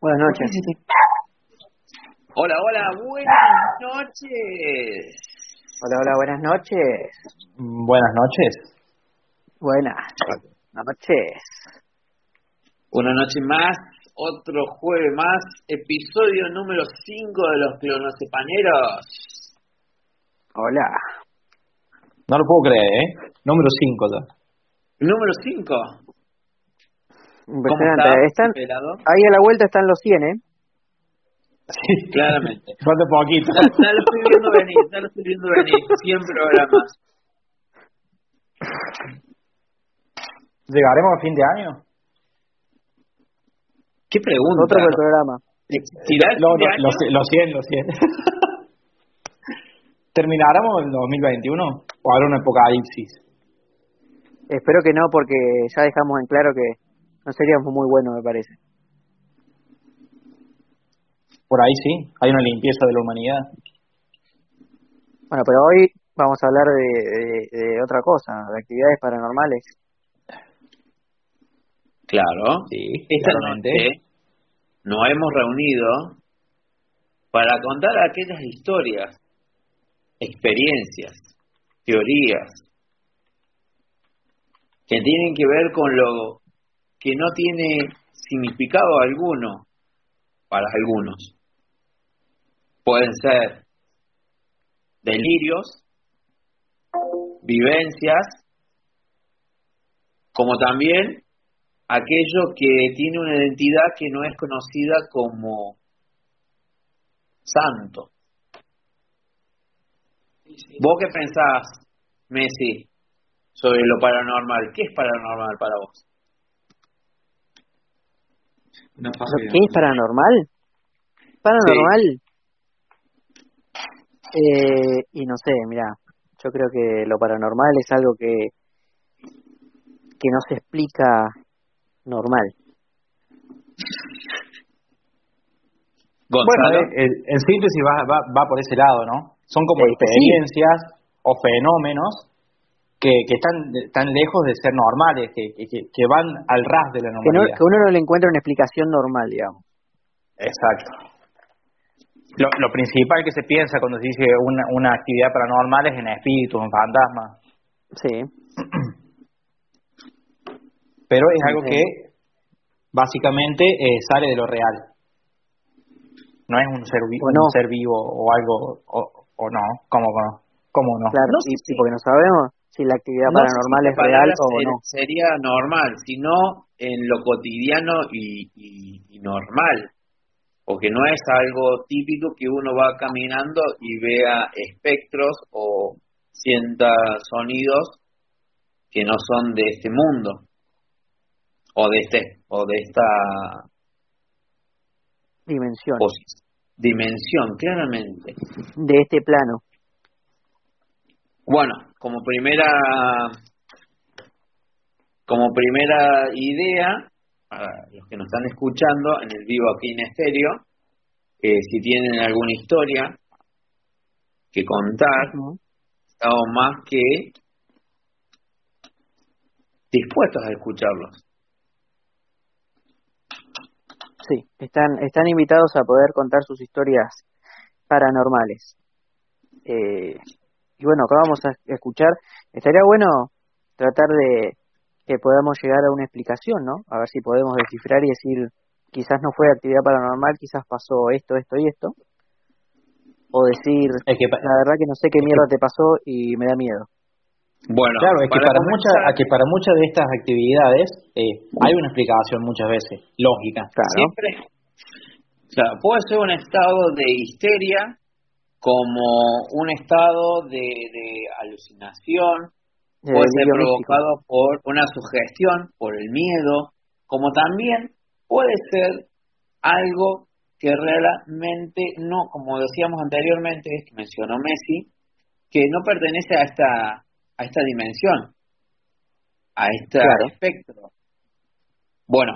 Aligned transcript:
Buenas 0.00 0.20
noches. 0.20 0.50
Hola, 2.34 2.54
hola, 2.54 2.90
buenas 3.02 3.34
noches. 3.80 5.16
Hola, 5.82 5.96
hola, 6.00 6.12
buenas 6.16 6.40
noches. 6.42 7.10
Buenas 7.56 8.12
noches. 8.14 8.76
Buenas 9.58 9.96
noches. 10.72 11.42
Una 12.92 13.12
noche 13.14 13.40
más, 13.42 13.76
otro 14.14 14.64
jueves 14.78 15.12
más, 15.16 15.42
episodio 15.66 16.48
número 16.52 16.82
5 16.84 17.42
de 17.50 17.58
los 17.58 17.78
clonocepaneros. 17.80 19.56
Hola. 20.54 20.88
No 22.28 22.38
lo 22.38 22.44
puedo 22.44 22.70
creer, 22.70 22.84
¿eh? 22.84 23.32
Número 23.44 23.68
5 23.68 24.06
ya. 24.12 24.36
Número 25.00 25.32
5. 25.42 26.15
Impresionante. 27.46 28.26
Están, 28.26 28.50
ahí 28.56 29.22
a 29.22 29.30
la 29.30 29.40
vuelta 29.40 29.66
están 29.66 29.86
los 29.86 29.98
100, 30.02 30.22
¿eh? 30.22 30.34
Sí, 31.66 32.10
claramente. 32.10 32.74
Falta 32.84 33.04
poquito. 33.10 33.50
Ya, 33.54 33.62
ya 33.62 33.92
lo 33.92 34.00
estoy 34.02 34.20
viendo 34.22 34.50
venir, 34.50 34.76
ya 34.90 35.00
lo 35.00 35.06
estoy 35.06 35.24
viendo 35.24 35.46
venir. 35.50 35.74
100 36.02 36.18
programas. 36.26 36.88
¿Llegaremos 40.66 41.10
a 41.14 41.20
fin 41.22 41.34
de 41.34 41.42
año? 41.54 41.70
¿Qué 44.10 44.18
pregunta? 44.20 44.62
Otro 44.64 44.82
del 44.82 44.94
programa. 44.94 45.38
No, 46.38 46.48
no, 46.56 46.66
los, 46.78 46.94
los 47.10 47.26
100, 47.26 47.52
los 47.52 47.66
100. 47.70 47.86
¿Termináramos 50.14 50.82
el 50.86 50.90
2021 50.90 51.62
o 52.02 52.06
habrá 52.14 52.26
un 52.26 52.40
apocalipsis? 52.40 53.22
Espero 54.48 54.78
que 54.82 54.94
no, 54.94 55.10
porque 55.10 55.34
ya 55.74 55.82
dejamos 55.82 56.20
en 56.22 56.26
claro 56.26 56.50
que 56.54 56.85
no 57.26 57.32
seríamos 57.32 57.74
muy 57.74 57.90
buenos, 57.90 58.14
me 58.14 58.22
parece. 58.22 58.54
Por 61.48 61.60
ahí 61.60 61.74
sí, 61.82 62.14
hay 62.22 62.30
una 62.30 62.42
limpieza 62.42 62.86
de 62.86 62.92
la 62.92 63.02
humanidad. 63.02 63.42
Bueno, 65.28 65.42
pero 65.42 65.58
hoy 65.66 65.90
vamos 66.14 66.38
a 66.40 66.46
hablar 66.46 66.66
de, 66.70 67.58
de, 67.58 67.82
otra 67.82 67.98
cosa, 68.02 68.32
de 68.54 68.62
actividades 68.62 68.98
paranormales. 69.00 69.62
Claro, 72.06 72.62
sí, 72.70 73.06
esta 73.10 73.32
noche 73.42 74.06
nos 74.84 75.02
hemos 75.10 75.30
reunido 75.34 76.22
para 77.32 77.60
contar 77.60 77.90
aquellas 78.08 78.40
historias, 78.40 79.20
experiencias, 80.20 81.12
teorías 81.84 82.66
que 84.86 85.00
tienen 85.00 85.34
que 85.34 85.42
ver 85.44 85.72
con 85.72 85.96
lo 85.96 86.45
que 86.98 87.10
no 87.16 87.26
tiene 87.34 87.88
significado 88.12 89.00
alguno 89.02 89.66
para 90.48 90.66
algunos. 90.74 91.36
Pueden 92.84 93.12
ser 93.20 93.64
delirios, 95.02 95.82
vivencias, 97.42 98.44
como 100.32 100.56
también 100.58 101.22
aquello 101.88 102.54
que 102.54 102.94
tiene 102.94 103.18
una 103.18 103.36
identidad 103.36 103.94
que 103.96 104.06
no 104.10 104.24
es 104.24 104.36
conocida 104.36 105.08
como 105.10 105.76
santo. 107.42 108.10
¿Vos 110.80 110.94
qué 111.00 111.06
pensás, 111.12 111.86
Messi, 112.28 112.88
sobre 113.52 113.80
lo 113.84 113.98
paranormal? 114.00 114.72
¿Qué 114.74 114.82
es 114.82 114.94
paranormal 114.94 115.56
para 115.58 115.74
vos? 115.80 116.06
¿Qué 118.96 119.58
es 119.58 119.74
paranormal? 119.74 120.48
Paranormal. 121.42 122.20
Eh, 124.34 125.04
y 125.12 125.26
no 125.26 125.34
sé, 125.36 125.52
mira, 125.68 125.84
yo 126.42 126.50
creo 126.50 126.68
que 126.72 127.06
lo 127.06 127.18
paranormal 127.18 127.72
es 127.78 127.92
algo 127.92 128.14
que 128.18 128.48
que 130.18 130.28
no 130.32 130.38
se 130.48 130.54
explica 130.56 131.28
normal. 132.04 132.54
Bueno, 136.28 136.90
en 136.90 137.38
síntesis 137.38 137.82
va, 137.86 138.02
va, 138.02 138.18
va 138.34 138.48
por 138.48 138.58
ese 138.58 138.74
lado, 138.74 139.06
¿no? 139.06 139.38
Son 139.46 139.62
como 139.64 139.86
experiencias 139.86 140.98
o 141.22 141.38
fenómenos 141.38 142.26
que, 142.98 143.12
que 143.28 143.34
están 143.36 143.72
tan 143.92 144.08
lejos 144.08 144.40
de 144.46 144.54
ser 144.56 144.72
normales, 144.72 145.30
que, 145.36 145.52
que, 145.52 145.66
que, 145.68 146.04
van 146.08 146.32
al 146.48 146.64
ras 146.64 146.92
de 146.96 147.04
la 147.04 147.12
normalidad. 147.12 147.56
Que, 147.56 147.64
uno 147.64 147.76
no 147.84 147.90
le 147.92 148.00
encuentra 148.00 148.30
una 148.32 148.40
explicación 148.40 148.88
normal, 148.88 149.28
digamos. 149.28 149.60
Exacto. 150.40 151.12
Lo, 152.36 152.48
lo 152.48 152.72
principal 152.72 153.24
que 153.24 153.32
se 153.32 153.42
piensa 153.44 153.80
cuando 153.80 153.98
se 153.98 154.08
dice 154.08 154.24
una, 154.44 154.64
una 154.72 154.90
actividad 154.92 155.32
paranormal 155.32 155.86
es 155.92 155.98
en 156.00 156.08
espíritus, 156.08 156.60
en 156.60 156.70
fantasmas. 156.72 157.40
Sí. 157.96 158.14
Pero 161.08 161.24
es 161.32 161.42
algo 161.48 161.62
que 161.62 161.80
básicamente 162.92 163.64
eh, 163.64 163.98
sale 164.08 164.28
de 164.28 164.36
lo 164.36 164.46
real. 164.46 164.96
No 166.48 166.58
es 166.58 166.66
un 166.70 166.84
ser, 166.86 167.00
vivo, 167.10 167.26
un 167.26 167.50
ser 167.50 167.68
vivo 167.68 167.94
o 167.94 168.30
algo, 168.32 168.80
o, 168.86 169.00
o 169.36 169.50
no, 169.50 169.64
¿cómo, 169.88 170.06
cómo 170.70 170.98
no? 170.98 171.10
Claro, 171.10 171.26
No 171.32 171.40
sí, 171.42 171.74
porque 171.76 171.90
no 171.90 171.98
sabemos 171.98 172.55
si 172.76 172.84
la 172.84 172.94
actividad 172.94 173.30
No 173.32 173.40
paranormal 173.40 173.82
si 173.82 173.88
es 173.90 173.96
real 173.96 174.30
o 174.30 174.46
ser- 174.50 174.64
no. 174.66 174.74
Sería 174.82 175.28
normal, 175.42 175.90
sino 176.04 176.30
en 176.78 177.08
lo 177.08 177.22
cotidiano 177.24 177.94
y, 178.12 178.50
y, 178.54 179.16
y 179.16 179.18
normal. 179.20 179.90
Porque 180.64 180.90
no 180.90 181.00
es 181.06 181.20
algo 181.32 181.84
típico 181.88 182.34
que 182.36 182.46
uno 182.48 182.74
va 182.74 182.96
caminando 182.98 183.60
y 183.80 183.98
vea 184.00 184.50
espectros 184.54 185.36
o 185.50 185.96
sienta 186.32 186.90
sonidos 187.30 188.00
que 188.90 189.04
no 189.04 189.14
son 189.18 189.54
de 189.54 189.62
este 189.70 189.88
mundo 189.90 190.40
o 191.74 191.88
de 191.88 191.98
este 192.00 192.20
o 192.48 192.64
de 192.66 192.74
esta 192.82 193.02
Dimensión. 195.46 195.98
dimensión 196.76 197.56
claramente 197.56 198.34
De 198.76 198.94
este 199.02 199.18
plano. 199.22 199.60
Bueno, 201.46 201.74
como 202.06 202.22
primera 202.22 202.64
como 205.26 205.52
primera 205.52 206.28
idea, 206.32 207.10
para 207.48 207.66
los 207.90 208.08
que 208.08 208.16
nos 208.16 208.26
están 208.26 208.46
escuchando 208.46 209.22
en 209.22 209.28
el 209.36 209.44
vivo 209.44 209.66
aquí 209.74 209.90
en 209.90 210.06
estéreo, 210.06 210.50
eh, 211.42 211.58
si 211.68 211.80
tienen 211.80 212.20
alguna 212.20 212.52
historia 212.52 213.18
que 214.52 214.64
contar, 214.64 215.32
estamos 216.06 216.44
más 216.54 216.76
que 216.88 217.32
dispuestos 219.90 220.44
a 220.44 220.52
escucharlos. 220.52 221.26
Sí, 224.28 224.44
están, 224.60 225.02
están 225.04 225.26
invitados 225.26 225.74
a 225.74 225.82
poder 225.82 226.10
contar 226.14 226.42
sus 226.44 226.60
historias 226.60 227.26
paranormales. 227.88 228.76
Eh, 229.64 230.20
y 230.78 230.84
bueno, 230.84 231.04
acá 231.04 231.16
vamos 231.24 231.40
a 231.44 231.50
escuchar. 231.72 232.12
Estaría 232.52 232.82
bueno 232.84 233.06
tratar 233.76 234.08
de 234.08 234.52
que 235.06 235.16
podamos 235.22 235.56
llegar 235.62 235.84
a 235.84 235.92
una 235.92 236.04
explicación, 236.04 236.64
¿no? 236.64 236.82
A 236.90 236.98
ver 236.98 237.08
si 237.08 237.20
podemos 237.20 237.54
descifrar 237.56 238.02
y 238.02 238.08
decir, 238.10 238.48
quizás 238.90 239.20
no 239.22 239.30
fue 239.36 239.46
actividad 239.48 239.84
paranormal, 239.84 240.34
quizás 240.38 240.64
pasó 240.68 241.10
esto, 241.14 241.36
esto 241.36 241.56
y 241.56 241.68
esto. 241.68 241.94
O 243.32 243.44
decir, 243.44 243.90
Es 244.06 244.16
que, 244.18 244.28
pa- 244.30 244.40
la 244.40 244.54
verdad 244.64 244.78
que 244.78 244.86
no 244.88 244.94
sé 244.94 245.08
qué 245.12 245.20
mierda 245.22 245.46
te 245.50 245.58
pasó 245.58 245.98
y 246.04 246.36
me 246.36 246.46
da 246.46 246.56
miedo. 246.56 246.88
Bueno, 247.68 247.98
claro, 247.98 248.22
es 248.22 248.30
que 248.30 248.38
para, 248.38 248.58
comenzar- 248.62 248.94
muchas, 249.02 249.14
que 249.18 249.26
para 249.26 249.44
muchas 249.46 249.74
de 249.74 249.84
estas 249.90 250.06
actividades 250.20 250.86
eh, 251.18 251.34
hay 251.66 251.72
una 251.74 251.88
explicación 251.90 252.40
muchas 252.46 252.68
veces, 252.70 252.96
lógica. 253.18 253.66
Claro. 253.74 253.92
siempre, 253.96 254.28
o 254.46 255.52
sea, 255.52 255.66
puede 255.82 256.00
ser 256.08 256.18
un 256.18 256.30
estado 256.30 256.78
de 256.94 257.06
histeria 257.10 257.98
como 258.66 259.46
un 259.54 259.70
estado 259.70 260.42
de, 260.50 260.58
de 260.58 261.06
alucinación, 261.38 262.50
de 263.06 263.12
puede 263.14 263.30
ser 263.30 263.46
místico. 263.46 263.86
provocado 263.86 264.10
por 264.26 264.60
una 264.64 264.82
sugestión, 264.90 265.70
por 265.78 265.94
el 265.94 266.10
miedo, 266.10 266.74
como 267.06 267.30
también 267.30 267.94
puede 268.26 268.50
ser 268.72 269.06
algo 269.62 270.26
que 270.58 270.72
realmente 270.74 271.80
no, 271.98 272.26
como 272.32 272.58
decíamos 272.58 272.98
anteriormente, 273.04 273.70
que 273.86 273.94
mencionó 273.94 274.34
Messi, 274.42 274.90
que 275.48 275.60
no 275.70 275.78
pertenece 275.84 276.34
a 276.34 276.42
esta 276.42 277.04
a 277.38 277.44
esta 277.44 277.62
dimensión, 277.62 278.34
a 279.54 279.66
este 279.78 279.98
Claro. 280.00 280.26
espectro. 280.32 280.90
Bueno, 282.08 282.32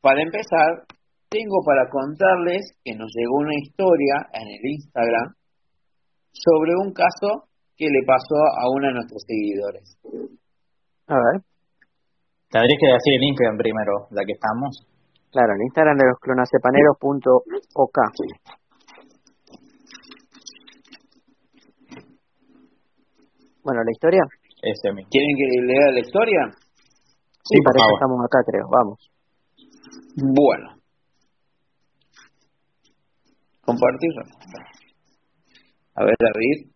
para 0.00 0.22
empezar, 0.22 0.88
tengo 1.28 1.62
para 1.64 1.86
contarles 1.88 2.66
que 2.82 2.96
nos 2.96 3.10
llegó 3.14 3.36
una 3.46 3.54
historia 3.54 4.26
en 4.32 4.48
el 4.48 4.70
Instagram 4.72 5.34
sobre 6.44 6.72
un 6.82 6.92
caso 6.92 7.48
que 7.76 7.86
le 7.86 8.02
pasó 8.06 8.36
a 8.36 8.70
uno 8.74 8.88
de 8.88 8.94
nuestros 8.94 9.22
seguidores. 9.26 9.98
A 11.06 11.14
ver, 11.14 11.42
Tendrías 12.50 12.80
que 12.80 12.86
decir 12.88 13.12
el 13.12 13.28
Instagram 13.28 13.58
primero, 13.58 14.08
ya 14.08 14.24
que 14.24 14.32
estamos. 14.32 14.80
Claro, 15.30 15.52
el 15.52 15.60
Instagram 15.68 15.98
de 15.98 16.06
los 16.08 16.18
clonacepaneros.ok. 16.18 17.98
Bueno, 23.62 23.84
¿la 23.84 23.92
historia? 23.92 24.22
Ese 24.62 24.88
¿Quieren 24.88 25.36
que 25.36 25.60
lea 25.60 25.92
la 25.92 26.00
historia? 26.00 26.48
Sí, 27.44 27.52
sí 27.52 27.60
para 27.62 27.84
eso 27.84 27.92
estamos 27.92 28.24
acá, 28.24 28.38
creo. 28.48 28.66
Vamos. 28.72 29.10
Bueno. 30.16 30.80
Compartir. 33.60 34.12
A 35.98 36.04
ver, 36.04 36.14
David. 36.14 36.70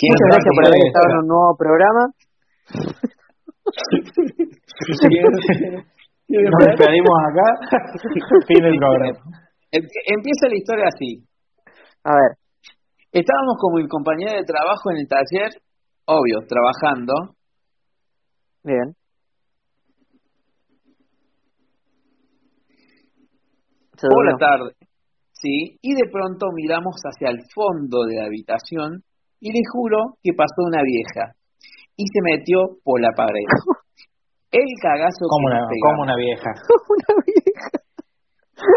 Muchas 0.00 0.28
gracias 0.32 0.52
por 0.56 0.64
haber 0.64 0.80
estado 0.86 1.12
en 1.12 1.20
un 1.20 1.28
nuevo 1.28 1.52
programa. 1.58 2.08
Nos 6.30 6.62
despedimos 6.64 7.16
acá. 7.28 7.48
fin 8.48 8.62
del 8.64 8.78
programa. 8.78 9.18
Empieza 9.70 10.48
la 10.48 10.56
historia 10.56 10.86
así. 10.88 11.22
A 12.04 12.14
ver. 12.14 12.38
Estábamos 13.12 13.58
como 13.60 13.76
mi 13.76 13.86
compañera 13.88 14.38
de 14.38 14.44
trabajo 14.44 14.90
en 14.92 15.00
el 15.00 15.08
taller, 15.08 15.50
obvio, 16.06 16.46
trabajando. 16.48 17.36
Bien. 18.64 18.96
Por 24.08 24.24
la 24.24 24.36
tarde, 24.38 24.72
sí, 25.32 25.76
y 25.82 25.94
de 25.94 26.08
pronto 26.10 26.46
miramos 26.54 26.96
hacia 27.04 27.30
el 27.30 27.40
fondo 27.52 28.04
de 28.08 28.16
la 28.16 28.26
habitación 28.26 29.02
y 29.40 29.52
le 29.52 29.60
juro 29.72 30.16
que 30.22 30.32
pasó 30.36 30.62
una 30.64 30.82
vieja 30.82 31.34
y 31.96 32.04
se 32.04 32.20
metió 32.22 32.80
por 32.84 33.00
la 33.00 33.10
pared. 33.16 33.44
El 34.50 34.66
cagazo 34.82 35.30
como 35.30 35.46
una, 35.46 35.62
como 35.62 36.02
una 36.02 36.16
vieja. 36.16 36.50
una 36.90 37.22
vieja. 37.22 37.70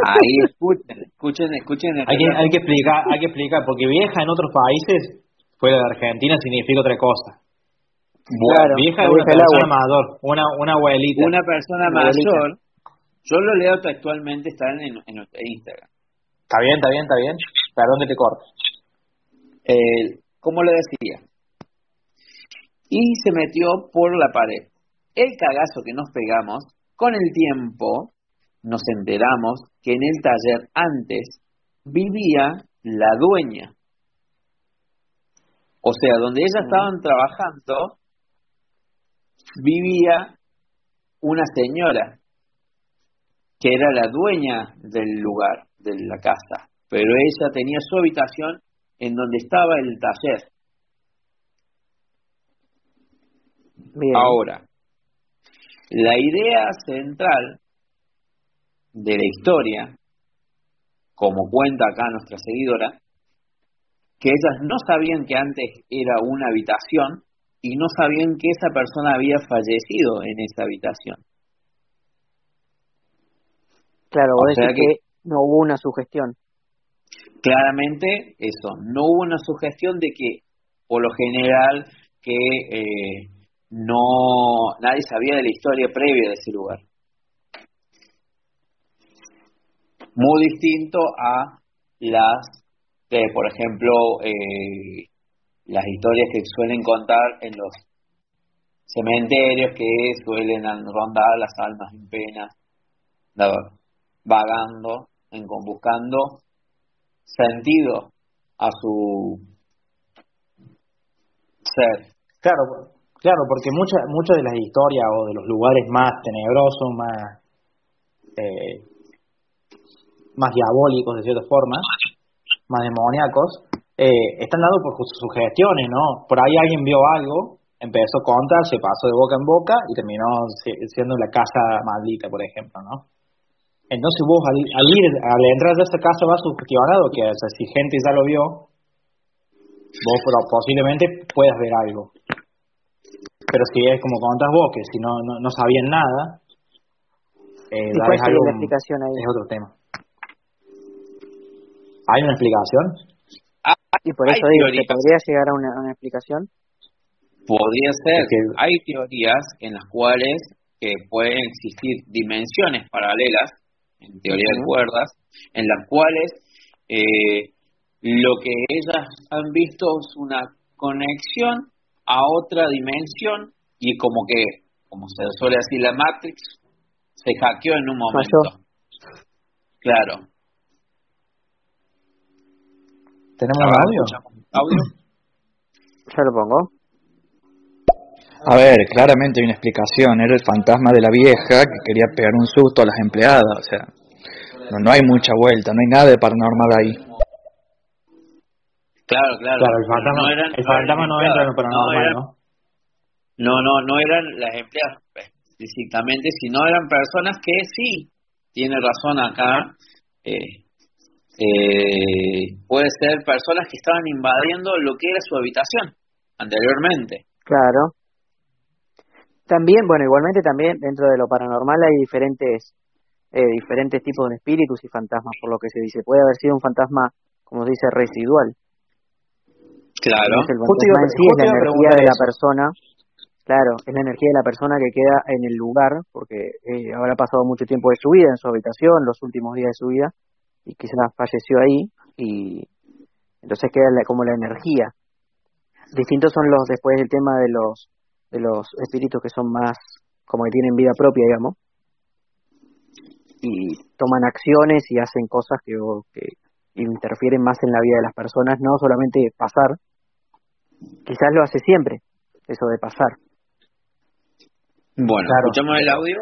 Ahí 0.06 0.36
escuchen, 0.46 1.02
escuchen, 1.02 1.50
escuchen. 1.56 1.92
Hay 2.06 2.16
que, 2.16 2.28
hay 2.30 2.50
que 2.50 2.58
explicar, 2.62 3.04
hay 3.10 3.20
que 3.20 3.26
explicar, 3.26 3.66
porque 3.66 3.88
vieja 3.88 4.22
en 4.22 4.30
otros 4.30 4.54
países, 4.54 5.26
fuera 5.58 5.78
de 5.78 5.84
Argentina, 5.98 6.38
significa 6.40 6.80
otra 6.80 6.96
cosa. 6.96 7.42
Bueno, 8.24 8.76
vieja 8.78 9.04
es 9.04 9.10
una 9.10 9.26
persona 9.26 9.68
mayor, 9.68 10.04
una, 10.22 10.44
una 10.60 10.74
abuelita. 10.74 11.26
Una 11.26 11.42
persona 11.44 11.90
mayor. 11.92 12.63
Yo 13.26 13.38
lo 13.40 13.56
leo 13.56 13.80
textualmente, 13.80 14.50
está 14.50 14.66
en, 14.72 14.98
en, 14.98 15.16
Instagram. 15.16 15.90
Está 16.42 16.60
bien, 16.60 16.76
está 16.76 16.90
bien, 16.90 17.04
está 17.04 17.16
bien. 17.22 17.36
Perdón 17.74 18.00
que 18.02 18.08
te 18.08 18.16
corto. 18.16 18.46
Eh, 19.64 20.20
como 20.40 20.62
le 20.64 20.72
decía. 20.74 21.26
Y 22.90 23.16
se 23.24 23.32
metió 23.32 23.90
por 23.92 24.18
la 24.18 24.28
pared. 24.34 24.68
El 25.16 25.30
cagazo 25.38 25.82
que 25.86 25.94
nos 25.94 26.10
pegamos, 26.12 26.66
con 26.96 27.14
el 27.16 27.32
tiempo 27.34 28.12
nos 28.62 28.82
enteramos 28.98 29.62
que 29.82 29.94
en 29.94 30.04
el 30.04 30.22
taller 30.22 30.70
antes 30.74 31.42
vivía 31.86 32.54
la 32.84 33.10
dueña. 33.20 33.74
O 35.82 35.92
sea, 35.94 36.14
donde 36.20 36.42
ellas 36.42 36.64
estaban 36.66 37.02
trabajando, 37.02 37.98
vivía 39.64 40.38
una 41.22 41.44
señora 41.56 42.20
que 43.64 43.70
era 43.74 43.88
la 43.94 44.12
dueña 44.12 44.76
del 44.84 45.22
lugar, 45.22 45.68
de 45.80 45.92
la 45.96 46.18
casa, 46.18 46.68
pero 46.90 47.08
ella 47.08 47.50
tenía 47.54 47.78
su 47.80 47.98
habitación 47.98 48.60
en 49.00 49.16
donde 49.16 49.38
estaba 49.38 49.76
el 49.80 49.98
taller. 50.02 50.52
Ahora, 54.18 54.66
la 55.92 56.14
idea 56.20 56.68
central 56.86 57.62
de 58.92 59.16
la 59.16 59.24
historia, 59.24 59.96
como 61.16 61.50
cuenta 61.50 61.86
acá 61.90 62.10
nuestra 62.12 62.38
seguidora, 62.40 63.00
que 64.20 64.28
ellas 64.28 64.60
no 64.62 64.76
sabían 64.86 65.26
que 65.26 65.38
antes 65.38 65.86
era 65.90 66.16
una 66.22 66.48
habitación 66.50 67.24
y 67.62 67.78
no 67.78 67.86
sabían 67.96 68.36
que 68.38 68.50
esa 68.50 68.74
persona 68.74 69.16
había 69.16 69.38
fallecido 69.48 70.22
en 70.24 70.36
esa 70.52 70.64
habitación. 70.64 71.33
Claro, 74.14 74.34
o 74.38 74.54
sea 74.54 74.70
que 74.70 75.02
no 75.26 75.42
hubo 75.42 75.58
una 75.66 75.76
sugestión 75.76 76.38
claramente 77.44 78.36
eso, 78.40 78.70
no 78.82 79.02
hubo 79.04 79.24
una 79.24 79.38
sugestión 79.38 80.00
de 80.00 80.08
que 80.16 80.40
por 80.88 81.04
lo 81.04 81.10
general 81.14 81.86
que 82.22 82.32
eh, 82.72 83.28
no 83.70 84.80
nadie 84.80 85.02
sabía 85.02 85.36
de 85.36 85.44
la 85.44 85.50
historia 85.50 85.88
previa 85.94 86.30
de 86.30 86.34
ese 86.34 86.52
lugar. 86.54 86.80
Muy 90.16 90.46
distinto 90.48 91.00
a 91.18 91.60
las 92.00 92.64
que, 93.10 93.20
por 93.34 93.48
ejemplo, 93.48 93.92
eh, 94.24 95.10
las 95.66 95.84
historias 95.86 96.30
que 96.32 96.42
suelen 96.56 96.82
contar 96.82 97.42
en 97.42 97.54
los 97.58 97.74
cementerios 98.86 99.72
que 99.76 100.24
suelen 100.24 100.64
rondar 100.64 101.40
las 101.40 101.52
almas 101.58 101.94
en 101.94 102.08
pena, 102.10 102.48
vagando, 104.26 105.08
en, 105.32 105.46
buscando 105.48 106.40
sentido 107.24 108.12
a 108.58 108.70
su 108.82 109.40
ser. 111.64 112.14
Claro, 112.40 112.92
claro, 113.20 113.42
porque 113.48 113.70
muchas 113.72 114.02
muchas 114.08 114.38
de 114.38 114.44
las 114.44 114.56
historias 114.56 115.06
o 115.08 115.26
de 115.28 115.34
los 115.34 115.46
lugares 115.48 115.86
más 115.90 116.12
tenebrosos, 116.24 116.90
más 116.96 117.44
eh, 118.38 118.94
más 120.36 120.52
diabólicos 120.54 121.16
de 121.18 121.24
cierta 121.24 121.46
forma, 121.48 121.78
más 122.68 122.82
demoníacos, 122.82 123.70
eh, 123.98 124.42
están 124.42 124.62
dados 124.62 124.82
por 124.82 124.98
sus 124.98 125.10
sugestiones, 125.22 125.88
¿no? 125.90 126.26
Por 126.28 126.40
ahí 126.40 126.54
alguien 126.58 126.84
vio 126.84 126.98
algo, 127.16 127.62
empezó 127.80 128.18
a 128.22 128.26
contar, 128.26 128.66
se 128.66 128.82
pasó 128.82 129.06
de 129.06 129.14
boca 129.14 129.36
en 129.38 129.46
boca 129.46 129.76
y 129.88 129.94
terminó 129.94 130.50
siendo 130.90 131.16
la 131.18 131.30
casa 131.30 131.62
maldita, 131.86 132.30
por 132.30 132.42
ejemplo, 132.42 132.82
¿no? 132.82 133.14
Entonces 133.94 134.22
vos 134.26 134.42
al, 134.50 134.58
ir, 134.90 135.06
al 135.22 135.44
entrar 135.54 135.78
a 135.78 135.86
esa 135.86 136.00
casa 136.02 136.26
vas 136.26 136.42
sugestionado, 136.42 137.14
que 137.14 137.22
si 137.30 137.64
gente 137.70 137.94
ya 138.02 138.12
lo 138.18 138.26
vio, 138.26 138.42
vos 139.94 140.20
posiblemente 140.50 141.06
puedas 141.30 141.54
ver 141.62 141.74
algo. 141.86 142.10
Pero 142.26 143.64
si 143.70 143.86
es 143.86 144.02
como 144.02 144.18
contás 144.18 144.50
vos, 144.50 144.74
que 144.74 144.82
si 144.90 144.98
no, 144.98 145.14
no, 145.22 145.50
sabían 145.54 145.94
nada, 145.94 146.42
eh, 147.70 147.94
algo, 147.94 148.42
explicación 148.50 148.98
ahí? 149.06 149.14
es 149.14 149.28
otro 149.30 149.46
tema. 149.46 149.68
¿Hay 152.10 152.20
una 152.26 152.34
explicación? 152.34 152.86
Ah, 153.62 153.78
y 154.02 154.12
por 154.18 154.26
eso 154.26 154.42
digo, 154.42 154.74
que 154.74 154.90
¿podría 154.90 155.22
llegar 155.22 155.48
a 155.48 155.54
una, 155.54 155.70
una 155.86 155.92
explicación? 155.94 156.50
Podría 157.46 157.92
ser. 158.02 158.26
Hay 158.58 158.74
teorías 158.90 159.46
en 159.62 159.78
las 159.78 159.86
cuales 159.86 160.42
que 160.82 160.90
pueden 161.14 161.38
existir 161.38 162.02
dimensiones 162.10 162.90
paralelas 162.90 163.63
en 164.04 164.22
teoría 164.22 164.50
de 164.56 164.64
cuerdas, 164.66 165.10
en 165.54 165.66
las 165.68 165.88
cuales 165.88 166.32
eh, 166.90 167.54
lo 168.02 168.36
que 168.42 168.52
ellas 168.70 169.08
han 169.32 169.52
visto 169.54 169.86
es 170.02 170.16
una 170.18 170.42
conexión 170.76 171.72
a 172.06 172.20
otra 172.38 172.68
dimensión 172.70 173.54
y 173.80 173.98
como 173.98 174.26
que, 174.28 174.44
como 174.90 175.08
se 175.08 175.24
suele 175.40 175.58
decir 175.58 175.82
la 175.82 175.94
Matrix, 175.94 176.42
se 177.16 177.32
hackeó 177.40 177.74
en 177.76 177.90
un 177.90 177.98
momento. 177.98 178.64
Claro. 179.80 180.28
¿Tenemos 183.38 183.64
audio? 183.64 184.02
¿Audio? 184.52 184.78
Ya 186.06 186.22
lo 186.26 186.34
pongo. 186.34 186.83
A 188.46 188.56
ver, 188.58 188.76
claramente 188.92 189.40
hay 189.40 189.46
una 189.48 189.56
explicación. 189.56 190.20
Era 190.20 190.36
el 190.36 190.44
fantasma 190.44 190.92
de 190.92 191.00
la 191.00 191.10
vieja 191.10 191.64
que 191.64 191.80
quería 191.86 192.12
pegar 192.16 192.32
un 192.36 192.48
susto 192.48 192.84
a 192.84 192.86
las 192.86 193.00
empleadas. 193.00 193.56
O 193.60 193.64
sea, 193.64 193.84
no, 194.84 194.92
hay 194.92 195.00
mucha 195.04 195.32
vuelta, 195.36 195.72
no 195.72 195.80
hay 195.80 195.90
nada 195.90 196.10
de 196.12 196.18
paranormal 196.18 196.72
ahí. 196.76 196.94
Claro, 199.08 199.38
claro. 199.40 199.60
Claro, 199.64 199.76
el 199.80 199.88
fantasma 199.88 200.22
no, 200.22 200.30
eran, 200.30 200.50
el 200.56 200.64
fantasma 200.64 201.08
no 201.08 201.22
entra 201.22 201.42
en 201.44 201.48
lo 201.48 201.56
paranormal, 201.56 202.12
¿no? 202.14 202.24
No, 203.36 203.56
no, 203.62 203.74
no 203.82 203.96
eran 204.00 204.24
las 204.40 204.54
empleadas 204.56 205.04
específicamente, 205.64 206.30
sino 206.40 206.68
eran 206.68 206.88
personas 206.88 207.38
que 207.40 207.54
sí, 207.64 208.10
tiene 208.52 208.76
razón 208.76 209.20
acá, 209.20 209.76
eh, 210.24 210.64
eh, 211.40 212.60
puede 212.68 212.88
ser 213.00 213.24
personas 213.26 213.66
que 213.70 213.78
estaban 213.78 214.06
invadiendo 214.06 214.78
lo 214.78 214.94
que 214.98 215.10
era 215.10 215.20
su 215.28 215.36
habitación 215.36 215.96
anteriormente. 216.38 217.26
Claro. 217.44 217.94
También, 219.54 219.86
bueno, 219.86 220.10
igualmente 220.10 220.42
también 220.42 220.82
dentro 220.82 221.06
de 221.06 221.18
lo 221.18 221.30
paranormal 221.30 221.78
hay 221.86 221.94
diferentes 222.02 222.74
eh, 223.30 223.46
diferentes 223.46 224.02
tipos 224.02 224.30
de 224.30 224.42
espíritus 224.42 224.82
y 224.82 224.90
fantasmas, 224.90 225.34
por 225.42 225.54
lo 225.54 225.58
que 225.62 225.70
se 225.70 225.78
dice. 225.82 226.02
Puede 226.02 226.26
haber 226.26 226.38
sido 226.42 226.58
un 226.58 226.62
fantasma, 226.62 227.14
como 227.44 227.66
se 227.66 227.78
dice, 227.78 227.86
residual. 227.94 228.58
Claro. 230.02 230.42
el 230.42 230.58
fantasma 230.58 231.06
en 231.06 231.14
sí 231.14 231.24
es 231.30 231.38
la 231.38 231.50
energía 231.54 231.92
de 232.02 232.06
la 232.10 232.18
persona 232.18 232.66
Claro, 233.44 233.76
es 233.86 233.94
la 233.94 234.00
energía 234.08 234.30
de 234.32 234.40
la 234.40 234.48
persona 234.48 234.76
que 234.80 234.92
queda 234.96 235.20
en 235.28 235.44
el 235.44 235.56
lugar, 235.60 236.00
porque 236.14 236.64
eh, 236.64 236.96
habrá 236.96 237.14
pasado 237.16 237.44
mucho 237.44 237.66
tiempo 237.66 237.90
de 237.90 238.00
su 238.00 238.10
vida 238.10 238.32
en 238.32 238.38
su 238.38 238.48
habitación, 238.48 239.04
los 239.04 239.22
últimos 239.22 239.54
días 239.56 239.68
de 239.68 239.84
su 239.84 239.88
vida, 239.88 240.16
y 240.64 240.76
quizás 240.76 241.12
falleció 241.12 241.60
ahí, 241.60 241.92
y 242.16 242.64
entonces 243.42 243.70
queda 243.70 243.92
como 244.08 244.24
la 244.24 244.36
energía. 244.40 244.96
Distintos 245.92 246.32
son 246.32 246.50
los, 246.50 246.64
después 246.72 246.96
del 246.96 247.10
tema 247.10 247.36
de 247.44 247.52
los, 247.52 247.92
de 248.34 248.40
los 248.42 248.66
espíritus 248.82 249.22
que 249.22 249.30
son 249.30 249.52
más, 249.52 249.78
como 250.26 250.44
que 250.46 250.50
tienen 250.50 250.76
vida 250.76 250.90
propia, 250.98 251.24
digamos, 251.30 251.54
y 253.42 253.78
toman 253.94 254.26
acciones 254.26 254.84
y 254.90 254.98
hacen 254.98 255.28
cosas 255.28 255.60
que, 255.64 255.74
que 256.14 256.34
interfieren 256.82 257.44
más 257.44 257.58
en 257.62 257.72
la 257.72 257.80
vida 257.80 257.98
de 258.02 258.08
las 258.10 258.16
personas, 258.16 258.58
no 258.60 258.74
solamente 258.80 259.30
pasar, 259.38 259.78
quizás 261.06 261.30
lo 261.34 261.44
hace 261.44 261.60
siempre, 261.60 262.02
eso 262.48 262.66
de 262.66 262.80
pasar. 262.80 263.14
Bueno, 264.98 265.30
escuchamos 265.30 265.78
el 265.80 265.90
audio. 265.90 266.18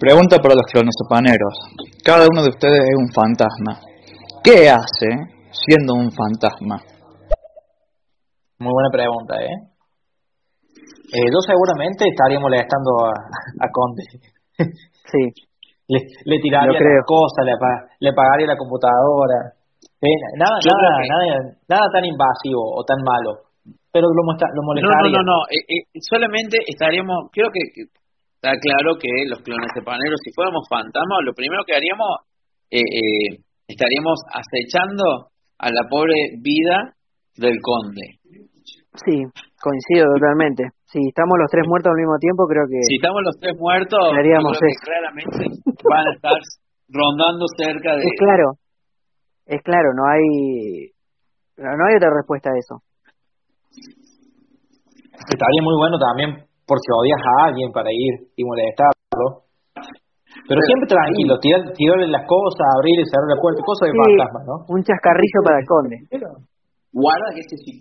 Pregunta 0.00 0.38
para 0.38 0.54
los 0.54 0.66
clonosopaneros. 0.72 1.54
Cada 2.04 2.26
uno 2.30 2.42
de 2.42 2.48
ustedes 2.48 2.80
es 2.80 2.96
un 2.96 3.12
fantasma. 3.12 3.80
¿Qué 4.42 4.68
hace 4.68 5.08
siendo 5.50 5.94
un 5.94 6.10
fantasma? 6.10 6.80
Muy 8.58 8.72
buena 8.72 8.90
pregunta, 8.90 9.34
¿eh? 9.42 9.73
Eh 11.14 11.28
yo 11.30 11.38
seguramente 11.46 12.10
estaría 12.10 12.40
molestando 12.40 12.90
a, 13.06 13.66
Conde. 13.70 14.04
Sí. 15.04 15.20
le, 15.86 16.40
tiraría 16.40 16.72
las 16.72 17.06
cosas, 17.06 17.44
le, 17.44 17.52
le 18.00 18.12
pagaría 18.14 18.46
la 18.46 18.56
computadora. 18.56 19.52
Eh, 20.00 20.18
nada, 20.38 20.58
nada, 20.64 20.90
nada, 21.06 21.54
nada 21.68 21.86
tan 21.92 22.04
invasivo 22.04 22.58
o 22.74 22.82
tan 22.84 22.98
malo 23.04 23.44
pero 23.94 24.10
lo, 24.10 24.26
lo 24.26 24.62
molestaría. 24.66 25.22
No, 25.22 25.22
no, 25.22 25.22
no, 25.22 25.38
eh, 25.46 25.62
eh, 25.70 25.86
solamente 26.02 26.58
estaríamos, 26.66 27.30
creo 27.30 27.46
que, 27.54 27.62
está 28.34 28.58
claro 28.58 28.98
que 28.98 29.06
los 29.30 29.38
clones 29.38 29.70
de 29.70 29.82
paneros, 29.86 30.18
si 30.18 30.34
fuéramos 30.34 30.66
fantasmas, 30.68 31.22
lo 31.22 31.32
primero 31.32 31.62
que 31.64 31.76
haríamos, 31.78 32.26
eh, 32.74 33.38
estaríamos 33.68 34.18
acechando 34.34 35.30
a 35.58 35.70
la 35.70 35.86
pobre 35.88 36.34
vida 36.42 36.98
del 37.36 37.54
conde. 37.62 38.18
Sí, 38.94 39.26
coincido 39.58 40.06
totalmente. 40.14 40.70
Si 40.86 41.02
estamos 41.10 41.34
los 41.34 41.50
tres 41.50 41.66
muertos 41.66 41.90
al 41.90 41.98
mismo 41.98 42.14
tiempo, 42.22 42.46
creo 42.46 42.62
que... 42.70 42.78
Si 42.86 42.94
estamos 43.02 43.18
los 43.26 43.34
tres 43.42 43.58
muertos, 43.58 43.98
creo 43.98 44.38
que 44.54 44.70
claramente 44.86 45.42
van 45.82 46.06
a 46.06 46.12
estar 46.14 46.38
rondando 46.94 47.42
cerca 47.58 47.98
de... 47.98 48.06
Es 48.06 48.14
claro, 48.14 48.46
es 49.50 49.60
claro, 49.66 49.90
no 49.98 50.06
hay... 50.06 50.94
No 51.58 51.82
hay 51.86 51.94
otra 51.98 52.10
respuesta 52.14 52.50
a 52.50 52.58
eso. 52.58 52.82
Estaría 55.14 55.62
muy 55.62 55.74
bueno 55.78 55.98
también 55.98 56.46
por 56.66 56.78
si 56.78 56.88
odias 56.90 57.22
a 57.22 57.50
alguien 57.50 57.70
para 57.70 57.90
ir 57.90 58.30
y 58.34 58.42
molestarlo. 58.42 59.46
Pero, 60.46 60.60
siempre 60.66 60.86
tranquilo, 60.90 61.38
tirar, 61.38 61.62
tirarle 61.74 62.10
las 62.10 62.26
cosas, 62.26 62.66
abrir 62.78 62.98
y 63.00 63.06
cerrar 63.06 63.30
la 63.30 63.38
puerta, 63.38 63.62
cosas 63.62 63.86
de 63.86 63.94
fantasma, 63.94 64.40
¿no? 64.46 64.54
Un 64.66 64.82
chascarrillo 64.82 65.40
para 65.46 65.58
el 65.62 65.66
conde. 65.66 65.96
Guarda 66.90 67.26
que 67.34 67.40
este 67.40 67.56
sí 67.58 67.78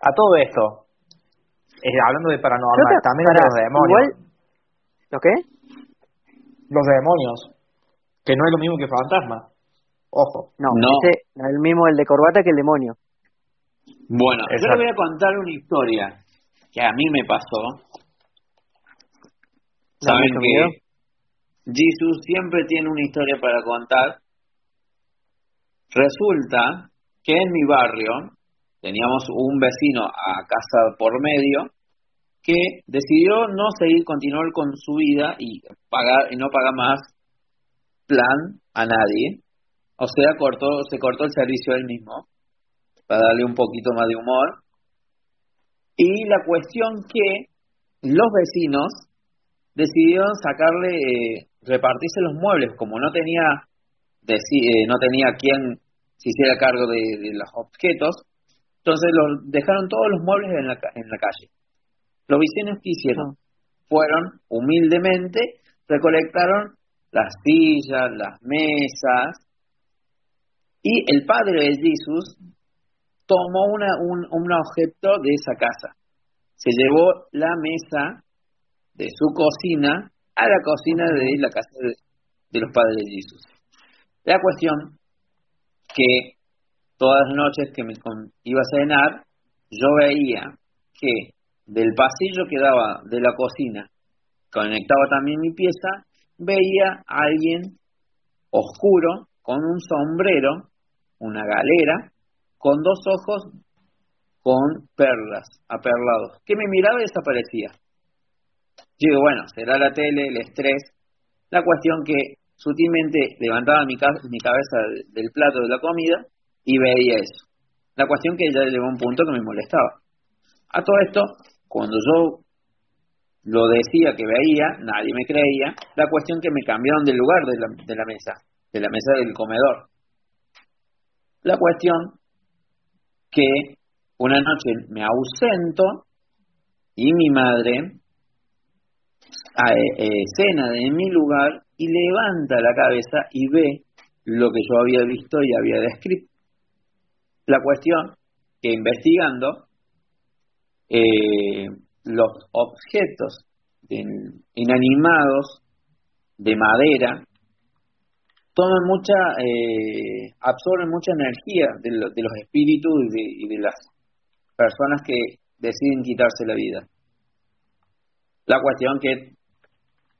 A 0.00 0.10
todo 0.14 0.36
esto, 0.36 0.62
eh, 1.82 1.98
hablando 2.06 2.30
de 2.30 2.38
paranormal, 2.38 3.02
también 3.02 3.26
para, 3.26 3.42
los 3.46 3.54
demonios. 3.54 4.02
¿Lo 5.10 5.18
qué? 5.18 5.34
Los 6.70 6.86
demonios, 6.86 7.38
que 8.24 8.34
no 8.36 8.44
es 8.46 8.52
lo 8.52 8.58
mismo 8.58 8.76
que 8.78 8.86
fantasma. 8.86 9.48
Ojo. 10.10 10.52
No, 10.58 10.68
no. 10.74 10.88
es 11.02 11.20
el 11.34 11.58
mismo 11.60 11.86
el 11.88 11.96
de 11.96 12.04
corbata 12.04 12.42
que 12.42 12.50
el 12.50 12.56
demonio. 12.56 12.94
Bueno, 14.08 14.44
yo 14.50 14.68
le 14.68 14.76
voy 14.76 14.90
a 14.90 14.94
contar 14.94 15.36
una 15.36 15.52
historia 15.52 16.16
que 16.72 16.80
a 16.80 16.92
mí 16.92 17.04
me 17.10 17.24
pasó. 17.26 17.84
Saben 20.00 20.30
que 20.40 20.80
Jesús 21.66 22.22
siempre 22.24 22.64
tiene 22.66 22.88
una 22.88 23.02
historia 23.02 23.36
para 23.40 23.62
contar. 23.62 24.20
Resulta 25.90 26.90
que 27.22 27.32
en 27.32 27.52
mi 27.52 27.64
barrio 27.68 28.37
teníamos 28.80 29.24
un 29.28 29.58
vecino 29.58 30.04
a 30.06 30.46
casa 30.46 30.96
por 30.98 31.12
medio 31.20 31.70
que 32.42 32.54
decidió 32.86 33.48
no 33.48 33.68
seguir, 33.78 34.04
continuar 34.04 34.52
con 34.52 34.76
su 34.76 34.94
vida 34.94 35.36
y 35.38 35.60
pagar 35.90 36.32
y 36.32 36.36
no 36.36 36.48
pagar 36.50 36.74
más 36.74 37.00
plan 38.06 38.60
a 38.74 38.86
nadie. 38.86 39.40
O 39.96 40.06
sea, 40.06 40.36
cortó, 40.38 40.66
se 40.90 40.98
cortó 40.98 41.24
el 41.24 41.32
servicio 41.32 41.74
él 41.74 41.84
mismo 41.84 42.28
para 43.06 43.22
darle 43.22 43.44
un 43.44 43.54
poquito 43.54 43.90
más 43.94 44.06
de 44.06 44.16
humor. 44.16 44.62
Y 45.96 46.24
la 46.28 46.44
cuestión 46.46 47.04
que 47.12 47.50
los 48.02 48.28
vecinos 48.32 49.08
decidieron 49.74 50.34
sacarle, 50.42 50.94
eh, 50.94 51.46
repartirse 51.62 52.20
los 52.20 52.34
muebles, 52.34 52.76
como 52.76 52.98
no 52.98 53.10
tenía, 53.10 53.42
eh, 54.26 54.86
no 54.86 54.94
tenía 54.98 55.34
quien 55.38 55.78
se 56.16 56.30
hiciera 56.30 56.58
cargo 56.58 56.86
de, 56.86 57.32
los 57.32 57.48
objetos, 57.54 58.14
entonces 58.88 59.10
los 59.12 59.50
dejaron 59.52 59.86
todos 59.88 60.06
los 60.08 60.22
muebles 60.24 60.50
en 60.58 60.66
la, 60.66 60.72
en 60.72 61.08
la 61.08 61.18
calle. 61.20 61.52
Los 62.26 62.40
vecinos 62.40 62.78
que 62.82 62.90
hicieron 62.90 63.36
fueron 63.86 64.40
humildemente, 64.48 65.60
recolectaron 65.86 66.72
las 67.12 67.34
sillas, 67.44 68.08
las 68.16 68.40
mesas, 68.40 69.44
y 70.82 71.04
el 71.12 71.26
padre 71.26 71.68
de 71.68 71.76
Jesús 71.76 72.38
tomó 73.26 73.66
una, 73.74 73.92
un, 74.00 74.24
un 74.30 74.52
objeto 74.52 75.20
de 75.20 75.34
esa 75.34 75.52
casa. 75.58 75.92
Se 76.56 76.70
llevó 76.70 77.28
la 77.32 77.52
mesa 77.60 78.24
de 78.94 79.08
su 79.12 79.26
cocina 79.34 80.10
a 80.34 80.44
la 80.48 80.60
cocina 80.64 81.04
de 81.04 81.36
la 81.38 81.50
casa 81.50 81.68
de, 81.80 82.60
los 82.60 82.72
padres 82.72 82.96
de 82.96 83.10
Jesús. 83.16 83.42
La 84.24 84.40
cuestión 84.40 84.98
que 85.94 86.37
todas 86.98 87.28
las 87.28 87.36
noches 87.36 87.72
que 87.74 87.84
me 87.84 87.94
iba 88.44 88.60
a 88.60 88.76
cenar, 88.76 89.22
yo 89.70 89.88
veía 90.00 90.58
que 90.92 91.30
del 91.66 91.94
pasillo 91.94 92.44
que 92.50 92.58
daba 92.58 93.00
de 93.08 93.20
la 93.20 93.32
cocina, 93.34 93.88
conectaba 94.52 95.06
también 95.08 95.38
mi 95.40 95.52
pieza, 95.52 96.04
veía 96.38 97.02
a 97.06 97.24
alguien 97.24 97.78
oscuro 98.50 99.28
con 99.42 99.58
un 99.58 99.78
sombrero, 99.80 100.68
una 101.20 101.42
galera, 101.44 102.10
con 102.58 102.82
dos 102.82 102.98
ojos 103.06 103.52
con 104.42 104.88
perlas, 104.96 105.46
aperlados, 105.68 106.40
que 106.44 106.56
me 106.56 106.64
miraba 106.68 107.00
y 107.00 107.02
desaparecía. 107.02 107.68
Yo 108.98 109.10
digo, 109.10 109.20
bueno, 109.20 109.42
será 109.54 109.78
la 109.78 109.92
tele, 109.92 110.28
el 110.28 110.38
estrés, 110.38 110.82
la 111.50 111.62
cuestión 111.62 112.02
que 112.04 112.40
sutilmente 112.56 113.36
levantaba 113.40 113.84
mi, 113.84 113.94
mi 113.94 114.38
cabeza 114.38 114.78
del 115.12 115.30
plato 115.32 115.60
de 115.60 115.68
la 115.68 115.78
comida 115.78 116.26
y 116.68 116.76
veía 116.76 117.16
eso. 117.16 117.48
La 117.96 118.06
cuestión 118.06 118.36
que 118.36 118.44
ya 118.52 118.60
llegó 118.68 118.84
a 118.84 118.92
un 118.92 119.00
punto 119.00 119.24
que 119.24 119.32
me 119.32 119.42
molestaba. 119.42 120.04
A 120.68 120.84
todo 120.84 120.96
esto, 121.00 121.22
cuando 121.66 121.96
yo 121.96 122.44
lo 123.44 123.68
decía 123.68 124.12
que 124.14 124.26
veía, 124.26 124.76
nadie 124.84 125.08
me 125.16 125.24
creía. 125.24 125.72
La 125.96 126.04
cuestión 126.10 126.38
que 126.42 126.50
me 126.52 126.60
cambiaron 126.66 127.04
del 127.04 127.16
lugar 127.16 127.40
de 127.46 127.56
la, 127.56 127.68
de 127.86 127.94
la 127.96 128.04
mesa, 128.04 128.32
de 128.70 128.80
la 128.80 128.88
mesa 128.92 129.12
del 129.16 129.32
comedor. 129.32 129.88
La 131.42 131.56
cuestión 131.56 131.96
que 133.30 133.78
una 134.18 134.40
noche 134.40 134.84
me 134.90 135.02
ausento 135.02 136.04
y 136.96 137.14
mi 137.14 137.30
madre 137.30 137.98
eh, 139.96 140.24
cena 140.36 140.68
en 140.76 140.94
mi 140.94 141.08
lugar 141.10 141.62
y 141.78 141.86
levanta 141.88 142.60
la 142.60 142.74
cabeza 142.74 143.26
y 143.32 143.48
ve 143.48 143.84
lo 144.26 144.50
que 144.50 144.60
yo 144.60 144.80
había 144.80 145.04
visto 145.06 145.38
y 145.42 145.48
había 145.56 145.80
descrito. 145.80 146.27
La 147.48 147.62
cuestión 147.62 148.14
que 148.60 148.72
investigando 148.72 149.64
eh, 150.90 151.64
los 152.04 152.30
objetos 152.52 153.46
inanimados 153.88 155.62
de 156.36 156.54
madera 156.54 157.24
toman 158.52 158.84
mucha, 158.84 159.14
eh, 159.40 160.34
absorben 160.40 160.90
mucha 160.90 161.12
energía 161.12 161.68
de, 161.80 162.22
los 162.22 162.32
espíritus 162.42 162.92
y 163.14 163.48
de, 163.48 163.58
las 163.62 163.74
personas 164.54 165.00
que 165.06 165.14
deciden 165.56 166.02
quitarse 166.02 166.44
la 166.44 166.54
vida. 166.54 166.86
La 168.44 168.60
cuestión 168.60 168.98
que 169.00 169.38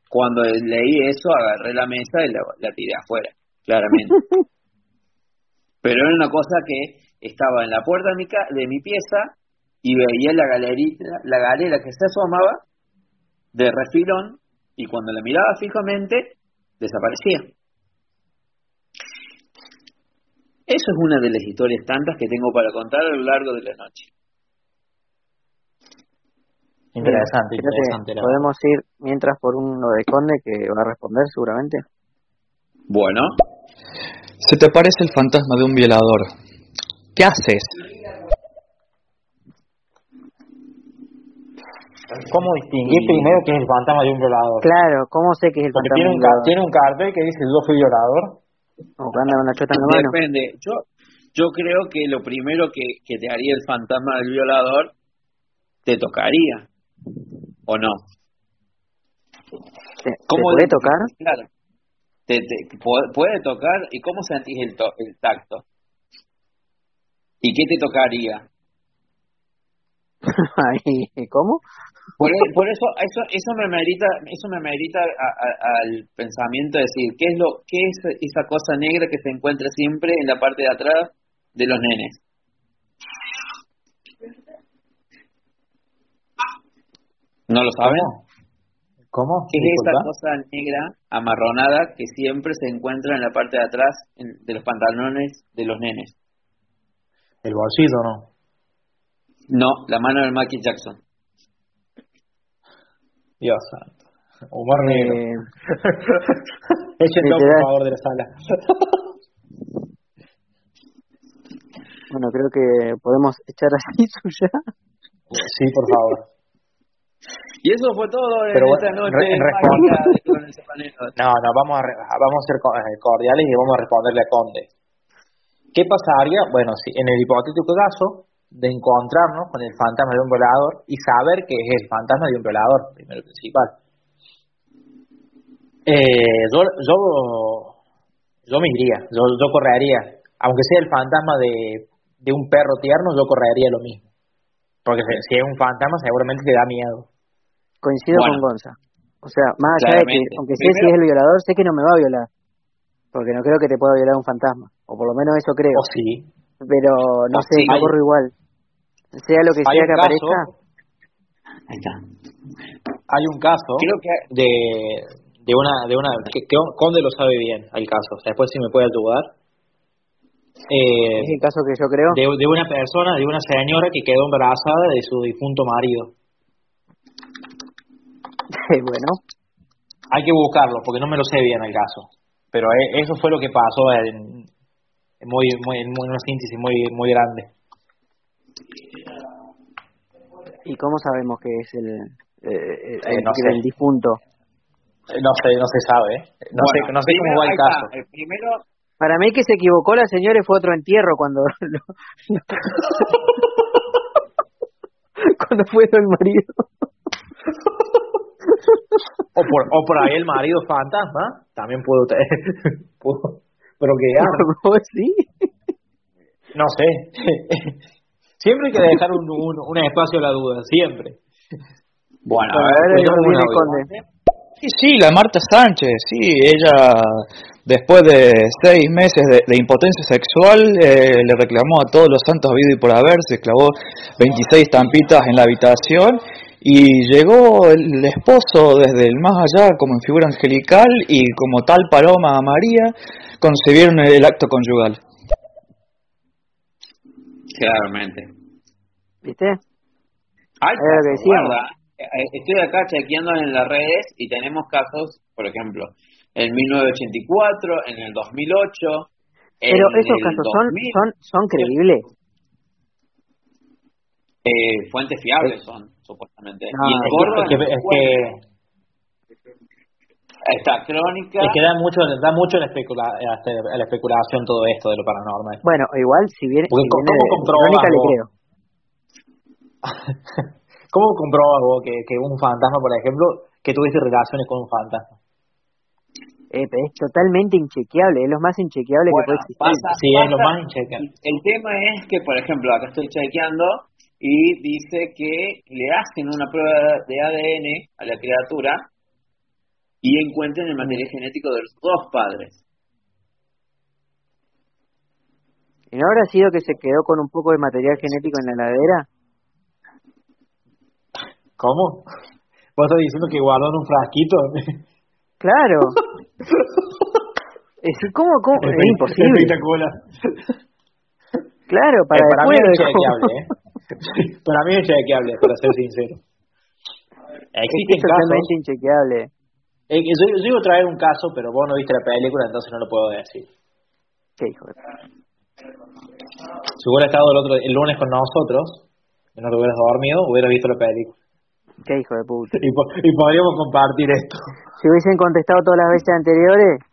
cuando 0.09 0.45
leí 0.45 1.09
eso 1.09 1.29
agarré 1.29 1.75
la 1.75 1.87
mesa 1.87 2.25
y 2.25 2.33
la, 2.33 2.73
tiré 2.75 2.93
afuera, 3.03 3.31
claramente. 3.67 4.15
Pero 5.83 5.95
era 5.95 6.15
una 6.15 6.31
cosa 6.31 6.57
que 6.67 7.08
estaba 7.21 7.65
en 7.65 7.71
la 7.71 7.83
puerta 7.85 8.11
de 8.11 8.17
mi, 8.17 8.27
de 8.27 8.67
mi 8.67 8.81
pieza 8.81 9.39
y 9.83 9.95
veía 9.95 10.33
la 10.35 10.47
galerita, 10.53 11.05
la 11.25 11.39
galera 11.39 11.79
que 11.79 11.93
se 11.93 12.07
asomaba 12.07 12.65
de 13.53 13.71
refilón 13.71 14.39
y 14.77 14.87
cuando 14.87 15.13
la 15.13 15.23
miraba 15.23 15.57
fijamente 15.59 16.39
desaparecía. 16.79 17.55
Eso 20.69 20.87
es 20.93 20.99
una 21.01 21.19
de 21.19 21.31
las 21.31 21.43
historias 21.43 21.85
tantas 21.87 22.15
que 22.19 22.29
tengo 22.29 22.53
para 22.53 22.69
contar 22.73 23.01
a 23.01 23.17
lo 23.17 23.23
largo 23.23 23.55
de 23.55 23.63
la 23.63 23.75
noche. 23.77 24.13
Interesante, 26.93 27.57
interesante. 27.57 28.13
Podemos 28.21 28.57
ir 28.63 28.79
mientras 28.99 29.39
por 29.41 29.55
uno 29.57 29.89
de 29.97 30.05
Conde 30.05 30.35
que 30.45 30.69
va 30.69 30.83
a 30.83 30.89
responder 30.91 31.25
seguramente. 31.33 31.79
Bueno. 32.87 33.23
Se 34.39 34.57
te 34.57 34.69
parece 34.71 35.05
el 35.05 35.11
fantasma 35.15 35.57
de 35.59 35.65
un 35.65 35.75
violador. 35.75 36.48
¿Qué 37.19 37.27
haces? 37.27 37.63
¿Cómo 42.31 42.49
distinguir 42.63 43.03
primero 43.11 43.43
que 43.43 43.51
es 43.51 43.59
el 43.59 43.67
fantasma 43.67 44.07
de 44.07 44.11
un 44.15 44.23
violador? 44.23 44.63
Claro, 44.63 45.03
¿cómo 45.11 45.35
sé 45.35 45.51
que 45.51 45.61
es 45.61 45.67
el 45.67 45.75
fantasma 45.75 45.99
tiene 45.99 46.15
un 46.15 46.23
violador? 46.23 46.43
Tiene 46.47 46.63
un 46.63 46.71
cartel 46.71 47.11
que 47.11 47.23
dice 47.27 47.43
yo 47.43 47.59
fui 47.67 47.75
violador. 47.75 48.23
O 49.03 49.11
que 49.11 49.19
anda 49.19 49.35
con 49.35 49.47
la 49.51 49.55
chota 49.59 49.75
en 49.75 49.83
la 49.83 49.89
mano. 49.91 50.09
Depende. 50.15 50.41
Yo, 50.63 50.73
yo 51.35 51.51
creo 51.51 51.91
que 51.91 52.07
lo 52.07 52.23
primero 52.23 52.71
que, 52.71 53.03
que 53.03 53.19
te 53.19 53.27
haría 53.27 53.51
el 53.51 53.67
fantasma 53.67 54.23
del 54.23 54.31
violador 54.31 54.95
te 55.83 55.99
tocaría. 55.99 56.71
¿O 57.67 57.75
no? 57.83 57.91
¿Te, 60.07 60.15
¿Cómo 60.31 60.55
puede 60.55 60.71
tocar? 60.71 61.03
Claro. 61.19 61.51
Te, 62.31 62.39
te, 62.39 62.79
puede, 62.79 63.43
tocar. 63.43 63.91
¿Y 63.91 63.99
cómo 64.07 64.23
sentís 64.23 64.55
el, 64.63 64.71
el 64.79 65.19
tacto? 65.19 65.67
¿Y 67.41 67.53
qué 67.55 67.63
te 67.69 67.77
tocaría? 67.79 68.49
¿Cómo? 71.31 71.61
Por, 72.17 72.31
e, 72.31 72.35
por, 72.55 72.67
eso, 72.69 72.87
eso, 72.99 73.21
eso 73.31 73.51
me 73.57 73.69
merita, 73.69 74.07
eso 74.27 74.49
me 74.49 74.61
merita 74.61 74.99
al 74.99 76.09
pensamiento 76.17 76.79
de 76.79 76.85
decir, 76.89 77.15
¿qué 77.19 77.27
es 77.31 77.39
lo, 77.39 77.63
qué 77.67 77.79
es 77.79 78.19
esa 78.21 78.49
cosa 78.49 78.75
negra 78.79 79.07
que 79.11 79.19
se 79.23 79.31
encuentra 79.31 79.69
siempre 79.71 80.13
en 80.21 80.27
la 80.27 80.41
parte 80.41 80.63
de 80.63 80.73
atrás 80.73 81.15
de 81.55 81.67
los 81.67 81.79
nenes? 81.79 82.23
¿No 87.49 87.63
lo 87.63 87.71
saben? 87.79 88.01
¿Cómo? 89.11 89.47
¿Qué 89.51 89.59
es 89.59 89.65
esa 89.81 89.93
cosa 90.05 90.37
negra 90.53 90.81
amarronada 91.11 91.95
que 91.97 92.05
siempre 92.15 92.53
se 92.59 92.69
encuentra 92.75 93.15
en 93.17 93.23
la 93.23 93.31
parte 93.31 93.57
de 93.57 93.65
atrás 93.65 93.95
de 94.17 94.55
los 94.55 94.65
pantalones 94.65 95.45
de 95.55 95.65
los 95.65 95.79
nenes? 95.79 96.15
El 97.49 97.55
bolsillo, 97.55 97.99
¿no? 98.05 98.29
No, 99.49 99.89
la 99.89 99.99
mano 99.99 100.21
de 100.21 100.31
Michael 100.31 100.61
Jackson. 100.61 101.01
Dios 103.41 103.57
santo. 103.73 104.05
Omar 104.51 104.85
Negro. 104.85 105.15
Eh, 107.01 107.05
Échenlo, 107.07 107.37
por 107.39 107.63
favor, 107.63 107.85
de 107.85 107.91
la 107.91 107.97
sala. 107.97 108.25
bueno, 112.11 112.27
creo 112.35 112.51
que 112.51 112.99
podemos 113.01 113.37
echar 113.47 113.71
así 113.71 114.05
suya. 114.19 114.51
Sí, 115.31 115.65
por 115.73 115.87
favor. 115.89 116.29
Y 117.63 117.73
eso 117.75 117.91
fue 117.95 118.07
todo 118.09 118.47
en 118.47 118.55
esta 118.55 118.91
noche. 118.95 119.27
no, 121.19 121.27
no, 121.27 121.49
vamos 121.55 121.75
a, 121.75 121.83
vamos 121.83 122.39
a 122.39 122.47
ser 122.47 122.57
eh, 122.57 122.99
cordiales 123.01 123.47
y 123.47 123.55
vamos 123.59 123.75
a 123.75 123.81
responderle 123.83 124.21
a 124.21 124.31
Conde. 124.31 124.78
¿Qué 125.75 125.83
pasaría? 125.85 126.41
Bueno, 126.51 126.73
si 126.85 126.91
en 126.95 127.07
el 127.09 127.19
hipotético 127.21 127.73
caso 127.75 128.29
de 128.51 128.69
encontrarnos 128.73 129.53
con 129.53 129.61
el 129.61 129.73
fantasma 129.77 130.13
de 130.17 130.25
un 130.25 130.31
violador 130.33 130.73
y 130.89 130.97
saber 130.97 131.45
que 131.45 131.57
es 131.57 131.69
el 131.83 131.85
fantasma 131.89 132.27
de 132.33 132.37
un 132.41 132.45
violador, 132.45 132.81
primero 132.97 133.21
principal. 133.21 133.69
Eh, 135.85 136.45
yo, 136.53 136.61
yo, 136.65 136.97
yo 138.45 138.57
me 138.61 138.69
iría, 138.77 139.05
yo, 139.13 139.23
yo 139.37 139.47
correría, 139.53 140.21
aunque 140.41 140.65
sea 140.65 140.81
el 140.85 140.89
fantasma 140.89 141.37
de, 141.41 141.89
de 142.25 142.31
un 142.33 142.49
perro 142.49 142.77
tierno, 142.81 143.13
yo 143.17 143.25
correría 143.29 143.69
lo 143.73 143.81
mismo. 143.81 144.09
Porque 144.85 145.05
si 145.05 145.37
es 145.37 145.45
un 145.45 145.57
fantasma, 145.57 146.01
seguramente 146.01 146.45
te 146.45 146.57
da 146.57 146.65
miedo. 146.65 147.13
Coincido 147.81 148.25
con 148.25 148.41
Gonza. 148.41 148.73
O 149.21 149.29
sea, 149.29 149.53
más 149.59 149.77
allá 149.85 150.01
de 150.01 150.07
que, 150.09 150.19
aunque 150.39 150.57
sé 150.57 150.65
si 150.65 150.87
es 150.89 150.95
el 150.97 151.05
violador, 151.05 151.37
sé 151.45 151.53
que 151.53 151.67
no 151.67 151.75
me 151.77 151.85
va 151.85 151.93
a 151.93 152.01
violar. 152.01 152.27
Porque 153.13 153.33
no 153.37 153.43
creo 153.43 153.59
que 153.61 153.69
te 153.69 153.77
pueda 153.77 154.01
violar 154.01 154.17
un 154.17 154.25
fantasma. 154.25 154.73
O 154.89 154.97
por 154.97 155.07
lo 155.07 155.15
menos 155.15 155.37
eso 155.37 155.53
creo. 155.53 155.77
O 155.77 155.85
sí. 155.93 156.25
Pero 156.59 156.91
no 157.31 157.39
sé, 157.45 157.63
me 157.63 157.79
corro 157.79 158.01
igual 158.01 158.33
sea 159.13 159.41
lo 159.41 159.53
que 159.57 159.65
sea 159.65 159.85
que 159.89 159.97
aparezca. 159.97 160.39
Ahí 161.69 161.77
está. 161.81 161.93
Hay 163.09 163.25
un 163.33 163.41
caso 163.41 163.77
de, 163.81 164.49
de 165.45 165.53
una, 165.57 165.89
de 165.89 165.97
una 165.97 166.11
que, 166.29 166.45
Conde 166.77 167.01
lo 167.01 167.11
sabe 167.11 167.37
bien, 167.39 167.65
el 167.73 167.87
caso. 167.89 168.17
O 168.17 168.21
sea, 168.21 168.33
después 168.33 168.51
si 168.53 168.61
me 168.61 168.69
puede 168.69 168.87
ayudar. 168.89 169.37
Eh, 170.59 171.23
es 171.23 171.31
el 171.31 171.41
caso 171.41 171.63
que 171.65 171.73
yo 171.79 171.87
creo. 171.89 172.13
De, 172.13 172.27
de 172.29 172.47
una 172.47 172.69
persona, 172.69 173.17
de 173.17 173.25
una 173.25 173.41
señora 173.41 173.89
que 173.93 174.05
quedó 174.05 174.27
embarazada 174.29 174.93
de 174.93 175.01
su 175.01 175.23
difunto 175.23 175.65
marido. 175.65 176.13
bueno. 178.85 179.11
Hay 180.11 180.25
que 180.25 180.33
buscarlo, 180.33 180.81
porque 180.85 181.01
no 181.01 181.07
me 181.07 181.17
lo 181.17 181.25
sé 181.25 181.41
bien 181.41 181.63
el 181.65 181.73
caso. 181.73 182.13
Pero 182.51 182.67
e, 182.73 183.01
eso 183.01 183.15
fue 183.21 183.31
lo 183.31 183.39
que 183.39 183.49
pasó 183.53 183.93
en, 183.93 184.45
muy, 185.27 185.49
muy, 185.65 185.81
en 185.81 185.89
una 185.91 186.19
síntesis 186.25 186.57
muy, 186.59 186.87
muy 186.93 187.11
grande. 187.11 187.51
¿Y 190.65 190.77
cómo 190.77 190.97
sabemos 190.99 191.41
que 191.41 191.49
es 191.49 191.75
el, 191.75 191.89
eh, 192.43 193.01
el, 193.03 193.19
eh, 193.19 193.61
difunto? 193.63 194.11
Eh, 195.09 195.21
no 195.23 195.31
sé, 195.43 195.57
no 195.57 195.67
se 195.67 195.81
sabe. 195.89 196.19
No 196.53 196.63
sé, 196.71 196.81
no 196.93 197.03
sé 197.03 197.13
cómo 197.19 197.41
va 197.41 197.47
el 197.51 197.57
caso. 197.57 197.87
El 197.93 198.07
primero... 198.11 198.63
Para 198.99 199.17
mí 199.19 199.31
que 199.31 199.45
se 199.45 199.55
equivocó 199.55 199.95
la 199.95 200.07
señora 200.07 200.41
y 200.41 200.45
fue 200.45 200.59
otro 200.59 200.75
entierro 200.75 201.17
cuando 201.17 201.41
cuando 205.49 205.65
fue 205.71 205.85
el 205.85 206.07
marido. 206.19 206.53
o 209.35 209.43
por 209.43 209.69
o 209.71 209.85
por 209.87 209.99
ahí 210.03 210.17
el 210.17 210.25
marido 210.25 210.61
fantasma 210.67 211.45
también 211.55 211.81
pudo, 211.83 212.07
pudo 212.99 213.48
pero 213.79 213.93
que 213.97 214.09
sí 214.93 215.15
no 216.55 216.65
sé. 216.77 216.89
Siempre 218.39 218.69
hay 218.69 218.73
que 218.73 218.95
dejar 218.95 219.11
un, 219.11 219.27
un, 219.29 219.79
espacio 219.79 220.21
a 220.21 220.23
la 220.23 220.31
duda, 220.31 220.63
siempre. 220.63 221.19
Bueno, 222.23 222.53
a 222.55 222.71
ver, 222.71 223.03
Sí, 224.79 224.97
la 225.01 225.11
Marta 225.11 225.41
Sánchez, 225.51 225.91
sí, 226.09 226.39
ella 226.43 227.03
después 227.65 228.03
de 228.03 228.33
seis 228.63 228.85
meses 228.91 229.23
de, 229.47 229.57
impotencia 229.57 230.05
sexual 230.07 230.61
eh, 230.81 231.19
le 231.19 231.35
reclamó 231.35 231.83
a 231.83 231.91
todos 231.91 232.07
los 232.09 232.23
santos 232.25 232.51
habido 232.51 232.75
y 232.75 232.79
por 232.79 232.91
haber, 232.91 233.19
se 233.29 233.41
clavó 233.41 233.71
26 234.19 234.71
tampitas 234.71 235.21
en 235.27 235.35
la 235.35 235.43
habitación 235.43 236.19
y 236.61 237.07
llegó 237.13 237.71
el 237.71 238.05
esposo 238.05 238.79
desde 238.79 239.09
el 239.09 239.17
más 239.21 239.33
allá 239.33 239.71
como 239.79 239.95
en 239.95 240.01
figura 240.01 240.27
angelical 240.27 240.89
y 241.07 241.23
como 241.33 241.65
tal 241.65 241.79
paloma 241.91 242.37
a 242.37 242.43
María 242.43 242.93
concebieron 243.39 244.01
el 244.01 244.25
acto 244.25 244.47
conyugal. 244.49 244.99
Claramente. 247.57 248.23
¿Viste? 249.23 249.47
Ay, 250.61 250.75
eh, 251.99 252.25
Estoy 252.33 252.61
acá 252.63 252.87
chequeando 252.87 253.33
en 253.35 253.53
las 253.53 253.69
redes 253.69 254.15
y 254.17 254.29
tenemos 254.29 254.65
casos, 254.71 255.21
por 255.35 255.47
ejemplo, 255.47 255.85
en 256.35 256.55
1984, 256.55 257.75
en 257.87 257.99
el 257.99 258.13
2008. 258.13 259.11
Pero 259.61 259.89
esos 259.99 260.17
casos 260.23 260.47
son, 260.55 260.71
son, 260.93 261.13
son 261.19 261.49
creíbles. 261.49 262.01
Eh, 264.45 264.89
fuentes 264.91 265.21
fiables 265.21 265.63
son, 265.65 265.91
supuestamente. 266.09 266.65
y 266.65 266.73
en 266.73 267.01
Córdoba, 267.13 267.45
es 267.45 267.85
que, 267.93 268.49
esta 270.49 270.81
crónica. 270.89 271.45
Es 271.45 271.51
que 271.53 271.61
da 271.61 271.77
mucho, 271.77 272.01
da 272.25 272.33
mucho 272.33 272.57
la, 272.57 272.73
especula, 272.73 273.05
la 273.21 273.85
especulación 273.85 274.49
todo 274.49 274.65
esto 274.73 274.89
de 274.89 274.97
lo 274.97 275.05
paranormal. 275.05 275.61
Bueno, 275.61 275.85
igual 275.93 276.25
si 276.33 276.49
viene, 276.49 276.65
si 276.65 276.73
¿cómo 276.73 277.45
crónica 277.45 277.89
le 277.93 278.01
creo. 278.09 278.25
¿Cómo 280.91 281.13
comprobas 281.13 281.61
vos 281.61 281.85
que, 281.85 281.93
que 282.09 282.17
un 282.17 282.33
fantasma, 282.41 282.81
por 282.81 282.93
ejemplo, 282.97 283.45
que 283.61 283.77
tuviste 283.77 284.01
relaciones 284.01 284.49
con 284.49 284.65
un 284.65 284.69
fantasma? 284.73 285.21
Eh, 286.49 286.65
es 286.65 286.91
totalmente 286.97 287.61
inchequeable, 287.61 288.25
es 288.25 288.31
lo 288.33 288.41
más 288.41 288.57
inchequeable 288.57 289.13
que 289.13 289.21
puede 289.21 289.37
existir. 289.37 289.69
sí, 290.01 290.09
es 290.17 290.31
lo 290.33 290.41
más 290.41 290.65
inchequeable. 290.65 291.13
El 291.21 291.37
tema 291.45 291.77
es 291.93 292.09
que, 292.09 292.25
por 292.25 292.41
ejemplo, 292.41 292.73
acá 292.73 292.89
estoy 292.89 293.05
chequeando 293.13 293.65
y 294.21 294.61
dice 294.61 295.15
que 295.15 295.63
le 295.67 295.87
hacen 295.95 296.27
una 296.27 296.51
prueba 296.51 297.05
de 297.07 297.21
ADN 297.21 297.67
a 297.99 298.05
la 298.05 298.19
criatura 298.19 298.75
y 300.01 300.19
encuentren 300.27 300.67
el 300.69 300.77
material 300.77 301.09
genético 301.09 301.51
de 301.51 301.63
los 301.63 301.75
dos 301.81 302.09
padres. 302.13 302.65
¿Y 305.91 305.97
no 305.97 306.05
habrá 306.07 306.25
sido 306.31 306.51
que 306.51 306.61
se 306.61 306.75
quedó 306.79 307.03
con 307.05 307.21
un 307.21 307.29
poco 307.31 307.53
de 307.53 307.59
material 307.59 307.97
genético 307.97 308.39
en 308.41 308.47
la 308.47 308.53
heladera? 308.53 309.09
¿Cómo? 311.57 312.05
¿Vos 312.77 312.87
estás 312.87 312.99
diciendo 312.99 313.27
que 313.31 313.41
guardó 313.41 313.71
en 313.71 313.77
un 313.79 313.87
frasquito? 313.87 314.37
Claro. 315.39 315.79
es, 317.83 317.97
¿Cómo? 318.13 318.31
cómo? 318.43 318.59
Es, 318.63 318.75
imposible. 318.91 319.47
Claro, 321.69 321.99
para, 322.09 322.25
para 322.35 322.49
mí 322.49 322.57
es 322.57 322.79
chequeable, 322.79 323.33
¿eh? 323.39 323.58
Para 323.89 324.61
mí 324.69 324.77
es 324.77 324.85
chequeable, 324.85 325.33
para 325.41 325.55
ser 325.57 325.73
sincero. 325.73 326.21
Existen 327.49 327.97
es 327.97 328.03
totalmente 328.05 328.53
inchequeable. 328.61 329.19
Eh, 329.89 330.05
yo, 330.05 330.13
yo 330.37 330.49
iba 330.53 330.61
a 330.61 330.69
traer 330.69 330.85
un 330.85 331.01
caso, 331.01 331.33
pero 331.33 331.49
vos 331.49 331.65
no 331.65 331.75
viste 331.81 331.97
la 331.97 332.05
película, 332.05 332.45
entonces 332.45 332.69
no 332.73 332.79
lo 332.85 332.89
puedo 332.89 333.09
decir. 333.17 333.49
¿Qué 334.37 334.45
hijo 334.53 334.69
de 334.69 334.75
Si 335.57 336.85
hubiera 336.93 337.09
estado 337.09 337.25
el, 337.33 337.39
otro, 337.41 337.57
el 337.57 337.73
lunes 337.73 337.97
con 337.97 338.09
nosotros, 338.13 338.93
y 339.33 339.41
no 339.41 339.49
te 339.49 339.57
hubieras 339.57 339.75
dormido, 339.75 340.29
hubieras 340.29 340.53
visto 340.53 340.69
la 340.69 340.79
película. 340.79 341.19
Qué 341.89 341.95
hijo 341.97 342.15
de 342.15 342.25
puta. 342.29 342.59
Y, 342.63 342.69
y 342.69 343.11
podríamos 343.17 343.55
compartir 343.57 344.13
esto. 344.13 344.37
Si 344.77 344.93
hubiesen 344.93 345.17
contestado 345.17 345.65
todas 345.65 345.81
las 345.81 345.91
veces 345.97 346.13
anteriores, 346.13 346.88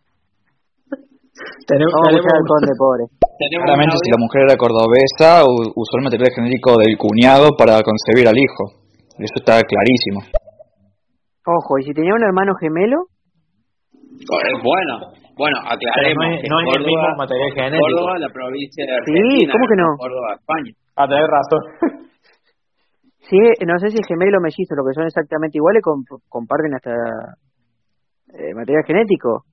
tenemos, 1.68 1.92
Vamos 1.92 2.16
tenemos... 2.16 2.32
al 2.32 2.48
conde 2.48 2.74
pobre. 2.78 3.04
Claramente, 3.36 3.96
si 4.00 4.10
la 4.12 4.20
mujer 4.20 4.48
era 4.48 4.56
cordobesa, 4.56 5.44
usó 5.44 5.94
el 6.00 6.06
material 6.08 6.32
genético 6.32 6.78
del 6.80 6.96
cuñado 6.96 7.52
para 7.60 7.84
concebir 7.84 8.28
al 8.28 8.38
hijo. 8.38 8.64
Eso 9.20 9.36
está 9.40 9.60
clarísimo. 9.64 10.24
Ojo, 11.46 11.78
¿y 11.80 11.84
si 11.84 11.94
tenía 11.94 12.16
un 12.16 12.24
hermano 12.24 12.56
gemelo? 12.56 13.12
Eh, 14.16 14.56
bueno, 14.64 15.12
bueno, 15.36 15.58
aclaremos. 15.68 16.24
No 16.24 16.32
es, 16.32 16.48
no 16.48 16.56
es 16.64 16.68
el 16.80 16.86
mismo 16.88 17.08
material 17.20 17.52
genético. 17.52 17.84
Córdoba, 17.84 18.20
la 18.20 18.32
provincia 18.32 18.84
de 18.88 18.94
Argentina. 18.96 19.36
Sí, 19.36 19.48
¿cómo 19.52 19.66
que 19.68 19.78
no? 19.78 19.88
Córdoba, 20.00 20.30
España. 20.40 20.72
Ah, 20.96 21.08
tenés 21.08 21.28
razón. 21.28 21.62
Sí, 23.28 23.40
no 23.66 23.74
sé 23.80 23.90
si 23.90 23.98
gemelo 24.08 24.38
o 24.38 24.42
mellizo, 24.42 24.76
lo 24.76 24.86
que 24.86 24.94
son 24.94 25.08
exactamente 25.08 25.58
iguales, 25.58 25.82
comparten 26.30 26.76
hasta 26.76 26.94
eh, 28.38 28.54
material 28.54 28.84
genético. 28.86 29.46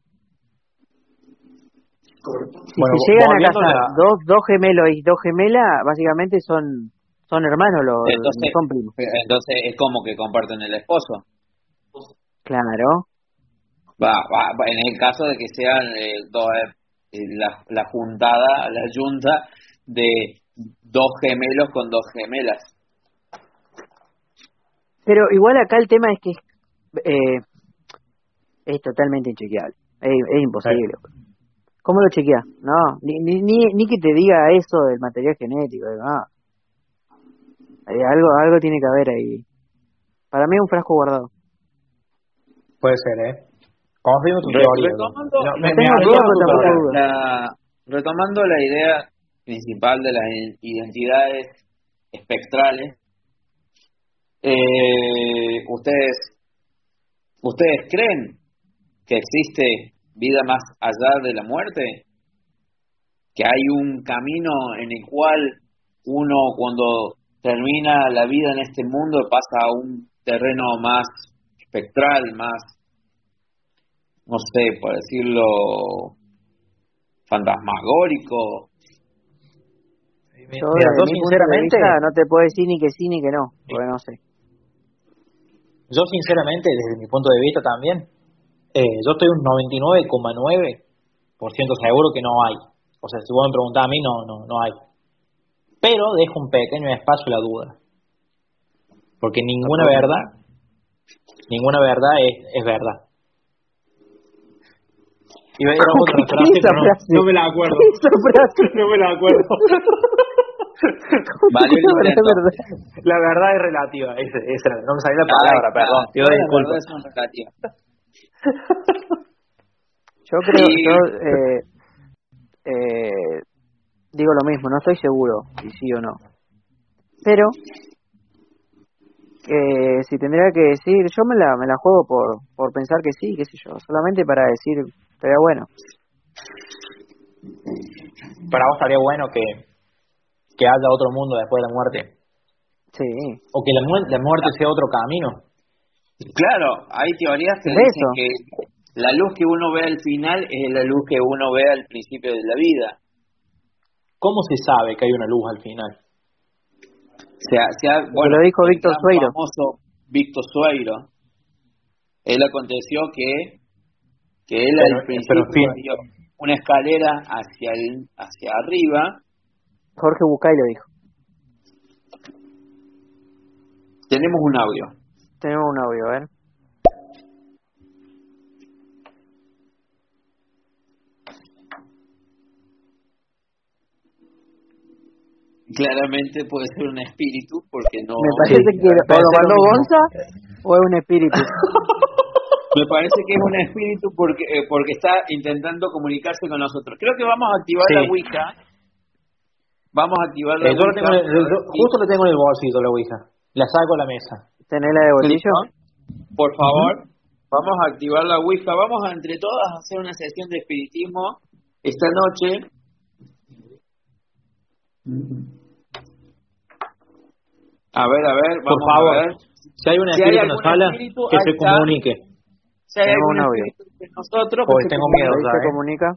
Si 2.22 2.80
bueno, 2.80 2.94
llegan 3.08 3.30
a 3.34 3.46
casa 3.50 3.66
dos, 3.98 4.14
dos 4.26 4.42
gemelos 4.46 4.88
y 4.94 5.02
dos 5.02 5.18
gemelas, 5.22 5.82
básicamente 5.84 6.38
son 6.40 6.92
son 7.26 7.44
hermanos 7.44 7.80
los 7.82 7.96
entonces, 8.06 8.52
son 8.52 8.68
primos. 8.68 8.94
Entonces 8.98 9.56
es 9.64 9.76
como 9.76 10.04
que 10.04 10.14
comparten 10.14 10.60
el 10.62 10.74
esposo. 10.74 11.24
Claro. 12.44 13.08
Va, 14.02 14.12
va, 14.28 14.52
en 14.66 14.92
el 14.92 14.98
caso 14.98 15.24
de 15.24 15.36
que 15.36 15.46
sean 15.54 15.96
eh, 15.96 16.28
dos, 16.30 16.46
eh, 17.12 17.18
la, 17.38 17.64
la 17.68 17.88
juntada, 17.88 18.68
la 18.70 18.82
junta 18.94 19.48
de 19.86 20.42
dos 20.54 21.10
gemelos 21.20 21.70
con 21.72 21.88
dos 21.88 22.04
gemelas. 22.12 22.60
Pero 25.04 25.24
igual 25.32 25.56
acá 25.56 25.78
el 25.78 25.88
tema 25.88 26.12
es 26.12 26.20
que 26.20 26.30
eh, 27.10 27.40
es 28.66 28.80
totalmente 28.82 29.30
inchequeable. 29.30 29.74
Es, 30.00 30.10
es 30.10 30.42
imposible. 30.42 30.94
¿Cómo 31.82 32.00
lo 32.00 32.08
chequeas? 32.10 32.44
No, 32.62 32.98
ni, 33.02 33.18
ni, 33.20 33.42
ni, 33.42 33.86
que 33.86 33.98
te 34.00 34.14
diga 34.14 34.50
eso 34.56 34.78
del 34.88 35.00
material 35.00 35.34
genético. 35.38 35.86
No. 35.98 36.14
algo, 37.86 38.28
algo 38.40 38.58
tiene 38.60 38.78
que 38.78 38.86
haber 38.86 39.10
ahí. 39.10 39.44
Para 40.30 40.46
mí 40.46 40.56
es 40.56 40.62
un 40.62 40.68
frasco 40.68 40.94
guardado. 40.94 41.28
Puede 42.80 42.94
ser, 42.96 43.26
¿eh? 43.26 43.34
Confirmo 44.00 44.40
tu 44.40 44.50
teoría. 44.50 44.90
Retomando, 44.90 45.36
no, 45.44 45.52
me, 45.60 45.74
me 45.74 45.84
la, 46.92 47.48
retomando 47.86 48.44
la 48.46 48.64
idea 48.64 49.08
principal 49.44 50.00
de 50.02 50.12
las 50.12 50.24
identidades 50.60 51.46
espectrales, 52.12 52.96
eh, 54.42 55.64
ustedes 55.68 56.32
ustedes 57.42 57.88
creen 57.90 58.38
que 59.06 59.16
existe 59.16 59.92
vida 60.14 60.40
más 60.46 60.62
allá 60.80 61.22
de 61.22 61.34
la 61.34 61.42
muerte, 61.42 61.82
que 63.34 63.44
hay 63.44 63.62
un 63.80 64.02
camino 64.02 64.50
en 64.78 64.90
el 64.92 65.06
cual 65.08 65.40
uno 66.04 66.36
cuando 66.56 67.16
termina 67.42 68.10
la 68.10 68.26
vida 68.26 68.52
en 68.52 68.60
este 68.60 68.82
mundo 68.84 69.28
pasa 69.30 69.66
a 69.66 69.72
un 69.72 70.08
terreno 70.24 70.78
más 70.80 71.06
espectral, 71.58 72.32
más 72.36 72.60
no 74.26 74.38
sé, 74.38 74.78
por 74.80 74.94
decirlo, 74.94 75.42
fantasmagórico. 77.26 78.70
Yo, 80.52 80.68
sinceramente, 81.06 81.76
no 82.00 82.10
te 82.14 82.22
puedo 82.28 82.44
decir 82.44 82.66
ni 82.66 82.78
que 82.78 82.90
sí 82.90 83.08
ni 83.08 83.20
que 83.20 83.30
no, 83.30 83.52
porque 83.66 83.86
no 83.88 83.98
sé. 83.98 84.12
Yo, 85.90 86.02
sinceramente, 86.06 86.68
desde 86.70 87.00
mi 87.00 87.06
punto 87.08 87.28
de 87.32 87.40
vista 87.40 87.60
también, 87.60 88.08
eh, 88.74 89.00
yo 89.04 89.12
estoy 89.12 89.28
un 89.28 89.44
99,9% 89.44 90.82
seguro 91.40 92.12
que 92.14 92.22
no 92.22 92.30
hay. 92.46 92.54
O 93.00 93.08
sea, 93.08 93.20
si 93.20 93.32
vos 93.34 93.48
me 93.48 93.52
preguntás 93.52 93.84
a 93.84 93.88
mí, 93.88 94.00
no, 94.00 94.24
no, 94.24 94.46
no 94.46 94.60
hay. 94.62 94.70
Pero 95.82 96.14
dejo 96.14 96.38
un 96.38 96.48
pequeño 96.50 96.88
espacio 96.94 97.26
a 97.26 97.30
la 97.34 97.40
duda. 97.42 97.74
Porque 99.18 99.42
ninguna 99.42 99.84
verdad, 99.86 100.38
ninguna 101.50 101.80
verdad 101.80 102.20
es, 102.22 102.46
es 102.54 102.64
verdad. 102.64 103.08
Y 105.58 105.66
a 105.68 105.74
otra 105.74 106.24
frase, 106.26 106.60
pero 106.64 106.80
no, 106.80 106.86
no, 106.86 107.22
me 107.22 107.32
la 107.32 107.44
acuerdo. 107.44 107.76
no 108.74 108.88
me 108.88 108.98
la 108.98 109.10
acuerdo. 109.12 109.48
vale, 111.52 111.76
la 113.04 113.18
verdad 113.18 113.54
es 113.54 113.62
relativa. 113.62 114.14
Es, 114.16 114.32
es, 114.32 114.62
no 114.86 114.94
me 114.94 115.00
salió 115.02 115.18
la 115.20 115.26
palabra, 115.28 115.68
Ay, 115.68 115.74
perdón. 115.76 116.06
Yo 116.14 116.24
disculpo. 116.24 116.72
Yo 120.24 120.38
creo, 120.46 120.66
yo 120.66 120.96
eh, 121.20 121.60
eh, 122.64 123.40
digo 124.12 124.32
lo 124.32 124.48
mismo, 124.48 124.70
no 124.70 124.78
estoy 124.78 124.96
seguro 124.96 125.42
si 125.60 125.70
sí 125.70 125.92
o 125.92 126.00
no. 126.00 126.14
Pero 127.22 127.48
eh, 129.48 130.02
si 130.08 130.16
tendría 130.18 130.50
que 130.54 130.72
decir, 130.72 131.04
yo 131.04 131.22
me 131.26 131.36
la, 131.36 131.56
me 131.56 131.66
la 131.66 131.76
juego 131.76 132.06
por, 132.06 132.38
por 132.56 132.72
pensar 132.72 132.98
que 133.02 133.12
sí, 133.12 133.34
qué 133.36 133.44
sé 133.44 133.58
yo, 133.64 133.76
solamente 133.86 134.24
para 134.24 134.42
decir, 134.46 134.78
estaría 135.12 135.36
bueno. 135.40 135.66
Para 138.50 138.64
vos 138.66 138.76
estaría 138.78 138.98
bueno 138.98 139.26
que, 139.32 139.42
que 140.56 140.66
haya 140.66 140.88
otro 140.94 141.10
mundo 141.12 141.36
después 141.36 141.60
de 141.60 141.66
la 141.68 141.74
muerte. 141.74 142.22
Sí. 142.92 143.08
O 143.52 143.62
que 143.64 143.72
la, 143.72 143.80
la 144.08 144.22
muerte 144.22 144.46
sea 144.58 144.68
otro 144.68 144.86
camino. 144.88 145.51
Claro, 146.30 146.86
hay 146.90 147.10
teorías 147.18 147.58
que 147.62 147.70
dicen 147.70 148.08
que 148.14 148.26
la 148.94 149.10
luz 149.12 149.32
que 149.34 149.44
uno 149.44 149.72
ve 149.72 149.82
al 149.82 149.98
final 150.00 150.44
es 150.44 150.72
la 150.72 150.84
luz 150.84 151.02
que 151.08 151.16
uno 151.18 151.52
ve 151.52 151.64
al 151.72 151.84
principio 151.88 152.30
de 152.30 152.42
la 152.44 152.54
vida. 152.56 152.98
¿Cómo 154.18 154.42
se 154.48 154.56
sabe 154.56 154.94
que 154.96 155.04
hay 155.04 155.12
una 155.12 155.26
luz 155.26 155.42
al 155.50 155.62
final? 155.62 155.90
Se 157.50 157.58
bueno, 158.12 158.36
lo 158.38 158.44
dijo 158.44 158.62
Víctor 158.68 158.94
Sueiro. 159.00 159.26
famoso 159.32 159.82
Víctor 160.08 160.44
Sueiro. 160.52 160.94
Él 162.24 162.38
aconteció 162.42 163.10
que, 163.12 163.58
que 164.46 164.62
él 164.62 164.78
al 164.78 165.04
principio 165.06 165.42
vio 165.74 165.94
una 166.38 166.54
escalera 166.54 167.22
hacia 167.26 167.72
el, 167.72 168.06
hacia 168.16 168.50
arriba. 168.62 169.18
Jorge 169.96 170.24
Bucay 170.24 170.52
lo 170.54 170.64
dijo. 170.68 170.84
Tenemos 174.08 174.40
un 174.40 174.56
audio. 174.56 175.01
Tenemos 175.42 175.66
un 175.66 175.78
audio, 175.82 176.06
a 176.06 176.10
ver. 176.20 176.24
claramente 185.72 186.44
puede 186.52 186.68
ser 186.76 186.84
un 186.84 187.00
espíritu 187.00 187.64
porque 187.72 188.04
no 188.04 188.12
me 188.12 188.32
parece 188.44 188.70
que 188.76 188.88
o 188.92 188.92
lo 188.92 189.30
mandó 189.32 189.56
Gonza 189.56 190.00
o 190.62 190.76
es 190.76 190.82
un 190.84 190.94
espíritu. 191.00 191.40
Me 192.76 192.84
parece 192.88 193.16
que 193.24 193.32
es 193.32 193.40
un 193.40 193.56
espíritu 193.56 194.12
porque 194.16 194.44
eh, 194.44 194.68
porque 194.68 194.92
está 194.92 195.24
intentando 195.28 195.88
comunicarse 195.88 196.44
con 196.48 196.60
nosotros. 196.60 196.96
Creo 197.00 197.16
que 197.16 197.24
vamos 197.24 197.48
a 197.48 197.60
activar 197.60 197.84
la 197.88 198.04
Ouija. 198.04 198.44
Vamos 199.92 200.16
a 200.20 200.28
activar 200.28 200.60
la 200.60 200.68
eh, 200.68 200.76
Ouija. 200.76 201.08
justo 201.72 201.96
lo 202.00 202.06
tengo 202.06 202.24
en 202.28 202.32
el 202.32 202.36
bolsillo 202.36 202.84
la 202.84 202.92
Ouija. 202.92 203.16
La 203.56 203.64
saco 203.64 203.96
a 203.96 203.98
la 204.04 204.06
mesa 204.06 204.52
¿tenés 204.72 204.88
la 204.88 205.04
de 205.04 205.12
bolsillo? 205.12 205.56
por 206.32 206.56
favor 206.56 207.04
vamos 207.52 207.76
a 207.84 207.92
activar 207.92 208.24
la 208.24 208.38
Ouija 208.40 208.72
vamos 208.72 209.04
a 209.04 209.12
entre 209.12 209.36
todas 209.36 209.68
hacer 209.76 210.00
una 210.00 210.14
sesión 210.16 210.48
de 210.48 210.64
espiritismo 210.64 211.36
esta 211.82 212.08
noche 212.08 212.72
a 217.94 218.08
ver, 218.08 218.24
a 218.24 218.34
ver, 218.34 218.64
vamos 218.64 218.78
Por 218.78 218.80
favor, 218.88 219.14
a 219.14 219.20
ver. 219.20 219.36
Si 219.76 219.90
hay 219.90 219.98
un 219.98 220.08
espíritu 220.08 220.42
en 220.42 220.48
la 220.48 220.56
sala, 220.62 220.90
que 220.96 221.38
se 221.44 221.56
comunique. 221.58 222.14
Si 222.86 223.00
hay 223.00 223.12
algún 223.12 223.36
espíritu 223.36 223.84
de 223.98 224.08
nosotros, 224.16 224.66
pues 224.66 224.86
tengo 224.88 225.06
miedo, 225.10 225.32
se 225.34 225.68
comunica. 225.68 226.16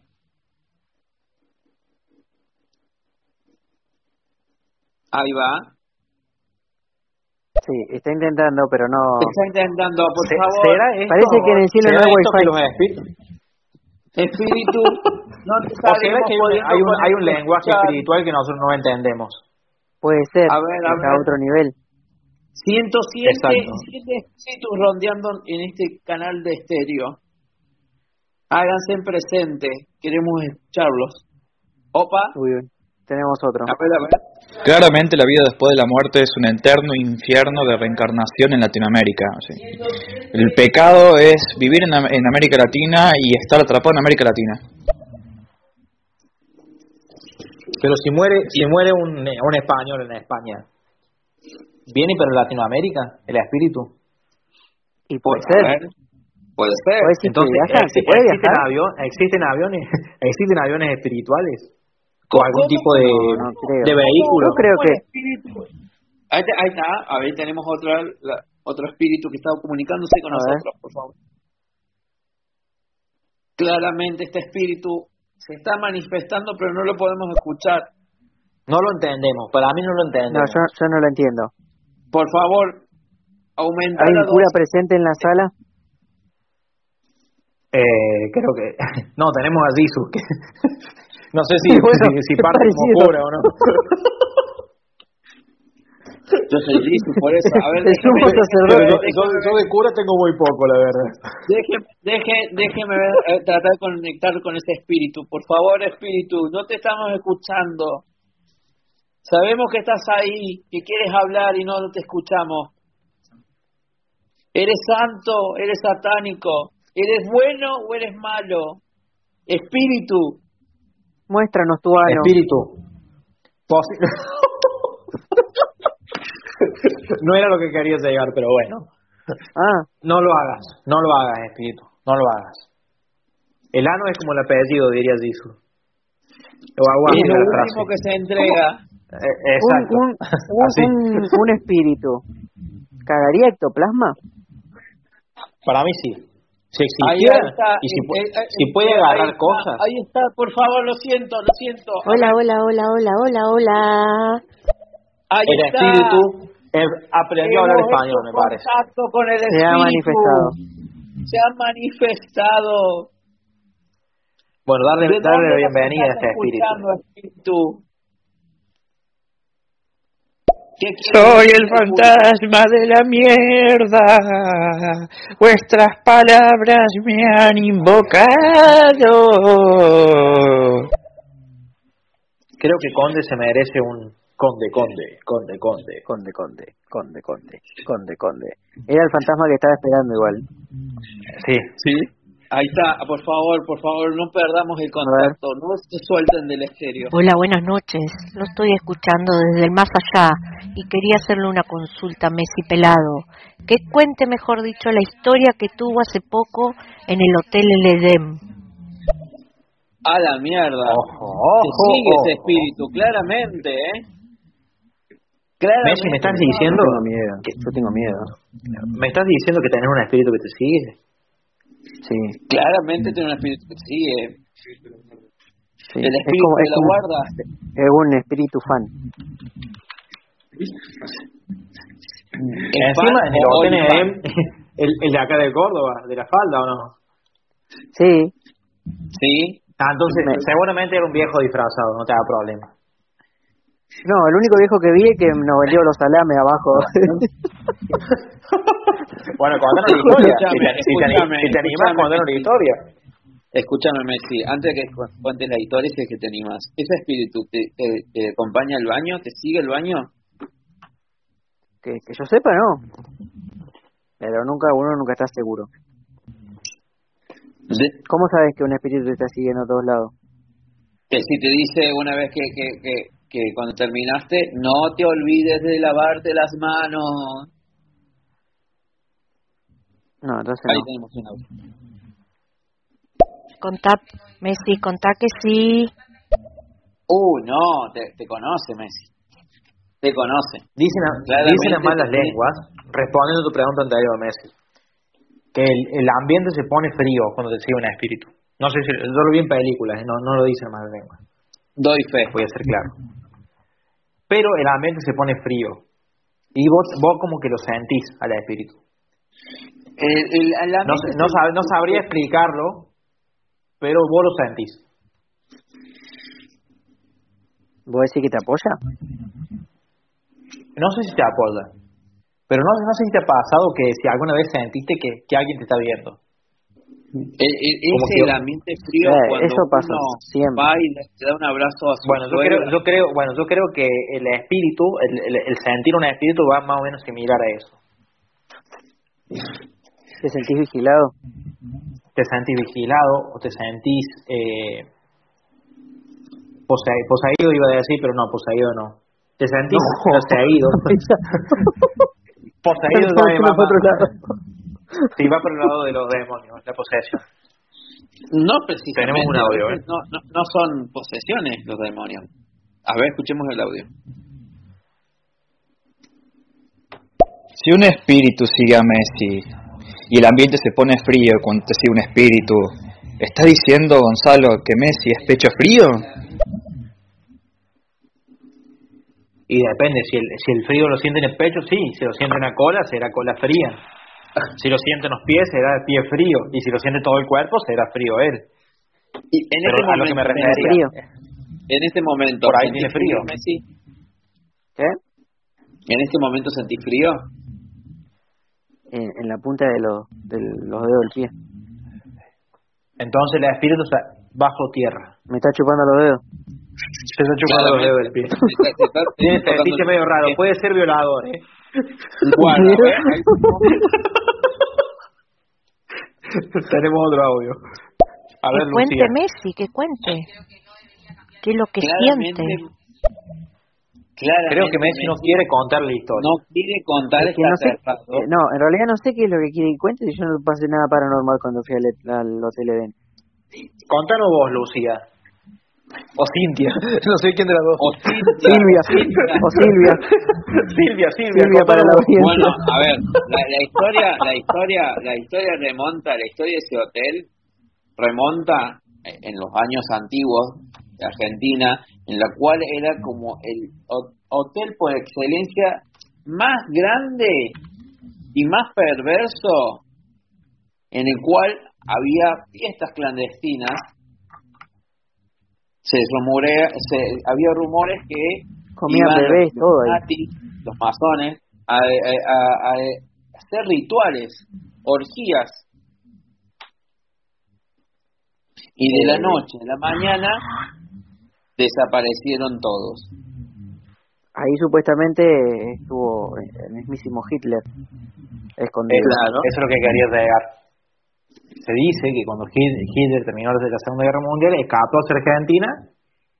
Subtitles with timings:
[5.12, 5.75] Ahí va.
[7.66, 9.18] Sí, está intentando, pero no.
[9.26, 10.66] Está intentando, por favor.
[10.70, 12.88] ¿será Parece que en el cielo no hay wifi.
[14.16, 14.82] Espíritu,
[15.44, 15.54] no
[16.70, 19.30] hay, un, hay un lenguaje espiritual que nosotros no entendemos.
[20.00, 21.74] Puede ser, a, ver, a, otro nivel.
[22.54, 27.18] 107 espíritus rondeando en este canal de estéreo.
[28.48, 29.68] Háganse presente,
[30.00, 31.26] queremos escucharlos.
[31.92, 32.32] Opa.
[32.36, 32.75] Muy bien.
[33.06, 33.66] Tenemos otro.
[34.66, 39.30] Claramente la vida después de la muerte es un eterno infierno de reencarnación en Latinoamérica.
[40.34, 44.54] El pecado es vivir en, América Latina y estar atrapado en América Latina.
[47.78, 50.66] Pero si muere, si muere un, un español en España,
[51.94, 54.02] ¿viene para Latinoamérica el espíritu?
[55.10, 55.94] Y puede ser.
[56.56, 57.06] Puede ser.
[57.22, 57.54] Entonces,
[57.86, 59.86] existen, aviones,
[60.22, 61.76] existen aviones espirituales
[62.32, 63.06] o algún tipo de,
[63.86, 64.48] de vehículo.
[64.50, 64.94] Yo creo que
[66.30, 67.92] ahí, está, a ver, tenemos otro
[68.66, 71.14] otro espíritu que está comunicándose con nosotros, por favor.
[73.56, 75.06] Claramente este espíritu
[75.38, 77.94] se está manifestando, pero no lo podemos escuchar.
[78.68, 80.50] No lo entendemos, para mí no lo entendemos.
[80.50, 81.54] No, yo, no lo entiendo.
[82.10, 82.90] Por favor,
[83.56, 84.02] aumenta.
[84.02, 85.46] ¿Hay un cura presente en la sala?
[87.72, 88.68] Eh, creo que
[89.16, 90.20] no tenemos a Jesús que
[91.36, 91.70] no sé si,
[92.28, 93.40] si, parte como cura o no.
[96.26, 97.54] Yo soy Jesús, por eso.
[97.54, 101.10] A ver, déjeme, yo, yo, de cura tengo muy poco, la verdad.
[101.46, 102.98] Déjeme, deje, déjeme
[103.30, 105.22] eh, tratar de conectar con ese espíritu.
[105.30, 108.10] Por favor, espíritu, no te estamos escuchando.
[109.22, 112.74] Sabemos que estás ahí, que quieres hablar y no te escuchamos.
[114.52, 115.58] ¿Eres santo?
[115.62, 116.72] ¿Eres satánico?
[116.96, 118.82] ¿Eres bueno o eres malo?
[119.46, 120.42] Espíritu.
[121.28, 122.22] Muéstranos tu ano.
[122.24, 122.78] Espíritu.
[127.22, 128.86] no era lo que querías llegar, pero bueno.
[129.28, 129.84] Ah.
[130.04, 132.70] No lo hagas, no lo hagas, espíritu, no lo hagas.
[133.74, 135.56] El ano es como el apellido, diría Jesús.
[136.62, 136.84] Y lo
[137.42, 138.86] último que se entrega.
[139.12, 139.96] Eh, exacto.
[139.98, 140.16] Un,
[140.54, 140.70] un,
[141.16, 142.22] un, un espíritu.
[143.06, 144.14] ¿Cagaría ectoplasma?
[145.66, 146.12] Para mí sí.
[146.76, 147.40] Si existiera
[147.80, 149.80] y si, eh, eh, si puede agarrar cosas.
[149.80, 151.92] Ahí está, por favor, lo siento, lo siento.
[152.04, 153.80] Hola, hola, hola, hola, hola, hola.
[155.32, 155.80] Ahí el está.
[155.80, 156.52] espíritu
[157.12, 158.66] aprendió a hablar español, me parece.
[159.12, 160.46] Con el Se ha manifestado.
[161.24, 162.76] Se ha manifestado.
[164.66, 166.66] Bueno, darle, darle la bienvenida a este espíritu.
[167.00, 167.85] espíritu?
[170.78, 174.04] Soy el fantasma de la mierda.
[175.40, 178.28] Vuestras palabras me han invocado.
[182.60, 186.04] Creo que Conde se merece un Conde, Conde, Conde, Conde.
[186.04, 188.50] Conde, Conde, Conde, Conde, Conde,
[188.86, 190.36] Era el fantasma que estaba esperando igual.
[191.48, 191.56] Sí.
[191.78, 191.96] Sí.
[192.52, 196.62] Ahí está, ah, por favor, por favor, no perdamos el contacto, no se suelten del
[196.62, 197.10] estéreo.
[197.12, 198.06] Hola, buenas noches.
[198.36, 200.30] Lo estoy escuchando desde el más allá
[200.76, 203.24] y quería hacerle una consulta a Messi Pelado.
[203.66, 206.76] Que cuente, mejor dicho, la historia que tuvo hace poco
[207.08, 208.26] en el Hotel El Edem.
[210.04, 210.86] A la mierda.
[210.94, 213.98] Ojo, ojo, sigue ese espíritu, claramente, ¿eh?
[215.58, 215.96] Claramente.
[215.96, 216.78] Messi, ¿me estás diciendo?
[216.78, 217.34] Yo tengo miedo.
[217.42, 218.22] Yo tengo miedo.
[219.00, 221.06] ¿Me estás diciendo que tenés un espíritu que te sigue?
[222.04, 222.18] Sí.
[222.52, 224.44] Claramente tiene un espíritu que sigue.
[224.54, 226.04] Sí.
[226.04, 227.20] El espíritu de la guarda.
[227.74, 228.84] Es un espíritu fan.
[232.36, 233.42] Encima en el
[234.78, 236.96] el, el de acá de Córdoba, de la falda o no?
[237.94, 238.34] Sí.
[239.20, 239.62] Sí.
[239.80, 242.76] Ah, entonces seguramente era un viejo disfrazado, no te da problema.
[244.04, 246.76] No, el único viejo que vi es que nos vendió los salames abajo.
[249.40, 250.36] bueno, contanos la historia.
[250.84, 251.08] Si te,
[251.60, 252.92] animas, contanos la historia.
[253.56, 256.60] Escúchame, Messi, antes de que cuentes la historia, si es que te animas.
[256.76, 257.72] ¿Ese espíritu te,
[258.12, 259.24] te, acompaña al baño?
[259.24, 260.12] ¿Te sigue el baño?
[261.86, 262.82] Que, que yo sepa, no.
[264.18, 265.70] Pero nunca uno nunca está seguro.
[268.10, 270.10] ¿Cómo sabes que un espíritu te está siguiendo a todos lados?
[271.10, 275.62] Que si te dice una vez que, que, que que cuando terminaste no te olvides
[275.62, 277.52] de lavarte las manos.
[280.22, 280.86] No, entonces Ahí no.
[280.86, 281.48] tenemos un audio.
[283.60, 284.02] Contá,
[284.42, 285.86] Messi, contá que sí.
[287.08, 289.15] Uh, no, te, te conoce Messi.
[290.06, 290.62] Te conoce.
[290.78, 292.54] Dicen, dicen las malas lenguas,
[292.94, 294.54] respondiendo a tu pregunta anterior, Messi,
[295.50, 298.30] que el, el ambiente se pone frío cuando te sigue un espíritu.
[298.62, 301.26] No sé si, yo lo vi en películas, no, no lo dicen malas lenguas.
[301.74, 302.22] Doy fe.
[302.32, 302.90] Voy a ser claro.
[304.30, 305.90] Pero el ambiente se pone frío.
[306.54, 308.78] Y vos, vos como que lo sentís al espíritu.
[309.98, 312.94] El, el, no, no, sabría explicarlo,
[313.80, 314.72] pero vos lo sentís.
[317.86, 319.66] ¿Vos decís que te apoya?
[320.76, 321.72] No sé si te apoya,
[322.48, 325.36] pero no, no sé si te ha pasado que si alguna vez sentiste que, que
[325.36, 326.20] alguien te está viendo.
[327.16, 330.60] E, e, ese el ambiente frío Eh, cuando eso pasa uno siempre.
[330.60, 330.86] va y
[331.16, 333.88] te da un abrazo a su Bueno, yo creo, yo creo, bueno, yo creo que
[333.88, 337.74] el espíritu, el, el, el sentir un espíritu va más o menos similar a eso.
[339.32, 341.16] ¿Te sentís vigilado?
[342.16, 344.84] Te sentís vigilado o te sentís eh,
[346.68, 349.05] posee- poseído, iba a decir, pero no, poseído no.
[349.38, 350.68] Te sentís poseído.
[352.64, 354.06] poseído más- lado.
[355.18, 357.22] Sí, va por el lado de los demonios, la posesión.
[358.32, 359.12] No precisamente.
[359.12, 359.84] Tenemos un audio, ¿eh?
[359.88, 362.24] no, no, no son posesiones los demonios.
[362.86, 363.84] A ver, escuchemos el audio.
[367.56, 369.40] Si un espíritu sigue a Messi
[370.10, 372.56] y el ambiente se pone frío cuando te sigue un espíritu,
[373.20, 375.86] ¿está diciendo Gonzalo que Messi es pecho frío?
[379.48, 381.78] Y depende, si el, si el frío lo siente en el pecho, sí.
[381.98, 383.70] Si lo siente en la cola, será cola fría.
[384.60, 386.40] Si lo siente en los pies, será el pie frío.
[386.52, 388.36] Y si lo siente todo el cuerpo, será frío él.
[389.32, 390.60] Y en Pero este a lo que me momento, refería.
[390.60, 390.88] frío.
[391.72, 393.18] En este momento, Por ahí ¿sentís tiene frío.
[393.32, 393.56] Messi?
[394.76, 394.90] ¿Qué?
[395.88, 397.10] ¿En este momento sentís frío?
[398.92, 401.28] En, en la punta de los, de los dedos del pie.
[403.00, 403.98] Entonces el espíritu está
[404.36, 405.16] bajo tierra.
[405.32, 406.22] Me está chupando los dedos.
[406.76, 408.24] Se está chupando los dedos del pie.
[409.18, 410.28] Tiene tocando fetiche el- medio raro.
[410.36, 411.40] Puede ser violador, ¿eh?
[412.38, 413.24] Bueno, ahí-
[416.72, 417.52] Tenemos otro audio.
[418.42, 419.08] A ver, que cuente Lucía.
[419.14, 420.14] Messi, que cuente.
[421.42, 422.74] ¿Qué es lo que claramente, siente?
[424.18, 426.24] claramente Creo que Messi no quiere contar la historia.
[426.26, 429.24] no quiere contar Es que esta no sé, eh, no, en realidad no sé qué
[429.26, 430.06] es lo que quiere que cuente.
[430.12, 431.86] Yo no pasé nada paranormal cuando fui al,
[432.16, 432.92] al Hotel Eden.
[433.88, 434.96] Contanos vos, Lucía.
[436.18, 436.72] O Cintia.
[437.10, 437.78] No sé quién de las dos.
[437.80, 439.24] O Cintia, Silvia, Cintia.
[439.38, 439.94] o Silvia.
[440.74, 441.44] Silvia, Silvia.
[441.46, 442.26] Silvia para la audiencia.
[442.26, 442.96] Bueno, a ver,
[443.30, 447.14] la, la historia, la historia, la historia remonta, la historia de ese hotel
[447.98, 450.46] remonta en los años antiguos
[450.98, 455.84] de Argentina, en la cual era como el ho- hotel por excelencia
[456.26, 457.30] más grande
[458.34, 459.86] y más perverso,
[460.92, 461.52] en el cual
[461.86, 463.78] había fiestas clandestinas.
[465.86, 466.98] Se rumorea, se,
[467.30, 469.86] había rumores que Comían bebés, los todo
[470.66, 472.74] los masones, a, a- a- a
[473.38, 474.34] hacer rituales,
[474.84, 475.52] orgías.
[478.76, 480.28] Y de la noche a la mañana
[481.58, 483.10] desaparecieron todos.
[484.34, 485.24] Ahí supuestamente
[485.80, 487.62] estuvo el mismísimo Hitler
[488.58, 489.00] escondido.
[489.00, 490.44] Eso, eso es lo que quería llegar.
[491.66, 495.68] Se dice que cuando Hit- Hitler terminó la Segunda Guerra Mundial, escapó hacia Argentina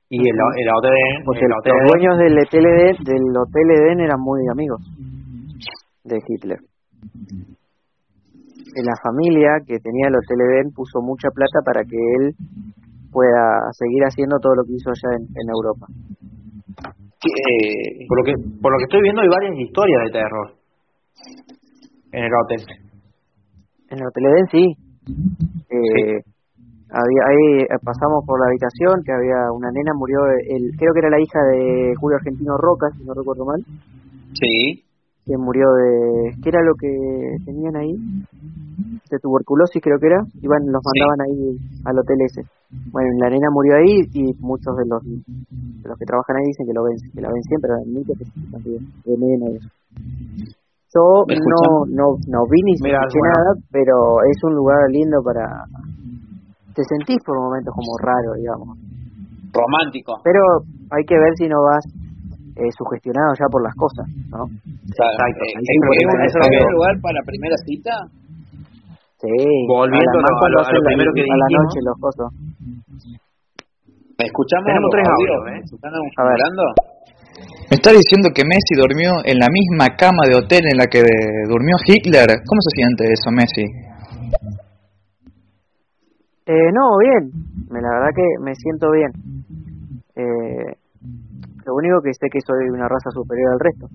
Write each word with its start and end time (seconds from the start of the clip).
y 0.08 0.22
el, 0.22 0.38
el 0.38 0.68
hotel, 0.70 0.94
Porque 1.26 1.44
el 1.44 1.50
los 1.50 1.90
dueños 1.90 2.14
del 2.22 2.38
Hotel 2.38 2.64
Eden, 2.64 2.94
del 3.02 3.26
Hotel 3.34 3.66
Eden 3.74 4.00
eran 4.06 4.20
muy 4.22 4.38
amigos 4.52 4.80
de 6.06 6.16
Hitler. 6.22 6.60
La 8.76 8.94
familia 9.02 9.58
que 9.66 9.78
tenía 9.82 10.06
el 10.08 10.14
Hotel 10.14 10.38
Eden 10.46 10.70
puso 10.70 11.00
mucha 11.02 11.28
plata 11.34 11.58
para 11.64 11.82
que 11.82 11.96
él 11.98 12.34
pueda 13.10 13.66
seguir 13.72 14.04
haciendo 14.04 14.36
todo 14.38 14.54
lo 14.54 14.62
que 14.62 14.74
hizo 14.78 14.90
allá 14.90 15.10
en, 15.18 15.24
en 15.26 15.46
Europa. 15.50 15.86
Eh, 17.26 18.06
por 18.06 18.18
lo 18.18 18.24
que 18.24 18.34
por 18.62 18.70
lo 18.70 18.78
que 18.78 18.84
estoy 18.84 19.02
viendo 19.02 19.22
hay 19.22 19.28
varias 19.28 19.58
historias 19.58 20.00
de 20.04 20.10
terror 20.12 20.46
en 22.12 22.24
el 22.24 22.30
hotel. 22.32 22.60
En 23.90 23.98
el 23.98 24.06
Hotel 24.06 24.24
Eden 24.26 24.46
sí. 24.52 24.85
Eh, 25.06 26.22
había 26.90 27.22
ahí 27.26 27.62
eh, 27.62 27.78
pasamos 27.82 28.24
por 28.26 28.40
la 28.40 28.46
habitación 28.46 29.02
que 29.04 29.12
había 29.12 29.50
una 29.52 29.70
nena 29.70 29.92
murió 29.94 30.18
el 30.26 30.70
creo 30.76 30.92
que 30.92 31.00
era 31.00 31.10
la 31.10 31.20
hija 31.20 31.40
de 31.50 31.94
Julio 31.98 32.16
Argentino 32.16 32.56
Roca 32.56 32.90
si 32.96 33.04
no 33.04 33.14
recuerdo 33.14 33.44
mal. 33.44 33.62
Sí, 34.34 34.82
que 35.24 35.36
murió 35.36 35.66
de 35.74 36.36
qué 36.42 36.48
era 36.50 36.62
lo 36.62 36.74
que 36.74 36.90
tenían 37.44 37.76
ahí 37.76 37.94
de 39.10 39.18
tuberculosis 39.18 39.82
creo 39.82 39.98
que 39.98 40.06
era. 40.06 40.22
Iban 40.42 40.62
los 40.70 40.82
mandaban 40.82 41.20
ahí 41.26 41.58
al 41.84 41.98
hotel 41.98 42.18
ese. 42.22 42.42
Bueno 42.92 43.08
la 43.18 43.30
nena 43.30 43.50
murió 43.50 43.76
ahí 43.76 44.06
y 44.14 44.34
muchos 44.38 44.76
de 44.76 44.86
los 44.86 45.02
de 45.02 45.88
los 45.88 45.98
que 45.98 46.06
trabajan 46.06 46.36
ahí 46.36 46.46
dicen 46.46 46.66
que 46.66 46.74
lo 46.74 46.84
ven 46.84 46.96
que 47.14 47.20
la 47.20 47.30
ven 47.30 47.42
siempre 47.42 47.70
de, 48.62 48.78
de 49.04 49.18
nena 49.18 49.50
y 49.50 49.56
eso. 49.56 49.68
Yo 50.96 51.28
¿Me 51.28 51.36
no 51.36 51.60
no 51.92 52.06
no 52.26 52.40
vi 52.48 52.60
ni 52.64 52.72
Mira, 52.80 53.00
nada 53.04 53.52
pero 53.70 54.24
es 54.24 54.38
un 54.48 54.54
lugar 54.56 54.80
lindo 54.88 55.20
para 55.22 55.44
te 56.72 56.82
sentís 56.88 57.20
por 57.24 57.36
momentos 57.36 57.74
como 57.76 57.92
raro 58.00 58.32
digamos 58.40 58.76
romántico. 59.52 60.16
pero 60.24 60.40
hay 60.90 61.04
que 61.04 61.16
ver 61.20 61.32
si 61.36 61.48
no 61.48 61.60
vas 61.62 61.84
eh, 62.56 62.72
sugestionado 62.72 63.36
ya 63.36 63.46
por 63.52 63.60
las 63.62 63.74
cosas 63.76 64.08
no 64.32 64.44
O 64.48 64.92
sea, 64.96 65.08
Exacto. 65.12 65.44
eh, 65.44 65.60
¿Es, 65.60 65.66
sí, 65.66 65.76
es 65.76 66.32
un- 66.32 66.56
buen 66.56 66.72
lugar 66.72 66.94
para 67.04 67.18
primera 67.26 67.56
cita? 67.68 67.92
Sí, 69.20 69.32
Volviendo 69.68 70.16
a 70.16 70.22
lo- 70.22 70.38
cuando 70.40 70.46
a 70.46 70.48
lo- 70.48 70.60
a 70.60 70.72
lo 70.72 70.76
hacen 70.76 70.80
la- 70.80 71.34
a 71.34 71.36
la 71.36 71.48
noche 71.56 71.78
los 71.82 71.96
cosos. 72.00 72.28
Escuchamos 74.16 74.66
Tenemos 74.66 74.90
tres 74.92 75.06
audios, 75.08 75.40
¿eh? 75.52 75.60
¿Se 75.68 75.74
están 75.76 75.92
A 75.92 76.00
ver. 76.00 76.36
acumulando? 76.36 76.62
¿Me 77.70 77.74
está 77.74 77.90
diciendo 77.90 78.30
que 78.34 78.44
Messi 78.44 78.74
durmió 78.78 79.10
en 79.24 79.38
la 79.38 79.48
misma 79.50 79.96
cama 79.96 80.22
de 80.30 80.36
hotel 80.38 80.62
en 80.70 80.78
la 80.78 80.86
que 80.86 81.02
durmió 81.48 81.74
Hitler? 81.84 82.26
¿Cómo 82.46 82.60
se 82.62 82.70
siente 82.78 83.12
eso, 83.12 83.30
Messi? 83.34 83.64
Eh, 86.46 86.70
no, 86.72 86.96
bien, 87.02 87.30
la 87.70 87.90
verdad 87.90 88.14
que 88.14 88.22
me 88.40 88.54
siento 88.54 88.90
bien. 88.92 89.10
Eh, 90.14 90.78
lo 91.66 91.74
único 91.74 92.00
que 92.02 92.14
sé 92.14 92.28
que 92.30 92.38
soy 92.40 92.70
una 92.70 92.86
raza 92.86 93.10
superior 93.10 93.52
al 93.54 93.60
resto. 93.60 93.88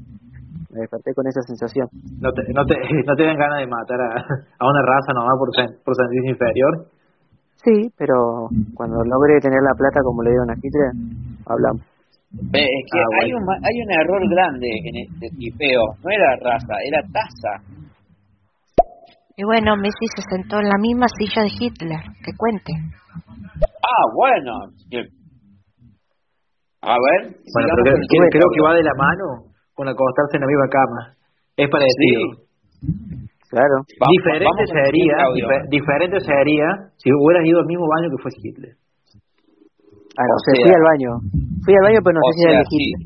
Me 0.72 0.82
desperté 0.82 1.14
con 1.14 1.28
esa 1.28 1.42
sensación. 1.44 1.88
No 2.20 2.32
te, 2.34 2.44
no 2.54 2.66
te, 2.66 2.76
no 3.08 3.16
te 3.16 3.24
dan 3.24 3.38
ganas 3.38 3.60
de 3.60 3.68
matar 3.68 4.00
a, 4.02 4.12
a 4.60 4.70
una 4.70 4.82
raza 4.84 5.14
nomás 5.16 5.36
por, 5.40 5.50
sen- 5.56 5.78
por 5.84 5.96
sentirse 5.96 6.30
inferior. 6.30 6.88
Sí, 7.64 7.92
pero 7.98 8.50
cuando 8.74 8.98
logre 9.06 9.40
tener 9.40 9.62
la 9.64 9.76
plata 9.78 10.02
como 10.04 10.24
le 10.24 10.32
dieron 10.32 10.50
a 10.52 10.56
Hitler, 10.56 10.92
hablamos. 11.46 11.82
Ve, 12.34 12.64
Es 12.64 12.86
que 12.92 13.00
Ah, 13.00 13.06
hay, 13.22 13.32
bueno. 13.32 13.38
un, 13.40 13.46
ma- 13.46 13.62
hay 13.68 13.76
un 13.84 13.92
error 13.92 14.22
grande 14.30 14.70
en 14.88 14.96
este 15.04 15.28
tipeo. 15.38 15.84
No 16.04 16.10
era 16.10 16.36
raza, 16.40 16.74
era 16.88 17.00
taza. 17.12 17.54
Y 19.36 19.44
bueno, 19.44 19.76
Messi 19.76 20.06
se 20.16 20.22
sentó 20.30 20.60
en 20.60 20.70
la 20.70 20.78
misma 20.80 21.08
silla 21.18 21.44
de 21.44 21.52
Hitler. 21.52 22.00
Que 22.24 22.32
cuente. 22.38 22.72
Ah, 23.84 24.06
bueno. 24.16 24.52
A 26.82 26.96
ver. 26.98 27.20
Bueno, 27.54 27.70
pero 27.84 27.96
creo, 28.10 28.30
creo, 28.32 28.48
que 28.54 28.62
va 28.64 28.74
de 28.76 28.84
la 28.84 28.94
mano 28.98 29.52
con 29.74 29.88
acostarse 29.88 30.38
en 30.38 30.42
la 30.42 30.48
misma 30.48 30.68
cama. 30.70 31.02
Es 31.58 31.70
parecido. 31.70 32.48
Claro. 33.50 33.76
diferente 34.10 34.64
sería, 34.72 35.16
diferente 35.70 36.20
sería 36.22 36.68
si 36.96 37.12
hubieras 37.12 37.46
ido 37.46 37.60
al 37.60 37.66
mismo 37.68 37.86
baño 37.88 38.10
que 38.10 38.22
fue 38.24 38.32
Hitler. 38.42 38.76
Ah, 40.18 40.28
no 40.28 40.38
sé, 40.44 40.52
fui 40.60 40.74
al 40.74 40.86
baño. 40.92 41.12
Fui 41.64 41.74
al 41.76 41.86
baño, 41.88 42.00
pero 42.04 42.16
no 42.20 42.24
sé 42.28 42.34
si 42.36 42.44
era 42.44 42.60
de 42.60 42.68
Hitler. 42.68 43.02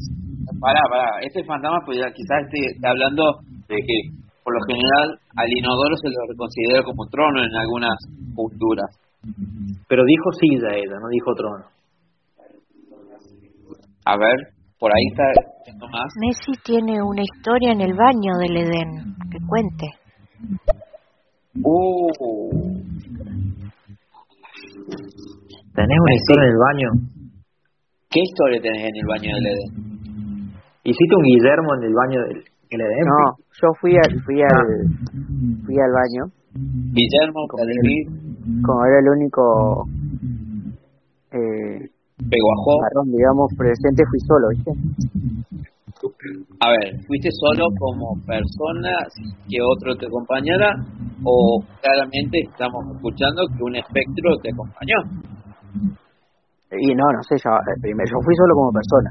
Pará, 0.60 0.82
pará. 0.90 1.10
Este 1.22 1.44
fantasma, 1.44 1.80
pues 1.86 1.98
ya 1.98 2.10
quizás 2.10 2.46
esté 2.50 2.88
hablando 2.88 3.42
de 3.68 3.78
que, 3.78 3.98
por 4.44 4.54
lo 4.54 4.62
general, 4.66 5.20
al 5.38 5.50
inodoro 5.52 5.96
se 5.98 6.10
lo 6.10 6.34
considera 6.38 6.84
como 6.84 7.06
trono 7.08 7.44
en 7.44 7.54
algunas 7.56 7.98
culturas. 8.34 8.90
Pero 9.88 10.04
dijo 10.06 10.32
silla 10.40 10.74
ella, 10.74 10.98
no 11.02 11.10
dijo 11.10 11.34
trono. 11.36 11.66
A 14.06 14.18
ver, 14.18 14.38
por 14.80 14.92
ahí 14.92 15.06
está 15.10 15.24
más. 15.92 16.10
Messi 16.20 16.54
tiene 16.64 17.02
una 17.02 17.22
historia 17.22 17.72
en 17.72 17.82
el 17.82 17.94
baño 17.94 18.38
del 18.40 18.58
Edén. 18.58 19.16
Que 19.32 19.40
cuente. 19.48 19.88
Uh. 21.64 22.95
¿Tenés 25.76 26.00
una 26.00 26.16
historia 26.16 26.44
en 26.44 26.52
el 26.56 26.62
baño? 26.64 26.88
¿Qué 28.10 28.20
historia 28.24 28.62
tenés 28.64 28.84
en 28.88 28.96
el 28.96 29.08
baño 29.12 29.30
del 29.36 29.48
Edén? 29.52 29.72
¿Hiciste 30.88 31.16
un 31.20 31.24
Guillermo 31.24 31.70
en 31.76 31.84
el 31.84 31.94
baño 31.94 32.20
del, 32.32 32.40
Edén? 32.80 33.04
No, 33.04 33.36
yo 33.60 33.68
fui 33.82 33.92
al, 33.92 34.12
fui 34.24 34.40
al, 34.40 34.70
fui 35.66 35.76
al 35.76 35.92
baño. 35.92 36.32
Guillermo, 36.56 37.44
como 37.52 38.86
era 38.88 39.00
el 39.04 39.10
único 39.20 39.84
eh, 41.36 41.92
Peguajó. 42.24 42.80
digamos, 43.12 43.52
presente, 43.58 44.04
fui 44.08 44.20
solo, 44.24 44.48
¿viste? 44.56 44.72
A 46.62 46.70
ver, 46.72 47.04
¿fuiste 47.06 47.30
solo 47.32 47.68
como 47.78 48.16
persona 48.26 48.92
que 49.50 49.58
otro 49.60 49.96
te 49.98 50.06
acompañara 50.06 50.72
o 51.24 51.60
claramente 51.82 52.40
estamos 52.48 52.86
escuchando 52.96 53.44
que 53.58 53.64
un 53.64 53.76
espectro 53.76 54.38
te 54.42 54.52
acompañó? 54.54 55.35
Y 56.72 56.96
no, 56.96 57.06
no 57.14 57.22
sé, 57.24 57.36
yo, 57.38 57.52
eh, 57.52 57.80
primero, 57.82 58.10
yo 58.10 58.18
fui 58.24 58.36
solo 58.36 58.54
como 58.56 58.72
persona. 58.74 59.10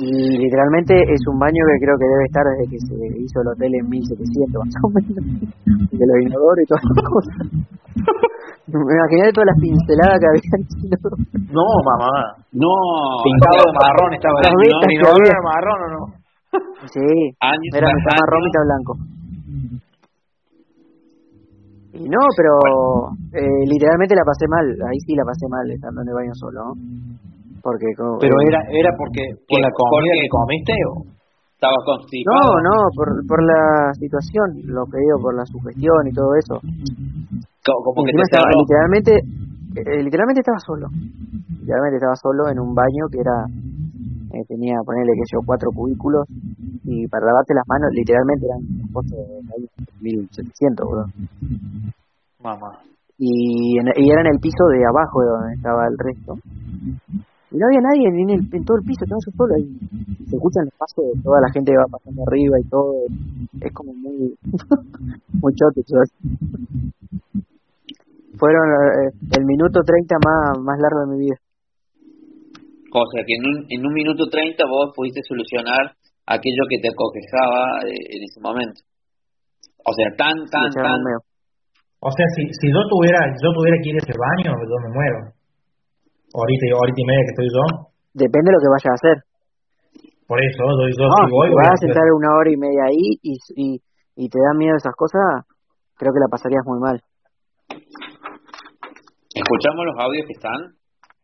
Y 0.00 0.38
literalmente 0.38 0.96
es 0.96 1.20
un 1.28 1.38
baño 1.38 1.60
que 1.60 1.84
creo 1.84 1.96
que 1.98 2.08
debe 2.08 2.24
estar 2.24 2.44
desde 2.56 2.70
que 2.72 2.78
se 2.80 2.94
hizo 3.20 3.40
el 3.42 3.48
hotel 3.52 3.74
en 3.74 3.88
1700, 3.88 4.64
más 4.64 4.76
o 4.80 4.88
menos. 4.96 5.24
De 5.92 6.04
los 6.08 6.18
inodoro 6.24 6.60
y 6.62 6.66
todas 6.66 6.84
las 6.88 7.04
cosas. 7.04 7.36
Me 8.70 8.80
imaginé 8.80 9.32
todas 9.34 9.50
las 9.50 9.58
pinceladas 9.60 10.16
que 10.20 10.28
había 10.30 10.46
en 10.56 10.64
No, 11.50 11.66
mamá. 11.84 12.38
No. 12.54 12.70
Pintado 13.26 13.66
de 13.66 13.72
marrón 13.76 14.14
estaba 14.14 14.40
Las 14.40 14.54
¿No 14.54 15.10
era 15.26 15.42
marrón 15.42 15.78
o 15.82 15.88
no? 15.90 16.02
Sí, 16.86 17.06
era 17.74 17.88
marrón 17.90 18.40
mitad 18.46 18.62
blanco. 18.64 19.19
Y 22.00 22.08
no, 22.08 22.22
pero 22.32 23.12
eh, 23.36 23.62
literalmente 23.68 24.16
la 24.16 24.24
pasé 24.24 24.48
mal. 24.48 24.64
Ahí 24.88 24.98
sí 25.04 25.12
la 25.12 25.24
pasé 25.28 25.44
mal 25.52 25.68
estando 25.68 26.00
en 26.00 26.08
el 26.08 26.14
baño 26.16 26.32
solo. 26.32 26.72
Porque, 27.60 27.92
pero 27.92 28.40
eh, 28.40 28.48
era 28.48 28.60
era 28.72 28.90
porque 28.96 29.20
por 29.44 29.60
la 29.60 29.68
comida 29.76 30.16
que 30.16 30.28
comiste 30.32 30.72
o 30.88 31.04
estaba 31.60 31.76
constipado. 31.84 32.56
No, 32.56 32.72
no, 32.72 32.76
por, 32.96 33.08
por 33.28 33.44
la 33.44 33.92
situación, 34.00 34.64
lo 34.64 34.88
que 34.88 34.96
digo, 34.96 35.20
por 35.20 35.36
la 35.36 35.44
sugestión 35.44 36.08
y 36.08 36.12
todo 36.16 36.32
eso. 36.40 36.56
Como, 36.56 38.00
que 38.00 38.16
estaba, 38.16 38.48
literalmente, 38.48 39.12
eh, 39.76 40.00
literalmente 40.00 40.40
estaba 40.40 40.56
solo. 40.64 40.88
Literalmente 41.60 42.00
estaba 42.00 42.16
solo 42.16 42.48
en 42.48 42.58
un 42.64 42.72
baño 42.72 43.12
que 43.12 43.20
era, 43.20 43.44
eh, 44.32 44.44
tenía, 44.46 44.76
ponerle 44.84 45.12
que 45.14 45.26
yo, 45.32 45.40
cuatro 45.44 45.70
cubículos 45.74 46.26
y 46.84 47.06
para 47.08 47.26
lavarte 47.26 47.54
las 47.54 47.66
manos, 47.66 47.90
literalmente 47.92 48.46
eran 48.46 48.92
cosas 48.92 49.18
de 49.18 49.68
1700, 50.00 50.86
bro. 50.88 51.04
Mamá. 52.42 52.78
Y, 53.18 53.76
y 53.76 54.10
era 54.10 54.20
en 54.22 54.32
el 54.32 54.40
piso 54.40 54.64
de 54.72 54.86
abajo 54.86 55.20
de 55.20 55.28
donde 55.28 55.54
estaba 55.54 55.86
el 55.86 55.98
resto. 55.98 56.34
Y 57.50 57.58
no 57.58 57.66
había 57.66 57.80
nadie 57.82 58.08
en, 58.08 58.30
el, 58.30 58.48
en 58.52 58.64
todo 58.64 58.78
el 58.78 58.84
piso, 58.84 59.04
estaba 59.04 59.18
yo 59.26 59.32
solo 59.36 59.54
ahí. 59.54 59.66
Se 60.30 60.36
escuchan 60.36 60.64
los 60.66 60.74
pasos 60.78 61.04
de 61.12 61.22
toda 61.22 61.40
la 61.40 61.50
gente 61.52 61.72
que 61.72 61.78
va 61.78 61.90
pasando 61.90 62.22
arriba 62.22 62.56
y 62.60 62.68
todo. 62.70 62.94
Es 63.60 63.72
como 63.74 63.92
muy, 63.92 64.38
muy 65.42 65.52
chote, 65.54 65.82
fueron 68.40 68.64
eh, 68.72 69.12
el 69.36 69.44
minuto 69.44 69.82
30 69.84 70.16
más, 70.24 70.58
más 70.64 70.78
largo 70.80 71.00
de 71.04 71.12
mi 71.12 71.24
vida. 71.26 71.36
O 72.92 73.06
sea 73.06 73.22
que 73.22 73.34
en 73.38 73.42
un, 73.46 73.56
en 73.70 73.80
un 73.86 73.92
minuto 73.94 74.26
30 74.26 74.58
vos 74.66 74.90
pudiste 74.94 75.20
solucionar 75.22 75.94
aquello 76.26 76.64
que 76.68 76.78
te 76.82 76.90
acogejaba 76.90 77.86
eh, 77.86 78.18
en 78.18 78.20
ese 78.26 78.40
momento. 78.42 78.82
O 79.86 79.92
sea, 79.94 80.10
tan, 80.18 80.34
tan, 80.50 80.70
tan... 80.74 80.98
O 82.00 82.10
sea, 82.10 82.26
si, 82.34 82.42
si 82.50 82.66
yo 82.72 82.80
tuviera 82.88 83.20
yo 83.38 83.52
tuviera 83.52 83.76
que 83.82 83.90
ir 83.90 83.96
a 83.96 84.02
ese 84.02 84.16
baño, 84.16 84.50
yo 84.56 84.76
me 84.82 84.90
muero. 84.90 85.18
Ahorita, 86.34 86.64
ahorita 86.70 86.98
y 86.98 87.06
media 87.06 87.24
que 87.26 87.34
estoy 87.34 87.48
yo. 87.50 87.64
Depende 88.14 88.50
de 88.50 88.54
lo 88.56 88.62
que 88.62 88.72
vayas 88.74 88.90
a 88.90 88.98
hacer. 88.98 89.16
Por 90.26 90.38
eso, 90.38 90.62
yo, 90.62 90.86
yo 90.94 91.06
no, 91.10 91.26
si 91.26 91.30
voy... 91.30 91.48
Si 91.50 91.54
vas 91.54 91.74
a 91.74 91.82
sentar 91.82 92.06
una 92.14 92.30
hora 92.38 92.50
y 92.50 92.56
media 92.56 92.82
ahí 92.86 93.06
y, 93.22 93.34
y, 93.58 93.66
y 94.14 94.28
te 94.30 94.38
dan 94.38 94.56
miedo 94.58 94.76
esas 94.78 94.94
cosas, 94.94 95.46
creo 95.98 96.12
que 96.14 96.22
la 96.22 96.30
pasarías 96.30 96.62
muy 96.66 96.78
mal. 96.78 97.02
¿Escuchamos 99.34 99.82
los 99.86 99.98
audios 99.98 100.26
que 100.26 100.34
están? 100.34 100.79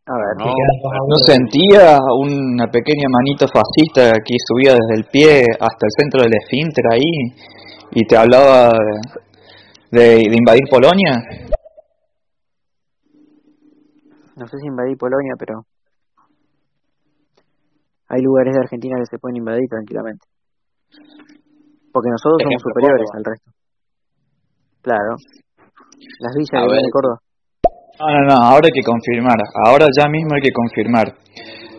A 0.09 0.15
ver, 0.15 0.37
no, 0.39 1.17
sentía 1.17 1.99
una 2.17 2.67
pequeña 2.71 3.07
manito 3.11 3.45
fascista 3.45 4.13
que 4.23 4.35
subía 4.39 4.71
desde 4.71 4.95
el 4.95 5.03
pie 5.11 5.43
hasta 5.59 5.83
el 5.83 5.91
centro 5.99 6.21
del 6.21 6.31
esfínter 6.33 6.85
ahí 6.89 7.11
y 7.91 8.05
te 8.05 8.15
hablaba 8.15 8.71
de, 9.91 9.99
de, 9.99 10.35
invadir 10.37 10.63
Polonia? 10.71 11.11
No 14.37 14.47
sé 14.47 14.57
si 14.61 14.67
invadir 14.67 14.95
Polonia, 14.97 15.33
pero 15.37 15.65
hay 18.07 18.21
lugares 18.21 18.53
de 18.53 18.61
Argentina 18.61 18.95
que 18.99 19.07
se 19.11 19.19
pueden 19.19 19.35
invadir 19.35 19.67
tranquilamente. 19.67 20.25
Porque 21.91 22.09
nosotros 22.11 22.39
somos 22.43 22.61
superiores 22.61 23.09
al 23.13 23.23
resto. 23.25 23.51
Claro. 24.83 25.15
Las 26.19 26.33
villas 26.37 26.63
de 26.63 26.91
Córdoba. 26.91 27.19
No, 27.99 28.05
no, 28.05 28.21
no, 28.29 28.35
ahora 28.35 28.67
hay 28.67 28.71
que 28.71 28.85
confirmar, 28.85 29.37
ahora 29.65 29.87
ya 29.95 30.07
mismo 30.07 30.35
hay 30.35 30.41
que 30.41 30.51
confirmar. 30.53 31.15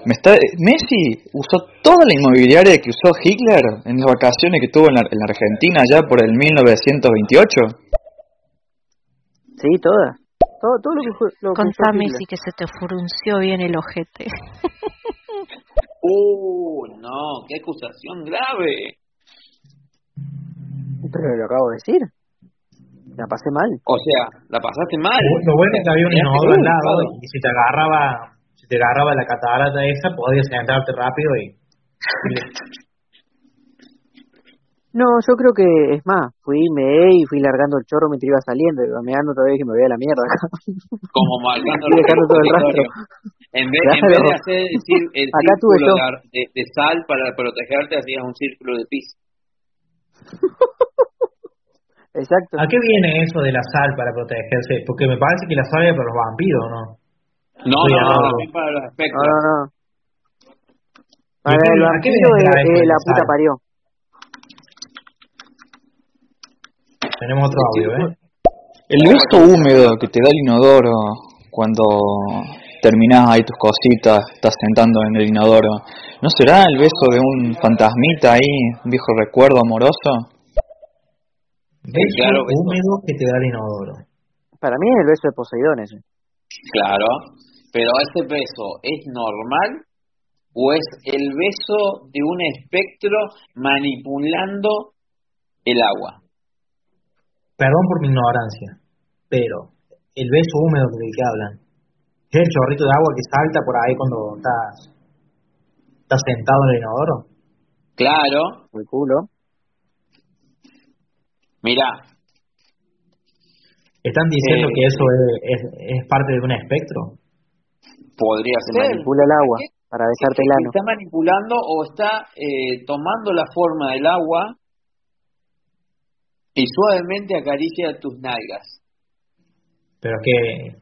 Me 0.04 0.12
está, 0.14 0.34
Messi 0.58 1.22
usó 1.32 1.66
toda 1.82 2.06
la 2.06 2.14
inmobiliaria 2.14 2.78
que 2.78 2.90
usó 2.90 3.14
Hitler 3.22 3.62
en 3.84 3.98
las 3.98 4.06
vacaciones 4.06 4.60
que 4.60 4.68
tuvo 4.68 4.88
en 4.88 4.94
la, 4.94 5.02
Argentina 5.02 5.82
ya 5.90 6.02
por 6.02 6.24
el 6.24 6.32
1928. 6.34 7.60
Sí, 9.58 9.68
toda. 9.82 10.16
Todo, 10.60 10.74
todo 10.82 10.94
lo 10.94 11.02
que, 11.02 11.10
lo 11.42 11.52
Contá, 11.52 11.92
Messi, 11.92 12.24
que 12.26 12.36
se 12.36 12.50
te 12.56 12.64
frunció 12.66 13.38
bien 13.38 13.60
el 13.60 13.76
ojete. 13.76 14.26
¡Uh, 16.02 16.86
no! 16.98 17.44
¡Qué 17.46 17.60
acusación 17.60 18.24
grave! 18.24 18.98
Pero 21.12 21.36
lo 21.36 21.44
acabo 21.44 21.70
de 21.70 21.76
decir. 21.76 22.17
La 23.18 23.26
pasé 23.26 23.50
mal. 23.50 23.66
O 23.82 23.98
sea, 23.98 24.30
la 24.46 24.62
pasaste 24.62 24.94
mal. 25.02 25.18
Lo 25.42 25.54
bueno 25.58 25.74
es 25.74 25.82
que 25.82 25.90
había 25.90 26.06
un 26.06 26.14
inodoro 26.14 26.54
al 26.54 26.62
lado 26.62 27.02
y 27.18 27.26
si 27.26 27.42
te 27.42 27.50
agarraba, 27.50 28.30
si 28.54 28.64
te 28.70 28.78
agarraba 28.78 29.10
la 29.10 29.26
catarata 29.26 29.82
esa, 29.82 30.14
podías 30.14 30.46
sentarte 30.46 30.94
rápido 30.94 31.30
y... 31.42 31.50
No, 34.94 35.04
yo 35.26 35.34
creo 35.34 35.50
que 35.50 35.66
es 35.98 36.02
más, 36.06 36.30
fui, 36.46 36.62
me 36.70 37.10
y 37.10 37.26
fui 37.26 37.42
largando 37.42 37.76
el 37.78 37.86
chorro 37.90 38.06
mientras 38.06 38.30
iba 38.30 38.40
saliendo, 38.40 38.86
iba 38.86 39.02
meando 39.02 39.34
todavía 39.34 39.58
que 39.58 39.66
me 39.66 39.74
veía 39.74 39.90
la 39.90 39.98
mierda 39.98 40.22
Como 41.10 41.42
marcando 41.42 42.22
todo 42.22 42.38
el 42.38 42.50
rastro. 42.54 42.82
En 43.50 43.66
vez, 43.66 43.82
en 43.82 44.00
vez 44.14 44.22
de 44.22 44.30
hacer 44.30 44.62
decir, 44.62 45.02
el 45.12 45.28
Acá 45.34 45.54
círculo 45.58 45.90
de, 46.30 46.42
de, 46.54 46.62
sal 46.70 47.02
para 47.10 47.34
protegerte, 47.34 47.98
hacías 47.98 48.22
un 48.22 48.34
círculo 48.38 48.78
de 48.78 48.86
pis. 48.86 49.06
Exacto. 52.18 52.58
¿A 52.58 52.66
qué 52.66 52.78
viene 52.82 53.22
eso 53.22 53.38
de 53.40 53.52
la 53.52 53.62
sal 53.62 53.94
para 53.96 54.10
protegerse? 54.12 54.82
Porque 54.86 55.06
me 55.06 55.16
parece 55.16 55.46
que 55.46 55.54
la 55.54 55.64
sal 55.70 55.86
es 55.86 55.94
para 55.94 56.08
los 56.10 56.18
vampiros, 56.18 56.64
¿no? 56.66 56.82
No, 57.62 57.78
no, 57.86 57.98
no, 57.98 58.52
para 58.52 58.70
los 58.70 58.84
espectros. 58.90 59.22
No, 59.22 59.34
no, 59.34 59.40
no. 59.46 59.78
Para 61.42 61.56
el 61.56 61.80
vampiro 61.80 62.28
es, 62.36 62.44
la 62.86 62.98
puta 63.06 63.22
parió. 63.26 63.50
Tenemos 67.18 67.48
otro 67.48 67.60
audio, 67.70 67.88
¿eh? 67.98 68.16
El 68.88 69.02
beso 69.06 69.36
húmedo 69.44 69.96
que 70.00 70.08
te 70.08 70.20
da 70.22 70.30
el 70.30 70.38
inodoro 70.42 70.92
cuando 71.50 71.84
terminás 72.80 73.28
ahí 73.28 73.40
tus 73.42 73.56
cositas, 73.58 74.20
estás 74.34 74.54
sentando 74.60 75.00
en 75.02 75.16
el 75.16 75.28
inodoro, 75.28 75.68
¿no 76.22 76.28
será 76.30 76.62
el 76.62 76.78
beso 76.78 77.06
de 77.10 77.18
un 77.18 77.54
fantasmita 77.54 78.32
ahí, 78.34 78.54
un 78.84 78.90
viejo 78.90 79.06
recuerdo 79.18 79.60
amoroso? 79.60 80.37
Beso 81.88 82.20
claro, 82.20 82.44
húmedo 82.44 83.00
que 83.06 83.14
te 83.16 83.24
da 83.24 83.36
el 83.40 83.48
inodoro. 83.48 83.94
Para 84.60 84.76
mí 84.76 84.86
es 84.92 84.98
el 85.00 85.08
beso 85.08 85.24
de 85.24 85.32
Poseidón 85.32 85.78
ese. 85.80 85.98
Claro. 86.72 87.08
pero 87.72 87.90
ese 88.04 88.28
beso 88.28 88.66
es 88.82 89.00
normal 89.08 89.88
o 90.52 90.72
es 90.72 90.84
el 91.04 91.24
beso 91.32 92.08
de 92.12 92.20
un 92.20 92.38
espectro 92.52 93.16
manipulando 93.54 94.92
el 95.64 95.78
agua. 95.80 96.20
Perdón 97.56 97.84
por 97.88 98.00
mi 98.00 98.08
ignorancia, 98.08 98.70
pero 99.28 99.72
el 100.14 100.28
beso 100.28 100.54
húmedo 100.60 100.88
del 100.92 101.12
que 101.14 101.24
hablan 101.24 101.52
es 102.28 102.40
el 102.42 102.52
chorrito 102.52 102.84
de 102.84 102.92
agua 102.92 103.16
que 103.16 103.24
salta 103.32 103.60
por 103.64 103.76
ahí 103.80 103.92
cuando 103.96 104.18
estás, 104.36 104.92
estás 106.04 106.20
sentado 106.26 106.60
en 106.64 106.68
el 106.68 106.80
inodoro. 106.84 107.16
Claro. 107.96 108.42
El 108.72 108.84
culo. 108.84 109.37
Mira. 111.68 111.84
¿Están 114.02 114.24
diciendo 114.32 114.68
Eh, 114.68 114.72
que 114.72 114.82
eso 114.88 115.04
es, 115.12 115.20
es, 115.52 115.60
es 116.00 116.00
parte 116.08 116.32
de 116.32 116.40
un 116.40 116.52
espectro? 116.52 117.00
Podría 118.16 118.56
Se 118.64 118.72
ser. 118.72 118.88
manipula 118.88 119.22
el 119.28 119.32
agua 119.42 119.58
para 119.92 120.04
besarte 120.08 120.40
el 120.48 120.52
ano. 120.56 120.68
¿Está 120.72 120.82
manipulando 120.84 121.54
o 121.60 121.74
está 121.84 122.10
eh, 122.36 122.84
tomando 122.86 123.32
la 123.36 123.44
forma 123.52 123.92
del 123.92 124.06
agua 124.06 124.56
y 126.54 126.64
suavemente 126.64 127.36
acaricia 127.36 127.98
tus 128.00 128.16
nalgas? 128.18 128.80
Pero 130.00 130.16
que... 130.24 130.80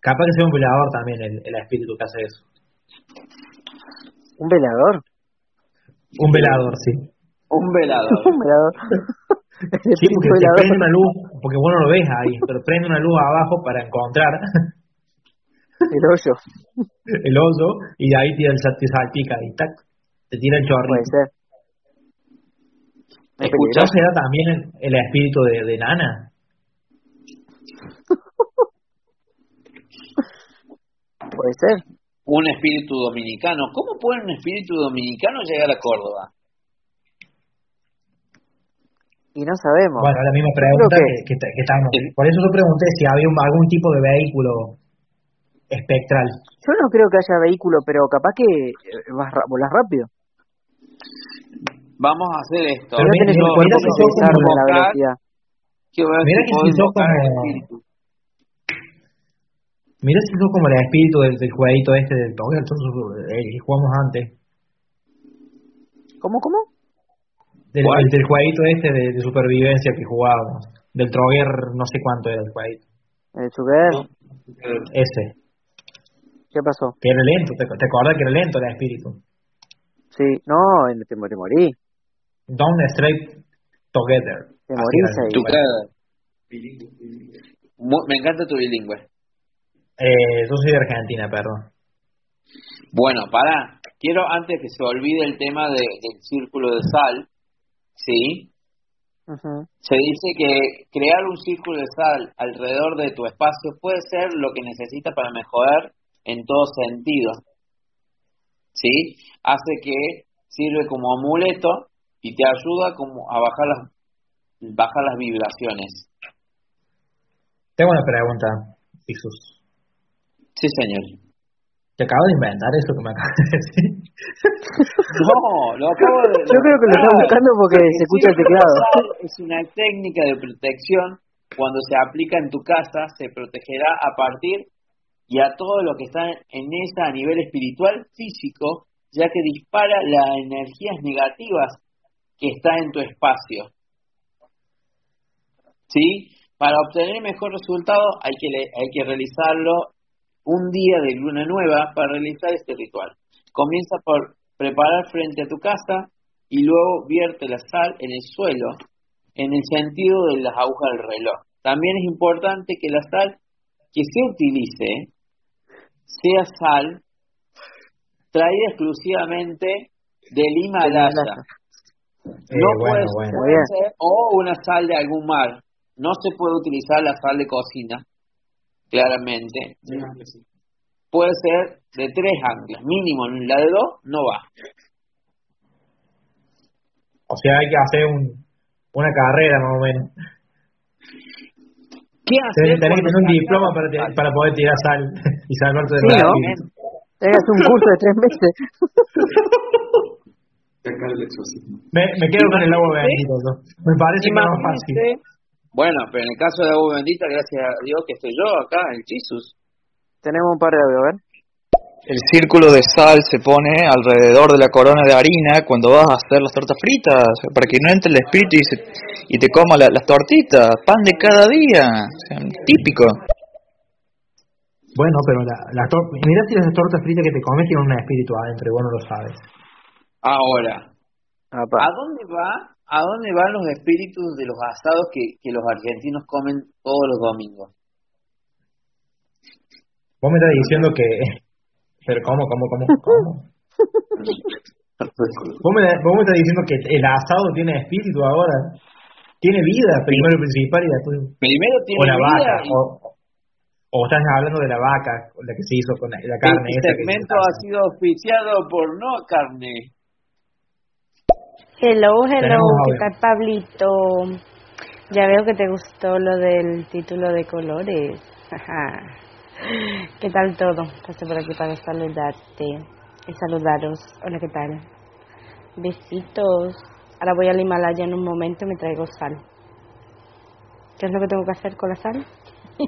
Capaz 0.00 0.24
que 0.24 0.32
sea 0.40 0.46
un 0.46 0.52
velador 0.56 0.88
también 0.94 1.18
el, 1.20 1.34
el 1.44 1.54
espíritu 1.60 1.92
que 1.98 2.04
hace 2.04 2.20
eso. 2.24 2.40
¿Un 4.38 4.48
velador? 4.48 5.02
Un 6.18 6.30
velador, 6.30 6.72
sí. 6.80 6.92
Un 7.50 7.66
velador. 7.72 8.12
Un 8.28 8.38
velador. 8.38 8.72
El 9.60 9.96
Sí, 9.98 10.06
porque 10.12 10.28
te 10.28 10.38
velador. 10.38 10.56
prende 10.62 10.76
una 10.78 10.90
luz, 10.94 11.10
porque 11.42 11.56
vos 11.58 11.70
no 11.74 11.80
lo 11.82 11.88
ves 11.90 12.06
ahí, 12.06 12.34
pero 12.46 12.58
prende 12.62 12.86
una 12.88 13.00
luz 13.00 13.16
abajo 13.18 13.54
para 13.64 13.82
encontrar 13.82 14.32
El 15.80 16.02
hoyo. 16.10 16.34
el 17.06 17.36
oso 17.38 17.66
y 17.98 18.10
ahí 18.14 18.34
tira 18.36 18.50
el 18.50 18.58
te 18.58 18.86
salpica 18.86 19.36
y 19.42 19.54
tac, 19.54 19.70
te 20.28 20.36
tira 20.38 20.58
el 20.58 20.66
Puede 20.66 20.74
chorrito. 20.74 21.10
ser. 21.14 21.26
Es 23.38 23.46
Escuchá, 23.46 23.80
¿No 23.82 23.86
será 23.86 24.10
también 24.12 24.46
el, 24.50 24.60
el 24.82 24.94
espíritu 25.06 25.38
de, 25.42 25.64
de 25.70 25.78
Nana? 25.78 26.30
Puede 31.18 31.52
ser. 31.58 31.76
un 32.24 32.44
espíritu 32.48 32.94
dominicano. 32.94 33.64
¿Cómo 33.72 33.98
puede 34.00 34.22
un 34.24 34.30
espíritu 34.30 34.74
dominicano 34.74 35.40
llegar 35.44 35.70
a 35.70 35.78
Córdoba? 35.80 36.30
Y 39.34 39.44
no 39.44 39.54
sabemos. 39.54 40.00
Bueno, 40.02 40.18
la 40.24 40.32
misma 40.32 40.50
Yo 40.50 40.58
pregunta 40.60 40.96
que, 40.98 41.12
que, 41.28 41.34
que 41.36 41.60
estamos. 41.62 41.88
Por 42.16 42.24
eso 42.26 42.38
yo 42.42 42.50
pregunté 42.50 42.84
si 42.98 43.04
había 43.06 43.28
un- 43.28 43.38
algún 43.38 43.66
tipo 43.68 43.86
de 43.94 44.00
vehículo 44.02 44.50
espectral. 45.68 46.26
Yo 46.64 46.70
no 46.80 46.88
creo 46.88 47.06
que 47.12 47.18
haya 47.22 47.36
vehículo, 47.46 47.78
pero 47.86 48.08
capaz 48.08 48.32
que 48.34 48.44
eh, 48.44 49.12
vas 49.14 49.30
volás 49.46 49.70
rápido. 49.70 50.08
Vamos 52.00 52.26
a 52.34 52.38
hacer 52.40 52.62
esto. 52.78 52.94
Pero 52.98 53.06
no 53.06 53.12
mira, 53.14 53.22
tenés 53.26 53.36
mira, 53.36 53.46
un 53.46 53.54
cuerpo 53.58 53.68
mira 53.68 53.78
que 53.78 53.84
si 53.84 53.90
se 53.90 53.98
sos 53.98 54.10
como- 54.38 54.58
la 54.58 54.64
velocidad. 54.70 55.16
Mira 56.24 56.40
que 56.42 56.52
si 56.54 56.58
al 56.58 56.74
como-. 56.94 57.82
Mira 60.02 60.20
si 60.22 60.32
sos 60.38 60.50
como 60.54 60.66
el 60.68 60.76
espíritu 60.82 61.16
del, 61.26 61.34
del 61.38 61.50
jueguito 61.52 61.90
este 61.94 62.14
del 62.14 62.32
Toggle, 62.34 62.58
el 62.58 63.44
que 63.50 63.58
jugamos 63.62 63.90
antes. 64.02 64.24
¿Cómo, 66.22 66.38
cómo? 66.40 66.58
Del, 67.72 67.84
¿Cuál? 67.84 68.00
el 68.00 68.08
del 68.10 68.24
jueguito 68.24 68.60
este 68.76 68.88
de, 68.92 69.04
de 69.12 69.20
supervivencia 69.20 69.92
que 69.96 70.04
jugábamos. 70.04 70.64
Del 70.94 71.10
Troguer, 71.10 71.46
no 71.76 71.84
sé 71.84 71.98
cuánto 72.02 72.30
era 72.30 72.42
el 72.42 72.50
jueguito. 72.52 72.86
El 73.34 73.50
Sugar. 73.52 74.08
Ese. 74.92 75.24
¿Qué 76.50 76.60
pasó? 76.64 76.96
Que 77.00 77.10
era 77.12 77.22
lento, 77.22 77.52
¿te, 77.58 77.64
te 77.68 77.86
acordás 77.86 78.16
que 78.16 78.24
era 78.24 78.32
lento 78.32 78.58
el 78.58 78.72
espíritu? 78.72 79.08
Sí, 80.16 80.24
no, 80.48 80.56
te, 80.96 81.14
te 81.14 81.36
morí. 81.36 81.70
Don't 82.48 82.80
straight 82.96 83.44
together. 83.92 84.48
Te 84.66 84.74
morís 84.74 85.12
ahí. 85.22 85.32
Tu 85.36 85.42
Me 88.08 88.16
encanta 88.16 88.46
tu 88.46 88.56
bilingüe. 88.56 88.96
Eh, 89.98 90.40
yo 90.48 90.54
soy 90.56 90.72
de 90.72 90.78
Argentina, 90.78 91.28
perdón. 91.28 91.70
Bueno, 92.92 93.22
para. 93.30 93.78
Quiero 94.00 94.22
antes 94.30 94.56
que 94.62 94.68
se 94.68 94.82
olvide 94.82 95.24
el 95.26 95.36
tema 95.38 95.68
de- 95.68 95.74
del 95.82 96.22
círculo 96.22 96.70
de 96.76 96.80
sal, 96.90 97.28
¿sí? 97.98 98.50
Se 99.80 99.94
dice 99.94 100.28
que 100.38 100.88
crear 100.90 101.22
un 101.28 101.36
círculo 101.36 101.80
de 101.80 101.86
sal 101.94 102.32
alrededor 102.38 102.96
de 102.96 103.12
tu 103.12 103.26
espacio 103.26 103.76
puede 103.80 104.00
ser 104.08 104.32
lo 104.34 104.48
que 104.54 104.62
necesitas 104.62 105.14
para 105.14 105.30
mejorar 105.30 105.92
en 106.24 106.46
todo 106.46 106.64
sentido. 106.72 107.32
¿Sí? 108.72 109.16
Hace 109.42 109.72
que 109.82 110.24
sirve 110.48 110.86
como 110.88 111.18
amuleto 111.18 111.68
y 112.22 112.34
te 112.34 112.44
ayuda 112.46 112.94
como 112.94 113.30
a 113.30 113.38
bajar 113.40 113.66
las 113.68 113.98
bajar 114.60 115.04
las 115.04 115.18
vibraciones. 115.18 116.10
Tengo 117.76 117.90
una 117.90 118.02
pregunta, 118.02 118.46
Jesús. 119.06 119.62
Sí, 120.54 120.66
señor. 120.82 121.20
¿Te 121.96 122.04
acabo 122.04 122.24
de 122.26 122.32
inventar 122.32 122.70
eso 122.74 122.92
que 122.94 123.04
me 123.04 123.10
acabas 123.10 123.34
de 123.38 123.44
decir? 123.54 123.97
No, 124.18 125.78
lo 125.78 125.86
acabo 125.94 126.18
de 126.26 126.42
Yo 126.42 126.58
creo 126.58 126.76
que 126.82 126.88
lo 126.90 126.96
está 126.98 127.10
buscando 127.14 127.50
porque 127.54 127.78
se 127.78 128.02
escucha 128.02 128.28
el 128.30 128.36
teclado. 128.36 128.74
Es 129.22 129.34
una 129.38 129.60
técnica 129.74 130.22
de 130.26 130.34
protección. 130.34 131.22
Cuando 131.56 131.78
se 131.88 131.94
aplica 131.96 132.38
en 132.38 132.50
tu 132.50 132.58
casa, 132.60 133.08
se 133.16 133.30
protegerá 133.30 133.88
a 134.02 134.14
partir 134.16 134.66
y 135.28 135.40
a 135.40 135.54
todo 135.56 135.82
lo 135.82 135.94
que 135.96 136.04
está 136.04 136.24
en 136.28 136.66
esa 136.84 137.08
a 137.08 137.12
nivel 137.12 137.38
espiritual, 137.40 138.06
físico, 138.16 138.86
ya 139.12 139.28
que 139.28 139.40
dispara 139.54 140.02
las 140.02 140.28
energías 140.44 140.98
negativas 141.02 141.78
que 142.38 142.48
está 142.48 142.76
en 142.78 142.90
tu 142.92 143.00
espacio. 143.00 143.70
¿Sí? 145.88 146.28
Para 146.58 146.76
obtener 146.86 147.22
mejor 147.22 147.52
resultado 147.52 148.18
hay 148.22 148.32
que, 148.38 148.48
hay 148.48 148.88
que 148.92 149.04
realizarlo 149.04 149.94
un 150.44 150.70
día 150.70 150.96
de 151.06 151.14
luna 151.14 151.44
nueva 151.44 151.92
para 151.94 152.12
realizar 152.12 152.52
este 152.52 152.74
ritual. 152.74 153.12
Comienza 153.58 153.96
por 154.04 154.36
preparar 154.56 155.10
frente 155.10 155.42
a 155.42 155.50
tu 155.50 155.58
casa 155.58 156.06
y 156.48 156.62
luego 156.62 157.06
vierte 157.08 157.48
la 157.48 157.58
sal 157.58 157.96
en 157.98 158.10
el 158.12 158.22
suelo 158.22 158.70
en 159.34 159.52
el 159.52 159.62
sentido 159.66 160.14
de 160.30 160.42
las 160.42 160.54
agujas 160.54 160.90
del 160.94 161.02
reloj. 161.10 161.38
También 161.62 161.96
es 161.98 162.04
importante 162.12 162.74
que 162.80 162.88
la 162.88 163.02
sal 163.10 163.34
que 163.92 164.02
se 164.02 164.20
utilice 164.30 165.10
sea 166.06 166.44
sal 166.58 167.02
traída 168.30 168.66
exclusivamente 168.70 169.90
del 170.30 170.54
Himalaya. 170.62 171.10
Eh, 172.26 172.30
No 172.54 172.68
bueno, 172.78 173.06
puede, 173.10 173.30
bueno. 173.34 173.62
ser 173.74 173.92
o 173.98 174.28
una 174.38 174.54
sal 174.62 174.86
de 174.86 174.96
algún 174.96 175.26
mar. 175.26 175.62
No 175.96 176.10
se 176.22 176.30
puede 176.36 176.54
utilizar 176.62 177.02
la 177.02 177.14
sal 177.20 177.38
de 177.38 177.46
cocina, 177.46 178.04
claramente. 178.88 179.78
Puede 181.10 181.32
ser 181.42 181.77
de 181.96 182.06
tres 182.12 182.36
ángulos, 182.42 182.82
mínimo. 182.84 183.28
La 183.46 183.56
de 183.56 183.68
dos 183.70 184.00
no 184.04 184.18
va. 184.24 184.42
O 187.28 187.36
sea, 187.36 187.58
hay 187.58 187.68
que 187.68 187.76
hacer 187.76 188.06
un, 188.06 188.44
una 188.92 189.10
carrera 189.12 189.58
más 189.60 189.72
o 189.76 189.80
menos. 189.80 190.04
¿Qué 192.24 192.36
hacer 192.36 192.76
Tenés, 192.76 192.80
tenés 192.80 192.96
que 193.00 193.06
tener 193.08 193.20
un 193.24 193.28
diploma 193.32 193.68
para, 193.72 193.88
la 193.88 194.14
para 194.14 194.32
poder 194.32 194.52
tirar 194.52 194.76
sal 194.84 195.00
y 195.48 195.54
salvarte 195.56 195.94
de 195.94 196.00
Sí, 196.00 196.08
los 196.12 196.22
¿no? 196.22 196.32
Tengas 197.18 197.44
un 197.50 197.60
curso 197.66 197.86
de 197.88 197.98
tres 197.98 198.16
meses. 198.20 198.52
Me, 200.88 202.00
me 202.20 202.26
quedo 202.32 202.48
con 202.48 202.62
el 202.62 202.72
agua 202.72 203.02
bendita. 203.02 203.34
Me 203.84 203.94
parece 203.98 204.30
más 204.32 204.46
fácil. 204.62 205.20
Bueno, 205.74 206.00
pero 206.10 206.24
en 206.24 206.30
el 206.32 206.38
caso 206.38 206.64
de 206.64 206.70
agua 206.70 206.96
bendita, 206.96 207.26
gracias 207.28 207.60
a 207.60 207.84
Dios 207.84 208.00
que 208.06 208.14
estoy 208.14 208.32
yo 208.32 208.48
acá, 208.56 208.80
el 208.96 209.02
Jesus. 209.04 209.52
Tenemos 210.22 210.54
un 210.54 210.58
par 210.58 210.72
de 210.72 210.80
audio, 210.80 210.98
a 210.98 211.06
ver. 211.12 211.16
El 212.08 212.16
círculo 212.32 212.72
de 212.72 212.80
sal 212.80 213.20
se 213.20 213.36
pone 213.36 213.84
alrededor 213.84 214.48
de 214.48 214.56
la 214.56 214.72
corona 214.72 215.04
de 215.04 215.12
harina 215.12 215.60
cuando 215.68 215.92
vas 215.92 216.08
a 216.08 216.16
hacer 216.16 216.40
las 216.40 216.56
tortas 216.56 216.72
fritas, 216.80 217.20
para 217.52 217.68
que 217.68 217.76
no 217.84 217.92
entre 217.92 218.08
el 218.08 218.16
espíritu 218.24 218.56
y, 218.56 218.64
se- 218.64 218.80
y 219.28 219.36
te 219.36 219.48
coma 219.52 219.76
la- 219.76 219.92
las 219.92 220.08
tortitas, 220.08 220.72
pan 220.88 221.04
de 221.04 221.12
cada 221.20 221.44
día, 221.44 221.84
o 221.84 222.18
sea, 222.24 222.40
típico. 222.64 223.04
Bueno, 224.96 225.16
pero 225.28 225.44
la, 225.44 225.56
la 225.76 225.84
mira 226.24 226.42
si 226.48 226.56
las 226.56 226.72
tortas 226.72 227.04
fritas 227.04 227.20
que 227.28 227.34
te 227.36 227.44
comes 227.44 227.68
tienen 227.68 227.84
un 227.92 227.96
espíritu 228.00 228.32
adentro 228.40 228.72
vos 228.72 228.82
no 228.88 228.92
lo 228.96 229.02
sabes. 229.04 229.36
Ahora. 230.24 230.74
¿a 231.52 231.88
dónde 231.92 232.24
va? 232.24 232.72
¿A 232.88 233.04
dónde 233.04 233.28
van 233.36 233.52
los 233.52 233.68
espíritus 233.76 234.32
de 234.40 234.48
los 234.48 234.56
asados 234.64 235.12
que, 235.12 235.36
que 235.44 235.52
los 235.52 235.60
argentinos 235.60 236.24
comen 236.24 236.56
todos 236.80 237.04
los 237.12 237.20
domingos? 237.20 237.68
Vos 240.24 240.32
me 240.32 240.38
estás 240.40 240.56
diciendo 240.56 240.88
que... 240.96 241.04
Pero 242.08 242.24
¿cómo, 242.24 242.40
cómo, 242.48 242.64
cómo, 242.72 242.84
cómo? 243.04 243.30
Vos 244.98 245.72
me, 245.76 245.84
vos 246.00 246.12
me 246.16 246.22
estás 246.24 246.40
diciendo 246.40 246.64
que 246.64 246.80
el 246.80 247.04
asado 247.04 247.52
tiene 247.52 247.84
espíritu 247.84 248.24
ahora. 248.24 248.72
Tiene 249.38 249.60
vida, 249.60 249.92
primero 250.08 250.34
y 250.34 250.40
principal, 250.40 250.82
y 250.82 250.88
después... 250.88 251.36
Primero 251.38 251.76
O 251.76 251.84
tiene 251.84 252.06
la 252.08 252.16
vida 252.16 252.32
vaca, 252.32 252.64
y, 252.64 252.68
o, 252.72 253.12
¿O 253.92 254.06
estás 254.08 254.24
hablando 254.36 254.58
de 254.58 254.68
la 254.68 254.80
vaca, 254.80 255.12
la 255.36 255.52
que 255.54 255.62
se 255.62 255.76
hizo 255.76 255.92
con 256.00 256.10
la, 256.10 256.18
carne? 256.40 256.68
Este 256.80 256.96
segmento 256.96 257.34
ha 257.36 257.52
sido 257.60 257.78
oficiado 257.92 258.52
por 258.68 258.98
no 258.98 259.12
carne. 259.28 259.92
Hello, 261.78 262.24
hello, 262.24 262.58
¿qué 262.88 262.92
tal 262.98 263.20
Pablito? 263.20 263.88
Ya 265.12 265.28
veo 265.28 265.44
que 265.44 265.54
te 265.54 265.68
gustó 265.68 266.18
lo 266.18 266.36
del 266.36 266.86
título 266.88 267.32
de 267.32 267.44
colores. 267.44 268.20
¿Qué 270.20 270.30
tal 270.30 270.56
todo? 270.56 270.84
Pasé 271.04 271.26
por 271.26 271.36
aquí 271.36 271.52
para 271.58 271.74
saludarte 271.74 272.64
y 272.64 273.32
saludaros. 273.34 273.98
Hola, 274.24 274.38
¿qué 274.38 274.48
tal? 274.48 274.80
Besitos. 275.76 276.76
Ahora 277.20 277.34
voy 277.36 277.48
al 277.48 277.60
Himalaya 277.60 278.04
en 278.04 278.14
un 278.14 278.22
momento 278.24 278.64
y 278.64 278.68
me 278.68 278.76
traigo 278.76 279.04
sal. 279.18 279.36
¿Qué 280.98 281.06
es 281.06 281.12
lo 281.12 281.18
que 281.20 281.26
tengo 281.26 281.42
que 281.44 281.58
hacer 281.58 281.76
con 281.76 281.88
la 281.88 281.96
sal? 281.96 282.24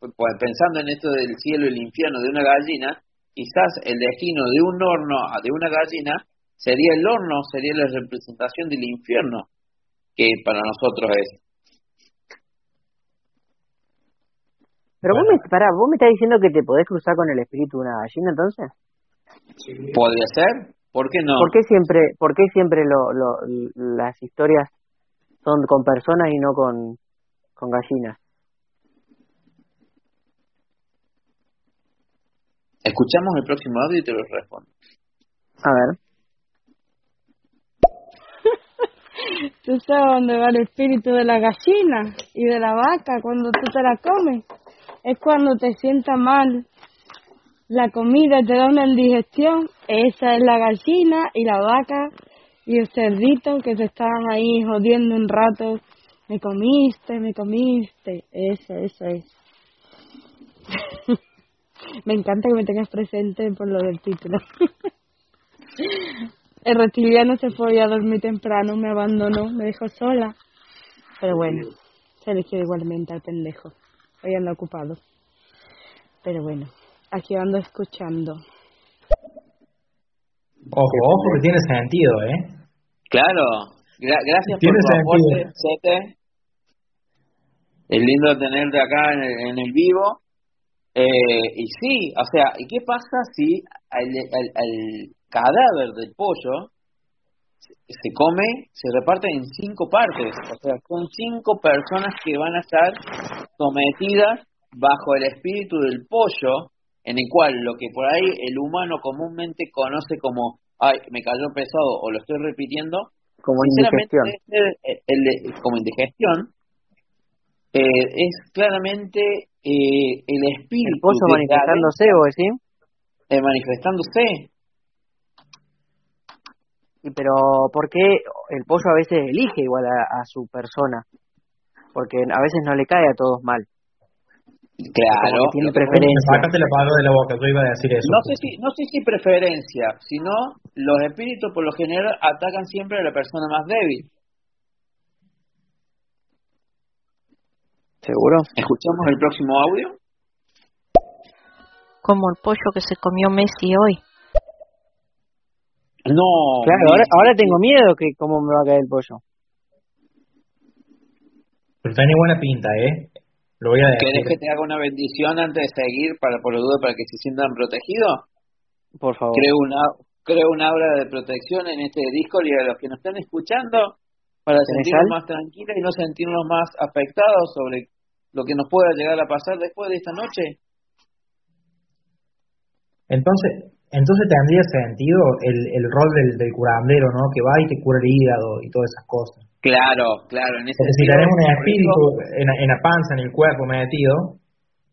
pues, 0.00 0.32
pensando 0.38 0.80
en 0.80 0.88
esto 0.90 1.08
del 1.10 1.30
cielo 1.38 1.66
y 1.66 1.78
el 1.78 1.86
infierno 1.86 2.18
de 2.20 2.28
una 2.28 2.42
gallina, 2.42 2.98
quizás 3.32 3.78
el 3.86 3.98
destino 3.98 4.42
de 4.50 4.60
un 4.60 4.76
horno 4.82 5.16
a 5.30 5.38
de 5.38 5.50
una 5.54 5.70
gallina 5.70 6.26
sería 6.56 6.94
el 6.98 7.06
horno, 7.06 7.42
sería 7.50 7.74
la 7.74 7.86
representación 7.86 8.68
del 8.68 8.82
infierno, 8.82 9.46
que 10.14 10.26
para 10.44 10.58
nosotros 10.58 11.10
es. 11.14 11.42
Pero 15.02 15.14
vos 15.14 15.26
me, 15.30 15.38
pará, 15.50 15.66
vos 15.74 15.90
me 15.90 15.96
estás 15.98 16.10
diciendo 16.10 16.38
que 16.38 16.50
te 16.50 16.62
podés 16.62 16.86
cruzar 16.86 17.14
con 17.14 17.26
el 17.30 17.38
espíritu 17.38 17.78
de 17.78 17.82
una 17.86 17.98
gallina 18.02 18.30
entonces? 18.30 18.66
Podría 19.94 20.26
ser, 20.34 20.74
¿por 20.92 21.08
qué 21.10 21.18
no? 21.24 21.34
¿Por 21.38 21.50
qué 21.50 21.62
siempre, 21.62 22.00
por 22.18 22.34
qué 22.34 22.44
siempre 22.52 22.82
lo, 22.84 23.12
lo, 23.12 23.38
las 23.96 24.22
historias 24.22 24.68
son 25.42 25.62
con 25.66 25.82
personas 25.82 26.28
y 26.30 26.38
no 26.38 26.52
con, 26.52 26.96
con 27.54 27.70
gallinas? 27.70 28.18
Escuchamos 32.84 33.34
el 33.36 33.44
próximo 33.44 33.80
audio 33.80 33.98
y 33.98 34.04
te 34.04 34.12
lo 34.12 34.22
respondo. 34.28 34.68
A 35.64 35.70
ver. 35.72 35.98
¿Tú 39.64 39.78
sabes 39.86 40.04
dónde 40.14 40.36
va 40.36 40.48
el 40.48 40.62
espíritu 40.62 41.10
de 41.10 41.24
la 41.24 41.38
gallina 41.38 42.14
y 42.34 42.44
de 42.44 42.58
la 42.58 42.74
vaca 42.74 43.20
cuando 43.22 43.50
tú 43.52 43.70
te 43.72 43.82
la 43.82 43.96
comes? 43.96 44.44
Es 45.04 45.18
cuando 45.18 45.54
te 45.56 45.72
sienta 45.74 46.16
mal 46.16 46.66
la 47.72 47.90
comida 47.90 48.40
te 48.46 48.54
da 48.54 48.66
una 48.66 48.86
indigestión. 48.86 49.68
Esa 49.88 50.36
es 50.36 50.42
la 50.42 50.58
gallina 50.58 51.30
y 51.32 51.44
la 51.44 51.58
vaca 51.58 52.10
y 52.66 52.78
el 52.78 52.88
cerdito 52.88 53.58
que 53.58 53.74
te 53.74 53.84
estaban 53.84 54.30
ahí 54.30 54.62
jodiendo 54.62 55.14
un 55.14 55.26
rato. 55.26 55.80
Me 56.28 56.38
comiste, 56.38 57.18
me 57.18 57.32
comiste. 57.32 58.24
Eso, 58.30 58.74
eso 58.74 59.06
es. 59.06 59.24
Me 62.04 62.14
encanta 62.14 62.48
que 62.48 62.54
me 62.54 62.64
tengas 62.64 62.88
presente 62.88 63.52
por 63.52 63.68
lo 63.68 63.78
del 63.78 64.00
título. 64.00 64.38
El 66.64 66.76
reptiliano 66.76 67.36
se 67.36 67.50
fue 67.50 67.80
a 67.80 67.88
dormir 67.88 68.20
temprano, 68.20 68.76
me 68.76 68.90
abandonó, 68.90 69.50
me 69.50 69.64
dejó 69.64 69.88
sola. 69.88 70.36
Pero 71.20 71.34
bueno, 71.36 71.66
se 72.24 72.32
le 72.32 72.44
igualmente 72.52 73.12
al 73.12 73.20
pendejo. 73.20 73.72
Hoy 74.22 74.36
anda 74.36 74.52
ocupado. 74.52 74.96
Pero 76.22 76.44
bueno, 76.44 76.68
aquí 77.12 77.36
ando 77.36 77.58
escuchando. 77.58 78.32
Ojo, 80.74 80.98
ojo 81.04 81.26
que 81.34 81.40
tiene 81.42 81.58
sentido, 81.60 82.22
¿eh? 82.22 82.36
Claro, 83.10 83.44
gracias 83.98 84.58
por 84.58 84.72
tu 84.72 84.96
aporte, 84.96 85.50
Sete. 85.54 86.16
Es 87.88 88.00
lindo 88.00 88.38
tenerte 88.38 88.80
acá 88.80 89.12
en 89.12 89.58
el 89.58 89.72
vivo. 89.72 90.22
Eh, 90.94 91.46
y 91.56 91.66
sí, 91.80 92.12
o 92.20 92.24
sea, 92.30 92.52
¿y 92.58 92.66
qué 92.66 92.84
pasa 92.84 93.16
si 93.32 93.62
el, 93.96 95.12
cadáver 95.30 95.88
del 95.96 96.12
pollo 96.14 96.68
se 97.58 98.12
come, 98.12 98.68
se 98.72 98.88
reparte 98.92 99.28
en 99.32 99.44
cinco 99.44 99.88
partes? 99.88 100.34
O 100.52 100.56
sea, 100.60 100.74
son 100.86 101.06
cinco 101.08 101.58
personas 101.60 102.14
que 102.22 102.36
van 102.36 102.54
a 102.56 102.60
estar 102.60 102.92
sometidas 103.56 104.40
bajo 104.76 105.14
el 105.16 105.24
espíritu 105.32 105.78
del 105.78 106.06
pollo, 106.06 106.71
en 107.04 107.18
el 107.18 107.26
cual 107.30 107.52
lo 107.62 107.74
que 107.74 107.86
por 107.92 108.06
ahí 108.06 108.26
el 108.48 108.58
humano 108.58 108.96
comúnmente 109.02 109.64
conoce 109.72 110.18
como, 110.20 110.58
ay, 110.78 110.98
me 111.10 111.22
cayó 111.22 111.52
pesado 111.54 112.00
o 112.00 112.10
lo 112.10 112.18
estoy 112.18 112.38
repitiendo, 112.38 112.98
como 113.42 113.58
indigestión. 113.66 114.24
El, 115.06 115.52
como 115.62 115.76
indigestión, 115.76 116.54
eh, 117.72 117.82
es 117.82 118.52
claramente 118.52 119.20
eh, 119.64 120.22
el 120.26 120.42
espíritu. 120.56 120.94
¿El 120.94 121.00
pollo 121.00 121.26
manifestándose 121.28 122.04
o 122.14 122.24
decir? 122.24 122.52
Eh, 123.28 123.40
manifestándose. 123.42 124.50
pero 127.16 127.34
¿por 127.72 127.88
qué 127.90 128.22
el 128.50 128.64
pollo 128.64 128.90
a 128.90 128.98
veces 128.98 129.18
elige 129.26 129.62
igual 129.62 129.84
a, 129.86 130.24
su 130.24 130.46
persona? 130.46 131.04
porque 131.92 132.16
a 132.16 132.40
veces 132.40 132.60
no 132.64 132.74
le 132.74 132.86
cae 132.86 133.04
a 133.04 133.14
todos 133.14 133.42
mal. 133.42 133.66
Claro. 134.78 135.38
Tiene 135.52 135.70
preferencia. 135.70 136.32
Sácate 136.32 136.58
la 136.58 136.70
palabra 136.72 136.94
de 136.96 137.04
la 137.04 137.12
boca, 137.12 137.36
yo 137.36 137.46
iba 137.46 137.60
a 137.60 137.70
decir 137.76 137.92
eso. 137.92 138.08
No 138.08 138.20
sé 138.24 138.34
si, 138.40 138.48
no 138.58 138.70
sé 138.72 138.82
si 138.90 138.98
preferencia, 139.04 139.86
sino 140.00 140.32
los 140.74 140.98
espíritus 141.06 141.52
por 141.52 141.64
lo 141.64 141.72
general 141.72 142.16
atacan 142.20 142.64
siempre 142.66 142.98
a 142.98 143.04
la 143.04 143.12
persona 143.12 143.46
más 143.52 143.66
débil. 143.66 144.08
¿Seguro? 148.00 148.42
¿Escuchamos 148.56 149.06
el 149.06 149.18
próximo 149.18 149.52
audio? 149.60 149.86
Como 152.02 152.30
el 152.34 152.36
pollo 152.42 152.68
que 152.74 152.80
se 152.80 152.96
comió 152.96 153.30
Messi 153.30 153.70
hoy. 153.78 153.94
No. 156.10 156.64
Claro, 156.66 156.82
ahora, 156.90 157.04
ahora 157.14 157.34
tengo 157.36 157.58
miedo 157.60 157.94
que 157.96 158.10
cómo 158.18 158.40
me 158.40 158.50
va 158.56 158.62
a 158.62 158.66
caer 158.66 158.80
el 158.82 158.88
pollo. 158.88 159.22
Pero 161.82 161.94
tiene 161.94 162.12
buena 162.18 162.40
pinta, 162.40 162.68
¿eh? 162.74 163.11
Lo 163.62 163.70
voy 163.70 163.78
a 163.78 163.94
decir. 163.94 164.10
¿Querés 164.10 164.26
que 164.26 164.38
te 164.42 164.50
haga 164.50 164.58
una 164.66 164.78
bendición 164.82 165.38
antes 165.38 165.62
de 165.62 165.70
seguir 165.70 166.18
para 166.18 166.42
por 166.42 166.50
lo 166.50 166.58
duda 166.58 166.82
para 166.82 166.98
que 166.98 167.06
se 167.06 167.14
sientan 167.22 167.54
protegidos? 167.54 168.26
Por 168.98 169.14
favor. 169.14 169.38
Creo 169.38 169.54
una 169.54 169.82
creo 170.26 170.46
una 170.50 170.66
obra 170.74 170.98
de 170.98 171.06
protección 171.06 171.70
en 171.70 171.78
este 171.86 172.02
Discord 172.10 172.46
y 172.46 172.54
a 172.58 172.74
los 172.74 172.78
que 172.78 172.90
nos 172.90 172.98
están 172.98 173.14
escuchando 173.22 174.02
para 174.42 174.58
¿Tenés 174.58 174.82
sentirnos 174.82 175.06
sal? 175.06 175.14
más 175.14 175.24
tranquilos 175.30 175.74
y 175.78 175.82
no 175.82 175.92
sentirnos 175.94 176.42
más 176.50 176.68
afectados 176.82 177.54
sobre 177.54 177.86
lo 178.34 178.42
que 178.42 178.58
nos 178.58 178.66
pueda 178.66 178.90
llegar 178.98 179.18
a 179.22 179.30
pasar 179.30 179.54
después 179.62 179.94
de 179.94 179.98
esta 180.02 180.10
noche. 180.10 180.44
Entonces, 183.06 183.78
entonces 183.94 184.24
tendría 184.26 184.62
sentido 184.74 185.20
el, 185.46 185.58
el 185.70 185.84
rol 185.86 186.10
del, 186.18 186.30
del 186.34 186.50
curandero, 186.50 187.14
¿no? 187.14 187.30
Que 187.30 187.46
va 187.46 187.54
y 187.62 187.66
te 187.70 187.78
cura 187.78 188.02
el 188.02 188.10
hígado 188.10 188.58
y 188.58 188.70
todas 188.74 188.90
esas 188.90 189.06
cosas. 189.06 189.51
Claro, 189.62 190.26
claro, 190.28 190.58
en 190.58 190.66
ese 190.68 190.74
Porque 190.74 190.92
si 190.98 191.06
un 191.06 191.42
espíritu 191.54 192.02
en, 192.34 192.46
la- 192.50 192.58
en 192.58 192.68
la 192.74 192.78
panza, 192.82 193.14
en 193.14 193.22
el 193.26 193.30
cuerpo 193.30 193.62
metido, 193.64 194.42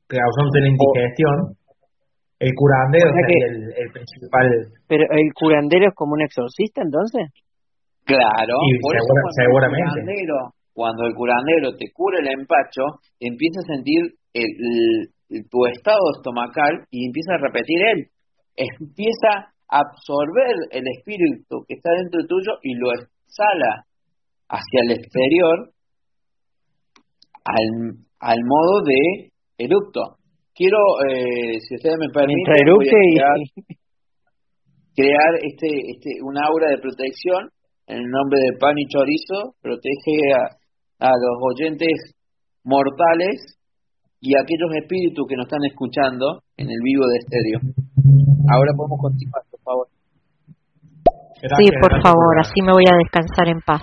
causándote 0.05 0.61
la 0.61 0.69
indigestión, 0.69 1.35
el 2.39 2.51
curandero 2.53 3.09
O 3.09 3.13
sea 3.13 3.25
sería 3.25 3.45
el, 3.49 3.57
el 3.81 3.89
principal. 3.91 4.45
Pero 4.87 5.03
el 5.09 5.27
curandero 5.33 5.89
es 5.89 5.95
como 5.97 6.13
un 6.13 6.21
exorcista 6.21 6.81
entonces. 6.85 7.33
Claro, 8.05 8.55
Y 8.61 8.77
por 8.79 8.93
eso 8.95 9.09
segura- 9.09 9.21
cuando 9.25 9.41
seguramente. 9.41 9.83
El 9.83 9.89
curandero, 10.05 10.35
cuando 10.73 11.01
el 11.09 11.13
curandero 11.17 11.67
te 11.75 11.85
cura 11.91 12.19
el 12.21 12.27
empacho, 12.29 13.01
empieza 13.19 13.59
a 13.65 13.73
sentir 13.73 14.01
el, 14.37 14.49
el- 15.33 15.45
tu 15.49 15.65
estado 15.65 16.01
estomacal 16.17 16.85
y 16.93 17.05
empieza 17.09 17.33
a 17.35 17.41
repetir 17.41 17.77
él. 17.93 17.99
Empieza 18.55 19.49
a 19.69 19.81
absorber 19.81 20.53
el 20.71 20.85
espíritu 20.97 21.65
que 21.67 21.73
está 21.73 21.89
dentro 21.97 22.21
tuyo 22.25 22.57
y 22.63 22.73
lo 22.77 22.89
exhala 22.93 23.85
hacia 24.49 24.79
el 24.83 24.91
exterior 24.91 25.69
al, 27.45 27.95
al 28.19 28.39
modo 28.43 28.83
de 28.83 29.31
eructo. 29.57 30.17
Quiero, 30.53 30.77
eh, 31.07 31.59
si 31.61 31.75
ustedes 31.75 31.97
me 31.99 32.09
permiten, 32.09 32.43
crear, 32.43 33.39
crear 34.95 35.31
este, 35.41 35.69
este, 35.93 36.09
un 36.21 36.37
aura 36.37 36.69
de 36.69 36.81
protección 36.81 37.49
en 37.87 37.97
el 37.97 38.09
nombre 38.09 38.39
de 38.41 38.57
Pan 38.59 38.77
y 38.77 38.85
Chorizo, 38.87 39.55
protege 39.61 40.33
a, 40.35 41.07
a 41.07 41.11
los 41.11 41.37
oyentes 41.53 42.15
mortales 42.63 43.57
y 44.19 44.35
a 44.35 44.41
aquellos 44.41 44.69
espíritus 44.81 45.25
que 45.29 45.37
nos 45.37 45.45
están 45.45 45.63
escuchando 45.63 46.41
en 46.57 46.69
el 46.69 46.79
vivo 46.83 47.07
de 47.07 47.17
estéreo. 47.17 47.59
Ahora 48.51 48.73
podemos 48.75 48.99
continuar, 48.99 49.43
por 49.49 49.61
favor. 49.61 49.87
Sí, 51.39 51.47
Gracias, 51.47 51.71
por 51.79 51.91
gracias 51.91 52.03
favor, 52.03 52.39
así 52.41 52.61
me 52.61 52.73
voy 52.73 52.83
a 52.83 52.97
descansar 52.97 53.47
en 53.47 53.61
paz. 53.61 53.81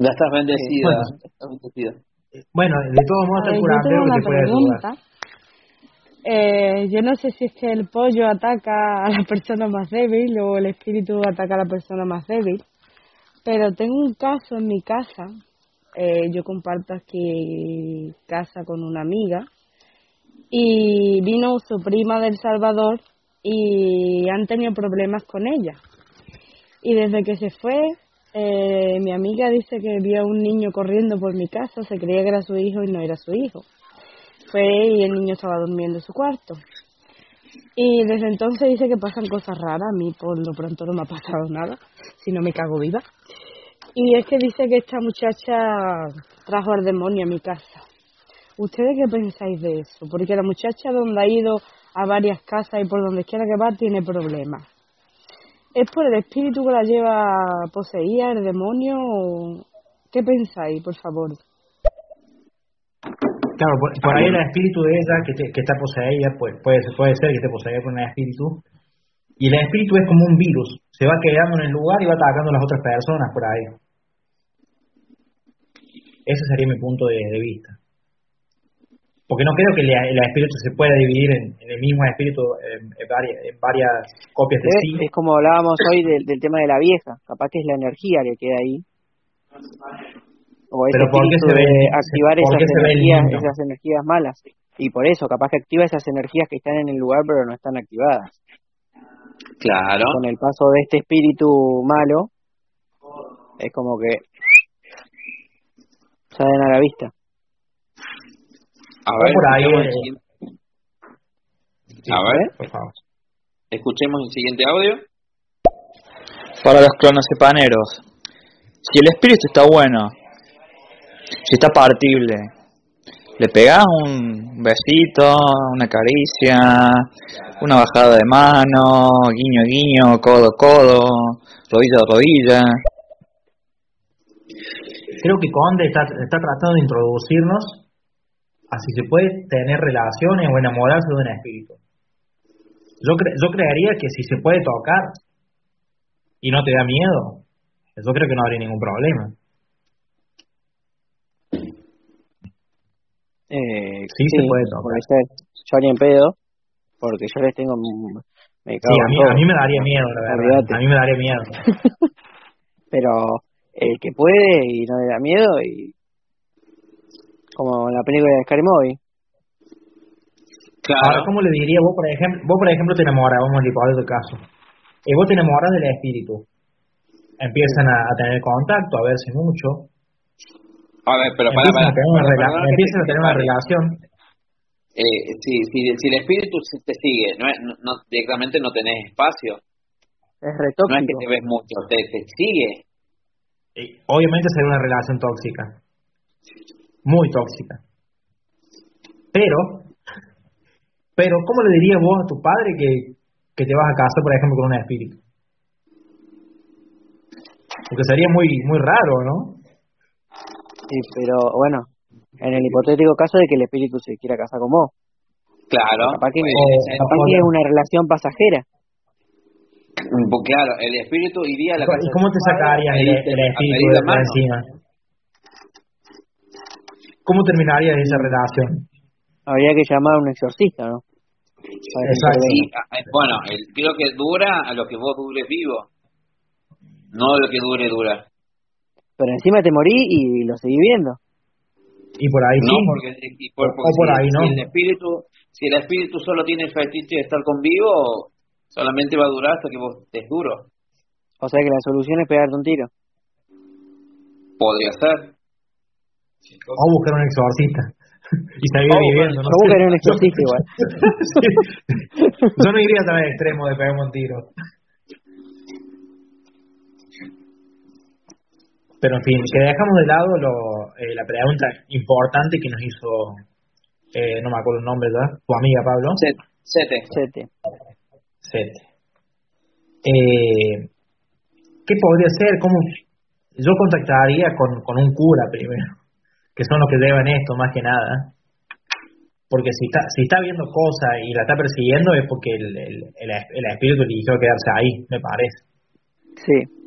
Ya 0.00 0.08
estás 0.08 0.30
bendecida. 0.32 0.88
Bueno. 0.88 1.02
estás 1.22 1.48
bendecida. 1.50 1.92
Bueno, 2.54 2.74
de 2.90 3.04
todos 3.06 3.28
modos, 3.28 3.52
yo 3.52 3.60
curandero 3.60 3.96
tengo 3.96 4.04
que 4.04 4.10
una 4.10 4.14
te 4.14 4.24
puede 4.24 4.42
ayudar. 4.48 5.10
Eh, 6.24 6.88
yo 6.90 7.02
no 7.02 7.14
sé 7.16 7.30
si 7.30 7.44
es 7.46 7.52
que 7.54 7.70
el 7.70 7.88
pollo 7.88 8.26
ataca 8.26 9.04
a 9.04 9.10
la 9.10 9.24
persona 9.24 9.68
más 9.68 9.90
débil 9.90 10.38
o 10.40 10.56
el 10.56 10.66
espíritu 10.66 11.20
ataca 11.20 11.54
a 11.54 11.64
la 11.64 11.68
persona 11.68 12.04
más 12.06 12.26
débil, 12.26 12.62
pero 13.44 13.72
tengo 13.72 13.94
un 13.94 14.14
caso 14.14 14.56
en 14.56 14.68
mi 14.68 14.80
casa. 14.80 15.26
Eh, 15.96 16.30
yo 16.32 16.44
comparto 16.44 16.94
aquí 16.94 18.14
casa 18.26 18.62
con 18.64 18.82
una 18.82 19.02
amiga 19.02 19.44
y 20.48 21.20
vino 21.20 21.58
su 21.58 21.76
prima 21.76 22.20
del 22.20 22.36
Salvador 22.38 23.00
y 23.42 24.28
han 24.30 24.46
tenido 24.46 24.72
problemas 24.72 25.24
con 25.24 25.42
ella. 25.46 25.74
Y 26.82 26.94
desde 26.94 27.22
que 27.22 27.36
se 27.36 27.50
fue, 27.50 27.76
eh, 28.32 28.98
mi 29.00 29.12
amiga 29.12 29.50
dice 29.50 29.78
que 29.80 29.98
vio 30.00 30.20
a 30.20 30.24
un 30.24 30.38
niño 30.38 30.70
corriendo 30.72 31.18
por 31.18 31.34
mi 31.34 31.48
casa, 31.48 31.82
se 31.82 31.98
creía 31.98 32.22
que 32.22 32.28
era 32.28 32.42
su 32.42 32.56
hijo 32.56 32.82
y 32.82 32.92
no 32.92 33.00
era 33.00 33.16
su 33.16 33.32
hijo. 33.32 33.62
Fue 34.50 34.62
y 34.62 35.02
el 35.02 35.12
niño 35.12 35.34
estaba 35.34 35.58
durmiendo 35.58 35.98
en 35.98 36.02
su 36.02 36.12
cuarto. 36.12 36.54
Y 37.74 38.04
desde 38.04 38.28
entonces 38.28 38.68
dice 38.68 38.88
que 38.88 38.96
pasan 38.96 39.26
cosas 39.26 39.58
raras, 39.58 39.88
a 39.92 39.96
mí 39.96 40.12
por 40.18 40.38
lo 40.38 40.52
pronto 40.52 40.84
no 40.86 40.92
me 40.92 41.02
ha 41.02 41.04
pasado 41.04 41.48
nada, 41.48 41.78
si 42.18 42.30
no 42.30 42.40
me 42.40 42.52
cago 42.52 42.78
viva. 42.78 43.02
Y 43.94 44.16
es 44.16 44.26
que 44.26 44.38
dice 44.38 44.68
que 44.68 44.78
esta 44.78 44.98
muchacha 45.00 46.06
trajo 46.46 46.72
al 46.72 46.84
demonio 46.84 47.24
a 47.24 47.28
mi 47.28 47.40
casa. 47.40 47.82
¿Ustedes 48.56 48.96
qué 48.96 49.10
pensáis 49.10 49.60
de 49.60 49.80
eso? 49.80 50.06
Porque 50.10 50.36
la 50.36 50.42
muchacha 50.42 50.92
donde 50.92 51.20
ha 51.20 51.26
ido 51.26 51.56
a 51.94 52.06
varias 52.06 52.40
casas 52.42 52.80
y 52.84 52.88
por 52.88 53.04
donde 53.04 53.24
quiera 53.24 53.44
que 53.44 53.60
va 53.60 53.76
tiene 53.76 54.02
problemas. 54.02 54.69
¿Es 55.74 55.88
por 55.94 56.04
el 56.06 56.14
espíritu 56.18 56.64
que 56.64 56.72
la 56.72 56.82
lleva 56.82 57.36
poseída, 57.72 58.32
el 58.32 58.42
demonio? 58.44 58.96
O... 58.98 59.64
¿Qué 60.10 60.22
pensáis, 60.22 60.82
por 60.82 60.94
favor? 60.96 61.30
Claro, 63.02 63.74
por, 63.78 63.92
por 64.02 64.16
ahí 64.16 64.26
el 64.26 64.36
espíritu 64.36 64.82
de 64.82 64.92
ella 64.98 65.16
que, 65.24 65.32
te- 65.34 65.52
que 65.52 65.60
está 65.60 65.74
poseída, 65.78 66.34
pues, 66.38 66.56
puede, 66.64 66.80
ser 66.82 67.30
que 67.30 67.36
esté 67.38 67.48
poseída 67.48 67.80
por 67.82 67.92
un 67.92 68.00
espíritu. 68.00 68.62
Y 69.38 69.48
el 69.48 69.54
espíritu 69.54 69.96
es 69.96 70.06
como 70.08 70.24
un 70.26 70.36
virus, 70.36 70.80
se 70.92 71.06
va 71.06 71.12
quedando 71.22 71.60
en 71.60 71.66
el 71.66 71.72
lugar 71.72 71.96
y 72.02 72.06
va 72.06 72.12
atacando 72.14 72.50
a 72.50 72.54
las 72.54 72.64
otras 72.64 72.80
personas 72.82 73.28
por 73.32 73.44
ahí. 73.44 73.64
Ese 76.26 76.42
sería 76.50 76.68
mi 76.74 76.78
punto 76.78 77.06
de 77.06 77.40
vista. 77.40 77.79
Porque 79.30 79.46
no 79.46 79.54
creo 79.54 79.70
que 79.78 79.86
el, 79.86 79.94
el 79.94 80.18
espíritu 80.26 80.50
se 80.58 80.74
pueda 80.74 80.90
dividir 80.98 81.30
en, 81.30 81.54
en 81.62 81.68
el 81.70 81.78
mismo 81.78 82.02
espíritu 82.02 82.42
en, 82.66 82.90
en 82.90 83.06
varias, 83.06 83.38
en 83.46 83.54
varias 83.62 83.94
copias 84.34 84.58
de 84.58 84.68
Es, 84.74 84.82
sí. 84.82 85.06
es 85.06 85.12
como 85.14 85.38
hablábamos 85.38 85.78
hoy 85.86 86.02
del, 86.02 86.26
del 86.26 86.40
tema 86.42 86.58
de 86.58 86.66
la 86.66 86.82
vieja, 86.82 87.14
capaz 87.22 87.46
que 87.46 87.62
es 87.62 87.66
la 87.70 87.78
energía 87.78 88.26
que 88.26 88.34
queda 88.34 88.58
ahí. 88.58 88.82
O 90.74 90.82
ese 90.82 90.98
Pero 90.98 91.06
¿por 91.14 91.22
qué 91.30 91.38
espíritu 91.38 91.46
se 91.46 91.54
ve 91.54 91.62
de 91.62 91.82
activar 91.94 92.34
por 92.42 92.58
esas 92.58 92.58
se 92.58 92.74
energías, 92.74 93.22
esas 93.30 93.58
energías 93.62 94.02
malas. 94.02 94.36
Y 94.82 94.90
por 94.90 95.06
eso, 95.06 95.30
capaz 95.30 95.54
que 95.54 95.62
activa 95.62 95.86
esas 95.86 96.02
energías 96.10 96.50
que 96.50 96.58
están 96.58 96.74
en 96.82 96.90
el 96.90 96.98
lugar 96.98 97.22
pero 97.22 97.46
no 97.46 97.54
están 97.54 97.78
activadas. 97.78 98.34
Claro. 99.62 100.10
Con 100.10 100.26
el 100.26 100.34
paso 100.42 100.74
de 100.74 100.82
este 100.82 101.06
espíritu 101.06 101.46
malo, 101.86 102.34
es 103.62 103.70
como 103.70 103.94
que 103.94 104.26
salen 106.34 106.62
a 106.66 106.72
la 106.74 106.80
vista. 106.80 107.14
A 109.10 109.24
ver, 109.24 109.32
por 109.34 109.44
ahí, 109.52 109.64
escuchemos 109.64 109.86
el 109.86 109.92
siguiente- 109.92 110.22
Sí, 112.02 112.10
A 112.12 112.22
ver. 112.22 112.56
por 112.56 112.68
favor. 112.70 112.92
escuchemos 113.70 114.20
el 114.26 114.30
siguiente 114.32 114.64
audio. 114.68 114.92
Para 116.64 116.80
los 116.80 116.90
clonocepaneros, 116.98 118.02
si 118.82 118.98
el 119.00 119.08
espíritu 119.14 119.40
está 119.48 119.64
bueno, 119.66 120.08
si 121.44 121.54
está 121.54 121.68
partible, 121.68 122.36
le 123.38 123.48
pegás 123.48 123.84
un 124.04 124.62
besito, 124.62 125.34
una 125.72 125.86
caricia, 125.88 126.58
una 127.62 127.76
bajada 127.76 128.16
de 128.16 128.24
mano, 128.26 129.10
guiño 129.34 129.62
guiño, 129.64 130.20
codo 130.20 130.50
codo, 130.56 131.00
rodilla 131.70 132.00
rodilla. 132.10 132.60
Creo 135.22 135.36
que 135.40 135.50
Conde 135.50 135.86
está, 135.86 136.02
está 136.02 136.38
tratando 136.38 136.74
de 136.74 136.80
introducirnos 136.80 137.79
a 138.70 138.76
si 138.78 138.90
se 138.94 139.08
puede 139.08 139.28
tener 139.48 139.78
relaciones 139.80 140.46
o 140.48 140.58
enamorarse 140.58 141.08
de 141.08 141.14
un 141.14 141.28
espíritu. 141.36 141.74
Yo, 143.02 143.12
cre- 143.16 143.34
yo 143.42 143.48
creería 143.50 143.92
que 143.98 144.08
si 144.08 144.22
se 144.24 144.36
puede 144.42 144.58
tocar 144.62 145.02
y 146.40 146.50
no 146.50 146.62
te 146.62 146.72
da 146.72 146.84
miedo, 146.84 147.42
yo 147.96 148.12
creo 148.12 148.28
que 148.28 148.34
no 148.36 148.42
habría 148.44 148.60
ningún 148.60 148.78
problema. 148.78 149.24
Eh, 153.50 154.06
Sí, 154.16 154.24
se 154.36 154.46
puede 154.46 154.64
tocar. 154.70 154.94
Yo 155.70 155.78
ni 155.80 155.90
en 155.90 155.96
pedo, 155.96 156.34
porque 156.98 157.26
yo 157.34 157.42
les 157.42 157.54
tengo... 157.54 157.74
Me 158.64 158.74
Sí, 158.78 158.78
a 158.78 159.08
mí, 159.08 159.16
todo. 159.16 159.30
a 159.30 159.34
mí 159.34 159.44
me 159.46 159.54
daría 159.54 159.80
miedo, 159.82 160.06
la 160.14 160.20
verdad. 160.36 160.76
A 160.76 160.78
mí 160.78 160.86
me 160.86 160.94
daría 160.94 161.16
miedo. 161.16 161.42
pero 162.90 163.10
el 163.74 163.98
que 164.00 164.10
puede 164.14 164.60
y 164.66 164.84
no 164.84 164.98
le 165.00 165.06
da 165.06 165.18
miedo 165.20 165.48
y 165.64 165.92
como 167.60 167.92
en 167.92 167.94
la 167.94 168.04
película 168.08 168.32
de 168.32 168.44
Scary 168.48 168.64
Movie 168.64 168.96
Ahora, 170.90 171.20
¿cómo 171.28 171.44
le 171.44 171.52
diría 171.52 171.78
vos, 171.84 171.92
por 171.92 172.08
ejemplo, 172.08 172.40
vos, 172.48 172.56
por 172.56 172.66
ejemplo, 172.72 172.96
te 172.96 173.04
enamoras, 173.04 173.36
vamos 173.36 173.60
a 173.60 173.68
ir 173.68 174.00
tu 174.00 174.06
caso. 174.08 174.34
Y 175.04 175.12
vos 175.12 175.28
te 175.28 175.36
enamoras 175.36 175.70
del 175.76 175.86
espíritu. 175.92 176.34
Empiezan 177.36 177.86
a, 177.86 177.96
a 178.10 178.12
tener 178.16 178.40
contacto, 178.40 178.96
a 178.96 179.06
verse 179.06 179.28
mucho. 179.36 179.92
A 181.04 181.14
ver, 181.20 181.30
pero 181.36 181.52
para, 181.52 181.68
para, 181.68 181.92
empiezan 181.92 183.00
a 183.00 183.06
tener 183.06 183.20
una 183.22 183.36
relación. 183.36 183.82
Eh, 184.96 185.20
si, 185.38 185.52
si, 185.68 185.78
si 185.94 186.06
el 186.10 186.16
espíritu 186.24 186.58
te 186.58 186.94
sigue, 186.96 187.38
no, 187.38 187.46
no, 187.84 187.92
directamente 188.10 188.58
no 188.58 188.72
tenés 188.72 189.12
espacio. 189.12 189.60
Es 190.40 190.54
retóxico. 190.56 190.90
No 190.90 190.96
es 190.96 191.06
que 191.06 191.16
te 191.20 191.28
ves 191.28 191.44
mucho, 191.44 191.76
te, 191.86 191.96
te 192.08 192.20
sigue. 192.34 192.88
obviamente 194.08 194.48
sería 194.48 194.74
una 194.74 194.82
relación 194.82 195.20
tóxica. 195.20 195.62
Muy 197.04 197.30
tóxica. 197.30 197.80
Pero, 199.32 199.58
pero, 201.14 201.36
¿cómo 201.46 201.62
le 201.68 201.78
dirías 201.80 202.00
vos 202.02 202.18
a 202.22 202.26
tu 202.26 202.40
padre 202.42 202.74
que, 202.76 202.90
que 203.56 203.64
te 203.64 203.74
vas 203.74 203.88
a 203.92 203.96
casar, 203.96 204.20
por 204.22 204.34
ejemplo, 204.34 204.56
con 204.56 204.66
un 204.66 204.78
espíritu? 204.80 205.16
Porque 207.88 208.04
sería 208.06 208.28
muy, 208.32 208.48
muy 208.66 208.78
raro, 208.78 209.14
¿no? 209.24 209.36
Sí, 210.90 210.98
pero 211.14 211.36
bueno, 211.54 211.86
en 212.38 212.54
el 212.54 212.62
hipotético 212.66 213.14
caso 213.14 213.38
de 213.38 213.46
que 213.46 213.54
el 213.54 213.62
espíritu 213.62 213.98
se 213.98 214.16
quiera 214.18 214.36
casar 214.36 214.58
con 214.58 214.70
vos. 214.70 214.90
Claro. 215.70 216.18
Capaz 216.18 216.34
que, 216.34 216.42
es 216.42 217.44
una 217.46 217.62
relación 217.62 218.06
pasajera. 218.10 218.60
Mm, 220.02 220.26
pues 220.26 220.42
claro, 220.50 220.72
el 220.82 220.94
espíritu 221.06 221.46
iría 221.46 221.74
a 221.74 221.78
la 221.78 221.86
casa 221.86 222.02
¿Y 222.02 222.10
cómo 222.10 222.26
te 222.30 222.40
sacarías 222.42 222.94
el, 222.98 223.08
espíritu 223.14 223.86
de 223.86 224.02
la 224.02 224.14
encima? 224.18 224.79
¿Cómo 227.30 227.46
terminarías 227.46 227.94
esa 227.94 228.18
relación? 228.18 228.90
Habría 229.46 229.70
que 229.78 229.86
llamar 229.86 230.18
a 230.18 230.18
un 230.18 230.28
exorcista, 230.34 230.90
¿no? 230.90 230.98
Exacto. 231.62 233.06
bueno, 233.12 233.38
creo 233.74 233.92
que 233.94 234.10
dura 234.16 234.62
a 234.66 234.74
lo 234.74 234.88
que 234.88 234.96
vos 234.96 235.14
dures 235.14 235.46
vivo, 235.46 235.94
no 237.12 237.34
a 237.34 237.38
lo 237.38 237.48
que 237.48 237.58
dure 237.62 237.86
dura 237.86 238.30
pero 239.20 239.36
encima 239.36 239.60
te 239.60 239.68
morí 239.68 239.92
y 239.92 240.48
lo 240.48 240.56
seguí 240.56 240.80
viendo. 240.80 241.12
Y 242.16 242.26
por 242.32 242.40
ahí 242.40 242.58
no, 242.64 242.72
Porque, 242.88 243.12
por, 243.52 244.08
ahí 244.16 244.28
no. 244.32 244.48
Si 244.48 244.52
el, 244.56 244.64
espíritu, 244.64 245.08
si 245.52 245.66
el 245.68 245.74
espíritu 245.76 246.18
solo 246.24 246.42
tiene 246.42 246.64
el 246.64 246.72
fetiche 246.72 247.20
de 247.20 247.28
estar 247.28 247.40
conmigo, 247.44 248.32
solamente 248.68 249.18
va 249.20 249.26
a 249.26 249.34
durar 249.36 249.52
hasta 249.52 249.68
que 249.68 249.76
vos 249.76 250.00
estés 250.04 250.26
duro. 250.26 250.72
O 251.38 251.48
sea 251.48 251.60
que 251.60 251.68
la 251.68 251.84
solución 251.84 252.20
es 252.20 252.28
pegarte 252.28 252.56
un 252.56 252.64
tiro. 252.64 252.86
Podría 254.56 254.92
ser. 254.92 255.39
O 256.66 256.84
buscar 256.96 257.14
un 257.14 257.24
exorcista. 257.24 257.82
y 258.62 258.66
seguir 258.72 258.90
viviendo. 258.90 259.42
No 259.42 259.48
o 259.48 259.58
buscar 259.64 259.80
un 259.86 259.94
exorcista 259.94 260.40
igual. 260.40 260.62
Yo 262.64 262.68
no 262.72 262.78
iría 262.78 263.02
tan 263.06 263.16
al 263.16 263.28
extremo 263.28 263.66
de 263.68 263.76
pegarme 263.76 264.02
un 264.02 264.12
tiro. 264.12 264.36
Pero 269.00 269.16
en 269.16 269.24
fin, 269.24 269.40
que 269.48 269.60
dejamos 269.64 269.96
de 269.96 270.06
lado 270.06 270.28
lo, 270.36 270.52
eh, 271.00 271.14
la 271.16 271.24
pregunta 271.24 271.66
importante 271.88 272.60
que 272.60 272.68
nos 272.68 272.82
hizo, 272.84 273.08
eh, 274.12 274.42
no 274.44 274.50
me 274.52 274.60
acuerdo 274.60 274.80
el 274.80 274.84
nombre, 274.84 275.08
¿verdad? 275.08 275.40
Tu 275.40 275.52
amiga 275.56 275.80
Pablo. 275.80 276.12
Sete. 276.20 276.96
Sete. 277.08 277.48
Sete. 278.44 278.80
Eh, 280.04 280.84
¿Qué 281.86 281.94
podría 281.96 282.28
ser? 282.38 282.58
¿Cómo? 282.60 282.76
Yo 283.56 283.72
contactaría 283.76 284.52
con, 284.56 284.80
con 284.84 284.96
un 285.00 285.12
cura 285.12 285.48
primero, 285.50 285.96
que 286.60 286.68
son 286.68 286.76
los 286.76 286.92
que 286.92 287.00
deben 287.00 287.24
esto 287.24 287.56
más 287.56 287.72
que 287.72 287.80
nada. 287.80 288.36
Porque 289.48 289.72
si 289.72 289.88
está, 289.88 290.04
si 290.12 290.28
está 290.28 290.44
viendo 290.44 290.68
cosas 290.68 291.24
y 291.24 291.32
la 291.32 291.48
está 291.48 291.56
persiguiendo 291.56 292.12
es 292.12 292.28
porque 292.28 292.52
el, 292.52 292.76
el, 292.76 292.96
el, 293.16 293.30
el 293.32 293.64
espíritu 293.72 294.04
eligió 294.04 294.36
quedarse 294.36 294.68
ahí, 294.76 294.90
me 295.08 295.18
parece. 295.24 295.58
Sí 296.36 296.80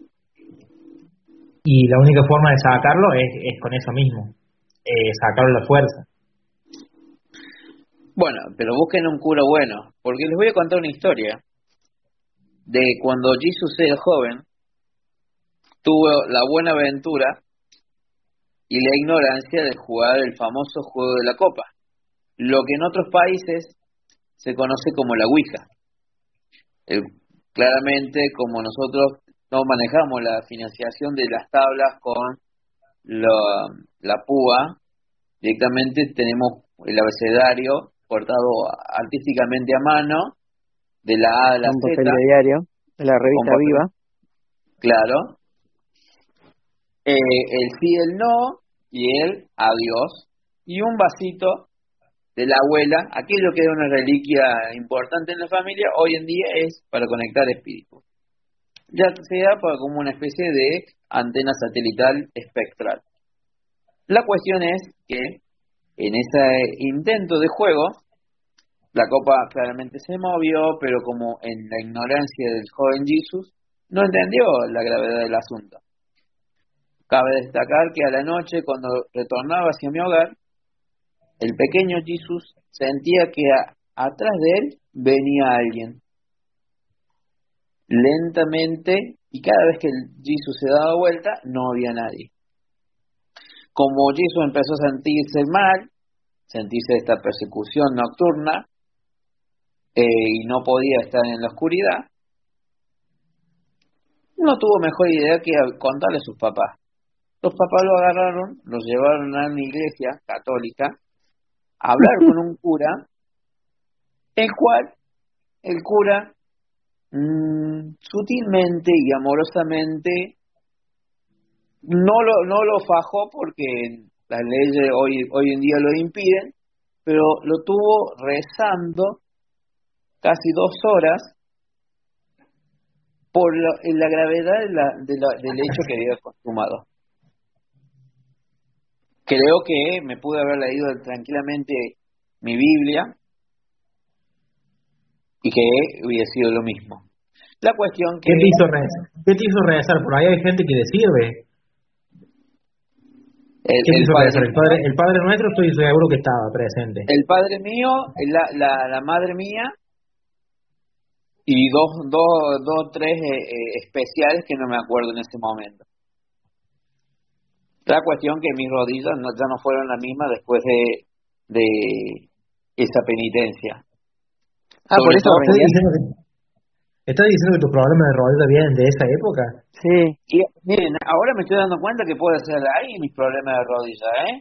y 1.64 1.88
la 1.88 1.98
única 2.00 2.22
forma 2.28 2.52
de 2.52 2.58
sacarlo 2.60 3.08
es, 3.16 3.60
con 3.62 3.74
eso 3.74 3.92
mismo, 3.94 4.36
eh, 4.84 5.12
sacarlo 5.22 5.60
la 5.60 5.66
fuerza. 5.66 6.04
Bueno, 8.16 8.40
pero 8.58 8.76
busquen 8.76 9.08
un 9.08 9.18
cura 9.18 9.42
bueno, 9.48 9.94
porque 10.04 10.28
les 10.28 10.36
voy 10.36 10.50
a 10.50 10.54
contar 10.54 10.80
una 10.80 10.92
historia 10.92 11.40
de 12.66 12.82
cuando 13.02 13.32
Jesús 13.40 13.74
era 13.80 13.96
joven, 13.98 14.44
tuvo 15.82 16.28
la 16.28 16.42
buena 16.50 16.72
aventura 16.72 17.40
y 18.74 18.82
la 18.82 18.90
ignorancia 18.98 19.62
de 19.70 19.78
jugar 19.78 20.18
el 20.18 20.34
famoso 20.36 20.82
juego 20.82 21.14
de 21.22 21.30
la 21.30 21.38
copa, 21.38 21.62
lo 22.38 22.58
que 22.66 22.74
en 22.74 22.82
otros 22.82 23.06
países 23.14 23.78
se 24.36 24.56
conoce 24.56 24.90
como 24.98 25.14
la 25.14 25.30
Ouija. 25.30 25.62
claramente, 27.54 28.34
como 28.34 28.66
nosotros 28.66 29.22
no 29.52 29.62
manejamos 29.62 30.24
la 30.24 30.42
financiación 30.50 31.14
de 31.14 31.26
las 31.30 31.46
tablas 31.52 32.02
con 32.02 32.18
la, 33.04 33.30
la 34.00 34.16
púa, 34.26 34.82
directamente 35.40 36.10
tenemos 36.16 36.66
el 36.88 36.98
abecedario 36.98 37.94
cortado 38.08 38.74
artísticamente 38.90 39.72
a 39.78 39.86
mano, 39.86 40.18
de 41.04 41.14
la 41.20 41.30
A 41.30 41.54
a 41.54 41.58
la 41.60 41.70
Z. 41.70 42.02
diario, 42.02 42.58
de 42.98 43.06
la 43.06 43.20
revista 43.22 43.54
Viva. 43.54 43.86
Claro. 44.80 45.38
Eh, 47.06 47.14
el 47.14 47.70
sí, 47.80 47.94
el 48.02 48.18
no, 48.18 48.63
y 48.94 49.04
el 49.24 49.50
adiós. 49.58 50.30
Y 50.66 50.80
un 50.80 50.96
vasito 50.96 51.68
de 52.38 52.46
la 52.46 52.56
abuela, 52.64 53.10
aquello 53.12 53.52
que 53.54 53.62
era 53.66 53.74
una 53.74 53.90
reliquia 53.90 54.46
importante 54.74 55.34
en 55.34 55.40
la 55.40 55.50
familia, 55.50 55.88
hoy 55.98 56.16
en 56.16 56.26
día 56.26 56.46
es 56.64 56.86
para 56.90 57.06
conectar 57.06 57.44
espíritus 57.50 58.06
ya 58.94 59.10
sea 59.10 59.60
como 59.60 60.00
una 60.00 60.12
especie 60.12 60.46
de 60.54 60.86
antena 61.10 61.52
satelital 61.60 62.30
espectral. 62.34 63.02
La 64.08 64.24
cuestión 64.24 64.62
es 64.62 64.82
que 65.08 65.42
en 65.98 66.14
ese 66.14 66.76
intento 66.78 67.40
de 67.40 67.48
juego, 67.50 67.90
la 68.94 69.04
copa 69.10 69.34
claramente 69.50 69.98
se 69.98 70.18
movió, 70.18 70.78
pero 70.80 71.00
como 71.04 71.40
en 71.42 71.70
la 71.70 71.82
ignorancia 71.82 72.54
del 72.54 72.70
joven 72.72 73.06
Jesus, 73.06 73.54
no 73.90 74.02
entendió 74.04 74.46
la 74.72 74.84
gravedad 74.84 75.24
del 75.24 75.36
asunto. 75.36 75.78
Cabe 77.14 77.46
destacar 77.46 77.94
que 77.94 78.02
a 78.10 78.10
la 78.10 78.24
noche, 78.24 78.64
cuando 78.66 78.90
retornaba 79.14 79.70
hacia 79.70 79.92
mi 79.92 80.00
hogar, 80.00 80.36
el 81.40 81.54
pequeño 81.54 82.02
Jesus 82.04 82.56
sentía 82.72 83.30
que 83.32 83.44
atrás 83.94 84.34
de 84.42 84.50
él 84.58 84.80
venía 84.94 85.62
alguien 85.62 86.02
lentamente 87.86 89.20
y 89.30 89.42
cada 89.44 89.64
vez 89.70 89.78
que 89.78 89.90
Jesús 90.26 90.58
se 90.60 90.74
daba 90.74 90.98
vuelta 90.98 91.30
no 91.44 91.70
había 91.70 91.94
nadie. 91.94 92.32
Como 93.74 94.10
Jesús 94.10 94.46
empezó 94.48 94.74
a 94.74 94.90
sentirse 94.90 95.46
mal, 95.54 95.92
sentirse 96.48 96.98
esta 96.98 97.22
persecución 97.22 97.94
nocturna 97.94 98.66
eh, 99.94 100.02
y 100.02 100.48
no 100.48 100.64
podía 100.66 101.06
estar 101.06 101.22
en 101.28 101.42
la 101.42 101.50
oscuridad, 101.50 102.10
no 104.36 104.58
tuvo 104.58 104.80
mejor 104.82 105.10
idea 105.10 105.38
que 105.38 105.52
contarle 105.78 106.18
a 106.18 106.26
sus 106.26 106.38
papás. 106.40 106.83
Los 107.44 107.54
papás 107.54 107.84
lo 107.84 107.98
agarraron, 107.98 108.58
lo 108.64 108.78
llevaron 108.80 109.36
a 109.36 109.46
una 109.46 109.62
iglesia 109.62 110.20
católica, 110.26 110.88
a 111.80 111.92
hablar 111.92 112.18
con 112.20 112.38
un 112.40 112.56
cura, 112.56 113.06
el 114.36 114.50
cual 114.58 114.94
el 115.62 115.78
cura 115.84 116.34
Mm, 117.16 117.94
sutilmente 118.00 118.92
y 118.92 119.14
amorosamente 119.16 120.10
no 121.84 122.24
lo, 122.24 122.44
no 122.48 122.64
lo 122.64 122.80
fajó 122.80 123.30
porque 123.32 124.10
las 124.30 124.42
leyes 124.42 124.90
hoy, 124.98 125.22
hoy 125.32 125.54
en 125.54 125.60
día 125.60 125.76
lo 125.78 125.94
impiden, 125.96 126.54
pero 127.04 127.22
lo 127.44 127.62
tuvo 127.64 128.16
rezando 128.18 129.20
casi 130.22 130.50
dos 130.56 130.74
horas 130.92 131.22
por 133.32 133.56
la, 133.62 133.70
la 133.84 134.10
gravedad 134.10 134.62
de 135.06 135.14
la, 135.16 135.40
del 135.40 135.60
hecho 135.60 135.84
que 135.88 135.94
había 135.94 136.18
consumado. 136.20 136.88
Creo 139.26 139.64
que 139.66 140.02
me 140.04 140.18
pude 140.18 140.42
haber 140.42 140.58
leído 140.58 140.88
tranquilamente 141.04 141.74
mi 142.42 142.58
Biblia 142.58 143.16
y 145.44 145.50
que 145.50 145.64
hubiera 146.06 146.26
sido 146.34 146.52
lo 146.52 146.62
mismo. 146.62 147.04
La 147.62 147.74
cuestión 147.76 148.20
que... 148.20 148.28
¿Qué 148.28 148.36
te 148.36 148.48
hizo 148.48 148.68
rezar? 148.68 149.04
¿Qué 149.26 149.34
te 149.36 149.44
hizo 149.48 149.62
rezar? 149.68 149.98
Por 150.04 150.16
ahí 150.16 150.26
hay 150.28 150.42
gente 150.44 150.64
que 150.68 150.76
le 150.76 150.86
sirve. 150.92 151.26
El, 153.64 153.80
¿Qué 153.80 153.92
el, 153.96 154.08
padre, 154.12 154.28
el, 154.28 154.54
padre, 154.54 154.76
el 154.84 154.96
padre 154.96 155.18
nuestro 155.24 155.48
estoy 155.48 155.72
seguro 155.72 156.08
que 156.12 156.20
estaba 156.20 156.52
presente. 156.52 157.00
El 157.08 157.24
padre 157.24 157.60
mío, 157.64 157.88
la, 158.28 158.44
la, 158.60 158.88
la 158.92 159.00
madre 159.00 159.32
mía 159.36 159.72
y 161.46 161.70
dos, 161.72 162.12
dos, 162.12 162.60
dos 162.60 162.92
tres 162.92 163.16
eh, 163.16 163.40
eh, 163.40 163.88
especiales 163.88 164.44
que 164.48 164.56
no 164.60 164.68
me 164.68 164.76
acuerdo 164.76 165.12
en 165.12 165.20
ese 165.20 165.40
momento. 165.40 165.86
La 167.86 168.00
cuestión 168.04 168.40
que 168.40 168.48
mis 168.56 168.70
rodillas 168.70 169.12
ya 169.12 169.48
no 169.50 169.58
fueron 169.62 169.88
las 169.88 170.00
mismas 170.00 170.30
después 170.32 170.64
de, 170.64 171.06
de 171.48 171.68
esa 172.78 173.00
penitencia. 173.06 173.84
Ah, 174.90 174.98
por 175.00 175.16
eso 175.16 175.30
¿Estás 177.06 177.28
diciendo 177.28 177.60
que 177.60 177.64
tus 177.68 177.72
problemas 177.76 178.08
de 178.08 178.16
rodilla 178.16 178.48
vienen 178.48 178.74
de 178.80 178.86
esa 178.88 179.06
época? 179.12 179.44
Sí. 179.76 180.00
Y, 180.32 180.40
miren, 180.64 180.96
ahora 181.04 181.36
me 181.36 181.44
estoy 181.44 181.58
dando 181.58 181.76
cuenta 181.76 182.08
que 182.08 182.16
puede 182.16 182.40
ser 182.48 182.64
ahí 182.64 182.96
mis 183.00 183.12
problemas 183.12 183.60
de 183.60 183.64
rodilla, 183.68 184.10
¿eh? 184.24 184.36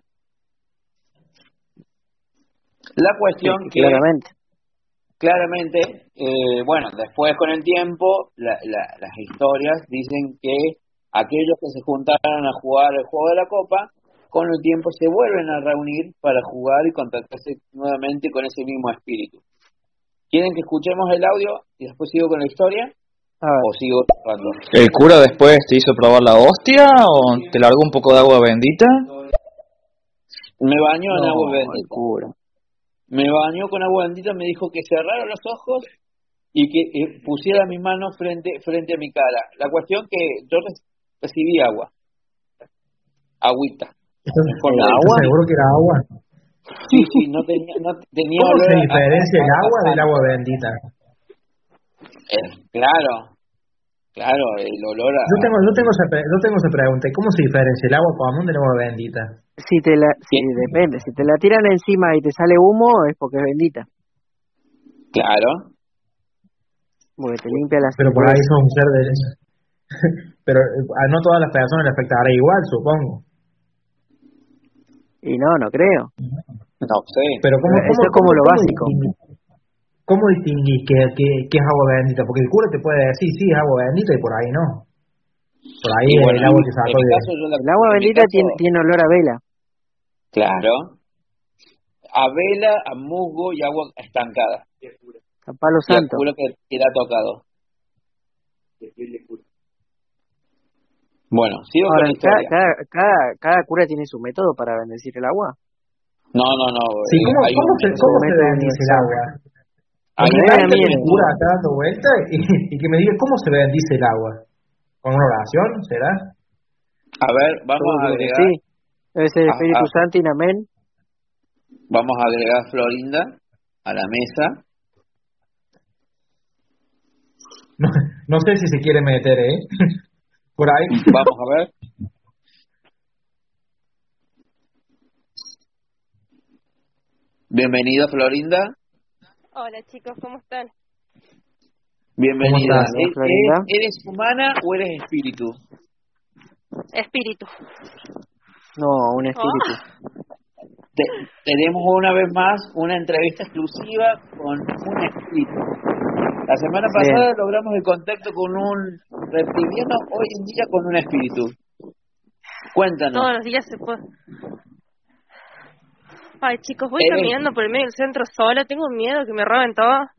La 2.94 3.18
cuestión 3.18 3.56
que... 3.66 3.80
Claramente. 3.80 4.30
Claramente, 5.18 5.78
eh, 6.14 6.62
bueno, 6.66 6.90
después 6.96 7.34
con 7.36 7.50
el 7.50 7.62
tiempo, 7.62 8.30
la, 8.36 8.54
las 8.62 9.14
historias 9.18 9.82
dicen 9.88 10.38
que 10.40 10.82
aquellos 11.12 11.56
que 11.60 11.68
se 11.68 11.80
juntaron 11.84 12.46
a 12.48 12.52
jugar 12.60 12.92
el 12.96 13.04
juego 13.04 13.28
de 13.28 13.36
la 13.36 13.46
copa, 13.46 13.92
con 14.32 14.48
el 14.48 14.60
tiempo 14.62 14.88
se 14.90 15.06
vuelven 15.12 15.48
a 15.50 15.60
reunir 15.60 16.16
para 16.20 16.40
jugar 16.42 16.80
y 16.88 16.92
contactarse 16.92 17.60
nuevamente 17.72 18.30
con 18.30 18.44
ese 18.44 18.64
mismo 18.64 18.90
espíritu. 18.90 19.38
¿Quieren 20.30 20.54
que 20.54 20.64
escuchemos 20.64 21.04
el 21.12 21.20
audio 21.20 21.68
y 21.76 21.84
después 21.84 22.08
sigo 22.08 22.28
con 22.28 22.40
la 22.40 22.46
historia? 22.48 22.88
¿O 23.44 23.72
sigo 23.76 24.00
hablando? 24.24 24.48
¿El 24.72 24.88
cura 24.88 25.20
después 25.20 25.58
te 25.68 25.76
hizo 25.76 25.92
probar 25.92 26.22
la 26.22 26.40
hostia 26.40 26.88
o 27.04 27.36
te 27.52 27.60
largó 27.60 27.84
un 27.84 27.90
poco 27.90 28.14
de 28.14 28.20
agua 28.20 28.40
bendita? 28.40 28.86
Me 30.60 30.80
bañó 30.80 31.12
en 31.18 31.24
agua 31.28 31.50
bendita. 31.52 32.32
Me 33.08 33.28
bañó 33.28 33.68
con 33.68 33.82
agua 33.82 34.06
bendita, 34.06 34.32
me 34.32 34.46
dijo 34.46 34.70
que 34.70 34.80
cerrara 34.88 35.26
los 35.26 35.40
ojos 35.44 35.84
y 36.54 36.70
que 36.72 36.80
eh, 36.80 37.20
pusiera 37.24 37.66
mi 37.66 37.78
mano 37.78 38.12
frente, 38.16 38.60
frente 38.64 38.94
a 38.94 38.96
mi 38.96 39.12
cara. 39.12 39.44
La 39.58 39.68
cuestión 39.68 40.06
que 40.08 40.46
yo 40.48 40.58
recibí 41.22 41.62
agua. 41.62 41.86
Agüita. 43.40 43.86
agua? 43.86 45.14
¿Seguro 45.22 45.42
que 45.46 45.54
era 45.54 45.66
agua? 45.78 45.96
Sí, 46.90 46.98
sí, 47.10 47.20
no 47.30 47.42
tenía, 47.42 47.74
no 47.82 47.90
tenía 48.14 48.38
¿Cómo 48.38 48.58
se 48.58 48.74
diferencia 48.74 49.38
el 49.42 49.50
agua 49.50 49.78
del 49.90 49.98
agua 49.98 50.18
bendita? 50.30 50.70
Eh, 52.32 52.48
claro, 52.70 53.34
claro, 54.14 54.46
el 54.62 54.78
olor 54.86 55.10
a... 55.10 55.22
Yo 55.26 55.36
tengo, 55.42 55.58
yo 55.58 55.72
tengo, 55.74 55.90
esa, 55.90 56.06
yo 56.06 56.38
tengo 56.38 56.56
esa 56.56 56.70
pregunta, 56.70 57.10
¿cómo 57.12 57.28
se 57.34 57.42
diferencia 57.42 57.86
el 57.90 57.98
agua 57.98 58.12
común 58.14 58.46
del 58.46 58.56
agua 58.56 58.74
bendita? 58.78 59.22
Si 59.58 59.76
te 59.82 59.98
la, 59.98 60.06
si, 60.22 60.38
depende, 60.70 61.02
si 61.02 61.10
te 61.12 61.24
la 61.26 61.34
tiran 61.36 61.66
encima 61.66 62.14
y 62.14 62.22
te 62.22 62.30
sale 62.30 62.54
humo 62.56 63.04
es 63.10 63.18
porque 63.18 63.36
es 63.36 63.44
bendita. 63.44 63.82
Claro. 65.12 65.74
Porque 67.18 67.42
te 67.42 67.50
limpia 67.50 67.82
la 67.82 67.90
Pero 67.98 68.10
por 68.14 68.24
ahí 68.30 68.38
son 68.38 68.58
un 68.64 68.70
ser 68.70 68.88
de... 68.94 69.02
Pero 70.44 70.58
eh, 70.58 70.82
a 70.82 71.02
no 71.08 71.18
todas 71.22 71.40
las 71.40 71.52
personas 71.54 71.86
le 71.86 71.92
afectará 71.94 72.28
igual, 72.32 72.60
supongo. 72.66 73.12
Y 75.22 75.38
no, 75.38 75.50
no 75.58 75.70
creo. 75.70 76.10
No 76.18 76.96
sé. 77.06 77.26
Pero 77.38 77.56
¿cómo, 77.62 77.74
Eso 77.78 78.02
es 78.02 78.12
como 78.12 78.30
lo 78.34 78.42
básico. 78.42 78.82
¿Cómo 80.02 80.22
distinguís 80.34 80.82
que, 80.82 80.98
que, 81.14 81.56
es 81.58 81.62
agua 81.62 81.94
bendita? 81.94 82.26
Porque 82.26 82.42
el 82.42 82.50
cura 82.50 82.66
te 82.74 82.82
puede 82.82 83.06
decir, 83.06 83.30
sí, 83.38 83.46
es 83.46 83.54
agua 83.54 83.86
bendita 83.86 84.10
y 84.18 84.20
por 84.20 84.32
ahí 84.34 84.50
no. 84.50 84.66
Por 85.62 85.92
ahí 85.94 86.10
el 86.10 86.42
agua 86.42 86.58
que 86.58 86.74
sacó 86.74 86.98
de... 86.98 87.14
El 87.54 87.70
agua 87.70 87.88
bendita 87.94 88.22
tiene, 88.26 88.50
tiene 88.58 88.76
olor 88.82 88.98
a 88.98 89.08
vela. 89.08 89.34
Claro. 90.34 90.74
A 92.10 92.26
vela, 92.34 92.74
a 92.82 92.94
musgo 92.98 93.54
y 93.54 93.62
agua 93.62 93.94
estancada. 93.94 94.66
A 95.46 95.52
palo 95.54 95.78
santo. 95.86 96.18
Y 96.18 96.34
que, 96.34 96.46
que 96.66 96.76
ha 96.82 96.92
tocado. 96.92 97.46
Bueno, 101.32 101.64
sigo 101.72 101.88
Ahora, 101.88 102.12
con 102.12 102.12
la 102.12 102.44
cada, 102.44 102.70
cada, 102.92 103.16
cada, 103.40 103.58
cura 103.64 103.88
tiene 103.88 104.04
su 104.04 104.20
método 104.20 104.52
para 104.52 104.76
bendecir 104.84 105.16
el 105.16 105.24
agua. 105.24 105.56
No, 106.36 106.44
no, 106.44 106.66
no. 106.76 106.84
Sí, 107.08 107.16
¿cómo, 107.24 107.40
hay 107.48 107.56
¿cómo, 107.56 107.72
se, 107.80 107.88
cómo 107.96 108.16
se 108.20 108.36
bendice 108.36 108.80
el 108.84 108.92
agua? 109.00 109.22
A 110.12 110.24
mí 110.28 110.36
me 110.36 110.98
cura 111.00 111.24
acá 111.32 111.46
dando 111.56 111.72
vuelta 111.72 112.08
y, 112.28 112.36
y, 112.36 112.76
que 112.76 112.88
me 112.92 113.00
diga 113.00 113.16
cómo 113.16 113.34
se 113.40 113.48
bendice 113.48 113.96
el 113.96 114.04
agua. 114.04 114.44
¿Con 115.00 115.16
una 115.16 115.24
oración, 115.24 115.68
será? 115.88 116.12
A 117.16 117.30
ver, 117.32 117.64
vamos 117.64 117.92
a 118.04 118.06
agregar... 118.12 118.36
Sí, 118.36 118.52
ser 119.32 119.42
el 119.44 119.50
Espíritu 119.56 119.86
Santo 119.88 120.20
y 120.20 120.24
amén. 120.28 120.56
Vamos 121.88 122.16
a 122.20 122.28
agregar 122.28 122.60
Florinda 122.68 123.22
a 123.88 123.90
la 123.96 124.04
mesa. 124.04 124.44
No, 127.78 127.88
no 128.28 128.38
sé 128.38 128.54
si 128.54 128.66
se 128.68 128.78
quiere 128.78 129.00
meter, 129.00 129.36
¿eh? 129.40 129.58
Por 130.54 130.68
ahí. 130.68 130.86
Vamos 131.12 131.38
a 131.38 131.58
ver. 131.58 131.70
Bienvenida, 137.48 138.06
Florinda. 138.08 138.58
Hola, 139.54 139.82
chicos, 139.90 140.12
¿cómo 140.20 140.38
están? 140.38 140.68
Bienvenida. 142.16 142.84
¿Eres, 142.98 143.14
¿Eres 143.68 144.06
humana 144.06 144.54
o 144.64 144.74
eres 144.74 145.02
espíritu? 145.02 145.44
Espíritu. 146.92 147.46
No, 148.76 148.88
un 149.16 149.26
espíritu. 149.26 149.72
Oh. 149.74 150.02
tenemos 151.44 151.82
una 151.84 152.12
vez 152.12 152.28
más 152.34 152.60
una 152.74 152.96
entrevista 152.96 153.44
exclusiva 153.44 154.20
con 154.30 154.58
un 154.60 155.04
espíritu. 155.04 156.11
La 156.46 156.56
semana 156.56 156.88
pasada 156.90 157.32
logramos 157.38 157.74
el 157.74 157.82
contacto 157.82 158.30
con 158.34 158.50
un 158.50 158.78
reptiliano, 159.30 159.94
hoy 160.10 160.26
en 160.38 160.44
día 160.44 160.64
con 160.70 160.86
un 160.86 160.96
espíritu. 160.96 161.44
Cuéntanos. 162.74 163.14
Todos 163.14 163.32
los 163.34 163.44
días 163.44 163.64
se 163.66 163.78
puede. 163.78 164.02
Ay, 166.40 166.58
chicos, 166.58 166.90
voy 166.90 167.02
caminando 167.08 167.52
por 167.52 167.62
el 167.64 167.70
medio 167.70 167.86
del 167.86 167.94
centro 167.94 168.24
sola, 168.26 168.64
tengo 168.64 168.88
miedo 168.90 169.22
que 169.24 169.32
me 169.32 169.44
roben 169.44 169.74
todo. 169.74 170.10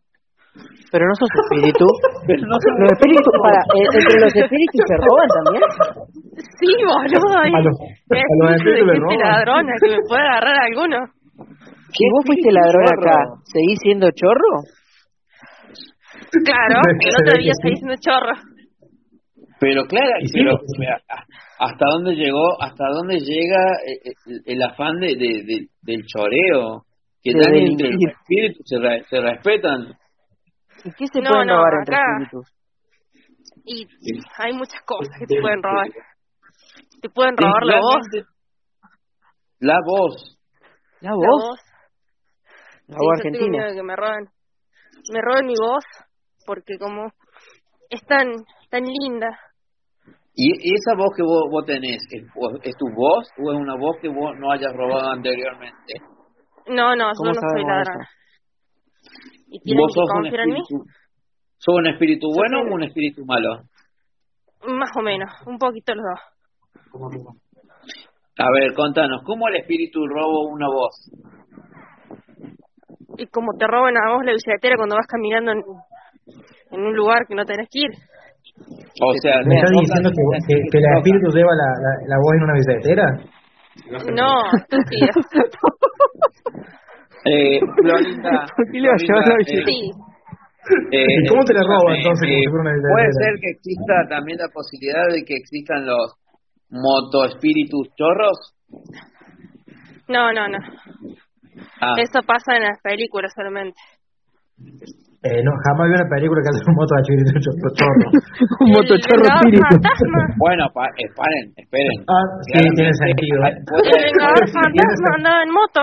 Pero 0.92 1.04
no 1.04 1.14
sos 1.20 1.28
espíritu. 1.28 1.84
Pero 2.28 2.48
no 2.48 2.56
los 2.56 2.92
espíritus 2.96 3.34
para 3.44 3.60
eh, 3.76 3.84
entre 3.84 4.20
los 4.24 4.32
espíritus 4.32 4.82
se 4.88 4.96
roban 5.04 5.28
también. 5.44 5.64
Sí, 6.56 6.72
boludo. 6.88 7.36
A 7.44 7.60
los, 7.60 7.76
a 7.76 8.36
los 8.48 9.18
ladrona 9.20 9.74
que 9.82 9.90
me 9.92 10.02
puede 10.08 10.24
agarrar 10.24 10.56
alguno. 10.72 10.98
¿Y 11.92 12.04
vos 12.16 12.24
fuiste 12.26 12.50
ladrón 12.52 12.88
acá? 12.88 13.18
¿Seguís 13.44 13.80
siendo 13.84 14.08
chorro? 14.16 14.83
Claro, 16.42 16.82
el 17.00 17.16
otro 17.22 17.38
día 17.38 17.52
está 17.52 17.70
diciendo 17.70 17.96
chorro. 18.00 18.34
Pero 19.60 19.86
claro, 19.86 20.12
pero, 20.34 20.58
hasta 21.60 21.86
dónde 21.94 22.16
llegó, 22.16 22.62
hasta 22.62 22.84
dónde 22.92 23.20
llega 23.20 23.60
el, 24.46 24.62
afán 24.62 25.00
de, 25.00 25.16
de, 25.16 25.68
del 25.82 26.04
choreo, 26.06 26.84
que 27.22 27.32
también 27.32 27.72
entre 27.72 27.92
los 27.92 28.02
espíritus 28.12 28.66
se, 28.66 28.78
se 29.10 29.22
respetan. 29.22 29.98
¿Y 30.84 30.92
qué 30.92 31.06
se 31.08 31.22
pueden 31.22 31.48
robar 31.48 31.74
entre 31.80 31.96
espíritus? 31.96 32.54
Y 33.66 33.88
hay 34.38 34.52
muchas 34.52 34.82
cosas 34.86 35.16
que 35.18 35.28
te 35.28 35.40
pueden 35.40 35.64
robar. 35.64 35.88
Te 37.02 37.10
pueden 37.10 37.38
robar 37.38 37.64
la 37.64 37.80
voz. 37.80 38.08
La 39.60 39.78
voz. 39.86 40.40
La 41.00 41.12
voz. 41.14 41.60
La 42.88 42.98
voz, 42.98 43.18
argentina. 43.18 43.68
que 43.74 43.84
me 43.84 43.96
roben. 43.96 44.28
Me 45.10 45.22
roben 45.22 45.46
mi 45.46 45.54
voz 45.58 45.84
porque 46.46 46.78
como 46.78 47.12
es 47.90 48.02
tan, 48.06 48.28
tan 48.70 48.84
linda. 48.84 49.38
¿Y 50.36 50.74
esa 50.74 50.98
voz 50.98 51.12
que 51.16 51.22
vos, 51.22 51.44
vos 51.52 51.64
tenés, 51.66 52.02
¿es, 52.10 52.24
¿es, 52.64 52.76
tu 52.76 52.88
voz 52.96 53.28
o 53.38 53.52
es 53.52 53.60
una 53.60 53.76
voz 53.78 53.98
que 54.02 54.10
vos 54.10 54.32
no 54.40 54.52
hayas 54.52 54.74
robado 54.74 55.12
anteriormente? 55.12 55.94
No, 56.68 56.96
no, 56.96 57.12
yo 57.14 57.24
no 57.24 57.34
soy 57.34 57.64
ladrona. 57.64 58.10
¿Y 59.48 59.60
tienen 59.60 59.86
que 59.88 60.02
confiar 60.12 60.40
en 60.48 60.54
mí? 60.54 60.62
¿Sos 61.58 61.76
un 61.76 61.88
espíritu 61.88 62.28
bueno 62.34 62.62
o 62.62 62.74
un 62.74 62.84
espíritu 62.84 63.24
malo? 63.26 63.62
Más 64.66 64.90
o 64.98 65.02
menos, 65.04 65.30
un 65.46 65.60
poquito 65.60 65.94
los 65.94 66.04
dos. 66.04 67.38
A 68.40 68.52
ver, 68.52 68.74
contanos, 68.74 69.22
¿cómo 69.24 69.48
el 69.50 69.58
espíritu 69.58 70.00
roba 70.08 70.50
una 70.50 70.68
voz? 70.68 71.12
Y 73.18 73.28
como 73.28 73.54
te 73.60 73.68
roban 73.68 73.96
a 73.96 74.14
vos 74.16 74.26
la 74.26 74.32
billetera 74.32 74.76
cuando 74.78 74.96
vas 74.96 75.06
caminando 75.06 75.52
en, 76.74 76.82
un 76.82 76.96
lugar 76.96 77.26
que 77.28 77.36
no 77.36 77.46
tenés 77.46 77.68
que 77.72 77.80
ir. 77.80 77.92
O 79.02 79.14
sea, 79.22 79.42
¿me 79.46 79.56
estás 79.56 79.72
diciendo 79.72 80.10
que, 80.10 80.54
que, 80.72 80.78
el 80.78 80.86
espíritu 80.98 81.30
lleva 81.34 81.52
la, 81.56 81.70
la, 81.82 81.92
la, 82.08 82.18
voz 82.18 82.34
en 82.36 82.44
una 82.44 82.54
billetera? 82.54 83.06
No, 84.14 84.46
estúpido. 84.58 85.08
eh, 87.26 87.60
Florinda, 87.82 88.46
Florinda 88.56 89.36
eh, 89.40 89.64
sí. 89.66 89.92
Eh, 90.92 91.28
¿Cómo 91.28 91.44
te 91.44 91.54
la 91.54 91.64
roba 91.64 91.96
entonces? 91.96 92.30
Eh, 92.30 92.46
puede 92.50 93.12
ser 93.20 93.36
que 93.42 93.52
exista 93.52 94.08
también 94.08 94.38
la 94.38 94.48
posibilidad 94.48 95.04
de 95.12 95.26
que 95.26 95.36
existan 95.36 95.86
los 95.86 96.16
motoespíritus 96.70 97.90
chorros. 97.96 98.56
No, 100.08 100.32
no, 100.32 100.48
no. 100.48 100.58
Ah. 101.82 101.96
Eso 101.98 102.22
pasa 102.26 102.56
en 102.56 102.64
las 102.64 102.80
películas 102.82 103.34
solamente. 103.36 103.80
Eh, 105.24 105.40
no, 105.40 105.56
jamás 105.64 105.88
vi 105.88 105.96
una 105.96 106.10
película 106.12 106.44
que 106.44 106.52
hace 106.52 106.68
un 106.68 106.76
moto 106.76 107.00
espíritu 107.00 107.32
chorro. 107.80 108.08
un 108.60 108.70
moto 108.76 108.92
chorro 109.00 109.24
espíritu. 109.24 109.80
bueno, 110.36 110.68
pa 110.76 110.84
esperen, 111.00 111.48
esperen. 111.56 111.96
Ah, 112.12 112.28
sí, 112.44 112.60
tiene 112.76 112.92
sentido. 112.92 113.40
El 113.48 114.04
Vengador 114.04 114.44
Fantasma 114.52 115.10
andaba 115.16 115.44
en 115.48 115.52
moto. 115.56 115.82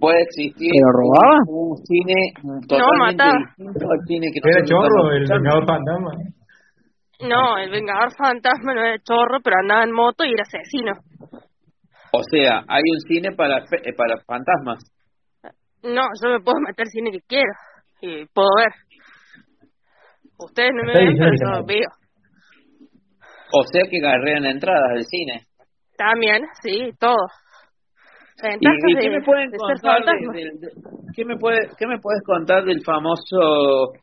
puede 0.00 0.24
existir 0.24 0.72
¿Pero 0.72 0.88
robaba? 0.88 1.36
Un, 1.52 1.76
cine 1.84 2.16
totalmente 2.64 3.28
no, 3.28 3.44
distinto 3.44 3.84
al 3.92 4.00
cine 4.08 4.26
que 4.32 4.40
Era 4.40 4.64
chorro 4.64 5.12
el 5.12 5.24
Vengador 5.28 5.64
Fantasma. 5.68 6.12
No, 7.28 7.58
el 7.60 7.70
Vengador 7.70 8.08
Fantasma 8.16 8.72
no 8.72 8.80
era 8.88 8.96
chorro, 9.04 9.36
pero 9.44 9.60
andaba 9.60 9.84
en 9.84 9.92
moto 9.92 10.24
y 10.24 10.32
era 10.32 10.48
asesino. 10.48 10.96
O 12.16 12.22
sea, 12.32 12.64
hay 12.72 12.88
un 12.88 13.00
cine 13.04 13.36
para 13.36 13.68
eh, 13.68 13.92
para 13.92 14.16
fantasmas. 14.24 14.80
No, 15.84 16.08
yo 16.24 16.30
me 16.32 16.40
puedo 16.40 16.56
meter 16.64 16.86
cine 16.88 17.12
que 17.12 17.20
quiero 17.28 17.52
y 18.00 18.26
puedo 18.26 18.48
ver. 18.56 18.72
Ustedes 20.38 20.70
no 20.74 20.84
me 20.84 20.92
ven, 20.92 21.16
pero 21.18 21.32
yo 21.32 21.64
veo. 21.66 21.88
O 23.52 23.62
sea 23.64 23.82
que 23.90 23.98
agarrean 23.98 24.44
entradas 24.44 24.94
del 24.94 25.04
cine. 25.04 25.46
También, 25.96 26.42
sí, 26.62 26.92
todo. 26.98 27.26
¿Y, 28.60 29.00
qué 29.00 29.10
me 29.10 29.20
pueden 29.22 29.50
contar 29.50 30.00
¿qué, 31.12 31.24
me 31.24 31.36
puede, 31.36 31.58
qué 31.76 31.86
me 31.88 31.98
puedes 31.98 32.22
contar 32.24 32.64
del 32.64 32.84
famoso 32.84 33.94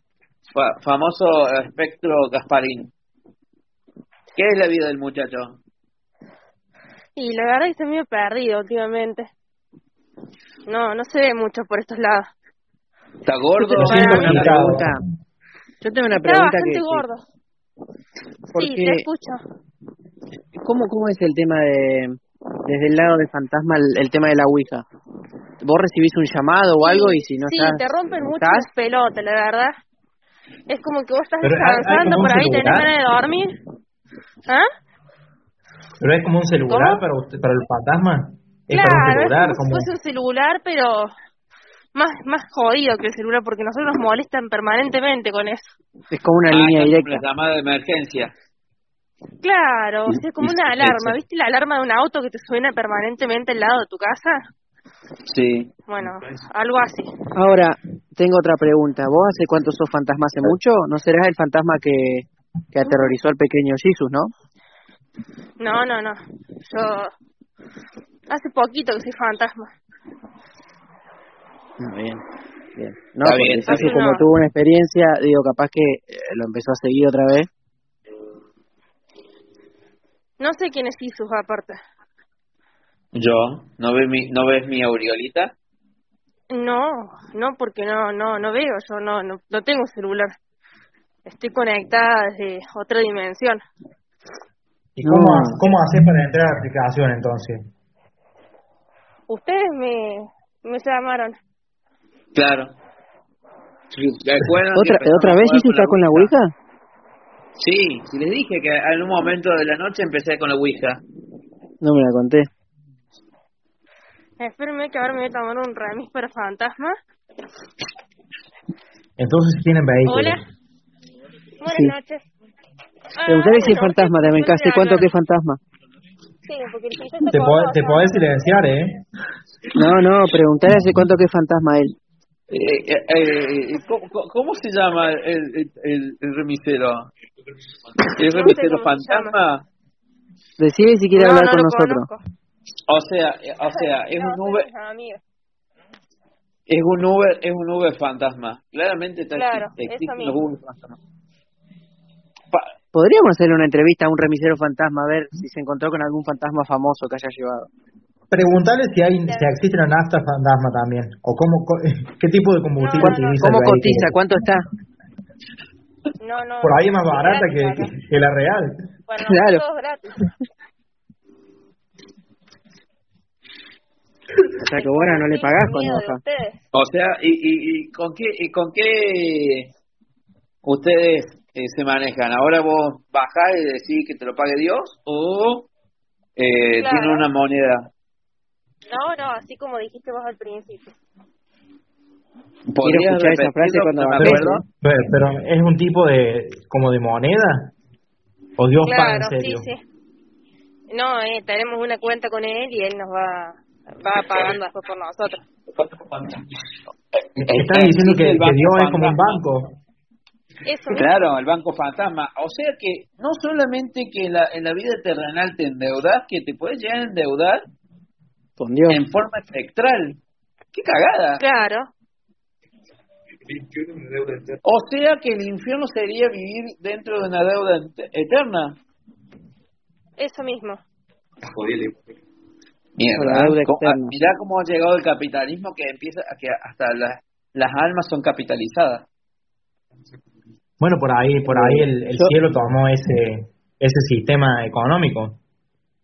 famoso 0.83 1.25
espectro 1.63 2.13
Gasparín? 2.29 2.91
¿Qué 4.35 4.43
es 4.45 4.59
la 4.59 4.67
vida 4.67 4.87
del 4.87 4.97
muchacho? 4.97 5.37
Y 7.15 7.33
la 7.33 7.45
verdad 7.45 7.61
es 7.61 7.65
que 7.67 7.71
estoy 7.71 7.87
medio 7.87 8.05
perdido 8.05 8.59
últimamente. 8.59 9.23
No, 10.67 10.93
no 10.93 11.03
se 11.05 11.19
ve 11.21 11.33
mucho 11.33 11.61
por 11.67 11.79
estos 11.79 11.97
lados. 11.97 12.27
¿Está 13.19 13.33
gordo? 13.41 13.67
Yo 13.67 13.83
tengo 13.95 14.31
una 14.31 14.41
pregunta. 14.41 14.85
Yo 15.81 15.91
tengo 15.91 16.07
una 16.07 16.19
pregunta 16.19 16.45
Está 16.45 16.57
bastante 16.57 16.71
que, 16.71 16.81
gordo. 16.81 17.15
Sí, 18.59 18.75
te 18.75 18.91
escucho. 19.01 19.33
¿Cómo, 20.63 20.87
¿Cómo 20.89 21.07
es 21.09 21.17
el 21.21 21.33
tema 21.35 21.59
de, 21.59 22.09
desde 22.67 22.87
el 22.87 22.95
lado 22.95 23.17
de 23.17 23.27
fantasma, 23.27 23.75
el, 23.77 24.09
tema 24.09 24.29
de 24.29 24.35
la 24.35 24.45
Ouija? 24.49 24.81
¿Vos 25.61 25.77
recibís 25.81 26.13
un 26.17 26.25
llamado 26.25 26.73
o 26.77 26.87
algo 26.87 27.13
y 27.13 27.21
si 27.21 27.37
no 27.37 27.47
sí, 27.49 27.57
estás... 27.57 27.77
te 27.77 27.87
rompen 27.89 28.23
mucho 28.23 28.41
las 28.41 28.65
pelotas, 28.73 29.23
la 29.23 29.33
verdad. 29.33 29.71
Es 30.67 30.79
como 30.81 31.05
que 31.05 31.13
vos 31.13 31.25
estás 31.25 31.41
descansando 31.41 32.17
por 32.17 32.31
ahí, 32.33 32.49
tenés 32.49 32.65
ganas 32.65 32.97
de 32.97 33.05
dormir. 33.05 33.49
¿Ah? 34.47 34.69
Pero 35.99 36.13
es 36.13 36.23
como 36.23 36.37
un 36.39 36.45
celular 36.45 36.99
para 36.99 37.13
usted, 37.17 37.39
para 37.39 37.53
el 37.53 37.65
fantasma. 37.65 38.13
Es 38.67 38.77
claro, 38.77 38.93
un 38.93 39.13
celular, 39.13 39.49
es 39.49 39.57
como, 39.57 39.69
como... 39.69 39.75
si 39.77 39.85
fuese 39.85 39.91
un 39.91 40.01
celular, 40.01 40.53
pero 40.63 40.85
más 41.95 42.11
más 42.25 42.43
jodido 42.51 42.97
que 42.97 43.07
el 43.07 43.13
celular 43.15 43.41
porque 43.43 43.63
nosotros 43.63 43.95
nos 43.95 44.03
molestan 44.03 44.49
permanentemente 44.49 45.31
con 45.31 45.47
eso. 45.47 45.65
Es 46.11 46.21
como 46.21 46.37
una 46.43 46.51
ah, 46.51 46.59
línea 46.59 46.83
directa. 46.83 47.17
Una 47.17 47.29
llamada 47.29 47.53
de 47.55 47.59
emergencia. 47.59 48.33
Claro, 49.41 50.11
es 50.11 50.33
como 50.33 50.51
una 50.51 50.75
alarma. 50.75 51.15
¿Viste 51.15 51.37
la 51.37 51.45
alarma 51.47 51.77
de 51.77 51.83
un 51.83 51.91
auto 51.91 52.21
que 52.21 52.29
te 52.29 52.37
suena 52.45 52.71
permanentemente 52.75 53.53
al 53.53 53.59
lado 53.59 53.79
de 53.79 53.87
tu 53.89 53.97
casa? 53.97 54.53
Sí. 55.33 55.71
Bueno, 55.87 56.19
algo 56.53 56.77
así. 56.83 57.03
Ahora, 57.35 57.71
tengo 58.15 58.37
otra 58.37 58.53
pregunta. 58.59 59.03
¿Vos 59.07 59.31
hace 59.31 59.47
cuánto 59.47 59.71
sos 59.71 59.89
fantasma? 59.89 60.27
¿Hace 60.27 60.41
mucho? 60.43 60.71
¿No 60.89 60.97
serás 60.97 61.27
el 61.27 61.35
fantasma 61.35 61.75
que, 61.81 62.27
que 62.71 62.79
aterrorizó 62.79 63.29
al 63.29 63.39
pequeño 63.39 63.75
Jesus, 63.79 64.11
no? 64.11 64.23
No, 65.63 65.85
no, 65.85 66.01
no. 66.01 66.13
Yo 66.75 66.81
hace 68.29 68.49
poquito 68.53 68.93
que 68.93 69.01
soy 69.01 69.15
fantasma. 69.17 69.65
Ah, 71.77 71.95
bien, 71.95 72.17
bien. 72.77 72.93
No, 73.13 73.25
porque 73.25 73.93
como 73.93 74.17
tuvo 74.17 74.33
una 74.35 74.45
experiencia, 74.45 75.05
digo, 75.21 75.41
capaz 75.43 75.69
que 75.71 75.81
eh, 76.07 76.17
lo 76.35 76.45
empezó 76.45 76.71
a 76.71 76.81
seguir 76.81 77.07
otra 77.07 77.25
vez. 77.25 77.47
No 80.39 80.51
sé 80.57 80.69
quién 80.69 80.87
es 80.87 80.95
Jesus 80.99 81.29
aparte. 81.31 81.73
Yo, 83.11 83.63
¿no 83.77 83.93
ves 83.93 84.07
mi, 84.09 84.29
no 84.29 84.45
ves 84.45 84.67
mi 84.67 84.81
aureolita? 84.81 85.53
No, 86.49 86.91
no, 87.33 87.55
porque 87.57 87.85
no, 87.85 88.11
no, 88.11 88.39
no 88.39 88.51
veo, 88.53 88.75
yo 88.89 88.99
no, 88.99 89.23
no, 89.23 89.37
no 89.49 89.61
tengo 89.61 89.85
celular. 89.87 90.27
Estoy 91.23 91.49
conectada 91.49 92.25
desde 92.29 92.59
otra 92.75 92.99
dimensión. 92.99 93.59
¿Y 94.93 95.03
cómo, 95.03 95.25
cómo 95.59 95.77
haces 95.81 96.01
para 96.05 96.23
entrar 96.23 96.45
a 96.45 96.51
la 96.51 96.57
aplicación 96.59 97.11
entonces? 97.11 97.75
Ustedes 99.27 99.69
me, 99.73 100.19
me 100.63 100.77
llamaron. 100.85 101.33
Claro. 102.35 102.67
¿Otra, 103.95 104.97
¿Otra 105.17 105.35
vez 105.35 105.49
hiciste 105.55 105.83
con 105.87 106.01
la 106.01 106.09
Ouija? 106.09 106.43
Sí, 107.53 108.01
sí, 108.11 108.19
les 108.19 108.29
dije 108.29 108.59
que 108.61 108.75
en 108.75 109.01
un 109.01 109.07
momento 109.07 109.49
de 109.55 109.63
la 109.63 109.77
noche 109.77 110.03
empecé 110.03 110.37
con 110.37 110.49
la 110.49 110.55
Ouija. 110.55 110.99
No 111.79 111.93
me 111.93 112.01
la 112.01 112.11
conté. 112.11 112.41
Espérenme 114.37 114.89
que 114.91 114.99
ahora 114.99 115.13
me 115.13 115.19
voy 115.19 115.27
a 115.27 115.31
tomar 115.31 115.57
un 115.57 115.73
remis 115.73 116.09
para 116.11 116.27
fantasma. 116.27 116.91
Entonces 119.15 119.63
tienen 119.63 119.85
vehículo. 119.85 120.19
Hola. 120.19 120.35
Buenas 121.59 122.03
noches. 122.03 122.21
Preguntaré 123.25 123.61
si 123.61 123.71
es 123.71 123.79
fantasma 123.79 124.19
también, 124.21 124.43
casi 124.43 124.71
cuánto 124.75 124.97
que 124.97 125.05
es 125.05 125.11
fantasma. 125.11 125.55
Sí, 126.41 126.53
porque 126.71 126.89
te, 126.89 127.79
te 127.79 127.83
podés 127.87 128.11
silenciar, 128.11 128.65
¿eh? 128.65 128.85
No, 129.75 130.01
no, 130.01 130.25
preguntaré 130.29 130.75
hace 130.77 130.91
cuánto 130.93 131.15
que 131.15 131.23
es 131.25 131.31
fantasma 131.31 131.79
él. 131.79 131.95
Eh, 132.47 132.57
eh, 132.57 133.05
eh 133.09 133.79
¿cómo, 133.87 134.07
¿cómo, 134.31 134.53
se 134.53 134.69
llama 134.69 135.11
el, 135.11 135.69
el, 135.83 136.17
el 136.19 136.35
remisero? 136.35 136.91
¿El 138.19 138.31
remisero 138.31 138.77
fantasma? 138.83 139.65
Decide 140.57 140.95
si 140.97 141.09
quiere 141.09 141.25
hablar 141.25 141.49
con 141.49 141.61
nosotros. 141.61 142.31
O 142.87 142.99
sea, 143.01 143.33
o 143.59 143.71
sea, 143.79 144.03
es 144.09 144.19
un 144.19 144.49
Uber. 144.49 144.65
Es 146.67 146.81
un 146.83 147.05
Uber, 147.05 147.39
es 147.41 147.51
un 147.51 147.69
Uber 147.69 147.95
fantasma. 147.97 148.61
Claramente 148.71 149.21
está 149.21 149.35
claro, 149.35 149.67
existen 149.77 150.25
los 150.25 150.35
Uber 150.35 150.59
fantasmas. 150.59 150.99
Podríamos 152.91 153.31
hacerle 153.31 153.55
una 153.55 153.65
entrevista 153.65 154.05
a 154.05 154.09
un 154.09 154.17
remisero 154.17 154.55
fantasma 154.55 155.01
a 155.03 155.09
ver 155.09 155.27
si 155.29 155.49
se 155.49 155.59
encontró 155.59 155.89
con 155.89 156.01
algún 156.01 156.23
fantasma 156.23 156.63
famoso 156.63 157.07
que 157.09 157.15
haya 157.15 157.27
llevado. 157.27 157.67
Preguntarle 158.29 158.83
si 158.93 159.01
hay 159.01 159.17
si 159.17 159.45
existe 159.45 159.77
una 159.77 159.87
nafta 159.87 160.17
fantasma 160.17 160.69
también 160.73 161.05
o 161.21 161.35
cómo 161.35 161.61
qué 162.19 162.27
tipo 162.27 162.53
de 162.55 162.61
combustible 162.61 163.05
utiliza. 163.11 163.47
¿Cómo 163.47 163.59
cotiza? 163.61 164.07
¿Cuánto 164.11 164.35
está? 164.35 164.57
No, 166.25 166.37
no. 166.45 166.61
Por 166.61 166.71
ahí 166.79 166.87
es 166.87 166.93
más 166.93 167.05
barata 167.05 167.45
que, 167.49 167.61
que, 168.09 168.19
la 168.19 168.29
real. 168.33 168.63
Bueno, 169.05 169.25
claro. 169.29 169.59
gratis. 169.77 170.11
O 174.35 174.65
sea 174.69 174.79
que 174.81 174.89
ahora 174.89 175.19
no 175.19 175.27
le 175.27 175.39
pagás 175.39 175.69
cuando 175.71 175.93
baja. 175.93 176.15
O 176.71 176.85
sea, 176.91 177.07
¿y, 177.21 177.29
y, 177.29 177.85
y 177.85 177.91
con 177.91 178.13
qué 178.13 178.25
y 178.39 178.51
con 178.51 178.71
qué 178.73 179.71
ustedes 180.61 181.25
eh, 181.53 181.61
se 181.75 181.83
manejan? 181.83 182.31
¿Ahora 182.33 182.61
vos 182.61 183.05
bajás 183.13 183.53
y 183.59 183.63
decís 183.65 184.05
que 184.07 184.15
te 184.15 184.25
lo 184.25 184.35
pague 184.35 184.53
Dios 184.57 184.99
o 185.05 185.67
eh, 186.35 186.81
tiene 186.81 187.13
una 187.13 187.29
moneda? 187.29 187.91
No, 188.91 189.15
no, 189.17 189.31
así 189.31 189.55
como 189.57 189.77
dijiste 189.77 190.11
vos 190.11 190.23
al 190.25 190.37
principio. 190.37 190.93
Quiero 192.65 192.99
escuchar 192.99 193.33
esa 193.33 193.51
frase 193.51 193.79
cuando 193.81 194.07
bajé. 194.09 194.31
Pero, 194.81 194.95
pero, 195.11 195.39
es 195.45 195.61
un 195.61 195.77
tipo 195.77 196.05
de 196.05 196.47
como 196.67 196.91
de 196.91 196.99
moneda 196.99 197.71
o 198.57 198.67
Dios 198.67 198.85
paga 198.95 199.15
en 199.17 199.23
serio. 199.23 199.57
Sí, 199.63 199.71
sí. 199.75 200.95
No, 200.95 201.21
eh, 201.21 201.41
tenemos 201.45 201.79
una 201.79 201.97
cuenta 201.97 202.29
con 202.29 202.43
él 202.43 202.67
y 202.71 202.83
él 202.83 202.93
nos 202.97 203.09
va 203.09 203.53
va 203.85 204.27
pagando 204.27 204.63
después 204.65 204.85
por 204.87 204.97
nosotros. 204.97 205.45
Están 207.35 207.81
diciendo 207.85 208.13
que, 208.17 208.37
que 208.37 208.53
Dios 208.53 208.73
es 208.81 208.91
como 208.91 209.07
un 209.07 209.15
banco. 209.15 209.69
Eso 210.65 210.89
claro, 210.95 211.37
el 211.37 211.45
banco 211.45 211.73
fantasma. 211.73 212.29
O 212.37 212.47
sea 212.47 212.73
que 212.79 213.09
no 213.19 213.29
solamente 213.41 214.05
que 214.11 214.29
la, 214.29 214.47
en 214.53 214.63
la 214.63 214.73
vida 214.73 214.93
terrenal 215.03 215.55
te 215.57 215.67
endeudas, 215.67 216.23
que 216.27 216.41
te 216.41 216.53
puedes 216.55 216.79
llegar 216.79 216.99
a 216.99 217.03
endeudar 217.03 217.61
Con 218.55 218.73
Dios. 218.73 218.89
en 218.93 219.07
forma 219.07 219.39
espectral. 219.43 220.15
¡Qué 220.71 220.81
cagada! 220.81 221.37
Claro. 221.37 221.83
O 224.63 224.79
sea 224.89 225.17
que 225.21 225.33
el 225.33 225.47
infierno 225.47 225.85
sería 225.93 226.27
vivir 226.29 226.75
dentro 226.79 227.21
de 227.21 227.27
una 227.27 227.43
deuda 227.43 227.77
eterna. 228.11 228.75
Eso 230.17 230.43
mismo. 230.43 230.73
Mierda, 232.97 233.43
mirá 233.49 234.29
cómo 234.39 234.59
ha 234.59 234.63
llegado 234.65 234.95
el 234.97 235.03
capitalismo 235.03 235.73
que 235.75 235.83
empieza 235.91 236.21
a 236.21 236.35
que 236.39 236.47
hasta 236.47 236.85
las, 236.95 237.19
las 237.53 237.71
almas 237.75 238.07
son 238.09 238.21
capitalizadas. 238.21 239.07
Bueno, 240.79 240.97
por 240.99 241.11
ahí, 241.11 241.43
por 241.43 241.57
ahí 241.57 241.79
el, 241.81 242.03
el 242.03 242.17
cielo 242.29 242.51
tomó 242.51 242.87
ese 242.87 243.55
ese 243.79 243.99
sistema 244.07 244.65
económico. 244.65 245.39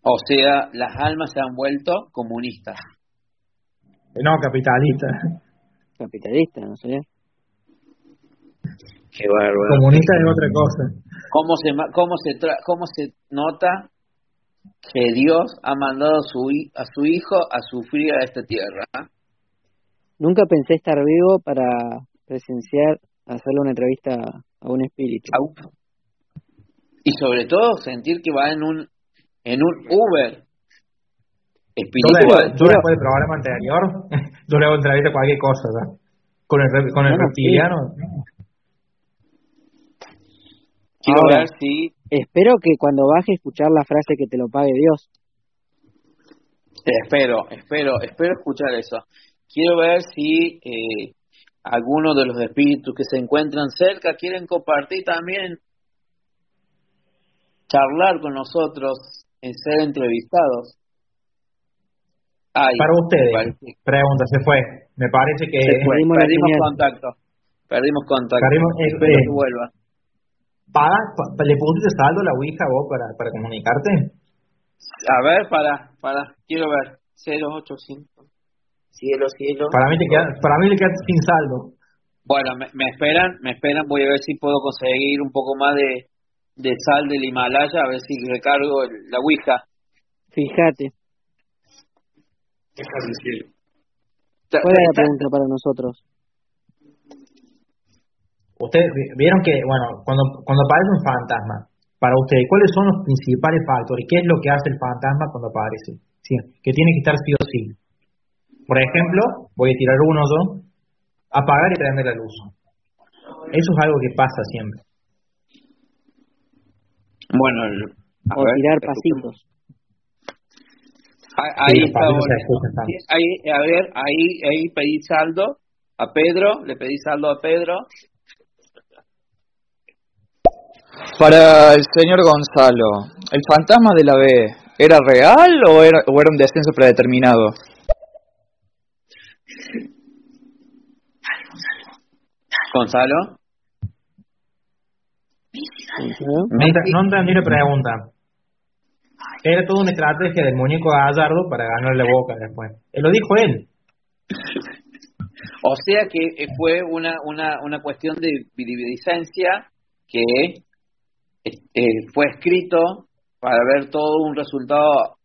O 0.03 0.17
sea, 0.25 0.69
las 0.73 0.95
almas 0.97 1.31
se 1.31 1.39
han 1.39 1.55
vuelto 1.55 1.93
comunistas. 2.11 2.77
No, 4.15 4.31
capitalistas. 4.41 5.41
Capitalistas, 5.97 6.63
no 6.67 6.75
sé. 6.75 6.89
Qué 9.11 9.27
bárbaro. 9.27 9.77
Comunista 9.79 10.13
es 10.17 10.25
otra 10.25 10.47
cosa. 10.53 10.83
¿Cómo 11.29 11.55
se, 11.57 11.69
cómo 11.93 12.15
se, 12.17 12.39
cómo 12.65 12.85
se 12.87 13.13
nota 13.29 13.91
que 14.93 15.13
Dios 15.13 15.55
ha 15.63 15.73
mandado 15.75 16.17
a 16.17 16.23
su, 16.23 16.49
a 16.75 16.85
su 16.85 17.05
hijo 17.05 17.35
a 17.51 17.59
sufrir 17.69 18.13
a 18.13 18.23
esta 18.23 18.43
tierra. 18.43 18.85
Nunca 20.19 20.43
pensé 20.47 20.75
estar 20.75 20.97
vivo 20.97 21.39
para 21.43 21.65
presenciar, 22.25 22.99
hacerle 23.25 23.61
una 23.61 23.71
entrevista 23.71 24.15
a 24.61 24.71
un 24.71 24.83
espíritu. 24.83 25.31
Y 27.03 27.11
sobre 27.19 27.45
todo 27.45 27.77
sentir 27.83 28.17
que 28.23 28.31
va 28.31 28.51
en 28.51 28.63
un 28.63 28.87
en 29.43 29.59
un 29.63 29.87
Uber 29.89 30.43
espiritual. 31.75 32.53
Yo, 32.55 32.65
después 32.65 32.91
del 32.91 32.99
programa 32.99 33.35
anterior, 33.35 33.81
yo 34.47 34.57
le 34.59 34.65
hago 34.65 34.75
entrevista 34.75 35.11
cualquier 35.11 35.37
cosa, 35.39 35.63
¿verdad? 35.73 35.97
Con 36.47 36.61
el, 36.61 36.93
con 36.93 37.05
el 37.07 37.17
reptiliano. 37.17 37.77
Quiero 40.99 41.21
ver 41.29 41.47
si... 41.59 41.93
Espero 42.09 42.55
que 42.61 42.71
cuando 42.77 43.07
baje 43.07 43.33
escuchar 43.33 43.67
la 43.71 43.85
frase 43.85 44.15
que 44.17 44.27
te 44.27 44.37
lo 44.37 44.49
pague 44.49 44.71
Dios. 44.73 45.09
Espero, 46.85 47.49
espero, 47.49 48.01
espero 48.01 48.33
escuchar 48.37 48.73
eso. 48.73 48.97
Quiero 49.51 49.77
ver 49.77 50.01
si 50.13 50.59
eh, 50.63 51.13
algunos 51.63 52.15
de 52.15 52.25
los 52.25 52.39
espíritus 52.41 52.93
que 52.95 53.03
se 53.03 53.17
encuentran 53.17 53.69
cerca 53.69 54.15
quieren 54.15 54.45
compartir 54.45 55.03
también, 55.03 55.59
charlar 57.67 58.19
con 58.19 58.33
nosotros, 58.33 59.20
en 59.41 59.51
ser 59.57 59.81
entrevistados. 59.81 60.77
Para 62.53 62.93
ustedes, 62.99 63.57
pregunta, 63.83 64.23
se 64.27 64.39
fue. 64.43 64.59
Me 64.97 65.07
parece 65.09 65.47
que 65.49 65.59
perdimos, 65.81 66.51
contacto. 66.59 67.07
Perdimos 67.67 68.03
contacto. 68.05 68.43
Perdimos, 68.43 68.71
eh, 68.77 68.87
Espero 68.91 69.17
que 69.17 69.33
vuelva. 69.33 69.65
¿Para, 70.71 70.97
¿Le 71.47 71.55
pusiste 71.55 71.89
saldo 71.95 72.21
la 72.23 72.35
Ouija 72.37 72.63
vos 72.69 72.85
para, 72.91 73.07
para 73.17 73.31
comunicarte? 73.31 73.91
A 75.09 75.19
ver, 75.23 75.41
para, 75.49 75.91
para, 75.99 76.35
quiero 76.47 76.69
ver. 76.69 76.99
085. 77.15 78.27
Cielo, 78.91 79.25
cielo. 79.37 79.67
Para 79.71 79.87
mí, 79.89 79.97
te 79.97 80.05
queda, 80.09 80.25
para 80.41 80.57
mí 80.59 80.69
le 80.69 80.75
queda 80.75 80.91
sin 81.07 81.19
saldo. 81.23 81.57
Bueno, 82.25 82.55
me, 82.59 82.67
me, 82.73 82.91
esperan, 82.91 83.39
me 83.41 83.51
esperan, 83.51 83.87
voy 83.87 84.03
a 84.03 84.11
ver 84.11 84.19
si 84.19 84.35
puedo 84.35 84.59
conseguir 84.59 85.21
un 85.21 85.31
poco 85.31 85.55
más 85.55 85.75
de, 85.75 86.10
de 86.55 86.71
sal 86.85 87.07
del 87.07 87.23
Himalaya, 87.23 87.79
a 87.83 87.89
ver 87.89 87.99
si 88.01 88.13
recargo 88.27 88.83
la 89.09 89.19
Ouija. 89.19 89.63
Fíjate. 90.29 90.91
¿Cuál 94.51 94.75
es 94.75 94.85
la 94.87 94.95
pregunta 94.95 95.25
para 95.31 95.47
nosotros? 95.47 96.03
Ustedes 98.59 98.89
vieron 99.17 99.41
que, 99.41 99.57
bueno, 99.65 100.03
cuando, 100.05 100.23
cuando 100.45 100.61
aparece 100.67 100.91
un 100.93 101.03
fantasma, 101.03 101.57
para 101.97 102.13
ustedes, 102.17 102.45
¿cuáles 102.49 102.69
son 102.73 102.85
los 102.89 102.97
principales 103.05 103.61
factores? 103.65 104.05
¿Qué 104.09 104.17
es 104.21 104.25
lo 104.25 104.37
que 104.41 104.49
hace 104.49 104.69
el 104.73 104.77
fantasma 104.77 105.29
cuando 105.29 105.49
aparece? 105.49 106.01
Sí, 106.21 106.33
que 106.61 106.73
tiene 106.73 106.89
que 106.97 107.01
estar 107.05 107.15
sí 107.17 107.31
o 107.33 107.43
sí. 107.45 107.61
Por 108.65 108.77
ejemplo, 108.77 109.49
voy 109.55 109.69
a 109.69 109.77
tirar 109.77 109.97
uno 110.09 110.21
o 110.21 110.29
dos, 110.29 110.45
apagar 111.29 111.69
y 111.73 111.77
prender 111.77 112.05
la 112.05 112.15
luz. 112.17 112.33
Eso 113.53 113.69
es 113.73 113.79
algo 113.81 113.97
que 114.01 114.13
pasa 114.15 114.41
siempre. 114.53 114.81
Bueno, 117.33 117.63
a 118.29 118.39
o 118.39 118.43
tirar 118.55 118.79
pasitos. 118.81 119.45
Ahí, 121.37 121.83
está. 121.85 121.99
Ahí, 123.09 123.51
a 123.51 123.61
ver, 123.61 123.89
ahí, 123.95 124.41
ahí 124.49 124.69
pedí 124.75 125.01
saldo 125.01 125.57
a 125.97 126.11
Pedro, 126.11 126.65
le 126.65 126.75
pedí 126.75 126.97
saldo 126.97 127.29
a 127.29 127.39
Pedro. 127.39 127.77
Para 131.17 131.73
el 131.73 131.83
señor 131.97 132.19
Gonzalo, 132.23 133.13
¿el 133.31 133.41
fantasma 133.47 133.91
de 133.95 134.03
la 134.03 134.15
B 134.17 134.55
era 134.77 134.99
real 135.05 135.61
o 135.69 135.83
era, 135.83 135.99
o 136.07 136.21
era 136.21 136.31
un 136.31 136.37
descenso 136.37 136.71
predeterminado? 136.75 137.53
Gonzalo. 142.73 143.40
No, 145.53 147.01
entendí 147.01 147.33
la 147.33 147.43
pregunta. 147.43 147.91
Era 149.43 149.65
toda 149.65 149.81
una 149.81 149.91
estrategia 149.91 150.45
del 150.45 150.55
muñeco 150.55 150.89
Gallardo 150.89 151.49
para 151.49 151.65
ganarle 151.65 152.03
boca 152.11 152.35
después. 152.39 152.71
Él 152.93 153.03
lo 153.03 153.11
dijo 153.11 153.35
él. 153.37 153.67
O 155.63 155.75
sea 155.85 156.07
que 156.09 156.45
fue 156.57 156.81
una, 156.83 157.15
una, 157.25 157.57
una 157.63 157.81
cuestión 157.81 158.15
de 158.15 158.29
vicencia 158.55 159.67
que 160.07 160.21
eh, 161.43 162.07
fue 162.13 162.25
escrito 162.33 162.77
para 163.39 163.57
ver 163.73 163.89
todo 163.89 164.23
un 164.23 164.35
resultado 164.35 165.17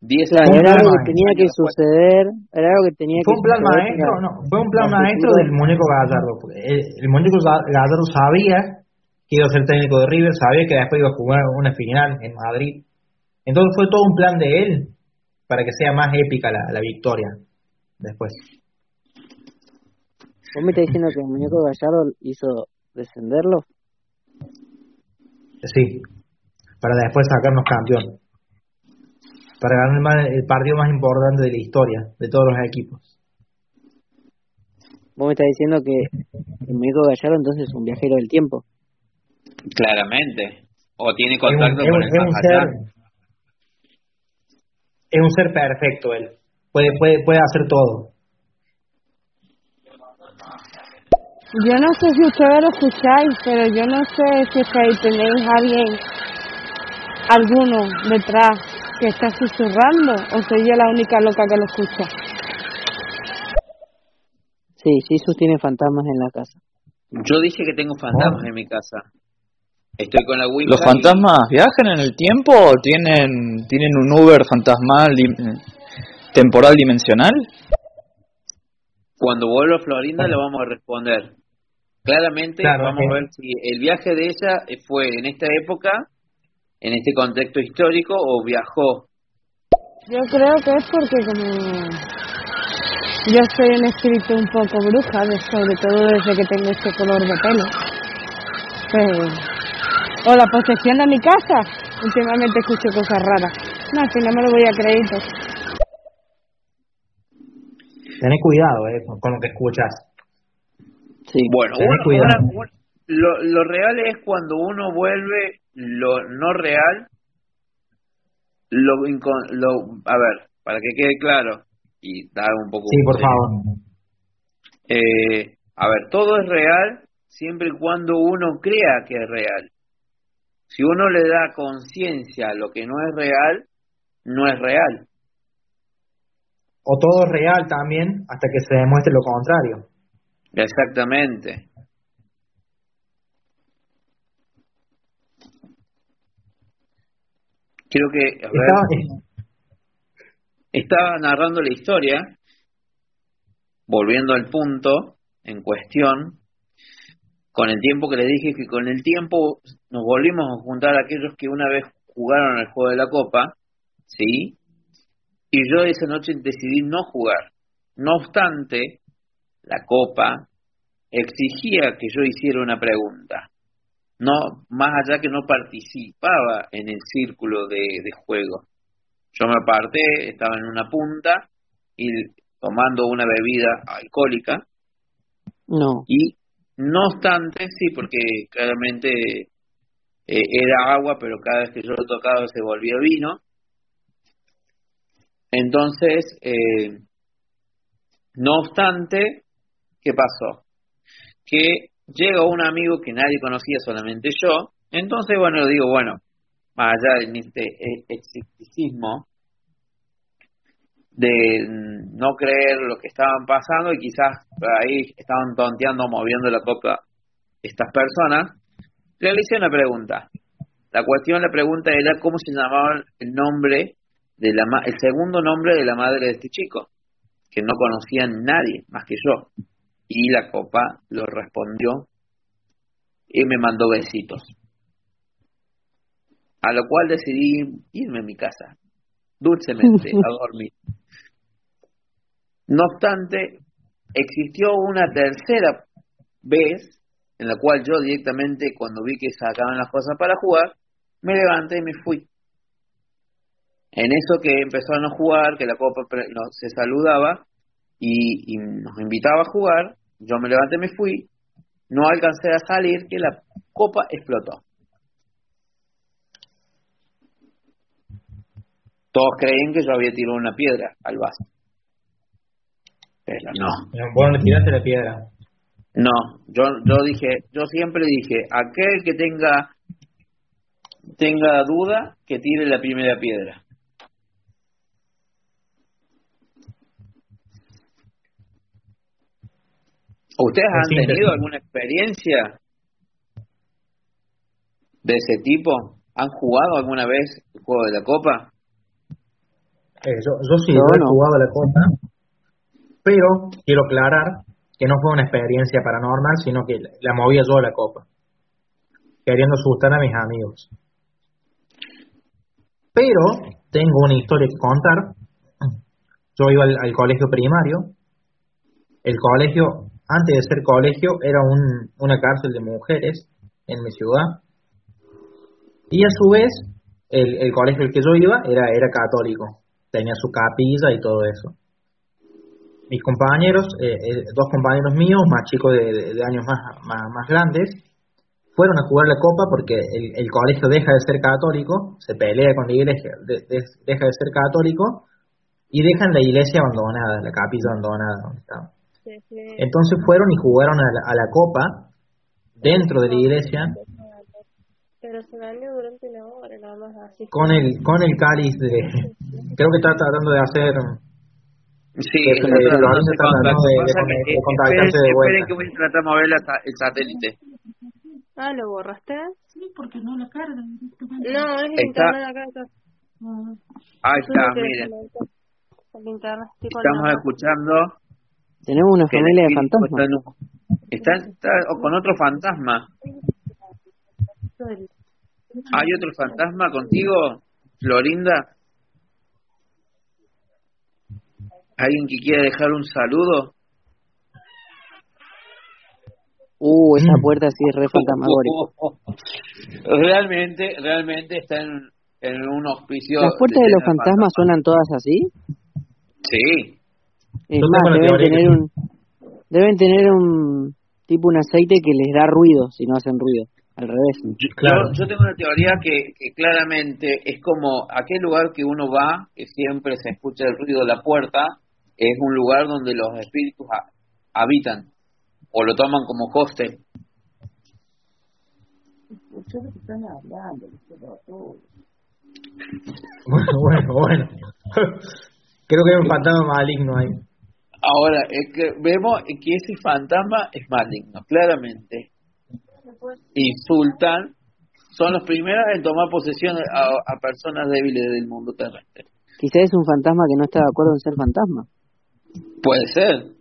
10 0.00 0.32
años. 0.32 0.60
Era 0.60 0.72
algo 0.72 0.90
que 0.90 1.12
tenía 1.12 1.32
que 1.36 1.48
suceder, 1.48 2.26
era 2.52 2.68
algo 2.68 2.84
que 2.88 2.96
tenía 2.96 3.20
fue 3.24 3.34
un 3.36 3.42
plan 3.42 3.60
maestro, 3.62 4.20
no, 4.20 4.28
fue 4.48 4.60
un 4.60 4.70
plan 4.70 4.90
maestro 4.90 5.30
del 5.36 5.52
muñeco 5.52 5.84
Gallardo. 5.84 6.32
El, 6.54 6.80
el 6.80 7.08
muñeco 7.08 7.38
Gallardo 7.40 8.04
sabía 8.12 8.83
a 9.30 9.48
ser 9.48 9.64
técnico 9.66 10.00
de 10.00 10.06
River, 10.08 10.32
sabía 10.34 10.66
que 10.68 10.76
después 10.76 11.00
iba 11.00 11.08
a 11.08 11.16
jugar 11.16 11.40
una 11.56 11.72
final 11.74 12.18
en 12.22 12.34
Madrid. 12.34 12.84
Entonces 13.44 13.72
fue 13.74 13.86
todo 13.90 14.02
un 14.08 14.14
plan 14.14 14.38
de 14.38 14.46
él 14.46 14.88
para 15.46 15.64
que 15.64 15.70
sea 15.76 15.92
más 15.92 16.08
épica 16.14 16.50
la, 16.50 16.72
la 16.72 16.80
victoria 16.80 17.28
después. 17.98 18.32
¿Vos 20.54 20.64
me 20.64 20.70
estás 20.70 20.86
diciendo 20.86 21.08
que 21.12 21.20
el 21.20 21.26
muñeco 21.26 21.56
Gallardo 21.64 22.12
hizo 22.20 22.46
descenderlo? 22.94 23.64
Sí, 25.74 26.00
para 26.80 26.94
después 27.02 27.26
sacarnos 27.26 27.64
campeón. 27.64 28.20
Para 29.60 29.74
ganar 29.76 30.26
el, 30.28 30.34
el 30.34 30.46
partido 30.46 30.76
más 30.76 30.90
importante 30.90 31.42
de 31.44 31.50
la 31.50 31.58
historia 31.58 32.00
de 32.18 32.28
todos 32.28 32.44
los 32.52 32.58
equipos. 32.68 33.00
Vos 35.16 35.26
me 35.28 35.32
estás 35.32 35.46
diciendo 35.46 35.78
que 35.82 35.96
el 36.68 36.74
muñeco 36.74 37.02
Gallardo 37.08 37.36
entonces 37.36 37.68
es 37.68 37.74
un 37.74 37.84
viajero 37.84 38.16
del 38.16 38.28
tiempo. 38.28 38.64
Claramente. 39.72 40.68
O 40.96 41.14
tiene 41.14 41.38
contacto 41.38 41.82
con 41.82 42.02
el 42.02 42.08
un 42.08 42.32
ser, 42.32 42.68
Es 45.10 45.20
un 45.20 45.30
ser 45.30 45.52
perfecto 45.52 46.14
él. 46.14 46.30
Puede, 46.70 46.88
puede, 46.98 47.24
puede 47.24 47.38
hacer 47.38 47.66
todo. 47.68 48.14
Yo 51.66 51.74
no 51.78 51.86
sé 52.00 52.10
si 52.10 52.26
ustedes 52.26 52.60
lo 52.62 52.68
escucháis, 52.68 53.30
pero 53.44 53.62
yo 53.70 53.86
no 53.86 54.02
sé 54.04 54.26
si 54.52 54.58
es 54.58 55.00
tenéis 55.00 55.46
alguien, 55.56 55.86
alguno 57.30 57.86
detrás 58.10 58.58
que 58.98 59.06
está 59.06 59.30
susurrando 59.30 60.14
o 60.34 60.42
soy 60.42 60.66
yo 60.66 60.74
la 60.74 60.90
única 60.90 61.20
loca 61.20 61.44
que 61.48 61.56
lo 61.56 61.64
escucha. 61.64 62.10
Sí, 64.76 64.90
Jesús 65.08 65.36
tiene 65.38 65.58
fantasmas 65.58 66.04
en 66.06 66.18
la 66.18 66.30
casa. 66.32 66.58
Yo 67.10 67.40
dije 67.40 67.62
que 67.64 67.74
tengo 67.74 67.94
fantasmas 67.94 68.44
en 68.44 68.54
mi 68.54 68.66
casa. 68.66 68.98
Estoy 69.96 70.24
con 70.26 70.38
la 70.38 70.46
¿Los 70.66 70.80
fantasmas 70.84 71.38
viajan 71.50 71.86
en 71.94 72.00
el 72.00 72.16
tiempo 72.16 72.52
o 72.52 72.72
tienen, 72.82 73.64
tienen 73.68 73.90
un 73.96 74.12
Uber 74.12 74.42
fantasmal 74.44 75.14
temporal 76.32 76.74
dimensional? 76.74 77.30
Cuando 79.16 79.46
vuelva 79.46 79.76
a 79.76 79.78
Florinda 79.78 80.26
le 80.26 80.34
vamos 80.34 80.60
a 80.60 80.68
responder. 80.68 81.34
Claramente 82.02 82.64
vamos 82.64 83.00
a 83.08 83.14
ver 83.14 83.28
si 83.30 83.52
el 83.62 83.78
viaje 83.78 84.14
de 84.14 84.24
ella 84.24 84.66
fue 84.86 85.08
en 85.16 85.26
esta 85.26 85.46
época, 85.62 85.90
en 86.80 86.92
este 86.94 87.12
contexto 87.14 87.60
histórico, 87.60 88.14
o 88.18 88.44
viajó. 88.44 89.06
Yo 90.10 90.18
creo 90.28 90.56
que 90.56 90.72
es 90.74 90.90
porque 90.90 91.24
como 91.24 91.44
yo 93.26 93.40
soy 93.56 93.68
un 93.78 93.86
espíritu 93.86 94.34
un 94.34 94.46
poco 94.52 94.76
bruja, 94.84 95.24
sobre 95.50 95.74
todo 95.76 96.08
desde 96.08 96.36
que 96.36 96.46
tengo 96.46 96.70
este 96.70 96.92
color 96.98 97.20
de 97.20 97.34
pelo. 97.40 97.64
Pues 98.92 99.53
o 100.26 100.34
la 100.34 100.46
posesión 100.46 100.98
de 100.98 101.06
mi 101.06 101.18
casa. 101.18 101.60
Últimamente 102.02 102.58
escucho 102.60 102.88
cosas 102.94 103.20
raras. 103.22 103.52
No, 103.92 104.02
si 104.08 104.18
no 104.20 104.30
me 104.34 104.42
lo 104.42 104.50
voy 104.50 104.64
a 104.64 104.72
creer. 104.72 105.04
Pues. 105.08 105.24
Tenés 108.20 108.40
cuidado 108.40 108.88
eh, 108.88 109.04
con 109.20 109.32
lo 109.32 109.40
que 109.40 109.48
escuchas. 109.48 109.92
Sí, 111.30 111.40
bueno, 111.50 111.74
lo, 113.06 113.42
lo 113.42 113.64
real 113.64 113.98
es 114.06 114.16
cuando 114.24 114.56
uno 114.56 114.94
vuelve 114.94 115.60
lo 115.74 116.22
no 116.28 116.52
real, 116.52 117.08
lo, 118.70 118.94
lo 119.50 119.70
a 120.04 120.16
ver, 120.16 120.48
para 120.62 120.78
que 120.80 120.94
quede 120.96 121.18
claro 121.18 121.62
y 122.00 122.28
dar 122.32 122.50
un 122.64 122.70
poco. 122.70 122.86
Sí, 122.88 122.96
por 123.04 123.20
favor. 123.20 123.50
Eh, 124.88 125.56
a 125.76 125.88
ver, 125.88 126.08
todo 126.10 126.40
es 126.40 126.48
real 126.48 127.00
siempre 127.28 127.68
y 127.68 127.78
cuando 127.78 128.18
uno 128.18 128.60
crea 128.60 129.04
que 129.06 129.14
es 129.14 129.28
real. 129.28 129.70
Si 130.66 130.82
uno 130.82 131.08
le 131.08 131.28
da 131.28 131.52
conciencia 131.54 132.48
a 132.48 132.54
lo 132.54 132.70
que 132.70 132.86
no 132.86 132.94
es 133.08 133.14
real, 133.14 133.64
no 134.24 134.46
es 134.46 134.58
real. 134.58 135.08
O 136.82 136.98
todo 136.98 137.24
es 137.24 137.32
real 137.32 137.66
también 137.68 138.24
hasta 138.28 138.48
que 138.52 138.60
se 138.60 138.74
demuestre 138.74 139.12
lo 139.12 139.20
contrario. 139.20 139.88
Exactamente. 140.52 141.70
Creo 147.88 148.10
que 148.10 148.26
estaba, 148.40 148.82
estaba 150.72 151.16
narrando 151.20 151.60
la 151.60 151.72
historia 151.72 152.20
volviendo 153.86 154.34
al 154.34 154.48
punto 154.50 155.16
en 155.44 155.62
cuestión, 155.62 156.40
con 157.52 157.68
el 157.68 157.78
tiempo 157.80 158.08
que 158.08 158.16
les 158.16 158.26
dije 158.26 158.54
que 158.56 158.66
con 158.66 158.88
el 158.88 159.02
tiempo 159.02 159.60
nos 159.94 160.02
volvimos 160.02 160.44
a 160.44 160.62
juntar 160.64 160.96
aquellos 160.98 161.36
que 161.38 161.46
una 161.48 161.68
vez 161.68 161.84
jugaron 162.08 162.58
el 162.58 162.66
juego 162.72 162.90
de 162.90 162.96
la 162.96 163.08
copa, 163.08 163.54
¿sí? 164.06 164.58
Y 165.52 165.58
yo 165.70 165.84
esa 165.84 166.06
noche 166.06 166.32
decidí 166.34 166.82
no 166.82 167.04
jugar. 167.04 167.52
No 167.94 168.16
obstante, 168.16 169.02
la 169.62 169.84
copa 169.86 170.48
exigía 171.12 171.96
que 171.96 172.08
yo 172.12 172.22
hiciera 172.24 172.60
una 172.60 172.80
pregunta. 172.80 173.50
No, 174.18 174.64
más 174.68 174.90
allá 175.04 175.20
que 175.20 175.28
no 175.28 175.46
participaba 175.46 176.66
en 176.72 176.88
el 176.88 176.98
círculo 177.04 177.68
de, 177.68 178.02
de 178.02 178.10
juego. 178.26 178.66
Yo 179.32 179.46
me 179.46 179.54
aparté, 179.62 180.30
estaba 180.30 180.56
en 180.56 180.64
una 180.64 180.90
punta 180.90 181.48
y 181.96 182.08
tomando 182.58 183.06
una 183.06 183.24
bebida 183.24 183.80
alcohólica. 183.86 184.66
No. 185.68 186.02
Y 186.08 186.34
no 186.78 186.98
obstante, 187.12 187.66
sí, 187.68 187.94
porque 187.94 188.18
claramente 188.50 189.53
eh, 190.26 190.42
era 190.50 190.94
agua, 190.94 191.18
pero 191.18 191.36
cada 191.38 191.60
vez 191.60 191.70
que 191.70 191.82
yo 191.82 191.90
lo 191.90 192.04
tocaba 192.06 192.46
se 192.46 192.62
volvía 192.62 192.94
vino. 193.00 193.38
Entonces, 195.50 196.36
eh, 196.42 196.98
no 198.34 198.60
obstante, 198.60 199.42
¿qué 200.00 200.12
pasó? 200.12 200.64
Que 201.44 201.90
llega 202.06 202.44
un 202.44 202.60
amigo 202.60 203.00
que 203.00 203.12
nadie 203.12 203.38
conocía, 203.40 203.78
solamente 203.84 204.30
yo. 204.42 204.70
Entonces, 204.90 205.38
bueno, 205.38 205.66
digo, 205.66 205.88
bueno, 205.88 206.16
más 206.74 206.94
allá 206.94 207.30
de 207.30 207.38
este 207.38 207.76
escepticismo, 208.08 209.28
de 211.16 211.66
no 212.12 212.34
creer 212.34 212.78
lo 212.80 212.96
que 212.98 213.06
estaban 213.06 213.46
pasando 213.46 213.92
y 213.92 213.98
quizás 213.98 214.36
ahí 214.80 215.14
estaban 215.16 215.54
tonteando, 215.56 216.08
moviendo 216.08 216.50
la 216.50 216.60
copa 216.60 216.98
estas 217.62 217.88
personas, 217.92 218.60
realicé 219.24 219.56
una 219.56 219.70
pregunta. 219.70 220.28
La 220.92 221.04
cuestión, 221.04 221.40
la 221.40 221.50
pregunta 221.50 221.90
era 221.90 222.20
cómo 222.20 222.36
se 222.38 222.52
llamaba 222.52 223.02
el 223.18 223.32
nombre 223.32 223.96
de 224.36 224.52
la 224.52 224.64
el 224.84 224.94
segundo 225.00 225.40
nombre 225.40 225.76
de 225.76 225.84
la 225.84 225.94
madre 225.94 226.26
de 226.26 226.32
este 226.32 226.48
chico, 226.48 226.88
que 227.50 227.62
no 227.62 227.72
conocía 227.74 228.26
nadie 228.26 228.84
más 228.88 229.04
que 229.04 229.14
yo. 229.16 229.48
Y 230.06 230.30
la 230.30 230.50
copa 230.50 231.00
lo 231.08 231.24
respondió 231.24 232.08
y 233.26 233.44
me 233.44 233.56
mandó 233.58 233.88
besitos. 233.88 234.42
A 236.60 236.72
lo 236.72 236.82
cual 236.88 237.08
decidí 237.08 237.82
irme 237.92 238.20
a 238.20 238.22
mi 238.22 238.36
casa, 238.36 238.76
dulcemente, 239.40 240.10
a 240.10 240.30
dormir. 240.40 240.72
No 242.66 242.84
obstante, 242.92 243.58
existió 244.14 244.72
una 244.74 245.06
tercera 245.12 245.84
vez 246.42 247.00
en 247.38 247.48
la 247.48 247.56
cual 247.56 247.82
yo 247.84 248.00
directamente, 248.00 248.74
cuando 248.76 249.02
vi 249.04 249.16
que 249.18 249.30
sacaban 249.30 249.78
las 249.78 249.90
cosas 249.90 250.16
para 250.18 250.34
jugar, 250.40 250.74
me 251.22 251.34
levanté 251.34 251.78
y 251.78 251.82
me 251.82 251.92
fui. 252.04 252.28
En 253.90 254.06
eso 254.06 254.40
que 254.42 254.50
empezaron 254.62 255.04
a 255.06 255.16
jugar, 255.16 255.56
que 255.56 255.66
la 255.66 255.76
copa 255.76 256.02
se 256.50 256.68
saludaba 256.70 257.46
y, 257.98 258.56
nos 258.58 258.98
invitaba 259.00 259.42
a 259.42 259.50
jugar, 259.50 259.94
yo 260.18 260.36
me 260.38 260.48
levanté 260.48 260.76
y 260.76 260.78
me 260.78 260.88
fui, 260.96 261.28
no 261.88 262.02
alcancé 262.06 262.50
a 262.50 262.58
salir, 262.66 263.06
que 263.08 263.18
la 263.18 263.42
copa 263.72 264.06
explotó. 264.10 264.62
Todos 269.12 269.30
creen 269.38 269.72
que 269.72 269.80
yo 269.86 269.94
había 269.94 270.10
tirado 270.10 270.36
una 270.36 270.56
piedra 270.56 270.96
al 271.04 271.16
vaso. 271.18 271.44
Pero 273.24 273.52
no. 273.58 273.68
Bueno, 274.12 274.38
tiraste 274.42 274.70
la 274.72 274.82
piedra. 274.82 275.33
No, 275.94 276.10
yo, 276.48 276.64
yo 276.84 277.04
dije, 277.04 277.28
yo 277.52 277.62
siempre 277.66 278.04
dije, 278.06 278.42
aquel 278.50 279.04
que 279.04 279.14
tenga 279.14 279.70
tenga 281.16 281.62
duda, 281.64 282.16
que 282.26 282.38
tire 282.38 282.66
la 282.66 282.80
primera 282.80 283.18
piedra. 283.20 283.62
¿Ustedes 290.36 290.68
han 290.72 291.06
tenido 291.06 291.30
alguna 291.30 291.58
experiencia 291.58 292.58
de 295.02 295.14
ese 295.14 295.42
tipo? 295.44 295.70
¿Han 296.16 296.28
jugado 296.28 296.78
alguna 296.78 297.06
vez 297.06 297.40
el 297.54 297.62
juego 297.62 297.84
de 297.84 297.92
la 297.92 298.04
copa? 298.04 298.50
Eh, 300.06 300.18
yo, 300.26 300.32
yo 300.42 300.56
sí, 300.66 300.72
he 300.72 301.06
jugado 301.06 301.38
la 301.38 301.50
copa 301.52 302.10
pero 303.04 303.50
quiero 303.64 303.82
aclarar 303.84 304.44
que 304.78 304.86
no 304.86 304.94
fue 305.00 305.12
una 305.12 305.22
experiencia 305.22 305.80
paranormal, 305.84 306.36
sino 306.42 306.64
que 306.66 306.78
la 306.78 307.14
movía 307.14 307.42
yo 307.46 307.60
la 307.60 307.72
copa, 307.72 308.06
queriendo 309.24 309.54
asustar 309.54 309.92
a 309.94 310.00
mis 310.00 310.12
amigos. 310.14 310.68
Pero 312.92 313.54
tengo 313.70 313.98
una 314.04 314.14
historia 314.14 314.48
que 314.48 314.58
contar. 314.58 315.14
Yo 316.38 316.50
iba 316.50 316.64
al, 316.64 316.92
colegio 316.92 317.26
primario. 317.30 317.94
El 319.02 319.14
colegio, 319.18 319.90
antes 320.08 320.34
de 320.34 320.42
ser 320.42 320.62
colegio, 320.64 321.10
era 321.22 321.38
un, 321.42 321.90
una 321.98 322.18
cárcel 322.20 322.52
de 322.52 322.60
mujeres 322.60 323.28
en 323.66 323.82
mi 323.82 323.90
ciudad. 323.90 324.42
Y 325.90 326.04
a 326.04 326.08
su 326.10 326.30
vez, 326.30 326.50
el, 327.08 327.34
el 327.42 327.52
colegio 327.52 327.82
al 327.84 327.92
que 327.92 328.00
yo 328.00 328.14
iba 328.14 328.42
era, 328.44 328.66
era 328.74 328.88
católico. 328.90 329.62
Tenía 329.90 330.14
su 330.14 330.30
capilla 330.30 330.92
y 330.92 331.00
todo 331.00 331.22
eso 331.22 331.63
mis 332.94 333.02
compañeros, 333.02 333.66
eh, 333.82 333.98
eh, 333.98 334.22
dos 334.30 334.46
compañeros 334.54 334.94
míos, 334.94 335.18
más 335.26 335.42
chicos 335.50 335.74
de, 335.74 336.14
años 336.14 336.46
más, 336.46 336.60
más, 336.86 337.26
grandes, 337.26 337.74
fueron 338.54 338.78
a 338.78 338.86
jugar 338.86 339.10
la 339.10 339.18
copa 339.18 339.50
porque 339.50 339.74
el, 339.74 340.30
colegio 340.30 340.70
deja 340.70 340.94
de 340.94 341.02
ser 341.02 341.18
católico, 341.18 341.98
se 341.98 342.14
pelea 342.14 342.54
con 342.54 342.70
la 342.70 342.74
iglesia, 342.78 343.18
deja 343.26 344.04
de 344.06 344.14
ser 344.14 344.30
católico 344.30 345.10
y 345.74 345.82
dejan 345.82 346.14
la 346.14 346.22
iglesia 346.22 346.62
abandonada, 346.62 347.18
la 347.18 347.34
capilla 347.34 347.66
abandonada 347.74 348.14
donde 348.22 348.40
estaba. 348.46 348.66
Entonces 349.58 349.98
fueron 350.06 350.30
y 350.30 350.38
jugaron 350.38 350.78
a 350.78 350.88
la, 350.94 351.02
a 351.10 351.14
la 351.18 351.26
copa 351.34 351.90
dentro 352.54 353.02
de 353.02 353.08
la 353.08 353.18
iglesia. 353.18 353.60
Pero 355.02 355.20
se 355.20 355.36
durante 355.36 356.08
una 356.08 356.24
hora, 356.30 356.56
nada 356.62 356.76
más 356.78 356.94
así. 357.10 357.26
Con 357.28 357.50
el, 357.50 357.74
con 357.82 358.00
el 358.00 358.16
cáliz 358.16 358.54
de. 358.56 358.70
Creo 359.58 359.68
que 359.68 359.78
está 359.82 359.92
tratando 359.98 360.30
de 360.30 360.40
hacer 360.40 360.72
Sí, 361.94 362.18
es 362.26 362.42
de, 362.42 362.50
de, 362.50 362.74
contactarse 364.42 364.98
de 364.98 365.14
vuelta. 365.14 365.46
que 365.46 365.54
voy 365.54 365.66
a 365.66 365.70
tratar 365.78 366.02
de 366.02 366.02
mover 366.02 366.26
el 366.26 366.74
satélite. 366.74 367.38
Ah, 368.36 368.52
¿lo 368.52 368.68
borraste? 368.68 369.14
Sí, 369.46 369.60
porque 369.76 370.00
no 370.00 370.16
lo 370.16 370.28
carga. 370.28 370.56
No, 370.56 371.54
es 371.54 371.70
el 371.70 371.86
internet 371.86 372.24
acá. 372.26 372.42
acá. 372.50 372.66
Ahí 374.02 374.20
está, 374.20 374.54
miren. 374.56 374.90
Estamos 375.94 377.12
escuchando. 377.14 377.72
Tenemos 378.66 378.90
una 378.94 379.06
familia 379.06 379.46
de 379.46 379.54
fantasmas. 379.54 379.90
Está, 380.90 381.12
está, 381.14 381.48
con 381.80 381.94
otro 381.94 382.12
fantasma. 382.16 382.88
¿Hay 385.72 385.88
otro 385.96 386.10
fantasma 386.16 386.70
contigo, 386.72 387.44
Florinda? 387.78 388.53
¿Alguien 391.76 392.06
que 392.08 392.16
quiera 392.22 392.42
dejar 392.42 392.70
un 392.70 392.84
saludo? 392.84 393.54
Uh, 396.58 396.96
esa 396.96 397.12
mm. 397.18 397.22
puerta 397.22 397.48
sí 397.50 397.64
es 397.68 397.76
re 397.76 397.86
realmente, 399.84 400.70
realmente 400.80 401.38
está 401.38 401.60
en, 401.60 401.90
en 402.20 402.48
un 402.48 402.66
hospicio. 402.66 403.20
¿Las 403.20 403.36
puertas 403.38 403.62
de, 403.62 403.70
los 403.70 403.84
fantasmas 403.84 404.32
suenan 404.34 404.62
todas 404.62 404.88
así? 404.96 405.28
Sí. 406.22 406.78
Es 407.48 407.60
más, 407.60 407.82
deben 408.00 408.16
tener 408.16 408.48
un, 408.48 408.70
deben 409.50 409.76
tener 409.76 410.10
un 410.10 410.74
tipo 411.06 411.28
un 411.28 411.36
aceite 411.36 411.74
que 411.84 411.92
les 411.92 412.14
da 412.14 412.26
ruido 412.26 412.70
si 412.70 412.86
no 412.86 412.94
hacen 412.96 413.18
ruido. 413.18 413.44
Al 413.76 413.88
revés. 413.88 414.22
Yo, 414.22 414.48
claro. 414.54 414.92
yo, 414.96 415.04
tengo 415.04 415.20
una 415.20 415.34
teoría 415.34 415.72
que, 415.82 416.14
que, 416.16 416.32
claramente 416.32 417.18
es 417.24 417.42
como 417.42 417.88
aquel 417.90 418.22
lugar 418.22 418.52
que 418.54 418.64
uno 418.64 418.86
va, 418.88 419.28
que 419.34 419.46
siempre 419.46 419.96
se 419.96 420.10
escucha 420.10 420.44
el 420.46 420.56
ruido 420.56 420.86
de 420.86 420.94
la 420.94 421.02
puerta, 421.02 421.58
es 421.96 422.18
un 422.20 422.34
lugar 422.34 422.66
donde 422.66 422.94
los 422.94 423.18
espíritus 423.20 423.66
habitan 424.32 424.90
o 425.50 425.64
lo 425.64 425.74
toman 425.74 426.02
como 426.06 426.26
hostel. 426.34 426.78
Bueno, 433.26 433.52
bueno, 433.60 433.94
bueno. 433.94 434.28
Creo 435.66 435.82
que 435.84 435.94
hay 435.94 436.00
un 436.00 436.08
fantasma 436.08 436.46
maligno 436.46 436.96
ahí. 436.96 437.08
Ahora, 437.80 438.20
es 438.28 438.52
que 438.54 438.72
vemos 438.80 439.22
que 439.26 439.34
ese 439.34 439.74
fantasma 439.82 440.48
es 440.52 440.62
maligno, 440.68 441.20
claramente. 441.26 442.12
Insultan, 443.34 444.34
son 444.96 445.12
los 445.12 445.24
primeros 445.24 445.64
en 445.74 445.82
tomar 445.82 446.08
posesión 446.10 446.56
a, 446.56 446.84
a 446.84 447.14
personas 447.20 447.68
débiles 447.70 448.12
del 448.12 448.26
mundo 448.26 448.52
terrestre. 448.52 449.04
Quizás 449.38 449.64
es 449.64 449.74
un 449.74 449.84
fantasma 449.84 450.24
que 450.28 450.36
no 450.36 450.44
está 450.44 450.60
de 450.60 450.70
acuerdo 450.70 450.92
en 450.94 451.00
ser 451.00 451.14
fantasma. 451.16 451.66
Puede 452.62 452.86
ser. 452.92 453.34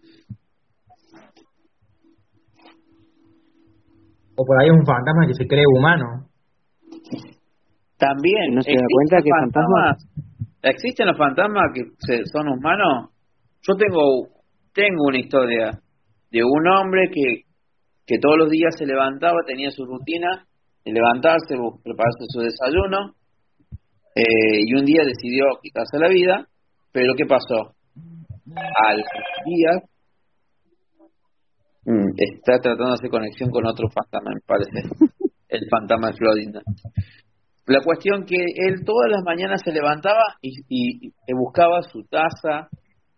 O 4.36 4.46
por 4.46 4.62
ahí 4.62 4.70
un 4.70 4.86
fantasma 4.86 5.28
que 5.28 5.34
se 5.34 5.48
cree 5.48 5.64
humano. 5.78 6.28
También. 7.98 8.56
¿No 8.56 8.62
se 8.62 8.72
da 8.72 8.86
cuenta 8.90 9.24
que 9.24 9.30
fantasmas? 9.30 10.10
¿Existen 10.62 11.08
los 11.08 11.18
fantasmas 11.18 11.72
que 11.74 12.22
son 12.32 12.48
humanos? 12.48 13.12
Yo 13.62 13.76
tengo, 13.76 14.28
tengo 14.74 15.04
una 15.08 15.20
historia 15.20 15.72
de 16.32 16.44
un 16.44 16.68
hombre 16.68 17.10
que, 17.14 17.44
que 18.06 18.18
todos 18.20 18.38
los 18.38 18.50
días 18.50 18.76
se 18.78 18.86
levantaba, 18.86 19.40
tenía 19.46 19.70
su 19.72 19.86
rutina 19.86 20.46
de 20.84 20.92
levantarse, 20.92 21.56
prepararse 21.84 22.26
su 22.28 22.42
desayuno, 22.42 23.14
eh, 24.16 24.62
y 24.66 24.74
un 24.76 24.86
día 24.86 25.04
decidió 25.06 25.46
quitarse 25.62 25.98
la 25.98 26.10
vida, 26.10 26.48
pero 26.92 27.14
¿qué 27.16 27.26
pasó? 27.26 27.76
Al 28.46 28.98
día 29.46 29.72
mm, 31.86 32.10
está 32.18 32.60
tratando 32.60 32.88
de 32.88 32.94
hacer 32.94 33.10
conexión 33.10 33.50
con 33.50 33.66
otro 33.66 33.88
fantasma, 33.90 34.32
me 34.34 34.42
parece, 34.46 34.72
el 35.48 35.62
fantasma 35.70 36.08
de 36.10 36.14
Florida. 36.14 36.62
La 37.66 37.80
cuestión 37.82 38.26
que 38.26 38.36
él 38.36 38.84
todas 38.86 39.10
las 39.10 39.24
mañanas 39.24 39.62
se 39.64 39.72
levantaba 39.72 40.24
y, 40.42 40.52
y, 40.68 41.14
buscaba 41.34 41.82
su 41.84 42.04
taza, 42.04 42.68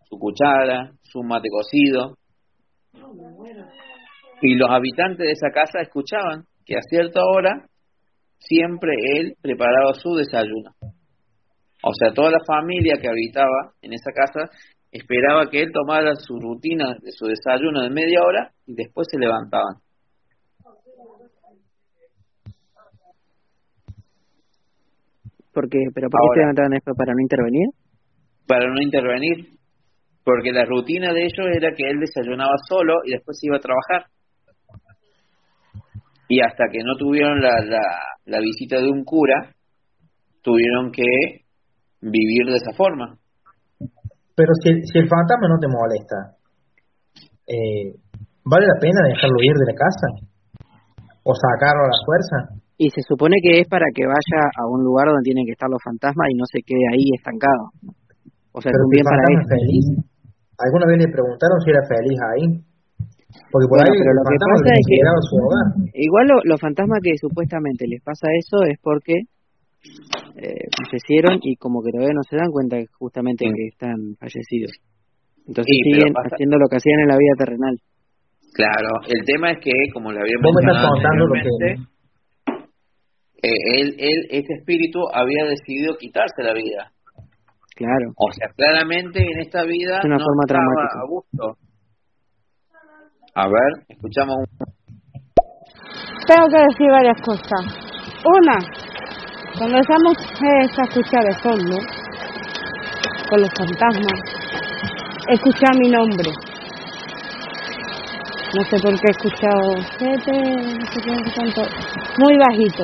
su 0.08 0.20
cuchara, 0.20 0.92
su 1.02 1.24
mate 1.24 1.50
cocido. 1.50 2.18
Y 4.42 4.56
los 4.56 4.70
habitantes 4.70 5.26
de 5.26 5.32
esa 5.32 5.50
casa 5.50 5.82
escuchaban 5.82 6.44
que 6.64 6.76
a 6.76 6.82
cierta 6.88 7.22
hora 7.26 7.66
siempre 8.38 8.92
él 9.16 9.34
preparaba 9.42 9.96
su 9.96 10.14
desayuno. 10.14 10.76
O 11.82 11.92
sea, 11.94 12.14
toda 12.14 12.30
la 12.32 12.44
familia 12.46 12.98
que 13.02 13.08
habitaba 13.08 13.74
en 13.82 13.94
esa 13.94 14.12
casa 14.12 14.50
esperaba 14.98 15.50
que 15.50 15.62
él 15.62 15.72
tomara 15.74 16.16
su 16.16 16.40
rutina 16.40 16.96
de 17.02 17.12
su 17.12 17.26
desayuno 17.26 17.82
de 17.82 17.90
media 17.90 18.22
hora 18.24 18.52
y 18.66 18.76
después 18.76 19.08
se 19.12 19.20
levantaban. 19.20 19.76
Porque, 25.54 25.80
¿Pero 25.94 26.10
por 26.10 26.20
qué 26.22 26.28
se 26.34 26.40
levantaban 26.40 26.72
después? 26.72 26.96
¿Para 26.98 27.14
no 27.14 27.22
intervenir? 27.22 27.70
Para 28.48 28.68
no 28.68 28.82
intervenir. 28.82 29.56
Porque 30.24 30.52
la 30.52 30.66
rutina 30.66 31.14
de 31.14 31.24
ellos 31.24 31.48
era 31.54 31.74
que 31.76 31.90
él 31.90 32.00
desayunaba 32.00 32.56
solo 32.68 33.00
y 33.06 33.12
después 33.12 33.38
se 33.40 33.48
iba 33.48 33.58
a 33.58 33.60
trabajar. 33.60 34.10
Y 36.28 36.42
hasta 36.42 36.66
que 36.72 36.80
no 36.84 36.96
tuvieron 36.98 37.42
la, 37.42 37.64
la, 37.64 37.84
la 38.26 38.40
visita 38.40 38.78
de 38.82 38.90
un 38.90 39.04
cura, 39.04 39.54
tuvieron 40.42 40.92
que 40.92 41.04
vivir 42.02 42.48
de 42.48 42.58
esa 42.58 42.74
forma. 42.76 43.20
Pero 44.36 44.52
si, 44.62 44.70
si 44.84 45.00
el 45.00 45.08
fantasma 45.08 45.48
no 45.48 45.58
te 45.60 45.68
molesta, 45.72 46.36
eh, 47.48 47.96
¿vale 48.44 48.66
la 48.68 48.78
pena 48.80 49.00
dejarlo 49.08 49.38
ir 49.40 49.56
de 49.56 49.68
la 49.72 49.78
casa? 49.80 50.08
¿O 51.24 51.32
sacarlo 51.34 51.88
a 51.88 51.92
la 51.94 52.00
fuerza? 52.06 52.38
Y 52.78 52.92
se 52.92 53.02
supone 53.08 53.40
que 53.42 53.64
es 53.64 53.68
para 53.72 53.88
que 53.96 54.04
vaya 54.06 54.42
a 54.60 54.68
un 54.68 54.84
lugar 54.84 55.08
donde 55.08 55.24
tienen 55.24 55.46
que 55.48 55.56
estar 55.56 55.70
los 55.72 55.80
fantasmas 55.82 56.28
y 56.30 56.36
no 56.36 56.44
se 56.46 56.60
quede 56.62 56.84
ahí 56.92 57.08
estancado. 57.16 57.72
O 58.52 58.60
sea, 58.60 58.70
Pero 58.76 58.84
es 58.84 58.88
un 58.88 58.92
bien 58.92 59.06
para 59.08 59.24
él. 59.32 59.40
feliz. 59.48 59.86
¿Alguna 60.60 60.86
vez 60.92 60.98
le 61.00 61.10
preguntaron 61.12 61.58
si 61.64 61.68
era 61.72 61.84
feliz 61.88 62.20
ahí? 62.36 62.46
Porque 63.52 63.68
por 63.68 63.80
Bueno, 63.80 63.92
ahí 63.92 64.00
pero 64.00 64.12
el 64.12 64.18
lo 64.20 64.24
que 64.28 64.38
pasa 64.40 64.72
es 64.76 65.26
su 65.32 65.36
hogar. 65.40 65.66
Igual 65.96 66.26
lo- 66.28 66.44
los 66.44 66.60
fantasmas 66.60 67.00
que 67.04 67.16
supuestamente 67.20 67.88
les 67.88 68.04
pasa 68.04 68.28
eso 68.36 68.64
es 68.68 68.76
porque 68.84 69.28
eh, 70.38 70.68
fallecieron 70.78 71.40
y 71.42 71.56
como 71.58 71.82
que 71.84 71.92
todavía 71.92 72.14
no 72.14 72.24
se 72.30 72.36
dan 72.38 72.52
cuenta 72.52 72.78
justamente 72.98 73.46
que 73.46 73.68
están 73.68 74.16
fallecidos. 74.20 74.72
Entonces 75.48 75.66
Sí, 75.72 75.92
siguen 75.92 76.14
pasa- 76.14 76.30
haciendo 76.34 76.58
lo 76.58 76.68
que 76.70 76.78
hacían 76.78 77.00
en 77.02 77.08
la 77.08 77.18
vida 77.18 77.36
terrenal. 77.38 77.76
Claro, 78.54 78.90
el 79.08 79.26
tema 79.26 79.52
es 79.52 79.60
que, 79.60 79.72
como 79.94 80.12
le 80.12 80.20
había 80.22 80.38
mencionado 80.42 80.90
contando 80.90 81.26
lo 81.28 81.34
que... 81.34 81.40
anteriormente, 81.40 81.92
eh, 83.44 83.80
él, 83.82 83.96
él, 84.00 84.20
ese 84.32 84.54
espíritu 84.60 85.00
había 85.14 85.44
decidido 85.46 85.96
quitarse 85.98 86.42
la 86.42 86.54
vida. 86.54 86.92
Claro. 87.76 88.14
O 88.16 88.32
sea, 88.32 88.48
claramente 88.56 89.20
en 89.20 89.40
esta 89.42 89.64
vida 89.64 90.00
Es 90.00 90.06
una 90.06 90.18
no 90.18 90.24
forma 90.24 90.44
estaba 90.48 90.64
traumática. 90.64 91.00
a 91.04 91.08
gusto. 91.10 91.58
A 93.36 93.48
ver, 93.48 93.86
escuchamos 93.90 94.36
un... 94.38 94.46
Tengo 96.26 96.48
que 96.48 96.64
decir 96.72 96.88
varias 96.90 97.22
cosas. 97.22 97.62
Una, 98.26 98.58
cuando 99.58 99.78
esa 99.78 99.96
mujer 100.04 100.70
se 100.76 100.82
escucha 100.82 101.20
de 101.24 101.34
fondo, 101.36 101.78
con 103.30 103.42
los 103.42 103.50
fantasmas, 103.58 104.20
escucha 105.30 105.68
mi 105.80 105.90
nombre. 105.90 106.32
No 108.54 108.64
sé 108.64 108.78
por 108.80 108.94
qué 108.94 109.08
he 109.08 109.12
escuchado 109.12 109.76
no 109.76 109.82
sé 109.82 110.06
qué, 110.26 111.12
no 111.12 111.18
cuánto, 111.36 111.62
muy 112.20 112.38
bajito. 112.38 112.84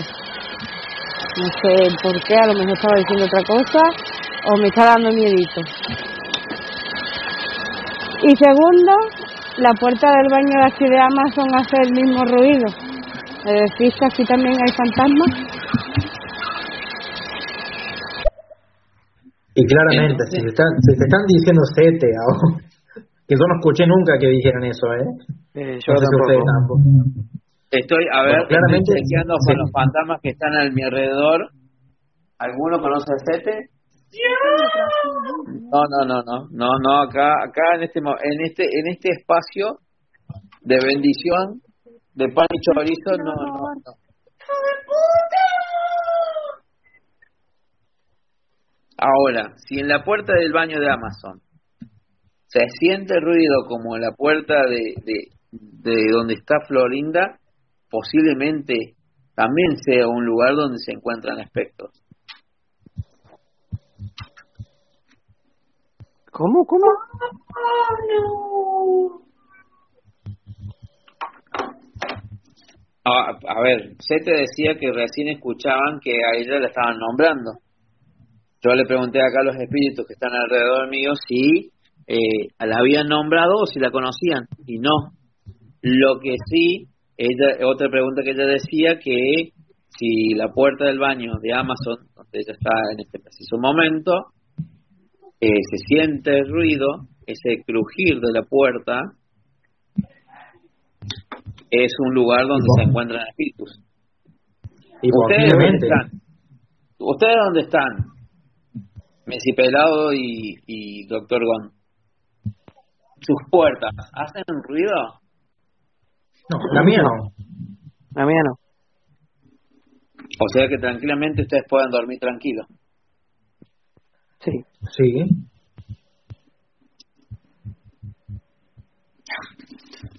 No 1.40 1.46
sé 1.46 1.96
por 2.04 2.24
qué, 2.24 2.36
a 2.36 2.48
lo 2.48 2.54
mejor 2.54 2.74
estaba 2.74 2.96
diciendo 2.98 3.26
otra 3.26 3.44
cosa 3.44 3.80
o 4.52 4.58
me 4.58 4.68
está 4.68 4.86
dando 4.86 5.12
miedito. 5.12 5.62
Y 8.24 8.36
segundo, 8.36 8.92
la 9.58 9.74
puerta 9.74 10.08
del 10.08 10.28
baño 10.30 10.60
de 10.60 10.68
aquí 10.68 10.86
de 10.86 11.00
Amazon 11.00 11.56
hace 11.56 11.78
el 11.84 11.92
mismo 11.94 12.24
ruido. 12.26 12.68
¿Me 13.46 13.54
decís 13.54 13.94
que 14.00 14.06
aquí 14.06 14.24
también 14.26 14.54
hay 14.54 14.74
fantasmas? 14.74 15.51
Y 19.56 19.66
claramente, 19.66 20.24
si, 20.32 20.40
te 20.42 20.48
están, 20.48 20.72
si 20.80 20.92
te 20.98 21.04
están 21.06 21.24
diciendo 21.28 21.62
sete 21.76 22.08
ahora, 22.16 22.64
que 23.28 23.36
yo 23.36 23.46
no 23.48 23.56
escuché 23.60 23.84
nunca 23.88 24.18
que 24.20 24.28
dijeran 24.28 24.64
eso, 24.64 24.88
¿eh? 24.94 25.08
Eh, 25.56 25.76
No 25.76 25.98
sé 26.00 26.06
si 26.08 26.16
ustedes 26.22 26.46
tampoco. 26.48 26.82
Estoy, 27.72 28.04
a 28.12 28.22
ver, 28.24 28.32
Bueno, 28.36 28.48
claramente- 28.48 28.92
estoy 28.92 29.04
chequeando 29.04 29.34
con 29.46 29.58
los 29.58 29.72
fantasmas 29.72 30.20
que 30.24 30.30
están 30.30 30.54
a 30.56 30.70
mi 30.72 30.84
alrededor. 30.84 31.50
¿Alguno 32.40 32.80
conoce 32.82 33.12
a 33.14 33.20
Sete? 33.20 33.70
No, 35.72 35.82
no, 35.88 36.00
no, 36.08 36.22
no, 36.24 36.48
no, 36.52 36.68
no, 36.84 37.02
acá, 37.04 37.32
acá 37.48 37.76
en 37.76 37.84
este, 37.84 38.02
mo- 38.02 38.18
en 38.22 38.42
este, 38.46 38.64
en 38.64 38.88
este 38.88 39.10
espacio 39.12 39.80
de 40.62 40.76
bendición, 40.84 41.62
de 42.16 42.28
pan 42.34 42.48
y 42.52 42.60
chorizo, 42.60 43.12
no, 43.24 43.34
no, 43.36 43.56
no. 43.56 43.92
Ahora, 49.04 49.56
si 49.58 49.80
en 49.80 49.88
la 49.88 50.04
puerta 50.04 50.34
del 50.34 50.54
baño 50.54 50.80
de 50.80 50.92
Amazon 50.92 51.42
se 52.46 52.68
siente 52.80 53.20
ruido 53.20 53.66
como 53.68 53.96
en 53.96 54.02
la 54.02 54.12
puerta 54.12 54.62
de, 54.70 54.94
de, 55.04 55.32
de 55.52 56.12
donde 56.12 56.36
está 56.36 56.60
Florinda, 56.68 57.40
posiblemente 57.90 58.76
también 59.34 59.78
sea 59.78 60.08
un 60.08 60.24
lugar 60.24 60.54
donde 60.56 60.78
se 60.78 60.92
encuentran 60.92 61.40
espectros. 61.40 61.90
¿Cómo? 66.32 66.64
¿Cómo? 66.68 66.86
A, 73.04 73.32
a 73.48 73.62
ver, 73.64 73.96
se 73.98 74.18
te 74.18 74.32
decía 74.32 74.78
que 74.80 74.92
recién 74.92 75.30
escuchaban 75.30 76.00
que 76.00 76.12
a 76.12 76.38
ella 76.38 76.60
la 76.60 76.68
estaban 76.68 77.00
nombrando. 77.00 77.54
Yo 78.64 78.76
le 78.76 78.86
pregunté 78.86 79.20
acá 79.20 79.42
a 79.42 79.46
los 79.46 79.56
espíritus 79.56 80.06
que 80.06 80.14
están 80.14 80.34
alrededor 80.34 80.88
mío 80.90 81.14
si 81.28 81.72
eh, 82.08 82.48
la 82.60 82.78
habían 82.78 83.08
nombrado 83.08 83.54
o 83.64 83.66
si 83.66 83.80
la 83.80 83.90
conocían, 83.90 84.46
y 84.68 84.78
no. 84.78 85.14
Lo 85.82 86.20
que 86.20 86.36
sí, 86.46 86.88
ella, 87.18 87.66
otra 87.66 87.90
pregunta 87.90 88.22
que 88.24 88.32
ella 88.32 88.46
decía 88.46 89.00
que 89.00 89.54
si 89.98 90.36
la 90.36 90.50
puerta 90.50 90.86
del 90.86 91.00
baño 91.00 91.34
de 91.42 91.54
Amazon, 91.54 92.06
donde 92.16 92.40
ella 92.40 92.54
está 92.54 92.72
en 92.94 93.00
este 93.00 93.20
preciso 93.20 93.58
momento, 93.58 94.14
eh, 95.40 95.50
se 95.72 95.78
siente 95.88 96.38
el 96.38 96.48
ruido, 96.48 96.86
ese 97.26 97.64
crujir 97.66 98.20
de 98.20 98.32
la 98.32 98.44
puerta, 98.44 99.02
es 101.72 101.92
un 102.06 102.14
lugar 102.14 102.46
donde 102.48 102.68
se 102.76 102.84
encuentran 102.84 103.26
espíritus. 103.28 103.82
Y 105.02 105.10
¿Ustedes 105.12 105.52
dónde 105.52 105.78
están? 105.78 106.22
¿Ustedes 107.00 107.36
dónde 107.44 107.62
están? 107.62 108.21
Messi 109.26 109.54
Pelado 109.56 110.14
y, 110.14 110.56
y 110.68 111.08
Doctor 111.08 111.42
Gon. 111.46 111.72
Sus 113.22 113.38
puertas, 113.52 113.92
¿hacen 114.14 114.44
ruido? 114.68 115.20
No, 116.50 116.58
la 116.74 116.84
mía 116.84 116.98
no. 117.04 117.32
La 118.16 118.26
mía 118.26 118.42
no. 118.46 118.54
O 120.40 120.48
sea 120.54 120.68
que 120.68 120.78
tranquilamente 120.78 121.44
ustedes 121.44 121.64
puedan 121.70 121.92
dormir 121.92 122.20
tranquilos. 122.20 122.66
Sí. 124.40 124.52
Sí. 124.98 125.24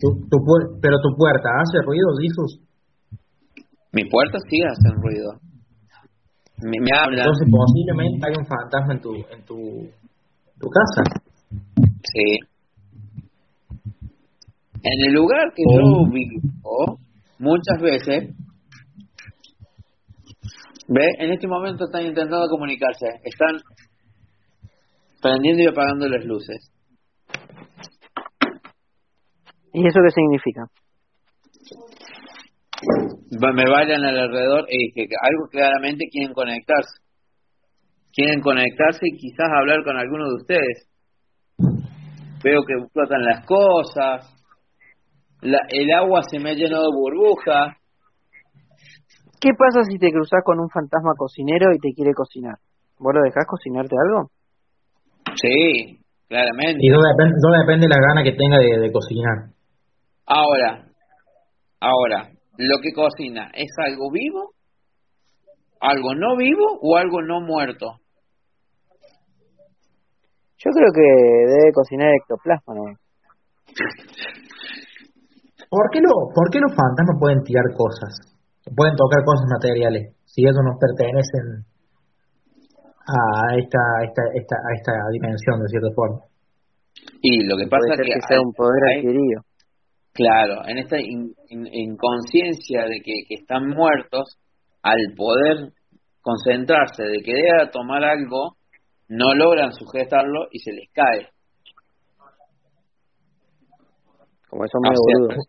Tu, 0.01 0.09
tu 0.31 0.37
puer- 0.39 0.79
pero 0.81 0.97
tu 1.03 1.17
puerta 1.17 1.49
hace 1.61 1.79
ruido, 1.85 2.07
Jesús. 2.21 2.61
Mis 3.93 4.09
puertas 4.11 4.43
sí 4.49 4.59
hacen 4.63 5.03
ruido. 5.03 5.41
Me, 6.63 6.79
me 6.81 6.91
hablan. 6.97 7.21
Entonces 7.27 7.49
posiblemente 7.51 8.27
hay 8.27 8.35
un 8.39 8.47
fantasma 8.47 8.95
en 8.95 9.01
tu, 9.01 9.15
en 9.15 9.45
tu, 9.45 9.91
tu 10.59 10.69
casa. 10.69 11.03
Sí. 12.05 12.39
En 14.85 15.07
el 15.09 15.13
lugar 15.15 15.53
que 15.55 15.63
Oh. 15.67 16.07
yo 16.07 16.13
vivo, 16.13 16.99
muchas 17.39 17.81
veces, 17.81 18.35
ve, 20.89 21.07
en 21.19 21.33
este 21.33 21.47
momento 21.47 21.85
están 21.85 22.03
intentando 22.07 22.49
comunicarse, 22.49 23.07
están 23.25 23.59
prendiendo 25.21 25.63
y 25.63 25.67
apagando 25.69 26.09
las 26.09 26.25
luces. 26.25 26.71
¿Y 29.75 29.87
eso 29.87 30.01
qué 30.05 30.11
significa? 30.11 30.63
Me 33.31 33.71
bailan 33.71 34.05
alrededor 34.05 34.67
y 34.69 34.93
que 34.93 35.03
algo 35.03 35.49
claramente 35.51 36.07
quieren 36.11 36.35
conectarse. 36.35 37.01
Quieren 38.13 38.41
conectarse 38.41 39.01
y 39.03 39.17
quizás 39.17 39.49
hablar 39.59 39.85
con 39.85 39.97
alguno 39.97 40.27
de 40.29 40.35
ustedes. 40.35 40.89
Veo 42.45 42.63
que 42.67 42.75
flotan 42.93 43.23
las 43.25 43.47
cosas, 43.47 44.33
el 45.43 45.93
agua 45.93 46.23
se 46.31 46.39
me 46.39 46.51
ha 46.51 46.55
llenado 46.55 46.85
de 46.85 46.97
burbujas. 46.97 47.77
¿Qué 49.41 49.51
pasa 49.59 49.83
si 49.91 49.99
te 49.99 50.11
cruzas 50.11 50.41
con 50.45 50.61
un 50.61 50.71
fantasma 50.71 51.15
cocinero 51.17 51.73
y 51.75 51.79
te 51.79 51.93
quiere 51.95 52.13
cocinar? 52.15 52.55
¿Vos 52.99 53.13
lo 53.15 53.23
dejás 53.23 53.45
cocinarte 53.49 53.97
algo? 54.07 54.31
Sí, 55.35 55.99
claramente. 56.29 56.79
Y 56.81 56.91
todo 56.93 57.03
depende, 57.11 57.37
todo 57.43 57.53
depende 57.59 57.87
de 57.87 57.95
la 57.95 58.01
gana 58.01 58.23
que 58.23 58.37
tenga 58.39 58.59
de, 58.59 58.93
cocinar. 58.93 59.51
Ahora, 60.27 60.87
ahora, 61.81 62.31
lo 62.59 62.77
que 62.83 62.93
cocina, 62.93 63.51
¿es 63.55 63.71
algo 63.79 64.11
vivo? 64.11 64.53
¿Algo 65.81 66.15
no 66.15 66.37
vivo 66.37 66.79
o 66.81 66.97
algo 66.97 67.23
no 67.23 67.41
muerto? 67.41 67.99
Yo 70.59 70.71
creo 70.71 70.93
que 70.95 71.03
debe 71.03 71.73
cocinar 71.75 72.15
ectoplasma, 72.15 72.75
¿no? 72.75 72.85
¿Por 75.69 75.91
qué, 75.91 76.01
lo, 76.01 76.13
¿Por 76.35 76.51
qué 76.53 76.61
los 76.61 76.71
fantasmas 76.71 77.19
pueden 77.19 77.43
tirar 77.43 77.65
cosas? 77.75 78.13
Pueden 78.77 78.95
tocar 78.95 79.25
cosas 79.25 79.49
materiales, 79.51 80.15
si 80.25 80.43
ellos 80.43 80.55
no 80.63 80.79
pertenecen 80.79 81.67
a 83.03 83.57
esta, 83.59 83.83
esta, 84.07 84.23
esta, 84.39 84.55
a 84.55 84.71
esta 84.77 84.93
dimensión, 85.11 85.59
de 85.63 85.69
cierta 85.69 85.91
forma. 85.97 86.21
Y 87.23 87.43
lo 87.49 87.57
que 87.57 87.67
pasa 87.67 87.95
es 87.95 88.01
que, 88.07 88.21
sea 88.29 88.41
un 88.41 88.53
poder 88.53 88.99
adquirido. 88.99 89.43
Claro, 90.13 90.67
en 90.67 90.79
esta 90.79 90.97
inconsciencia 91.01 92.85
de 92.85 93.01
que, 93.03 93.25
que 93.27 93.35
están 93.35 93.69
muertos, 93.69 94.37
al 94.83 94.99
poder 95.17 95.73
concentrarse 96.21 97.03
de 97.05 97.23
que 97.23 97.33
debe 97.33 97.71
tomar 97.73 98.05
algo, 98.05 98.57
no 99.09 99.35
logran 99.35 99.73
sujetarlo 99.73 100.49
y 100.51 100.59
se 100.59 100.73
les 100.73 100.91
cae. 100.93 101.29
Como 104.49 104.65
eso 104.65 104.79
muy 104.83 105.47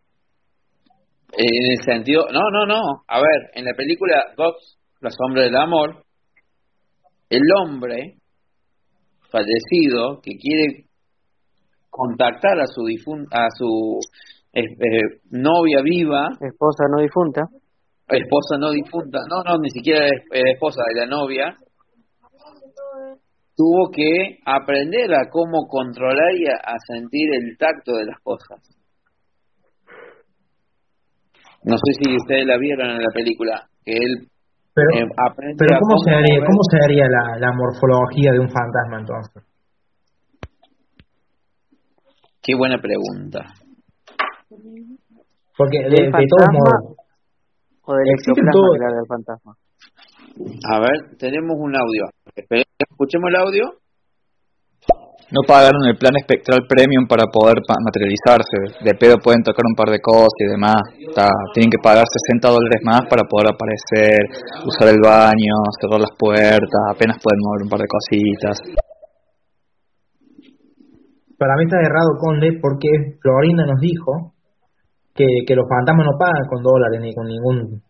en 1.35 1.71
el 1.71 1.83
sentido, 1.83 2.25
no, 2.31 2.41
no, 2.51 2.65
no. 2.67 3.03
A 3.07 3.17
ver, 3.17 3.51
en 3.55 3.65
la 3.65 3.73
película 3.75 4.33
Gox, 4.37 4.77
La 5.01 5.09
sombra 5.09 5.43
del 5.43 5.55
amor, 5.55 6.05
el 7.29 7.41
hombre 7.59 8.17
fallecido 9.31 10.21
que 10.21 10.37
quiere 10.37 10.85
contactar 11.89 12.59
a 12.59 12.67
su 12.67 12.85
a 13.31 13.47
su 13.57 13.99
eh, 14.53 15.19
novia 15.31 15.81
viva, 15.83 16.29
esposa 16.39 16.85
no 16.89 17.01
difunta, 17.01 17.41
esposa 18.07 18.57
no 18.59 18.71
difunta, 18.71 19.19
no, 19.29 19.43
no, 19.43 19.57
ni 19.59 19.69
siquiera 19.69 20.05
es 20.05 20.23
esposa 20.31 20.81
de 20.93 21.01
la 21.01 21.07
novia, 21.07 21.57
tuvo 23.55 23.89
que 23.91 24.39
aprender 24.45 25.13
a 25.13 25.29
cómo 25.29 25.67
controlar 25.67 26.33
y 26.35 26.47
a 26.47 26.75
sentir 26.87 27.33
el 27.33 27.57
tacto 27.57 27.93
de 27.93 28.05
las 28.05 28.19
cosas. 28.21 28.59
No 31.65 31.77
sé 31.77 31.93
si 31.93 32.15
ustedes 32.15 32.45
la 32.45 32.57
vieron 32.57 32.89
en 32.89 33.01
la 33.01 33.11
película, 33.13 33.67
que 33.85 33.93
él 33.93 34.27
pero, 34.73 34.89
eh, 34.95 35.09
aprende 35.17 35.55
pero 35.57 35.79
¿cómo, 35.79 35.97
se 36.03 36.11
haría, 36.11 36.39
¿cómo 36.45 36.59
se 36.69 36.77
haría 36.83 37.05
la, 37.07 37.37
la 37.39 37.53
morfología 37.53 38.31
de 38.31 38.39
un 38.39 38.49
fantasma 38.49 38.99
entonces? 38.99 39.43
Qué 42.41 42.55
buena 42.55 42.79
pregunta. 42.79 43.62
Porque 45.57 45.79
de, 45.79 46.09
todos 46.09 46.49
modos... 46.51 46.97
O 47.85 47.93
del 47.95 48.07
ectoplasma 48.17 48.95
del 48.95 49.07
fantasma. 49.07 49.53
A 50.73 50.79
ver, 50.79 51.17
tenemos 51.17 51.57
un 51.59 51.75
audio. 51.75 52.09
Escuchemos 52.79 53.29
el 53.29 53.35
audio 53.35 53.83
no 55.33 55.41
pagaron 55.47 55.81
el 55.89 55.97
plan 55.97 56.13
espectral 56.13 56.61
premium 56.69 57.07
para 57.09 57.25
poder 57.25 57.57
materializarse. 57.57 58.85
De 58.85 58.93
pedo 58.93 59.17
pueden 59.17 59.41
tocar 59.41 59.65
un 59.65 59.73
par 59.73 59.89
de 59.89 59.97
cosas 59.97 60.37
y 60.37 60.45
demás. 60.45 60.77
tienen 61.53 61.73
que 61.73 61.81
pagar 61.81 62.05
60 62.05 62.53
dólares 62.53 62.81
más 62.85 63.01
para 63.09 63.25
poder 63.25 63.49
aparecer, 63.49 64.29
usar 64.61 64.93
el 64.93 65.01
baño, 65.01 65.57
cerrar 65.81 66.01
las 66.05 66.13
puertas, 66.13 66.81
apenas 66.93 67.17
pueden 67.17 67.41
mover 67.41 67.65
un 67.65 67.69
par 67.69 67.81
de 67.81 67.89
cositas. 67.89 68.61
Para 71.33 71.57
mí 71.57 71.65
está 71.65 71.81
errado, 71.81 72.13
Conde, 72.21 72.59
porque 72.61 73.17
Florinda 73.19 73.65
nos 73.65 73.81
dijo 73.81 74.32
que, 75.13 75.25
que 75.45 75.55
los 75.55 75.65
fantasmas 75.69 76.05
no 76.05 76.17
pagan 76.17 76.45
con 76.49 76.63
dólares 76.63 76.99
ni 77.01 77.13
con 77.13 77.27
ningún 77.27 77.81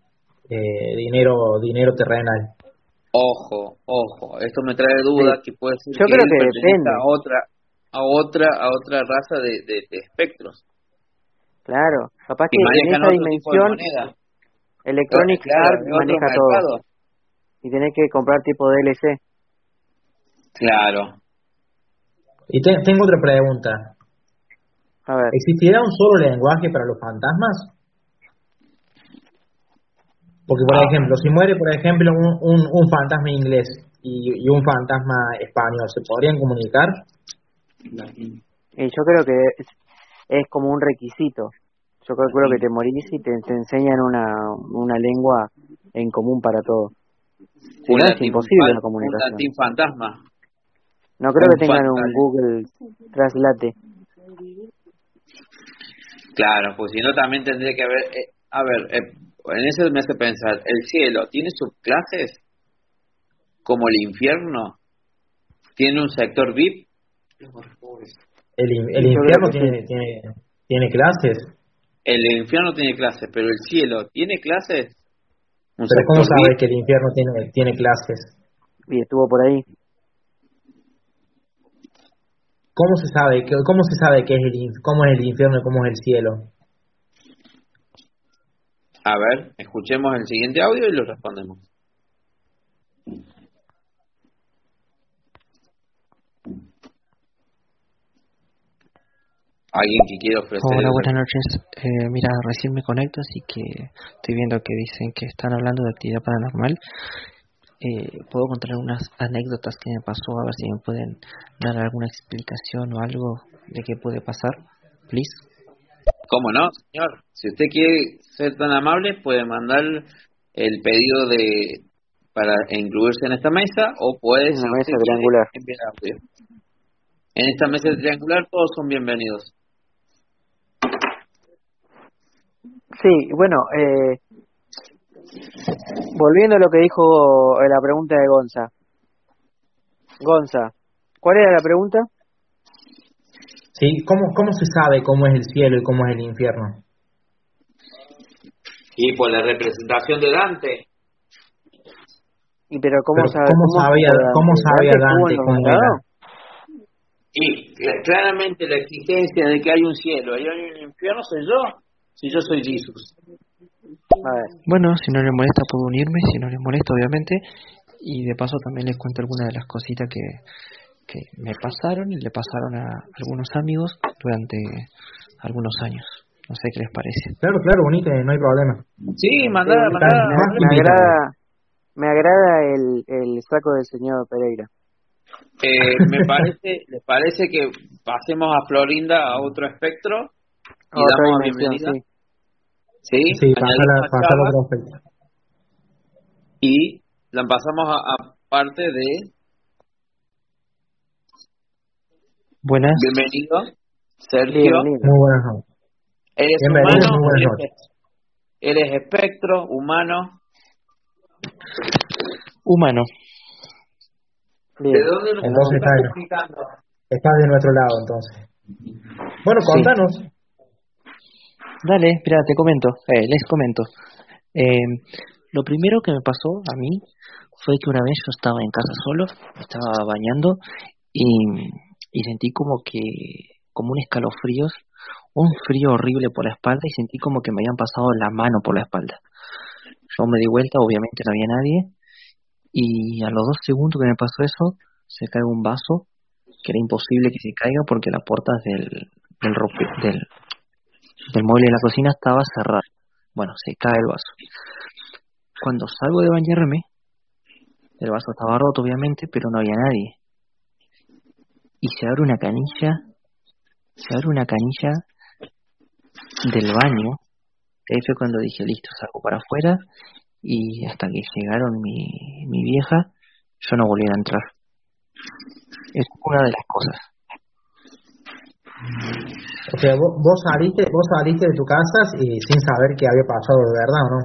eh, 0.50 0.96
dinero 0.96 1.60
dinero 1.62 1.94
terrenal. 1.96 2.56
Ojo, 3.14 3.78
ojo, 3.86 4.40
esto 4.40 4.62
me 4.66 4.76
trae 4.76 5.02
duda 5.04 5.40
que 5.44 5.54
puede 5.54 5.78
ser 5.80 5.94
Yo 5.94 6.06
creo 6.06 6.26
que 6.26 6.46
depende. 6.50 6.90
a 6.90 7.04
otra 7.06 7.38
a 7.94 8.02
otra 8.02 8.48
a 8.60 8.68
otra 8.68 9.02
raza 9.06 9.38
de, 9.40 9.64
de, 9.66 9.98
espectros. 9.98 10.66
Claro, 11.64 12.12
capaz 12.28 12.48
que 12.52 12.58
en 12.60 12.94
esa 12.94 13.08
dimensión 13.08 13.78
Electronic 14.84 15.42
Arts 15.48 15.86
maneja 15.88 16.28
todo. 16.36 16.80
Y 17.62 17.72
tenés 17.72 17.94
que 17.96 18.10
comprar 18.12 18.42
tipo 18.44 18.68
DLC. 18.68 19.18
Claro. 20.56 21.16
Y 22.50 22.62
tengo 22.62 23.06
otra 23.06 23.18
pregunta. 23.22 23.93
A 25.06 25.16
ver. 25.16 25.30
¿Existirá 25.34 25.80
un 25.82 25.92
solo 25.92 26.30
lenguaje 26.30 26.70
para 26.72 26.86
los 26.86 27.00
fantasmas? 27.00 27.74
Porque, 30.48 30.64
por 30.68 30.78
ah. 30.78 30.88
ejemplo, 30.88 31.16
si 31.18 31.30
muere, 31.30 31.56
por 31.56 31.74
ejemplo, 31.74 32.12
un, 32.12 32.68
un, 32.68 32.90
fantasma 32.90 33.32
inglés 33.32 33.68
y, 34.02 34.50
un 34.50 34.64
fantasma 34.64 35.40
español, 35.40 35.88
¿se 35.88 36.02
podrían 36.08 36.38
comunicar? 36.38 36.90
Y 37.84 38.86
yo 38.86 39.04
creo 39.06 39.24
que 39.24 39.64
es, 40.30 40.48
como 40.50 40.70
un 40.72 40.82
requisito. 40.82 41.50
Yo 42.08 42.16
calculo 42.16 42.50
que 42.52 42.60
te 42.60 42.70
morís 42.70 43.06
y 43.12 43.22
te, 43.22 43.32
enseñan 43.32 44.00
una, 44.02 44.26
una 44.74 44.96
lengua 45.00 45.48
en 45.94 46.10
común 46.12 46.42
para 46.42 46.60
todos. 46.62 46.92
Es 47.40 48.22
imposible 48.22 48.74
la 48.74 48.82
comunicación. 48.82 49.36
Un 49.36 49.56
fantasma. 49.56 50.24
No 51.20 51.32
creo 51.32 51.48
que 51.52 51.66
tengan 51.66 51.88
un 51.88 52.14
Google 52.14 52.64
Translate. 53.12 53.74
Claro, 56.36 56.76
pues 56.78 56.92
si 56.92 57.00
no 57.02 57.14
también 57.14 57.44
tendría 57.44 57.74
que 57.76 57.84
haber... 57.84 58.04
Eh, 58.12 58.34
a 58.52 58.62
ver, 58.64 58.96
eh, 58.96 59.14
en 59.46 59.66
eso 59.66 59.92
me 59.92 60.00
hace 60.00 60.14
pensar, 60.18 60.62
¿el 60.64 60.88
cielo 60.88 61.28
tiene 61.30 61.50
subclases? 61.54 62.40
¿Como 63.64 63.88
el 63.88 64.10
infierno? 64.10 64.76
¿Tiene 65.76 66.02
un 66.02 66.10
sector 66.10 66.54
VIP? 66.54 66.88
El, 68.56 68.70
el 68.70 69.06
infierno 69.06 69.50
tiene, 69.50 69.84
tiene, 69.86 70.22
tiene 70.68 70.90
clases. 70.90 71.38
El 72.04 72.20
infierno 72.40 72.74
tiene 72.74 72.96
clases, 72.96 73.30
pero 73.34 73.48
el 73.48 73.58
cielo 73.68 74.08
tiene 74.12 74.36
clases. 74.40 74.96
¿Pero 75.76 76.06
cómo 76.08 76.24
sabes 76.24 76.58
que 76.60 76.66
el 76.66 76.74
infierno 76.74 77.08
tiene, 77.16 77.52
tiene 77.52 77.72
clases? 77.74 78.38
Y 78.88 79.02
estuvo 79.02 79.28
por 79.28 79.48
ahí. 79.48 79.62
¿Cómo 82.74 82.96
se 82.98 83.08
sabe, 83.08 83.46
cómo 83.66 83.84
se 83.84 83.96
sabe 84.04 84.26
que 84.26 84.34
es 84.34 84.42
el, 84.42 84.82
cómo 84.82 85.06
es 85.06 85.20
el 85.20 85.26
infierno 85.26 85.60
y 85.60 85.64
cómo 85.64 85.86
es 85.86 85.92
el 85.92 85.98
cielo? 86.04 86.32
A 89.06 89.14
ver, 89.18 89.52
escuchemos 89.58 90.16
el 90.16 90.26
siguiente 90.26 90.62
audio 90.62 90.88
y 90.88 90.92
lo 90.92 91.06
respondemos. 91.06 91.60
¿Alguien 99.74 100.02
que 100.08 100.18
quiera 100.20 100.40
ofrecer? 100.40 100.62
Hola, 100.64 100.90
buenas 100.92 101.14
noches. 101.14 101.66
Eh, 101.78 102.10
mira, 102.10 102.30
recién 102.46 102.74
me 102.74 102.82
conecto, 102.82 103.22
así 103.22 103.42
que 103.48 103.62
estoy 104.16 104.36
viendo 104.36 104.58
que 104.60 104.74
dicen 104.74 105.12
que 105.14 105.26
están 105.26 105.54
hablando 105.54 105.84
de 105.84 105.90
actividad 105.90 106.22
paranormal. 106.24 106.78
Eh, 107.84 108.24
puedo 108.32 108.48
contar 108.48 108.72
algunas 108.72 109.04
anécdotas 109.20 109.76
que 109.76 109.92
me 109.92 110.00
pasó, 110.06 110.40
a 110.40 110.46
ver 110.46 110.56
si 110.56 110.72
me 110.72 110.80
pueden 110.80 111.20
dar 111.60 111.76
alguna 111.76 112.08
explicación 112.08 112.94
o 112.94 113.02
algo 113.04 113.42
de 113.68 113.84
qué 113.84 113.96
puede 114.02 114.22
pasar, 114.22 114.52
please. 115.10 115.36
¿Cómo 116.30 116.54
no, 116.54 116.70
señor? 116.72 117.20
Si 117.34 117.50
usted 117.50 117.66
quiere 117.70 118.20
ser 118.38 118.56
tan 118.56 118.72
amable, 118.72 119.20
puede 119.22 119.44
mandar 119.44 119.84
el 120.54 120.82
pedido 120.82 121.28
de 121.28 121.84
para 122.34 122.56
incluirse 122.70 123.26
en 123.26 123.34
esta 123.34 123.50
mesa 123.50 123.94
o 124.00 124.18
puede 124.20 124.48
en 124.48 124.56
mesa 124.56 124.92
triangular. 125.04 125.48
En 127.36 127.50
esta 127.50 127.68
mesa 127.68 127.90
triangular 128.00 128.48
todos 128.50 128.70
son 128.76 128.88
bienvenidos. 128.88 129.54
Sí, 133.02 133.10
bueno, 133.36 133.58
eh, 133.78 134.20
volviendo 136.18 136.56
a 136.56 136.60
lo 136.60 136.70
que 136.70 136.80
dijo 136.80 137.60
la 137.60 137.82
pregunta 137.82 138.16
de 138.16 138.28
Gonza. 138.28 138.70
Gonza, 140.20 140.72
¿cuál 141.20 141.38
era 141.38 141.52
la 141.52 141.64
pregunta? 141.64 142.00
Sí, 143.74 144.06
¿cómo, 144.06 144.34
cómo 144.36 144.52
se 144.54 144.66
sabe 144.66 145.02
cómo 145.02 145.28
es 145.28 145.34
el 145.34 145.44
cielo 145.44 145.78
y 145.78 145.84
cómo 145.84 146.06
es 146.08 146.16
el 146.16 146.22
infierno? 146.22 146.84
Y 148.96 149.16
por 149.18 149.32
la 149.32 149.42
representación 149.42 150.22
de 150.22 150.32
Dante. 150.32 150.88
¿Y 152.70 152.80
pero 152.80 152.98
cómo, 153.04 153.28
sabe, 153.28 153.46
cómo, 153.50 153.66
sabía, 153.82 154.10
cómo 154.34 154.52
sabía 154.56 154.94
Dante 154.98 155.36
cómo 155.36 155.68
era? 155.68 156.14
Y 157.34 157.74
claramente 158.04 158.68
la 158.68 158.78
exigencia 158.78 159.48
de 159.48 159.60
que 159.60 159.72
hay 159.72 159.82
un 159.82 159.96
cielo 159.96 160.38
y 160.38 160.42
hay 160.42 160.72
un 160.72 160.90
infierno 160.90 161.22
soy 161.24 161.42
yo, 161.42 161.82
si 162.14 162.30
yo 162.30 162.40
soy 162.42 162.62
Jesús. 162.64 163.16
Bueno, 164.66 164.96
si 164.98 165.12
no 165.12 165.22
le 165.22 165.32
molesta 165.32 165.62
puedo 165.70 165.88
unirme, 165.88 166.20
si 166.32 166.40
no 166.40 166.50
le 166.50 166.58
molesta 166.60 166.94
obviamente, 166.94 167.42
y 168.02 168.26
de 168.26 168.36
paso 168.36 168.58
también 168.64 168.88
les 168.88 168.98
cuento 168.98 169.22
algunas 169.22 169.48
de 169.48 169.56
las 169.56 169.66
cositas 169.66 170.08
que, 170.10 170.22
que 171.08 171.20
me 171.38 171.52
pasaron 171.56 172.12
y 172.12 172.18
le 172.18 172.32
pasaron 172.32 172.76
a 172.76 173.06
algunos 173.16 173.48
amigos 173.56 173.98
durante 174.20 174.58
algunos 175.42 175.74
años. 175.84 176.06
No 176.50 176.56
sé 176.56 176.68
qué 176.74 176.82
les 176.82 176.92
parece. 176.92 177.40
Claro, 177.40 177.58
claro, 177.64 177.84
bonito, 177.84 178.10
no 178.12 178.32
hay 178.32 178.38
problema. 178.38 178.84
Sí, 179.16 179.48
mandada, 179.50 179.90
mandada. 179.90 180.28
Me 180.60 180.76
agrada, 180.76 181.32
me 181.96 182.08
agrada 182.08 182.52
el, 182.76 183.04
el 183.08 183.40
saco 183.50 183.74
del 183.76 183.86
señor 183.86 184.28
Pereira. 184.30 184.68
Eh, 185.64 185.96
me 186.10 186.26
parece, 186.26 186.84
¿les 186.88 187.04
parece 187.04 187.48
que 187.50 187.72
pasemos 188.04 188.54
a 188.54 188.68
Florinda 188.68 189.24
a 189.24 189.42
otro 189.42 189.68
espectro? 189.68 190.32
Y 190.94 191.00
damos 191.00 191.40
bienvenida. 191.42 191.92
Sí, 191.94 192.02
sí, 193.04 193.54
pasa 193.56 194.34
otro 194.48 194.64
espectro. 194.64 195.00
Y 196.62 197.02
la 197.32 197.44
pasamos 197.44 197.90
a, 197.90 198.36
parte 198.50 198.84
de 198.84 199.34
Buenas. 202.62 202.94
Bienvenido, 203.02 203.76
Sergio. 204.20 204.84
Muy 204.84 205.20
buenas 205.20 205.44
noches. 205.44 205.76
¿Eres 206.38 206.62
humano? 206.70 207.18
Muy 207.20 207.28
buenas 207.28 207.72
¿Eres 208.62 209.02
espectro, 209.04 209.66
humano? 209.68 210.40
Humano. 212.64 213.02
¿De 214.80 215.04
dónde 215.04 215.34
nos 215.34 215.44
entonces 215.44 215.82
estás? 215.82 216.50
Estás 217.10 217.34
de 217.42 217.48
nuestro 217.48 217.72
lado, 217.74 218.00
entonces. 218.00 218.50
Bueno, 219.44 219.60
contanos. 219.66 220.33
Dale, 221.84 222.16
espera, 222.16 222.40
te 222.48 222.56
comento, 222.56 222.96
eh, 223.12 223.28
les 223.28 223.44
comento. 223.44 223.84
Eh, 224.54 225.04
lo 225.52 225.64
primero 225.64 226.00
que 226.00 226.14
me 226.14 226.24
pasó 226.24 226.64
a 226.64 226.80
mí 226.80 227.04
fue 227.60 227.76
que 227.76 227.90
una 227.92 228.00
vez 228.00 228.16
yo 228.24 228.32
estaba 228.32 228.64
en 228.64 228.72
casa 228.72 228.94
solo, 229.04 229.26
estaba 229.60 230.08
bañando 230.08 230.56
y, 231.12 231.28
sentí 232.24 232.56
como 232.56 232.80
que, 232.88 233.04
como 233.74 233.92
un 233.92 234.00
escalofríos, 234.00 234.72
un 235.36 235.52
frío 235.68 235.92
horrible 235.92 236.32
por 236.32 236.46
la 236.46 236.56
espalda 236.56 236.80
y 236.88 236.96
sentí 236.96 237.18
como 237.18 237.42
que 237.42 237.52
me 237.52 237.60
habían 237.60 237.76
pasado 237.76 238.08
la 238.16 238.32
mano 238.32 238.64
por 238.64 238.76
la 238.80 238.88
espalda. 238.88 239.20
Yo 240.08 240.24
me 240.24 240.40
di 240.40 240.48
vuelta, 240.48 240.80
obviamente 240.80 241.20
no 241.28 241.36
había 241.36 241.52
nadie, 241.52 241.78
y 242.72 243.22
a 243.24 243.30
los 243.30 243.44
dos 243.44 243.60
segundos 243.60 244.00
que 244.00 244.08
me 244.08 244.16
pasó 244.16 244.40
eso, 244.40 244.80
se 245.08 245.28
cae 245.28 245.44
un 245.44 245.62
vaso, 245.62 246.08
que 246.48 246.72
era 246.72 246.80
imposible 246.80 247.28
que 247.28 247.44
se 247.44 247.52
caiga 247.52 247.84
porque 247.86 248.08
la 248.10 248.24
puerta 248.24 248.54
del, 248.64 248.88
del, 249.44 249.54
del, 250.02 250.22
del 251.32 251.44
mueble 251.44 251.66
de 251.68 251.72
la 251.72 251.82
cocina 251.82 252.10
estaba 252.12 252.42
cerrada. 252.56 252.82
Bueno, 253.34 253.54
se 253.56 253.76
cae 253.76 253.98
el 253.98 254.08
vaso. 254.08 254.34
Cuando 255.62 255.88
salgo 255.88 256.22
de 256.22 256.30
bañarme, 256.30 256.82
el 258.00 258.12
vaso 258.12 258.32
estaba 258.32 258.58
roto 258.58 258.82
obviamente, 258.82 259.28
pero 259.32 259.50
no 259.50 259.60
había 259.60 259.76
nadie. 259.76 260.18
Y 261.80 261.88
se 261.88 262.06
abre 262.08 262.24
una 262.24 262.38
canilla, 262.38 263.00
se 263.96 264.16
abre 264.16 264.28
una 264.28 264.46
canilla 264.46 264.92
del 266.52 266.74
baño. 266.74 267.20
Ahí 267.90 268.00
fue 268.06 268.16
cuando 268.18 268.40
dije, 268.40 268.64
listo, 268.66 268.90
salgo 269.00 269.22
para 269.22 269.38
afuera 269.38 269.78
y 270.42 270.86
hasta 270.86 271.08
que 271.08 271.22
llegaron 271.36 271.80
mi, 271.82 272.46
mi 272.48 272.64
vieja, 272.64 273.14
yo 273.60 273.78
no 273.78 273.88
volví 273.88 274.04
a 274.04 274.18
entrar. 274.18 274.42
Es 275.94 276.06
una 276.26 276.44
de 276.44 276.52
las 276.52 276.66
cosas. 276.68 277.00
O 279.74 279.78
sea, 279.82 279.98
vos, 279.98 280.14
vos 280.22 280.38
saliste, 280.54 280.86
vos 280.86 281.08
saliste 281.18 281.50
de 281.50 281.58
tu 281.58 281.66
casa 281.66 282.00
y 282.22 282.38
sin 282.38 282.60
saber 282.62 282.94
qué 282.94 283.10
había 283.10 283.26
pasado 283.26 283.58
de 283.66 283.74
verdad, 283.74 284.04
¿o 284.06 284.10
no? 284.14 284.22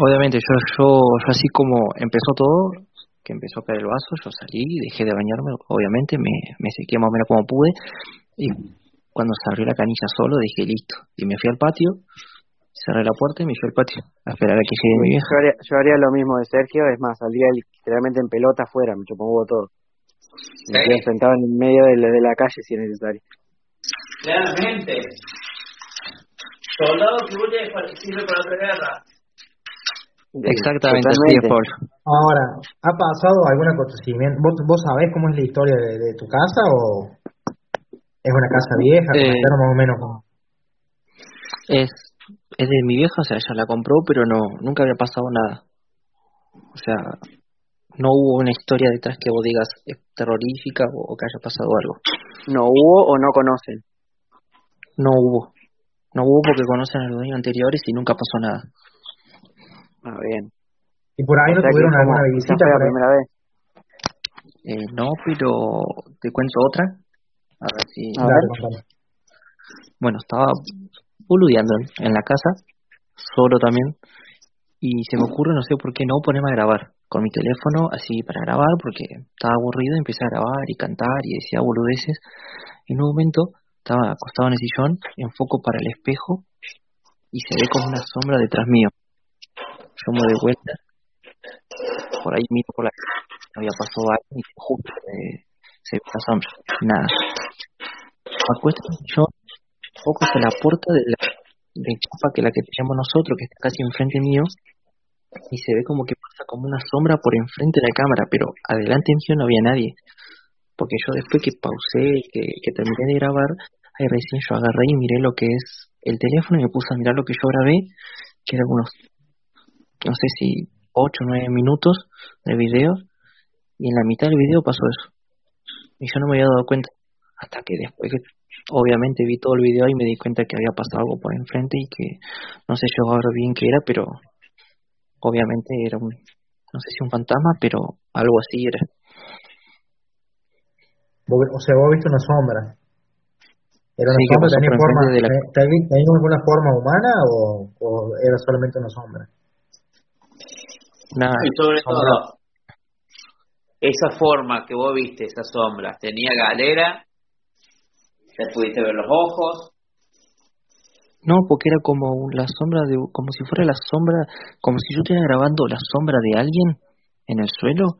Obviamente, 0.00 0.40
yo, 0.40 0.54
yo, 0.80 0.88
yo 0.96 1.28
así 1.28 1.44
como 1.52 1.76
empezó 2.00 2.32
todo, 2.32 2.88
que 3.20 3.36
empezó 3.36 3.60
a 3.60 3.64
caer 3.68 3.84
el 3.84 3.92
vaso, 3.92 4.16
yo 4.16 4.32
salí, 4.32 4.64
dejé 4.88 5.04
de 5.04 5.12
bañarme, 5.12 5.52
obviamente, 5.68 6.16
me, 6.16 6.56
me 6.56 6.72
sequé 6.72 6.96
más 6.96 7.12
o 7.12 7.12
menos 7.12 7.28
como 7.28 7.44
pude, 7.44 7.70
y 8.40 8.48
cuando 9.12 9.36
se 9.36 9.52
abrió 9.52 9.68
la 9.68 9.76
canilla 9.76 10.08
solo, 10.16 10.40
dije 10.40 10.64
listo, 10.64 10.96
y 11.12 11.28
me 11.28 11.36
fui 11.36 11.52
al 11.52 11.60
patio, 11.60 12.00
cerré 12.72 13.04
la 13.04 13.12
puerta 13.12 13.44
y 13.44 13.46
me 13.46 13.52
fui 13.52 13.68
al 13.68 13.76
patio 13.76 14.00
a 14.24 14.32
esperar 14.32 14.56
a 14.56 14.64
que 14.64 14.72
llegue 14.74 14.96
mi 15.04 15.08
vieja. 15.12 15.28
Yo 15.68 15.76
haría, 15.76 16.00
lo 16.00 16.10
mismo 16.10 16.40
de 16.40 16.48
Sergio, 16.48 16.88
es 16.88 16.98
más, 16.98 17.20
saldría 17.20 17.46
literalmente 17.52 18.24
en 18.24 18.32
pelota 18.32 18.64
afuera, 18.64 18.96
me 18.96 19.04
chupó 19.04 19.44
todo. 19.44 19.68
Me 20.72 20.80
quedé 20.80 20.96
sentado 21.04 21.36
en 21.36 21.52
medio 21.60 21.84
de 21.92 22.00
la, 22.00 22.08
de 22.08 22.22
la 22.24 22.32
calle 22.32 22.56
si 22.64 22.72
es 22.72 22.80
necesario. 22.80 23.20
Claramente. 24.22 24.94
Soldado 26.78 27.16
que 27.28 27.34
huye 27.36 27.66
sirve 28.00 28.22
para 28.24 28.40
otra 28.40 28.56
guerra. 28.56 28.90
Exactamente. 30.32 31.08
Ahora, 32.06 32.44
¿ha 32.82 32.92
pasado 32.96 33.38
algún 33.50 33.68
acontecimiento? 33.68 34.40
¿Vos, 34.40 34.54
¿Vos 34.66 34.80
sabés 34.80 35.10
cómo 35.12 35.28
es 35.28 35.36
la 35.36 35.44
historia 35.44 35.76
de, 35.76 35.98
de 35.98 36.14
tu 36.16 36.26
casa 36.26 36.62
o 36.72 37.10
es 38.22 38.32
una 38.32 38.48
casa 38.48 38.74
vieja? 38.78 39.12
Eh, 39.14 39.34
más 39.36 39.60
o 39.60 39.74
menos 39.74 39.96
Es 41.68 41.90
es 42.58 42.68
de 42.68 42.82
mi 42.86 42.96
vieja, 42.96 43.14
o 43.18 43.24
sea, 43.24 43.36
ella 43.36 43.54
la 43.54 43.66
compró, 43.66 43.96
pero 44.06 44.22
no, 44.24 44.40
nunca 44.60 44.82
había 44.82 44.94
pasado 44.94 45.26
nada. 45.30 45.64
O 46.52 46.76
sea, 46.76 46.96
no 47.96 48.08
hubo 48.12 48.40
una 48.40 48.50
historia 48.50 48.88
detrás 48.92 49.16
que 49.18 49.30
vos 49.30 49.42
digas 49.42 49.68
es 49.84 49.98
terrorífica 50.14 50.84
o, 50.92 51.16
que 51.16 51.26
haya 51.26 51.42
pasado 51.42 51.68
algo. 51.68 51.94
¿No 52.48 52.68
hubo 52.68 53.12
o 53.12 53.18
no 53.18 53.28
conocen? 53.32 53.84
No 54.96 55.10
hubo. 55.10 55.52
No 56.14 56.22
hubo 56.24 56.42
porque 56.42 56.62
conocen 56.66 57.02
a 57.02 57.08
los 57.08 57.16
dueños 57.18 57.36
anteriores 57.36 57.80
y 57.86 57.92
nunca 57.92 58.14
pasó 58.14 58.38
nada. 58.40 58.62
Ah, 60.04 60.18
bien. 60.20 60.50
¿Y 61.16 61.24
por 61.24 61.38
ahí 61.38 61.54
no 61.54 61.62
tuvieron 61.62 61.94
alguna 61.94 62.22
visita 62.34 62.64
la 62.66 62.78
primera 62.78 63.08
vez? 63.12 63.26
Eh, 64.64 64.86
no, 64.94 65.10
pero 65.24 65.48
te 66.20 66.30
cuento 66.30 66.60
otra. 66.66 66.84
A 67.60 67.66
ver 67.70 67.86
si... 67.94 68.12
Bueno, 70.00 70.18
estaba 70.20 70.46
boludeando 71.28 71.74
en 72.00 72.12
la 72.12 72.22
casa, 72.22 72.50
solo 73.14 73.58
también, 73.58 73.94
y 74.80 75.04
se 75.08 75.16
me 75.16 75.30
ocurre, 75.30 75.54
no 75.54 75.62
sé 75.62 75.76
por 75.80 75.92
qué 75.94 76.04
no 76.04 76.18
ponerme 76.24 76.50
a 76.50 76.56
grabar 76.56 76.80
con 77.08 77.22
mi 77.22 77.30
teléfono 77.30 77.88
así 77.92 78.22
para 78.26 78.40
grabar, 78.42 78.74
porque 78.82 79.04
estaba 79.06 79.54
aburrido, 79.54 79.94
empecé 79.96 80.24
a 80.24 80.30
grabar 80.34 80.64
y 80.66 80.74
cantar 80.74 81.22
y 81.22 81.34
decía 81.38 81.60
boludeces. 81.60 82.18
En 82.88 83.00
un 83.00 83.14
momento 83.14 83.54
estaba 83.82 84.14
acostado 84.14 84.46
en 84.46 84.54
el 84.54 84.62
sillón, 84.62 84.90
enfoco 85.18 85.58
para 85.58 85.82
el 85.82 85.90
espejo 85.90 86.46
y 87.34 87.40
se 87.42 87.58
ve 87.58 87.66
como 87.66 87.90
una 87.90 87.98
sombra 87.98 88.38
detrás 88.38 88.66
mío. 88.70 88.88
Yo 89.74 90.08
me 90.14 90.22
doy 90.22 90.38
vuelta, 90.40 90.72
por 92.22 92.34
ahí 92.34 92.46
miro 92.50 92.70
por 92.70 92.86
la 92.86 92.90
había 93.58 93.74
pasado 93.74 94.06
algo 94.08 94.38
y 94.38 94.42
justo 94.54 94.90
se 95.82 95.98
ve 95.98 96.06
la 96.06 96.20
sombra, 96.22 96.48
nada. 96.86 97.08
Acuesto 98.54 98.80
en 98.86 98.92
el 98.94 98.98
sillón, 99.02 99.30
poco 100.04 100.24
hacia 100.24 100.40
la 100.46 100.54
puerta 100.62 100.88
de 100.94 101.02
la 101.02 101.18
de 101.74 101.92
chapa 101.98 102.30
que 102.34 102.42
la 102.42 102.52
que 102.52 102.62
tenemos 102.62 102.96
nosotros, 102.96 103.34
que 103.34 103.48
está 103.48 103.58
casi 103.66 103.80
enfrente 103.82 104.20
mío, 104.20 104.44
y 105.50 105.56
se 105.56 105.74
ve 105.74 105.82
como 105.84 106.04
que 106.04 106.14
pasa 106.14 106.44
como 106.46 106.68
una 106.68 106.78
sombra 106.84 107.16
por 107.16 107.34
enfrente 107.34 107.80
de 107.80 107.88
la 107.88 107.96
cámara, 107.96 108.28
pero 108.30 108.52
adelante 108.68 109.10
mío 109.16 109.34
no 109.36 109.44
había 109.44 109.62
nadie. 109.64 109.96
Porque 110.76 110.96
yo 110.96 111.14
después 111.14 111.42
que 111.42 111.52
pausé, 111.60 112.22
que, 112.32 112.40
que 112.62 112.72
terminé 112.72 113.12
de 113.12 113.18
grabar, 113.20 113.50
ahí 113.98 114.06
recién 114.08 114.40
yo 114.40 114.56
agarré 114.56 114.84
y 114.88 114.96
miré 114.96 115.20
lo 115.20 115.32
que 115.34 115.46
es 115.46 115.92
el 116.02 116.18
teléfono 116.18 116.60
y 116.60 116.64
me 116.64 116.70
puse 116.70 116.88
a 116.92 116.98
mirar 116.98 117.14
lo 117.14 117.24
que 117.24 117.34
yo 117.34 117.46
grabé, 117.48 117.76
que 118.44 118.56
era 118.56 118.64
unos, 118.66 118.90
no 120.04 120.14
sé 120.14 120.26
si 120.38 120.68
8 120.92 121.24
o 121.24 121.26
9 121.28 121.46
minutos 121.50 122.08
de 122.44 122.56
video, 122.56 122.94
y 123.78 123.88
en 123.88 123.94
la 123.94 124.04
mitad 124.04 124.28
del 124.28 124.38
video 124.38 124.62
pasó 124.62 124.82
eso. 124.82 125.14
Y 125.98 126.06
yo 126.06 126.20
no 126.20 126.26
me 126.26 126.38
había 126.38 126.50
dado 126.50 126.66
cuenta, 126.66 126.88
hasta 127.38 127.62
que 127.62 127.74
después 127.78 128.10
que 128.10 128.18
obviamente 128.70 129.24
vi 129.26 129.38
todo 129.38 129.54
el 129.54 129.62
video 129.62 129.88
y 129.88 129.94
me 129.94 130.04
di 130.04 130.16
cuenta 130.16 130.44
que 130.44 130.56
había 130.56 130.74
pasado 130.74 131.02
algo 131.02 131.18
por 131.18 131.34
enfrente 131.34 131.78
y 131.78 131.88
que 131.88 132.18
no 132.68 132.76
sé 132.76 132.86
yo 132.86 133.10
ahora 133.10 133.30
bien 133.34 133.54
qué 133.54 133.66
era, 133.66 133.78
pero 133.84 134.06
obviamente 135.20 135.74
era 135.86 135.98
un, 135.98 136.10
no 136.10 136.78
sé 136.80 136.88
si 136.90 137.02
un 137.02 137.10
fantasma, 137.10 137.58
pero 137.60 137.78
algo 138.12 138.38
así 138.38 138.66
era. 138.66 138.80
O 141.28 141.60
sea, 141.60 141.74
vos 141.76 141.88
viste 141.92 142.08
una 142.08 142.22
sombra. 142.22 142.60
¿Era 143.96 144.10
una 144.10 144.24
sombra? 144.32 144.48
¿Tenía, 144.50 144.74
forma, 144.74 145.00
¿Tenía 145.52 146.12
alguna 146.16 146.38
forma 146.42 146.70
humana 146.74 147.12
o, 147.30 147.68
o 147.78 148.16
era 148.18 148.36
solamente 148.38 148.78
una 148.78 148.90
sombra? 148.90 149.24
Nada, 151.14 151.36
y 151.44 151.50
sobre 151.60 151.82
todo, 151.84 152.40
esa 153.82 154.16
forma 154.16 154.64
que 154.64 154.74
vos 154.74 154.94
viste, 154.94 155.24
esa 155.24 155.42
sombra, 155.42 155.98
¿tenía 156.00 156.30
galera? 156.38 157.04
¿Te 158.36 158.54
pudiste 158.54 158.80
ver 158.80 158.94
los 158.94 159.06
ojos? 159.10 159.72
No, 161.24 161.34
porque 161.48 161.68
era 161.68 161.82
como 161.82 162.30
la 162.32 162.46
sombra 162.46 162.80
de, 162.86 162.96
como 163.12 163.28
si 163.30 163.44
fuera 163.44 163.64
la 163.64 163.74
sombra, 163.74 164.26
como 164.60 164.78
si 164.78 164.94
yo 164.94 165.02
estuviera 165.02 165.26
grabando 165.26 165.66
la 165.66 165.78
sombra 165.78 166.18
de 166.22 166.38
alguien 166.38 166.78
en 167.26 167.40
el 167.40 167.48
suelo. 167.50 167.98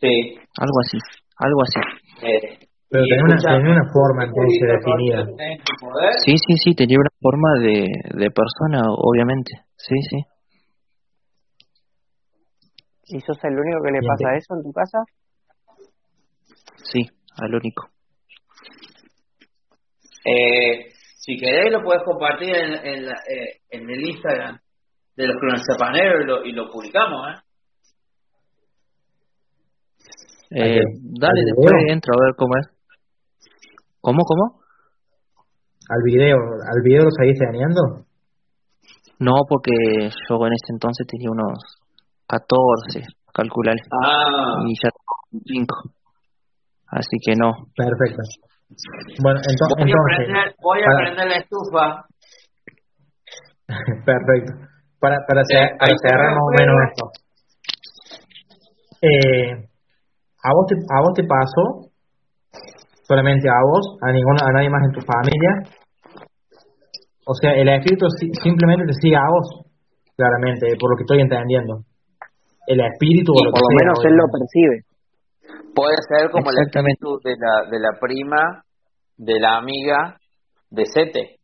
Sí. 0.00 0.38
Algo 0.58 0.78
así, 0.80 0.98
algo 1.38 1.60
así. 1.62 1.80
Eh, 2.24 2.58
Pero 2.88 3.04
tenía 3.04 3.24
una, 3.24 3.36
tenía 3.36 3.72
una 3.72 3.92
forma 3.92 4.24
entonces 4.24 4.60
definida. 4.60 5.26
Sí, 6.24 6.34
sí, 6.36 6.54
sí, 6.62 6.74
tenía 6.74 6.98
una 6.98 7.10
forma 7.20 7.58
de, 7.60 7.86
de 8.18 8.30
persona, 8.30 8.82
obviamente. 8.88 9.52
Sí, 9.76 9.96
sí. 10.10 10.18
¿Y 13.16 13.20
sos 13.20 13.38
el 13.44 13.52
único 13.58 13.82
que 13.84 13.92
le 13.92 14.00
pasa 14.06 14.36
eso 14.36 14.54
en 14.56 14.62
tu 14.62 14.72
casa? 14.72 14.98
Sí, 16.84 17.06
al 17.36 17.54
único. 17.54 17.88
Eh, 20.24 20.90
si 21.18 21.36
queréis 21.36 21.72
lo 21.72 21.82
puedes 21.82 22.02
compartir 22.02 22.54
en, 22.54 22.72
en, 22.72 23.04
eh, 23.08 23.60
en 23.70 23.90
el 23.90 24.08
Instagram 24.08 24.58
de 25.16 25.26
los 25.26 25.36
clonzapaneros 25.36 26.22
y 26.22 26.26
lo, 26.26 26.44
y 26.44 26.52
lo 26.52 26.70
publicamos, 26.70 27.28
¿eh? 27.28 27.40
Eh, 30.50 30.80
dale, 31.20 31.40
después 31.46 31.72
entro 31.88 32.12
a 32.14 32.24
ver 32.26 32.34
cómo 32.36 32.52
es. 32.60 32.66
¿Cómo, 34.00 34.22
cómo? 34.24 34.60
¿Al 35.88 36.02
video, 36.04 36.36
al 36.36 36.82
video 36.82 37.04
lo 37.04 37.10
seguís 37.10 37.38
teniendo? 37.38 38.06
No, 39.18 39.32
porque 39.48 39.72
yo 40.28 40.46
en 40.46 40.52
ese 40.52 40.72
entonces 40.72 41.06
tenía 41.06 41.30
unos 41.30 41.58
14, 42.26 43.06
calcular. 43.32 43.76
Ah. 44.02 44.62
Y 44.66 44.74
ya 44.74 44.90
tengo 44.90 45.42
5. 45.44 45.74
Así 46.88 47.16
que 47.24 47.34
no. 47.36 47.52
Perfecto. 47.76 48.22
Bueno, 49.22 49.40
entonces. 49.40 49.76
Voy, 49.76 49.88
entonces, 49.88 49.94
a, 49.94 50.16
prender, 50.16 50.54
voy 50.62 50.80
a 50.80 50.96
prender 50.96 51.26
la 51.28 51.36
estufa. 51.36 52.04
Perfecto. 54.04 54.52
Para, 54.98 55.16
para, 55.26 55.42
para 55.78 55.94
cerrar 56.00 56.30
más 56.32 56.44
o 56.44 56.52
menos 56.58 56.76
esto. 56.88 57.04
Eh, 59.02 59.68
¿a, 60.44 60.50
vos 60.52 60.66
te, 60.68 60.76
¿A 60.76 61.00
vos 61.00 61.12
te 61.16 61.24
pasó? 61.24 61.90
Solamente 63.08 63.48
a 63.48 63.60
vos, 63.64 63.96
a, 64.00 64.12
ninguno, 64.12 64.38
a 64.44 64.52
nadie 64.52 64.70
más 64.70 64.84
en 64.84 64.92
tu 64.92 65.00
familia. 65.00 65.64
O 67.26 67.34
sea, 67.34 67.52
el 67.52 67.68
espíritu 67.68 68.06
simplemente 68.42 68.84
te 68.86 68.94
sigue 69.00 69.16
a 69.16 69.28
vos, 69.28 69.64
claramente, 70.16 70.68
por 70.78 70.92
lo 70.92 70.96
que 70.96 71.04
estoy 71.04 71.20
entendiendo. 71.20 71.84
El 72.66 72.80
espíritu, 72.80 73.32
o 73.32 73.44
lo 73.44 73.50
por 73.52 73.60
lo 73.60 73.76
menos 73.76 73.98
él 74.04 74.16
lo 74.16 74.24
percibe. 74.28 74.84
Puede 75.74 75.96
ser 76.08 76.30
como 76.30 76.48
el 76.48 76.64
espíritu 76.64 77.18
de 77.24 77.36
la, 77.36 77.68
de 77.68 77.78
la 77.80 77.92
prima, 78.00 78.64
de 79.16 79.40
la 79.40 79.56
amiga 79.56 80.16
de 80.70 80.84
Sete, 80.86 81.36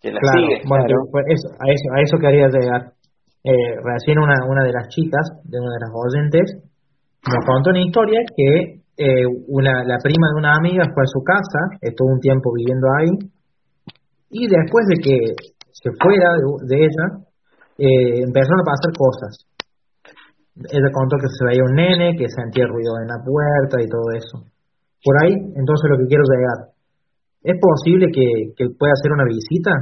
que 0.00 0.12
la 0.12 0.20
claro, 0.20 0.38
sigue. 0.38 0.62
Bueno, 0.68 0.84
pues 1.10 1.24
eso, 1.28 1.48
a, 1.60 1.66
eso, 1.68 1.86
a 1.92 2.00
eso 2.00 2.16
quería 2.18 2.48
llegar. 2.48 2.92
Eh, 3.44 3.78
recién 3.84 4.18
una, 4.18 4.34
una 4.48 4.64
de 4.64 4.72
las 4.72 4.88
chicas, 4.88 5.22
de 5.44 5.60
una 5.60 5.72
de 5.72 5.80
las 5.80 5.92
oyentes, 5.94 6.46
nos 7.32 7.44
contó 7.46 7.70
una 7.70 7.82
historia 7.82 8.20
que 8.36 8.82
eh, 8.98 9.26
una, 9.48 9.84
la 9.84 9.98
prima 10.02 10.28
de 10.32 10.38
una 10.38 10.54
amiga 10.56 10.84
fue 10.94 11.02
a 11.02 11.12
su 11.12 11.22
casa, 11.22 11.78
estuvo 11.80 12.08
un 12.12 12.20
tiempo 12.20 12.52
viviendo 12.54 12.86
ahí, 12.98 13.12
y 14.30 14.48
después 14.48 14.86
de 14.88 14.96
que 15.02 15.16
se 15.72 15.90
fuera 16.00 16.32
de, 16.66 16.76
ella, 16.76 17.06
eh, 17.78 18.22
empezaron 18.24 18.60
a 18.60 18.70
pasar 18.70 18.92
cosas 18.96 19.46
ella 20.56 20.90
contó 20.92 21.16
que 21.20 21.28
se 21.28 21.44
veía 21.44 21.68
un 21.68 21.76
nene, 21.76 22.16
que 22.16 22.28
sentía 22.32 22.64
ruido 22.66 22.96
en 23.02 23.08
la 23.08 23.20
puerta 23.20 23.76
y 23.76 23.88
todo 23.88 24.08
eso. 24.16 24.48
Por 25.04 25.14
ahí, 25.22 25.32
entonces 25.36 25.84
lo 25.90 25.98
que 25.98 26.08
quiero 26.08 26.24
llegar, 26.24 26.72
¿es 27.42 27.56
posible 27.60 28.06
que, 28.08 28.56
que 28.56 28.72
pueda 28.72 28.92
hacer 28.96 29.12
una 29.12 29.28
visita? 29.28 29.72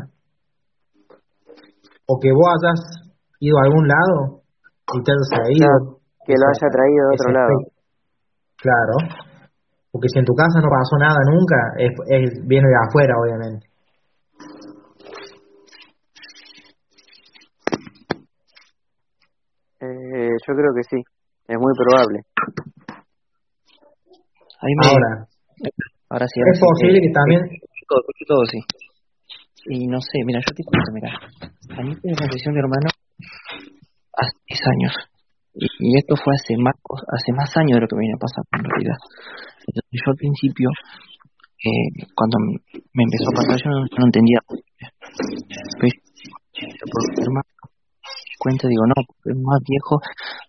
¿O 2.06 2.18
que 2.18 2.30
vos 2.32 2.48
hayas 2.58 2.82
ido 3.38 3.56
a 3.58 3.64
algún 3.64 3.86
lado 3.86 4.42
y 4.92 5.02
te 5.02 5.12
hayas 5.12 5.30
traído? 5.30 5.93
Que 6.26 6.32
lo 6.32 6.46
haya 6.48 6.68
traído 6.72 7.02
de 7.08 7.14
otro 7.14 7.32
lado. 7.32 7.54
Claro, 8.56 8.96
porque 9.94 10.08
si 10.08 10.18
en 10.18 10.24
tu 10.24 10.34
casa 10.34 10.58
no 10.58 10.68
pasó 10.68 10.96
nada 10.98 11.20
nunca, 11.30 11.54
es, 11.78 11.92
es, 12.08 12.46
viene 12.46 12.66
de 12.66 12.74
afuera, 12.82 13.14
obviamente. 13.14 13.66
Eh, 19.80 20.34
yo 20.48 20.54
creo 20.54 20.72
que 20.74 20.82
sí, 20.82 20.98
es 21.46 21.58
muy 21.58 21.72
probable. 21.78 22.22
Ahora, 24.82 25.28
ahora 26.08 26.26
sí, 26.26 26.40
es 26.40 26.58
posible 26.58 27.00
que 27.00 27.12
también... 27.12 27.42
Todo, 27.86 28.00
todo 28.26 28.44
sí. 28.46 28.58
Y 29.66 29.86
no 29.86 30.00
sé, 30.00 30.24
mira, 30.24 30.40
yo 30.40 30.54
te 30.56 30.64
cuento, 30.64 30.90
mira, 30.92 31.12
a 31.78 31.82
mí 31.82 31.94
me 32.02 32.16
falleció 32.16 32.50
mi 32.50 32.58
hermano 32.58 32.88
hace 34.16 34.32
10 34.48 34.60
años. 34.66 35.13
Y, 35.54 35.98
esto 35.98 36.14
fue 36.18 36.34
hace 36.34 36.54
más, 36.58 36.74
hace 36.82 37.32
más 37.32 37.50
años 37.56 37.78
de 37.78 37.80
lo 37.82 37.88
que 37.88 37.96
me 37.96 38.10
viene 38.10 38.18
pasando 38.18 38.50
en 38.58 38.64
realidad. 38.64 38.98
Entonces, 39.66 39.94
yo 39.94 40.10
al 40.10 40.18
principio, 40.18 40.68
eh, 41.62 42.10
cuando 42.14 42.38
me 42.92 43.02
empezó 43.06 43.30
a 43.30 43.38
pasar, 43.38 43.56
yo 43.62 43.70
no, 43.70 43.86
no 43.86 44.04
entendía. 44.06 44.40
Pero, 45.78 45.94
por 46.90 47.02
hermano, 47.22 47.54
cuenta 48.44 48.68
digo 48.68 48.84
no 48.84 48.94
es 49.00 49.38
más 49.40 49.60
viejo 49.64 49.96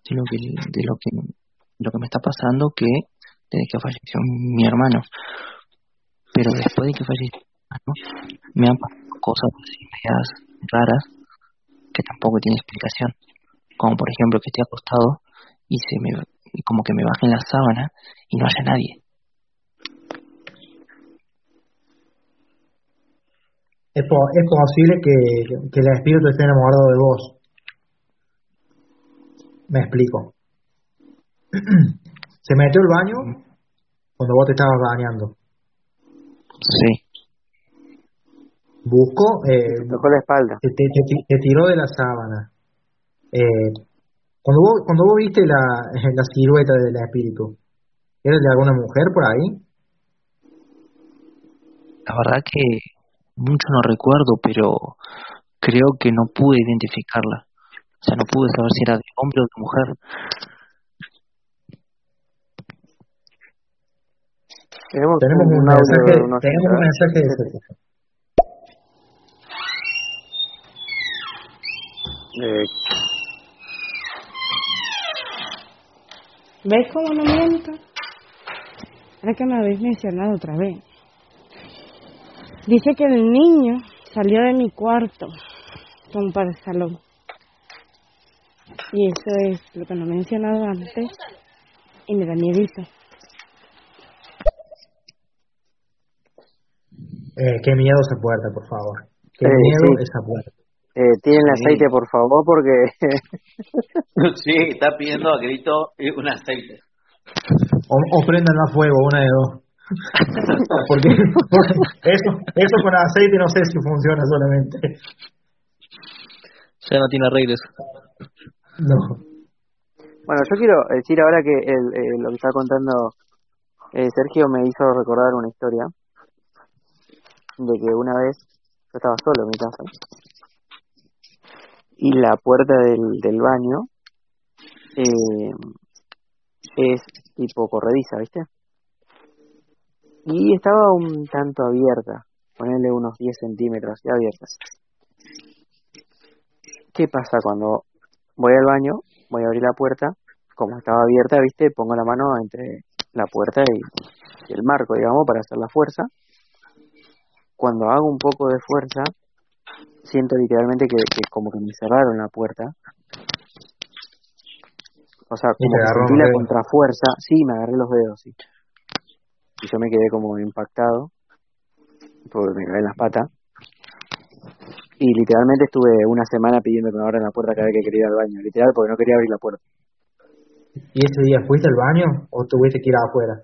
de 0.04 0.12
lo 0.16 0.24
que 0.28 0.36
de 0.36 0.82
lo 0.84 0.94
que 1.00 1.10
lo 1.80 1.90
que 1.90 1.98
me 1.98 2.06
está 2.06 2.20
pasando 2.20 2.68
que 2.76 2.86
desde 3.50 3.66
que 3.72 3.80
falleció 3.80 4.20
mi 4.20 4.66
hermano 4.66 5.00
pero 6.34 6.52
después 6.52 6.84
de 6.88 6.92
que 6.92 7.04
falleció 7.08 7.40
me 8.54 8.68
han 8.68 8.76
pasado 8.76 9.16
cosas 9.20 9.48
ideas 9.80 10.26
raras 10.68 11.02
que 11.92 12.02
tampoco 12.04 12.36
tienen 12.36 12.60
explicación 12.60 13.10
como 13.76 13.96
por 13.96 14.08
ejemplo 14.10 14.40
que 14.40 14.50
estoy 14.50 14.64
acostado 14.64 15.20
y 15.68 15.76
se 15.78 15.96
me 16.00 16.10
como 16.64 16.82
que 16.82 16.94
me 16.94 17.04
bajen 17.04 17.30
la 17.30 17.40
sábana 17.40 17.92
y 18.28 18.36
no 18.36 18.46
haya 18.46 18.64
nadie 18.64 19.02
es, 23.94 24.04
po 24.08 24.16
es 24.32 24.44
posible 24.48 25.00
que, 25.02 25.16
que 25.72 25.80
el 25.80 25.88
espíritu 25.96 26.28
esté 26.28 26.44
enamorado 26.44 26.88
de 26.88 26.98
vos 26.98 27.36
me 29.68 29.80
explico. 29.80 30.34
Se 31.52 32.54
metió 32.54 32.80
al 32.80 32.88
baño 32.88 33.42
cuando 34.16 34.34
vos 34.34 34.46
te 34.46 34.52
estabas 34.52 34.78
bañando. 34.80 35.36
Sí. 36.60 37.02
Buscó. 38.84 39.42
Eh, 39.50 39.82
tocó 39.90 40.08
la 40.08 40.18
espalda. 40.18 40.58
Te, 40.60 40.68
te, 40.70 40.84
te, 41.26 41.36
tiró 41.38 41.66
de 41.66 41.76
la 41.76 41.86
sábana. 41.86 42.52
Eh, 43.32 43.70
cuando 44.42 44.60
vos, 44.62 44.82
cuando 44.86 45.04
vos 45.04 45.14
viste 45.18 45.42
la, 45.46 45.58
la 46.14 46.24
silueta 46.32 46.72
del 46.74 46.96
espíritu, 46.96 47.56
¿era 48.22 48.36
de 48.36 48.50
alguna 48.52 48.72
mujer 48.72 49.04
por 49.12 49.24
ahí? 49.24 49.66
La 52.06 52.14
verdad 52.14 52.42
que 52.44 52.62
mucho 53.36 53.66
no 53.70 53.82
recuerdo, 53.82 54.38
pero 54.42 54.96
creo 55.58 55.98
que 55.98 56.10
no 56.12 56.26
pude 56.32 56.58
identificarla. 56.62 57.46
O 57.98 58.04
sea, 58.06 58.16
no 58.16 58.24
pude 58.24 58.48
saber 58.54 58.70
si 58.70 58.82
era 58.86 58.96
de 58.96 59.10
hombre 59.16 59.42
o 59.42 59.46
de 59.50 59.58
mujer. 59.58 59.86
Tenemos, 64.92 65.18
tenemos 65.18 65.46
un, 65.46 65.58
un 65.58 65.64
mensaje, 65.66 66.12
audio, 66.14 66.38
tenemos 66.38 66.70
un 66.70 66.80
mensaje 66.80 67.18
de 67.18 67.26
ese 67.26 67.42
eh, 72.38 72.64
¿Ves 76.68 76.88
cómo 76.92 77.14
no 77.14 77.22
miento? 77.22 77.70
Ahora 79.22 79.34
que 79.36 79.44
me 79.44 79.56
habéis 79.56 79.80
mencionado 79.80 80.34
otra 80.34 80.56
vez. 80.56 80.82
Dice 82.66 82.90
que 82.96 83.04
el 83.04 83.30
niño 83.30 83.78
salió 84.12 84.42
de 84.42 84.54
mi 84.54 84.70
cuarto 84.70 85.26
como 86.12 86.32
para 86.32 86.48
el 86.50 86.56
salón. 86.64 86.98
Y 88.92 89.06
eso 89.06 89.30
es 89.50 89.60
lo 89.76 89.86
que 89.86 89.94
no 89.94 90.06
he 90.06 90.08
mencionado 90.08 90.64
antes 90.64 91.06
y 92.08 92.16
me 92.16 92.26
da 92.26 92.34
miedito. 92.34 92.82
Eh, 97.38 97.60
qué 97.62 97.74
miedo 97.76 97.96
esa 98.00 98.20
puerta, 98.20 98.48
por 98.52 98.66
favor. 98.66 99.06
Qué 99.38 99.46
Eh, 99.46 99.50
miedo 99.50 99.98
sí. 99.98 100.02
esa 100.02 100.18
puerta. 100.26 100.50
Eh, 100.96 101.12
tienen 101.22 101.44
Sí. 101.44 101.64
aceite, 101.68 101.86
por 101.90 102.08
favor, 102.08 102.42
porque 102.44 102.72
sí, 104.44 104.56
está 104.72 104.96
pidiendo 104.96 105.28
a 105.28 105.38
grito 105.38 105.92
un 106.16 106.28
aceite. 106.28 106.80
O, 107.88 107.96
o 108.00 108.26
prendan 108.26 108.56
a 108.56 108.72
fuego, 108.72 108.96
una 109.12 109.20
de 109.20 109.28
dos. 109.28 109.62
porque, 110.88 111.08
eso, 111.12 112.30
eso 112.32 112.76
con 112.82 112.94
aceite 112.96 113.36
no 113.38 113.48
sé 113.48 113.60
si 113.68 113.78
funciona 113.78 114.22
solamente. 114.24 114.76
Ya 116.90 116.98
no 116.98 117.06
tiene 117.08 117.26
arreglos. 117.26 117.60
No. 118.80 118.96
Bueno, 120.26 120.42
yo 120.50 120.56
quiero 120.58 120.74
decir 120.90 121.20
ahora 121.20 121.38
que 121.42 121.54
el, 121.70 122.18
lo 122.22 122.28
que 122.30 122.34
está 122.36 122.50
contando 122.50 123.12
eh, 123.92 124.08
Sergio 124.10 124.48
me 124.48 124.62
hizo 124.66 124.82
recordar 124.96 125.34
una 125.34 125.48
historia 125.48 125.84
de 127.58 127.72
que 127.78 127.94
una 127.94 128.12
vez 128.26 128.36
yo 128.92 128.96
estaba 128.98 129.14
solo 129.22 129.44
en 129.44 129.48
mi 129.48 129.58
casa 129.58 129.82
y 131.96 132.12
la 132.12 132.36
puerta 132.36 132.74
del, 132.84 133.20
del 133.22 133.40
baño 133.40 133.88
eh, 134.96 135.52
es 136.76 137.00
tipo 137.34 137.68
corrediza, 137.68 138.18
¿viste? 138.18 138.40
Y 140.26 140.54
estaba 140.54 140.92
un 140.92 141.24
tanto 141.26 141.64
abierta, 141.64 142.26
ponerle 142.56 142.90
unos 142.90 143.16
10 143.18 143.36
centímetros 143.38 144.00
de 144.02 144.10
abiertas. 144.12 144.58
¿Qué 146.92 147.08
pasa 147.08 147.38
cuando 147.42 147.84
voy 148.36 148.52
al 148.52 148.64
baño, 148.64 149.00
voy 149.30 149.44
a 149.44 149.46
abrir 149.46 149.62
la 149.62 149.72
puerta, 149.72 150.08
como 150.54 150.78
estaba 150.78 151.02
abierta, 151.02 151.40
viste, 151.40 151.70
pongo 151.70 151.94
la 151.94 152.04
mano 152.04 152.24
entre 152.42 152.80
la 153.12 153.24
puerta 153.26 153.62
y, 153.62 153.80
el 154.52 154.62
marco, 154.62 154.94
digamos, 154.94 155.24
para 155.26 155.40
hacer 155.40 155.58
la 155.58 155.68
fuerza. 155.68 156.04
Cuando 157.56 157.90
hago 157.90 158.08
un 158.08 158.18
poco 158.18 158.48
de 158.48 158.58
fuerza, 158.64 159.02
siento 160.06 160.36
literalmente 160.36 160.86
que, 160.86 160.96
que 160.96 161.22
como 161.30 161.50
que 161.50 161.60
me 161.60 161.72
cerraron 161.78 162.16
la 162.18 162.28
puerta 162.28 162.64
o 165.28 165.36
sea, 165.36 165.50
como 165.58 165.74
que 165.74 165.90
sentí 165.90 166.14
la 166.22 166.30
contrafuerza. 166.30 167.08
Sí, 167.18 167.34
me 167.42 167.54
agarré 167.54 167.74
los 167.74 167.90
dedos, 167.90 168.20
sí. 168.22 168.30
Y 169.62 169.66
yo 169.66 169.78
me 169.78 169.90
quedé 169.90 170.06
como 170.10 170.38
impactado, 170.38 171.10
porque 172.30 172.54
me 172.54 172.64
caí 172.64 172.78
en 172.78 172.84
las 172.86 172.96
patas. 172.96 173.26
Y 174.98 175.12
literalmente 175.12 175.64
estuve 175.66 176.06
una 176.06 176.24
semana 176.30 176.60
pidiendo 176.62 176.90
que 176.90 176.96
me 176.96 177.04
abran 177.04 177.22
la 177.22 177.34
puerta 177.34 177.54
cada 177.54 177.66
vez 177.66 177.74
que 177.74 177.90
quería 177.90 178.06
ir 178.06 178.06
al 178.06 178.16
baño. 178.22 178.40
Literal, 178.40 178.70
porque 178.72 178.90
no 178.90 178.96
quería 178.96 179.16
abrir 179.16 179.30
la 179.30 179.42
puerta. 179.42 179.62
¿Y 180.94 181.00
ese 181.02 181.20
día 181.24 181.40
fuiste 181.46 181.68
al 181.68 181.74
baño 181.74 182.28
o 182.30 182.46
tuviste 182.46 182.78
que 182.78 182.90
ir 182.90 182.96
afuera? 182.96 183.42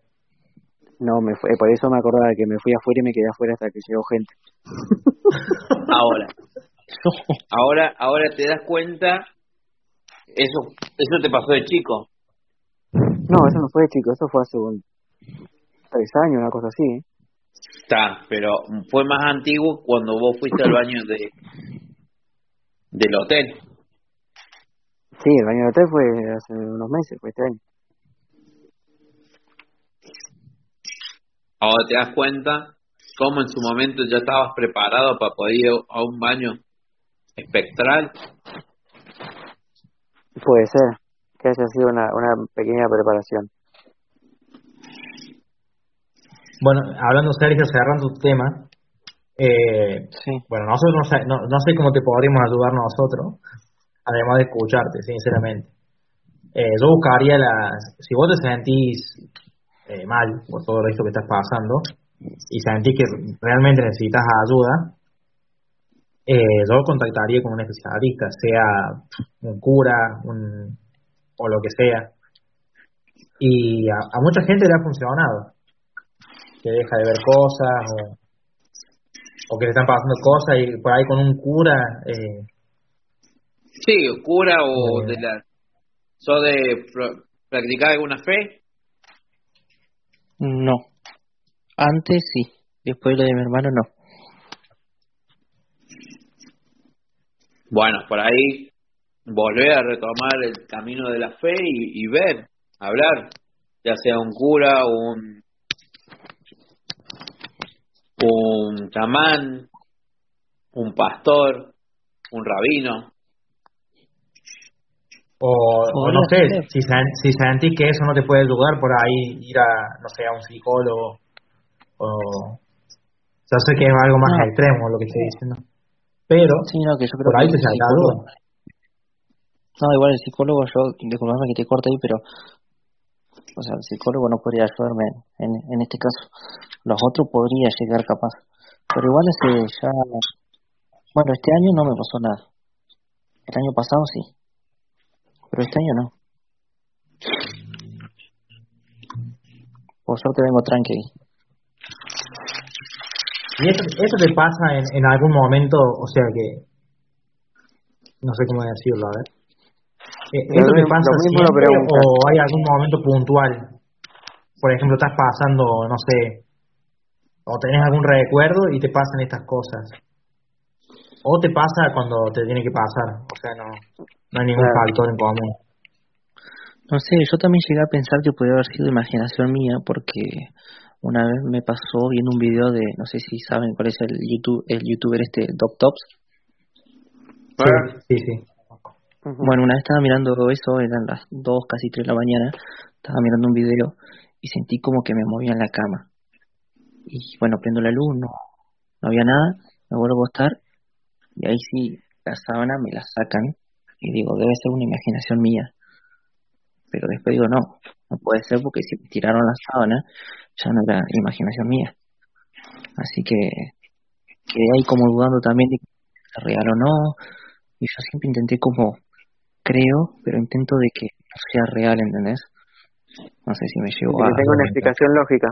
No, 1.03 1.21
me 1.21 1.35
fue, 1.35 1.51
por 1.59 1.69
eso 1.73 1.91
me 1.91 1.99
acordaba 1.99 2.31
que 2.37 2.47
me 2.47 2.55
fui 2.63 2.73
afuera 2.79 3.01
y 3.01 3.03
me 3.03 3.13
quedé 3.13 3.27
afuera 3.27 3.55
hasta 3.55 3.67
que 3.75 3.81
llegó 3.83 4.03
gente. 4.07 4.35
ahora, 5.91 6.27
ahora, 7.51 7.95
ahora 7.99 8.31
te 8.37 8.47
das 8.47 8.63
cuenta 8.65 9.27
eso, 10.29 10.71
eso 10.79 11.17
te 11.21 11.29
pasó 11.29 11.53
de 11.53 11.65
chico. 11.65 12.07
No, 12.93 13.39
eso 13.51 13.59
no 13.59 13.69
fue 13.73 13.83
de 13.83 13.89
chico, 13.89 14.13
eso 14.13 14.29
fue 14.31 14.43
hace 14.43 14.59
un, 14.59 14.83
tres 15.91 16.11
años, 16.23 16.39
una 16.39 16.51
cosa 16.51 16.69
así. 16.69 16.85
¿eh? 16.85 17.03
Está, 17.83 18.23
pero 18.29 18.63
fue 18.89 19.05
más 19.05 19.25
antiguo 19.27 19.83
cuando 19.85 20.13
vos 20.15 20.37
fuiste 20.39 20.63
al 20.63 20.73
baño 20.73 21.03
de 21.09 21.31
del 22.93 23.15
hotel. 23.17 23.55
Sí, 25.19 25.31
el 25.41 25.47
baño 25.47 25.67
del 25.67 25.71
hotel 25.71 25.85
fue 25.91 26.05
hace 26.31 26.53
unos 26.55 26.91
meses, 26.91 27.19
fue 27.21 27.31
este 27.31 27.43
año. 27.43 27.59
Ahora 31.63 31.87
te 31.87 31.95
das 31.95 32.11
cuenta 32.13 32.75
cómo 33.17 33.41
en 33.41 33.49
su 33.49 33.61
momento 33.63 34.03
ya 34.11 34.19
estabas 34.19 34.51
preparado 34.57 35.17
para 35.17 35.31
poder 35.31 35.55
ir 35.55 35.71
a 35.71 36.03
un 36.03 36.19
baño 36.19 36.59
espectral 37.37 38.11
Puede 40.43 40.67
ser 40.67 40.99
que 41.39 41.49
haya 41.49 41.67
sido 41.71 41.87
una, 41.87 42.09
una 42.11 42.33
pequeña 42.55 42.89
preparación. 42.91 43.47
Bueno, 46.63 46.81
hablando 46.99 47.31
Sergio, 47.39 47.63
cerrando 47.67 48.09
tu 48.09 48.19
tema, 48.19 48.67
eh, 49.37 50.09
bueno, 50.49 50.67
nosotros 50.67 50.95
no 50.99 51.05
sé, 51.05 51.17
no, 51.27 51.37
no, 51.47 51.59
sé 51.63 51.75
cómo 51.77 51.93
te 51.93 52.01
podríamos 52.01 52.43
ayudar 52.47 52.73
nosotros, 52.75 53.39
además 54.07 54.39
de 54.39 54.45
escucharte, 54.51 54.99
sinceramente. 55.03 55.69
Eh, 56.55 56.75
yo 56.81 56.87
buscaría 56.89 57.39
las, 57.39 57.97
si 57.99 58.15
vos 58.15 58.31
te 58.31 58.49
sentís 58.49 58.99
eh, 59.89 60.07
mal 60.07 60.43
por 60.49 60.63
todo 60.65 60.87
esto 60.89 61.03
que 61.05 61.11
estás 61.11 61.27
pasando 61.29 61.83
y 62.51 62.61
sentís 62.61 62.95
que 62.97 63.35
realmente 63.41 63.83
necesitas 63.83 64.23
ayuda, 64.23 64.95
eh, 66.25 66.63
yo 66.71 66.83
contactaría 66.85 67.43
con 67.43 67.55
un 67.55 67.61
especialista, 67.61 68.27
sea 68.31 69.03
un 69.43 69.59
cura 69.59 70.21
un, 70.25 70.79
o 71.37 71.49
lo 71.49 71.61
que 71.61 71.71
sea. 71.77 72.11
Y 73.41 73.89
a, 73.91 74.21
mucha 74.23 74.43
gente 74.47 74.67
le 74.67 74.75
ha 74.75 74.85
funcionado, 74.85 75.53
que 76.63 76.71
deja 76.71 76.97
de 76.97 77.05
ver 77.11 77.19
cosas 77.27 77.75
o, 77.91 78.17
o 79.51 79.59
que 79.59 79.67
le 79.67 79.71
están 79.71 79.87
pasando 79.87 80.15
cosas 80.23 80.59
y 80.63 80.81
por 80.81 80.93
ahí 80.93 81.05
con 81.07 81.19
un 81.19 81.37
cura. 81.37 81.75
Eh, 82.07 82.47
sí, 83.85 84.23
cura 84.23 84.63
o 84.63 85.03
eh, 85.03 85.07
de 85.07 85.21
la. 85.21 85.43
¿So 86.19 86.41
de 86.41 86.87
practicar 87.51 87.93
alguna 87.93 88.17
fe? 88.19 88.62
No. 90.45 90.87
Antes 91.77 92.21
sí, 92.35 92.53
después 92.85 93.17
lo 93.17 93.23
de 93.23 93.33
mi 93.33 93.43
hermano 93.43 93.69
no. 93.71 93.83
Bueno, 97.71 98.01
por 98.09 98.19
ahí 98.19 98.69
volver 99.25 99.71
a 99.71 99.83
retomar 99.85 100.43
el 100.43 100.67
camino 100.67 101.11
de 101.11 101.21
la 101.21 101.31
fe 101.39 101.55
y, 101.61 102.09
ver, 102.09 102.49
hablar, 102.81 103.31
ya 103.85 103.95
sea 104.03 104.19
un 104.19 104.33
cura, 104.33 104.85
un, 104.85 105.45
un 108.25 108.91
chamán, 108.91 109.69
un 110.73 110.93
pastor, 110.93 111.73
un 112.33 112.45
rabino. 112.45 113.12
O, 115.43 115.51
no 116.15 116.23
sé, 116.31 116.39
si, 116.71 116.79
si 116.79 117.29
sentís 117.35 117.75
que 117.75 117.91
eso 117.91 118.07
no 118.07 118.15
te 118.15 118.23
puede 118.23 118.47
ayudar, 118.47 118.79
por 118.79 118.95
ahí 118.95 119.43
ir 119.43 119.59
a, 119.59 119.99
no 119.99 120.07
sé, 120.07 120.23
a 120.23 120.39
un 120.39 120.43
psicólogo. 120.47 121.19
O, 121.99 122.07
yo 123.51 123.57
sé 123.59 123.75
que 123.75 123.91
es 123.91 123.97
algo 124.07 124.23
más 124.23 124.39
extremo 124.47 124.87
lo 124.87 125.03
que 125.03 125.11
estoy 125.11 125.27
diciendo. 125.35 125.57
Pero, 126.31 126.55
sí, 126.71 126.79
no, 126.87 126.95
que 126.95 127.11
yo 127.11 127.19
creo 127.19 127.35
que 127.35 127.59
No, 129.83 129.87
igual 129.99 130.15
el 130.15 130.23
psicólogo, 130.23 130.63
yo, 130.63 130.81
disculpame 131.11 131.51
que 131.51 131.59
te 131.59 131.67
corte 131.67 131.91
ahí, 131.91 131.99
pero, 131.99 132.23
o 132.23 133.63
sea, 133.67 133.75
el 133.75 133.83
psicólogo 133.83 134.31
no 134.31 134.39
podría 134.39 134.71
ayudarme 134.71 135.27
en, 135.43 135.51
en 135.59 135.79
este 135.83 135.99
caso. 135.99 136.31
Los 136.87 137.03
otros 137.03 137.27
podría 137.27 137.67
llegar 137.83 138.07
capaz. 138.07 138.31
Pero 138.87 139.11
igual 139.11 139.27
ese 139.27 139.75
ya, 139.75 139.91
bueno, 139.91 141.31
este 141.35 141.51
año 141.51 141.71
no 141.75 141.83
me 141.91 141.99
pasó 141.99 142.17
nada. 142.23 142.47
El 143.43 143.55
año 143.59 143.75
pasado 143.75 144.07
sí. 144.07 144.39
Pero 145.53 145.69
este 145.69 145.77
año 145.77 145.93
no. 146.01 146.07
Por 150.05 150.17
suerte 150.19 150.41
vengo 150.41 150.65
tranquilo. 150.65 151.05
¿Y 153.61 153.69
eso, 153.69 153.85
eso 153.85 154.17
te 154.17 154.33
pasa 154.33 154.81
en, 154.81 154.85
en 154.97 155.05
algún 155.05 155.31
momento, 155.31 155.77
o 155.77 156.07
sea 156.09 156.25
que, 156.33 156.65
no 158.25 158.33
sé 158.33 158.43
cómo 158.49 158.65
decirlo, 158.65 159.05
a 159.07 159.17
ver? 159.21 159.27
¿Eso 160.33 160.73
te 160.73 160.87
pasa 160.89 161.11
siempre 161.21 161.69
o 161.69 162.29
hay 162.33 162.39
algún 162.41 162.65
momento 162.65 162.97
puntual? 163.05 163.53
Por 164.57 164.73
ejemplo, 164.73 164.97
estás 164.97 165.13
pasando, 165.13 165.65
no 165.85 165.97
sé, 166.01 166.49
o 167.45 167.59
tenés 167.59 167.83
algún 167.85 168.03
recuerdo 168.03 168.73
y 168.73 168.81
te 168.81 168.89
pasan 168.89 169.21
estas 169.21 169.45
cosas. 169.45 169.85
O 171.25 171.39
te 171.39 171.49
pasa 171.51 171.95
cuando 171.95 172.17
te 172.35 172.43
tiene 172.45 172.63
que 172.63 172.71
pasar, 172.71 173.23
o 173.23 173.37
sea, 173.41 173.55
no, 173.55 173.71
no 173.71 174.41
hay 174.41 174.47
ningún 174.47 174.67
factor 174.75 175.09
en 175.11 175.17
común. 175.17 175.55
No 176.91 176.99
sé, 176.99 177.17
yo 177.31 177.39
también 177.39 177.63
llegué 177.69 177.81
a 177.81 177.91
pensar 177.91 178.19
que 178.25 178.33
podría 178.33 178.55
haber 178.55 178.67
sido 178.67 178.89
imaginación 178.89 179.53
mía 179.53 179.79
porque 179.87 180.51
una 181.01 181.25
vez 181.25 181.41
me 181.49 181.63
pasó 181.63 182.11
viendo 182.11 182.31
un 182.35 182.39
video 182.39 182.71
de, 182.71 182.83
no 182.99 183.07
sé 183.07 183.19
si 183.19 183.39
saben 183.39 183.75
cuál 183.75 183.89
es 183.89 183.97
el 184.01 184.19
YouTube, 184.19 184.65
el 184.67 184.81
youtuber 184.83 185.21
este, 185.21 185.47
Doc 185.55 185.79
Tops. 185.79 186.03
Sí, 188.09 188.17
sí, 188.19 188.35
Bueno, 189.23 189.63
una 189.63 189.75
vez 189.75 189.85
estaba 189.87 190.01
mirando 190.03 190.35
eso, 190.51 190.81
eran 190.81 191.07
las 191.07 191.23
2, 191.31 191.45
casi 191.69 191.91
3 191.91 192.07
de 192.07 192.13
la 192.13 192.19
mañana, 192.19 192.51
estaba 192.97 193.19
mirando 193.23 193.49
un 193.49 193.55
video 193.55 193.95
y 194.41 194.49
sentí 194.49 194.81
como 194.81 195.03
que 195.03 195.15
me 195.15 195.23
movía 195.25 195.53
en 195.53 195.59
la 195.59 195.69
cama. 195.69 196.11
Y 197.07 197.39
bueno, 197.39 197.59
prendo 197.61 197.81
la 197.81 197.91
luz, 197.91 198.17
no, 198.19 198.29
no 199.03 199.09
había 199.09 199.25
nada, 199.25 199.55
me 199.91 199.99
vuelvo 199.99 200.23
a 200.23 200.29
acostar 200.29 200.62
y 201.37 201.49
ahí 201.49 201.59
sí, 201.71 201.99
la 202.25 202.35
sábana 202.37 202.75
me 202.83 202.93
la 202.93 203.03
sacan 203.03 203.55
y 204.01 204.13
digo, 204.13 204.37
debe 204.37 204.53
ser 204.63 204.73
una 204.73 204.85
imaginación 204.85 205.41
mía. 205.41 205.71
Pero 206.91 207.09
después 207.09 207.35
digo, 207.35 207.47
no, 207.49 207.79
no 208.11 208.17
puede 208.19 208.43
ser 208.45 208.61
porque 208.63 208.83
si 208.83 208.97
me 209.01 209.09
tiraron 209.09 209.41
la 209.41 209.57
sábana, 209.71 209.97
ya 210.57 210.71
no 210.73 210.81
era 210.87 211.01
imaginación 211.09 211.69
mía. 211.69 211.95
Así 212.99 213.23
que 213.25 213.39
quedé 214.45 214.69
ahí 214.77 214.85
como 214.85 215.09
dudando 215.09 215.41
también 215.41 215.71
de 215.71 215.79
si 215.79 215.87
es 215.89 216.45
real 216.45 216.67
o 216.69 216.77
no. 216.77 216.93
Y 217.81 217.87
yo 217.87 217.99
siempre 218.11 218.29
intenté 218.29 218.59
como, 218.59 218.99
creo, 219.63 220.19
pero 220.25 220.39
intento 220.39 220.77
de 220.77 220.89
que 220.93 221.07
no 221.17 221.37
sea 221.51 221.65
real, 221.73 221.97
¿entendés? 221.99 222.41
No 223.47 223.55
sé 223.55 223.67
si 223.67 223.81
me 223.81 223.91
llevo 223.91 224.23
a... 224.23 224.29
Que 224.29 224.37
tenga 224.37 224.53
una 224.53 224.65
explicación 224.69 225.11
lógica. 225.15 225.49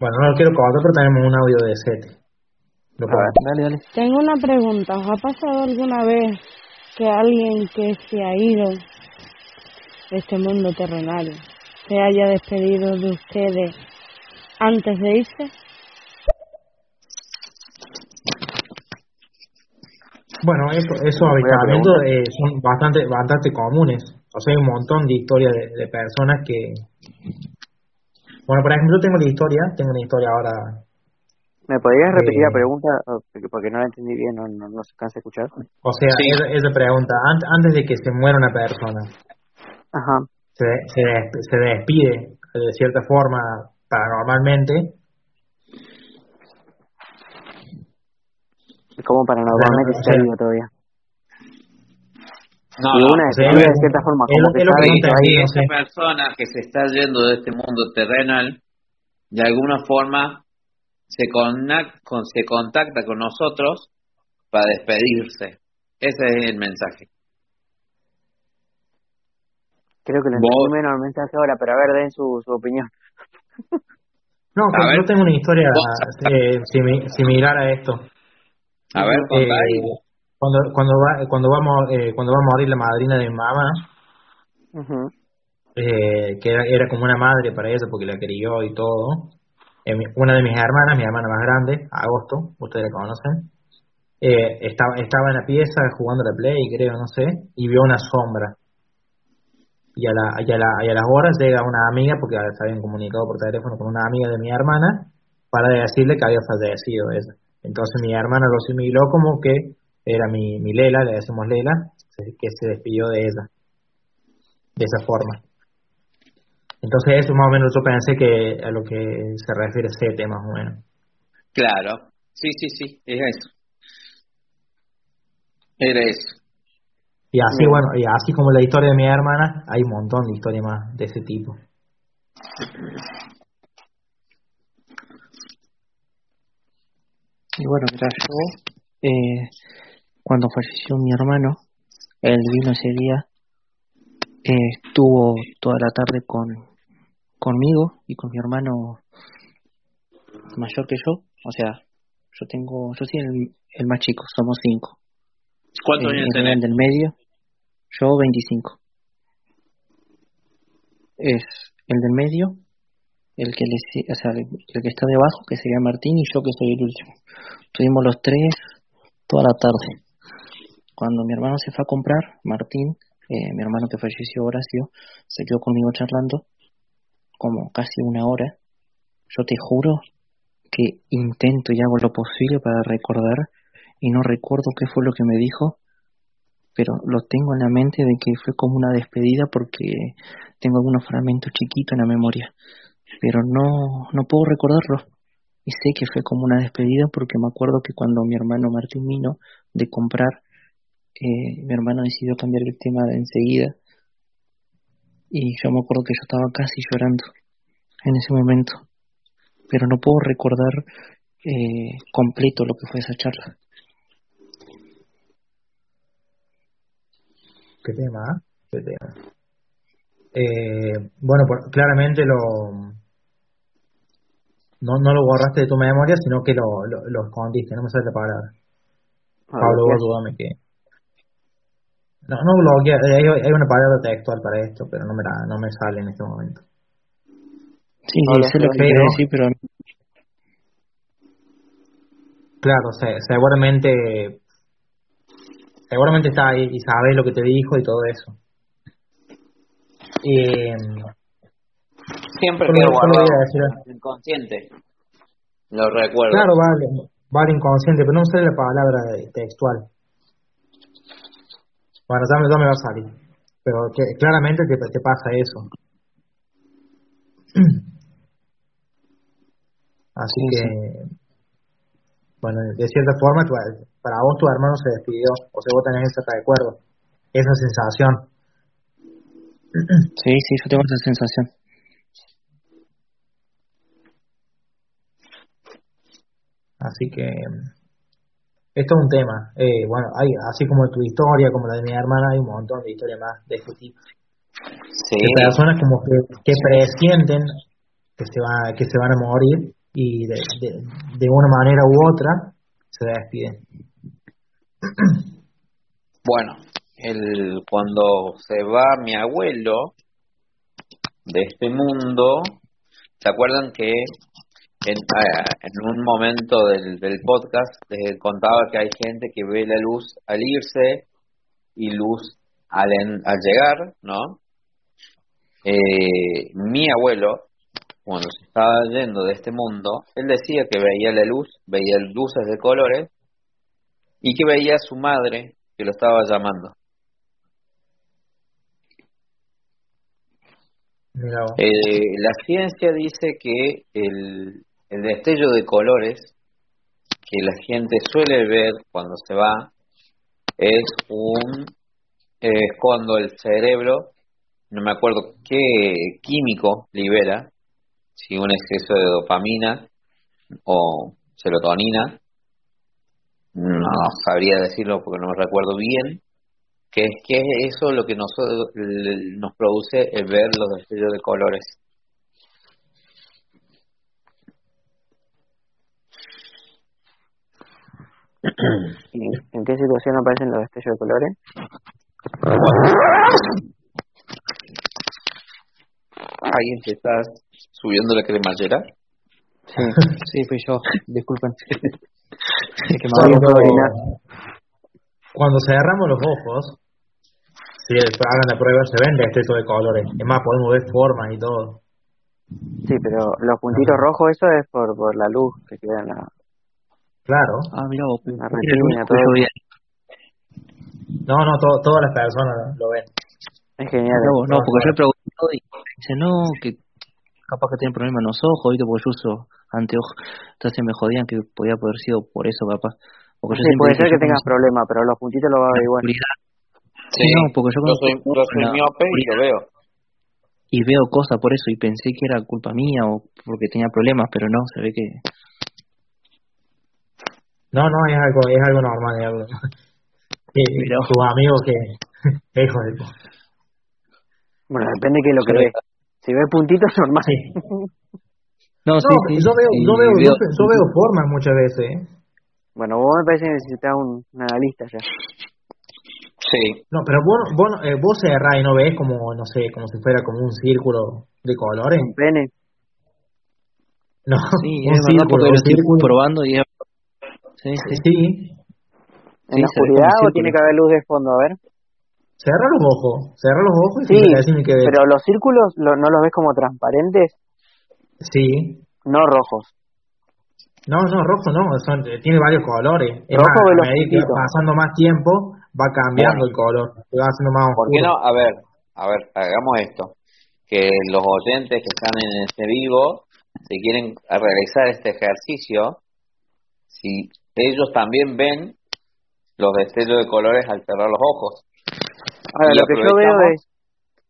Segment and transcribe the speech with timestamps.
[0.00, 2.19] Bueno, no lo quiero cortar, pero tenemos un audio de Sete.
[3.06, 3.78] Dale, dale.
[3.94, 4.94] Tengo una pregunta.
[4.94, 6.38] ¿Os ha pasado alguna vez
[6.96, 8.68] que alguien que se ha ido
[10.10, 11.32] de este mundo terrenal
[11.88, 13.74] se haya despedido de ustedes
[14.58, 15.44] antes de irse?
[20.42, 24.02] Bueno, eso, esos avistamientos eh, son bastante, bastante comunes.
[24.34, 26.74] O sea, hay un montón de historias de, de personas que...
[28.46, 30.89] Bueno, por ejemplo, yo tengo la historia, tengo una historia ahora
[31.70, 32.88] ¿Me podrías repetir la Eh, pregunta?
[33.06, 35.46] Oh, Porque no la entendí bien, no, no, no se cansa de escuchar.
[35.54, 39.02] O sea, esa, esa pregunta, an- antes de que se muera una persona,
[39.94, 40.16] Ajá.
[40.50, 41.02] se, se,
[41.46, 43.38] se despide de cierta forma
[43.88, 44.98] paranormalmente,
[49.06, 50.66] Como paranormalmente Bueno, o está sea- vivo todavía.
[52.84, 54.76] No, no, una despedida es- de cierta forma, es como lo- que es lo que
[54.76, 55.40] sabe no que se va a entendí, ir.
[55.40, 58.46] no esa persona que se está yendo de este mundo terrenal,
[59.30, 60.44] de alguna forma
[61.10, 63.90] se, con- se contacta con nosotros
[64.50, 65.58] para despedirse.
[65.98, 67.10] Ese es el mensaje.
[70.04, 72.52] Creo que lo Vos- entendí menos el mensaje ahora, pero a ver, den su, su
[72.52, 72.88] opinión.
[74.56, 74.96] No, A pero ver.
[74.96, 75.68] yo tengo una historia
[76.30, 77.92] eh, simi- similar a esto.
[78.94, 79.46] A ver, Eh,
[80.38, 83.68] cuando cuando va cuando vamos eh, cuando va a morir la madrina de mi mamá,
[85.76, 89.30] eh, que era, era como una madre para ella porque la crió y todo.
[89.84, 93.50] Eh, una de mis hermanas, mi hermana más grande, Agosto, ustedes la conocen,
[94.20, 97.24] eh, estaba estaba en la pieza jugando la play, creo, no sé,
[97.56, 98.56] y vio una sombra.
[99.96, 102.80] Y a, la, a la- y a las horas llega una amiga, porque se habían
[102.80, 105.10] comunicado por teléfono con una amiga de mi hermana,
[105.50, 107.34] para decirle que había fallecido ella.
[107.62, 109.74] Entonces mi hermana lo asimiló como que
[110.04, 111.72] era mi, mi Lela, le decimos Lela,
[112.16, 113.44] que se despidió de ella,
[114.76, 115.42] de esa forma.
[116.82, 118.96] Entonces eso más o menos yo pensé que a lo que
[119.36, 120.84] se refiere ese más o menos.
[121.52, 122.10] Claro.
[122.32, 123.50] Sí, sí, sí, es eso.
[125.78, 126.40] Era eso.
[127.32, 130.34] Y así, bueno, y así como la historia de mi hermana, hay un montón de
[130.34, 131.54] historias más de ese tipo.
[137.58, 138.62] Y bueno, mira, yo,
[139.02, 139.50] eh,
[140.22, 141.56] cuando falleció mi hermano,
[142.22, 143.26] él vino ese día,
[144.44, 146.69] eh, estuvo toda la tarde con
[147.40, 149.00] conmigo y con mi hermano
[150.56, 151.72] mayor que yo, o sea,
[152.38, 154.98] yo tengo, yo soy el, el más chico, somos cinco.
[155.84, 156.54] ¿Cuántos Eh, años tenés?
[156.54, 157.14] el del medio,
[157.98, 158.78] yo 25.
[161.18, 161.44] Es
[161.86, 162.44] el del medio,
[163.36, 163.76] el que le,
[164.10, 166.82] o sea, el, el que está debajo, que sería Martín, y yo que soy el
[166.84, 167.12] último.
[167.72, 168.54] Estuvimos los tres
[169.26, 170.04] toda la tarde.
[170.94, 172.96] Cuando mi hermano se fue a comprar, Martín,
[173.28, 174.90] eh, mi hermano que falleció, Horacio,
[175.26, 176.44] se quedó conmigo charlando
[177.40, 178.60] como casi una hora.
[179.32, 180.04] Yo te juro
[180.70, 183.48] que intento y hago lo posible para recordar
[183.98, 185.80] y no recuerdo qué fue lo que me dijo,
[186.76, 189.88] pero lo tengo en la mente de que fue como una despedida porque
[190.60, 192.52] tengo algunos fragmentos chiquitos en la memoria,
[193.22, 195.08] pero no, no puedo recordarlo.
[195.64, 199.06] Y sé que fue como una despedida porque me acuerdo que cuando mi hermano Martín
[199.08, 199.40] vino
[199.72, 200.44] de comprar,
[201.16, 203.80] eh, mi hermano decidió cambiar el tema de enseguida
[205.30, 207.24] y yo me acuerdo que yo estaba casi llorando
[208.04, 208.72] en ese momento,
[209.68, 210.84] pero no puedo recordar
[211.44, 213.56] eh, completo lo que fue esa charla.
[217.84, 218.42] ¿Qué tema?
[218.70, 219.14] ¿Qué tema?
[220.34, 222.92] Eh, bueno, por- claramente lo
[224.82, 227.90] no, no lo borraste de tu memoria, sino que lo, lo, lo escondiste, no me
[227.90, 228.50] sale la palabra.
[229.46, 230.69] Pablo, ayúdame que...
[232.28, 235.58] No, no bloquea, hay, hay una palabra textual para esto, pero no me, la, no
[235.58, 236.60] me sale en este momento.
[238.06, 239.44] Sí, sí, Hola, sé lo que pero- quería decir, pero
[242.60, 243.88] Claro, se- seguramente
[245.88, 248.36] seguramente está ahí y sabes lo que te dijo y todo eso.
[250.22, 250.76] Eh,
[252.38, 254.68] Siempre queda guardado voy a decir- en el inconsciente.
[255.70, 256.32] Lo recuerdo.
[256.32, 259.00] claro, vale, vale inconsciente, pero no sale la palabra
[259.32, 259.76] textual.
[262.10, 263.06] Bueno, ya me, ya me va a salir.
[263.62, 265.58] Pero que claramente te, te pasa eso.
[270.18, 270.66] Así Sí, que,
[272.42, 273.54] bueno, de cierta forma, tu-
[274.02, 276.78] para vos tu hermano se despidió, o sea, vos tenés ese recuerdo,
[277.32, 278.12] esa sensación.
[280.24, 281.46] sí, sí, yo tengo esa sensación.
[286.80, 287.22] Así que
[288.80, 289.36] esto es un tema.
[289.56, 292.80] Eh, bueno, hay así como tu historia, como la de mi hermana, hay un montón
[292.82, 293.98] de historias más de este tipo.
[295.08, 295.16] Sí.
[295.16, 297.40] De personas como que, que presienten
[298.16, 300.68] que se, va, que se van a morir y de, de,
[301.18, 302.52] de una manera u otra
[302.90, 303.64] se despiden.
[306.24, 306.52] Bueno,
[306.96, 309.94] el, cuando se va mi abuelo
[311.24, 312.42] de este mundo,
[313.18, 313.90] ¿se acuerdan que
[314.86, 319.66] en, ah, en un momento del, del podcast les contaba que hay gente que ve
[319.66, 321.06] la luz al irse
[321.76, 322.38] y luz
[322.68, 322.88] al,
[323.24, 324.38] al llegar, ¿no?
[325.64, 327.44] Eh, mi abuelo,
[328.04, 332.46] cuando se estaba yendo de este mundo, él decía que veía la luz, veía luces
[332.50, 333.10] de colores
[334.22, 336.72] y que veía a su madre que lo estaba llamando.
[341.58, 346.18] Eh, la ciencia dice que el, el destello de colores
[347.08, 349.72] que la gente suele ver cuando se va
[350.58, 351.64] es un
[352.40, 354.10] es cuando el cerebro
[354.70, 357.50] no me acuerdo qué químico libera
[358.14, 359.86] si un exceso de dopamina
[360.64, 362.20] o serotonina
[363.54, 363.90] no
[364.24, 366.20] sabría decirlo porque no me recuerdo bien
[366.90, 368.30] que es que eso lo que nos,
[369.38, 371.60] nos produce es ver los destellos de colores.
[379.12, 381.36] ¿En qué situación aparecen los destellos de colores?
[386.42, 387.10] ¿Alguien que está
[387.70, 388.82] subiendo la cremallera?
[389.66, 389.82] Sí,
[390.32, 390.78] sí, fui yo.
[391.06, 391.52] Disculpen.
[395.32, 396.80] cuando cerramos los ojos,
[397.86, 400.06] si hagan la prueba, se ven exceso de colores.
[400.06, 401.80] Es más, podemos ver formas y todo.
[402.86, 406.26] Sí, pero los puntitos rojos, eso es por, por la luz que queda en la.
[407.24, 407.54] Claro.
[407.72, 409.32] Ah, mira, vos, la retina, todo.
[409.34, 409.52] bien.
[411.26, 413.04] No, no, todas las personas lo ven.
[413.78, 414.20] Es genial.
[414.24, 416.30] No, no porque yo he preguntado y dice, no,
[416.60, 416.70] que
[417.48, 418.84] capaz que tiene problemas en los ojos, ¿viste?
[418.86, 419.30] Porque yo uso
[419.72, 420.16] anteojos.
[420.54, 422.94] Entonces me jodían que podía haber sido por eso, capaz.
[423.40, 426.02] Porque sí, puede ser que tengas problemas, pero los puntitos lo va a ver igual.
[427.10, 429.58] Sí, no, porque yo, yo soy, yo soy miope y lo veo.
[430.70, 434.30] Y veo cosas por eso, y pensé que era culpa mía o porque tenía problemas,
[434.30, 435.18] pero no, se ve que...
[437.72, 439.44] No, no, es algo, es algo normal, es algo
[440.54, 440.62] Sí,
[441.08, 441.74] tus amigos que...
[442.62, 442.90] Hijo de...
[444.68, 445.72] Bueno, depende de qué es lo que ve.
[446.22, 447.24] Si ve puntitos, normal.
[447.26, 447.36] Sí.
[448.86, 452.20] No, sí, sí, yo veo, yo veo, yo, yo veo formas muchas veces, ¿eh?
[452.74, 454.98] Bueno, vos me parece que necesitas un, un analista ya.
[456.40, 456.82] Sí.
[456.90, 460.00] No, pero vos, vos, eh, vos cerrás y no ves como, no sé, como si
[460.02, 462.00] fuera como un círculo de colores.
[462.00, 462.48] Un pene.
[464.26, 466.69] No, sí, un es círculo, porque lo estoy probando y es...
[467.62, 467.94] Sí, sí.
[468.04, 468.16] Sí,
[469.50, 471.30] ¿En Sí, la oscuridad o tiene que haber luz de fondo?
[471.34, 471.52] A ver.
[472.40, 474.86] cerra los ojos, cerra los ojos y Sí, decime que ves.
[474.88, 477.36] pero los círculos lo- no los ves como transparentes,
[478.32, 478.80] Sí.
[479.04, 479.74] no rojos.
[480.88, 483.24] No, no, rojo no, son, tiene varios colores.
[483.28, 485.30] Es Rojo más, a los medida que va pasando más tiempo,
[485.76, 487.92] va cambiando el color, se va haciendo más ¿Por oscuro.
[487.92, 488.14] qué no?
[488.16, 488.52] A ver,
[488.96, 490.02] a ver, hagamos esto.
[490.64, 493.28] Que los oyentes que están en este vivo,
[493.68, 496.00] si quieren realizar este ejercicio,
[496.88, 497.28] si
[497.68, 498.74] ellos también ven
[499.58, 501.64] los destellos de colores al cerrar los ojos.
[502.54, 503.68] Ahora, Y lo que yo veo es,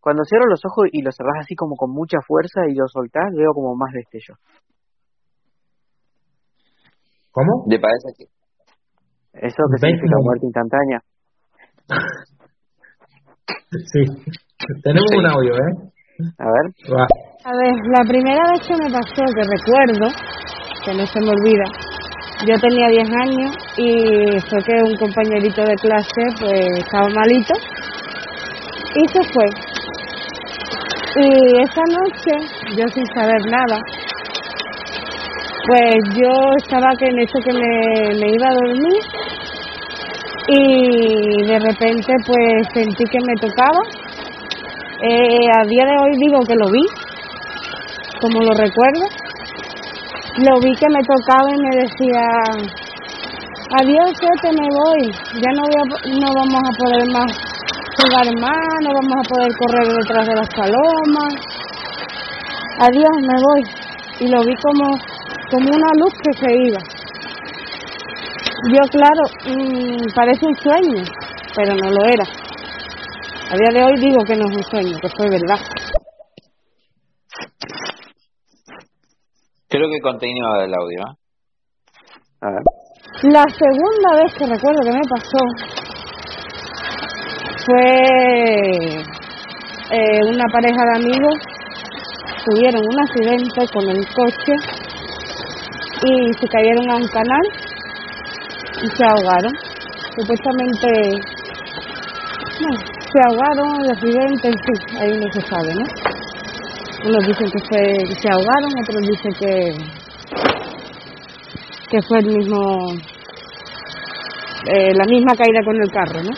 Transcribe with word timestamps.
cuando 0.01 0.25
cierro 0.25 0.47
los 0.47 0.61
ojos 0.65 0.89
y 0.93 1.03
los 1.03 1.15
cerrás 1.15 1.45
así 1.45 1.55
como 1.55 1.77
con 1.77 1.93
mucha 1.93 2.19
fuerza 2.27 2.63
y 2.69 2.75
los 2.75 2.91
soltás, 2.91 3.31
veo 3.37 3.53
como 3.55 3.77
más 3.77 3.93
destellos. 3.93 4.39
¿Cómo? 7.31 7.65
¿Le 7.69 7.79
parece 7.79 8.09
que 8.19 8.25
¿Eso 9.33 9.63
que 9.71 9.79
significa 9.79 10.17
muerte 10.23 10.47
instantánea? 10.47 11.01
Sí. 13.71 14.03
Tenemos 14.83 15.07
un 15.17 15.27
audio, 15.27 15.55
¿eh? 15.55 15.91
A 16.39 16.47
ver. 16.51 16.67
Va. 16.91 17.07
A 17.45 17.53
ver, 17.55 17.75
la 17.97 18.03
primera 18.03 18.43
vez 18.51 18.67
que 18.67 18.75
me 18.75 18.91
pasó, 18.91 19.23
que 19.31 19.47
recuerdo, 19.47 20.11
que 20.85 20.93
no 20.93 21.07
se 21.07 21.21
me 21.21 21.31
olvida, 21.31 21.65
yo 22.47 22.55
tenía 22.59 22.89
10 22.89 23.09
años 23.11 23.57
y 23.77 24.41
fue 24.49 24.63
que 24.65 24.73
un 24.83 24.97
compañerito 24.97 25.63
de 25.63 25.75
clase 25.75 26.23
pues 26.41 26.79
estaba 26.79 27.09
malito 27.09 27.55
y 28.95 29.09
se 29.09 29.21
fue. 29.33 29.45
Y 31.17 31.63
esa 31.63 31.83
noche, 31.91 32.33
yo 32.77 32.85
sin 32.95 33.05
saber 33.15 33.45
nada, 33.51 33.79
pues 35.67 35.95
yo 36.17 36.33
estaba 36.63 36.89
que 36.99 37.07
en 37.07 37.19
eso 37.19 37.39
que 37.45 37.53
me, 37.53 38.31
iba 38.33 38.49
a 38.49 38.55
dormir 38.55 39.03
y 40.49 41.47
de 41.47 41.59
repente 41.59 42.13
pues 42.27 42.67
sentí 42.73 43.05
que 43.05 43.19
me 43.27 43.35
tocaba. 43.41 43.83
Eh, 45.03 45.47
a 45.59 45.65
día 45.65 45.85
de 45.85 45.97
hoy 46.03 46.13
digo 46.17 46.41
que 46.47 46.55
lo 46.55 46.71
vi, 46.71 46.87
como 48.21 48.41
lo 48.41 48.53
recuerdo. 48.53 49.20
Lo 50.39 50.61
vi 50.61 50.73
que 50.77 50.87
me 50.89 51.03
tocaba 51.03 51.51
y 51.51 51.59
me 51.61 51.83
decía, 51.83 52.23
adiós, 53.79 54.11
te 54.43 54.53
me 54.53 54.69
voy, 54.71 55.13
ya 55.35 55.51
no, 55.55 55.63
voy 55.63 55.77
a- 55.83 56.21
no 56.21 56.29
vamos 56.35 56.63
a 56.65 56.79
poder 56.79 57.05
más 57.13 57.33
jugar 58.01 58.27
más, 58.41 58.75
no 58.83 58.91
vamos 58.95 59.19
a 59.19 59.29
poder 59.29 59.51
correr 59.59 59.89
detrás 59.93 60.27
de 60.29 60.35
las 60.37 60.49
palomas. 60.55 61.35
Adiós, 62.79 63.17
me 63.21 63.37
voy. 63.43 63.63
Y 64.21 64.29
lo 64.29 64.41
vi 64.45 64.55
como, 64.63 64.97
como 65.51 65.69
una 65.77 65.89
luz 65.99 66.15
que 66.23 66.33
se 66.39 66.57
iba. 66.69 66.81
Yo, 68.73 68.83
claro, 68.91 69.23
mm, 69.47 70.15
parece 70.15 70.47
un 70.47 70.57
sueño, 70.57 71.05
pero 71.57 71.75
no 71.75 71.91
lo 71.91 72.05
era. 72.07 72.25
A 73.51 73.57
día 73.57 73.81
de 73.81 73.85
hoy 73.85 73.95
digo 74.01 74.25
que 74.25 74.37
no 74.37 74.47
es 74.49 74.57
un 74.57 74.63
sueño, 74.65 74.99
que 75.01 75.09
fue 75.17 75.29
verdad. 75.29 75.61
Creo 79.71 79.89
que 79.89 80.01
continúa 80.01 80.65
el 80.65 80.75
audio. 80.75 80.99
¿eh? 80.99 81.15
A 82.43 82.51
ver. 82.51 82.63
La 83.33 83.45
segunda 83.49 84.11
vez 84.21 84.35
que 84.35 84.47
recuerdo 84.47 84.81
que 84.83 84.91
me 84.91 85.07
pasó 85.09 85.43
fue 87.67 87.85
eh, 89.93 90.21
una 90.29 90.45
pareja 90.53 90.83
de 90.85 90.99
amigos 90.99 91.35
tuvieron 92.47 92.83
un 92.83 92.99
accidente 93.01 93.61
con 93.73 93.89
el 93.91 94.05
coche 94.09 94.55
y 96.03 96.33
se 96.33 96.49
cayeron 96.49 96.91
a 96.91 96.97
un 96.97 97.07
canal 97.09 97.47
y 98.83 98.87
se 98.89 99.05
ahogaron. 99.05 99.53
Supuestamente, 100.19 100.89
bueno, 102.59 102.79
se 103.13 103.19
ahogaron, 103.29 103.81
el 103.83 103.91
accidente, 103.91 104.49
en 104.49 104.59
fin, 104.65 104.99
ahí 105.01 105.13
no 105.21 105.33
se 105.33 105.41
sabe, 105.43 105.75
¿no? 105.75 105.85
Unos 107.03 107.27
dicen 107.27 107.47
que, 107.51 108.15
se 108.15 108.29
ahogaron, 108.29 108.73
otros 108.83 109.01
dicen 109.09 109.33
que, 109.41 109.73
que 111.91 112.03
fue 112.03 112.19
el 112.19 112.27
mismo, 112.27 112.93
eh, 114.67 114.93
la 114.95 115.05
misma 115.07 115.33
caída 115.35 115.65
con 115.65 115.77
el 115.81 115.91
carro, 115.91 116.23
¿no? 116.23 116.31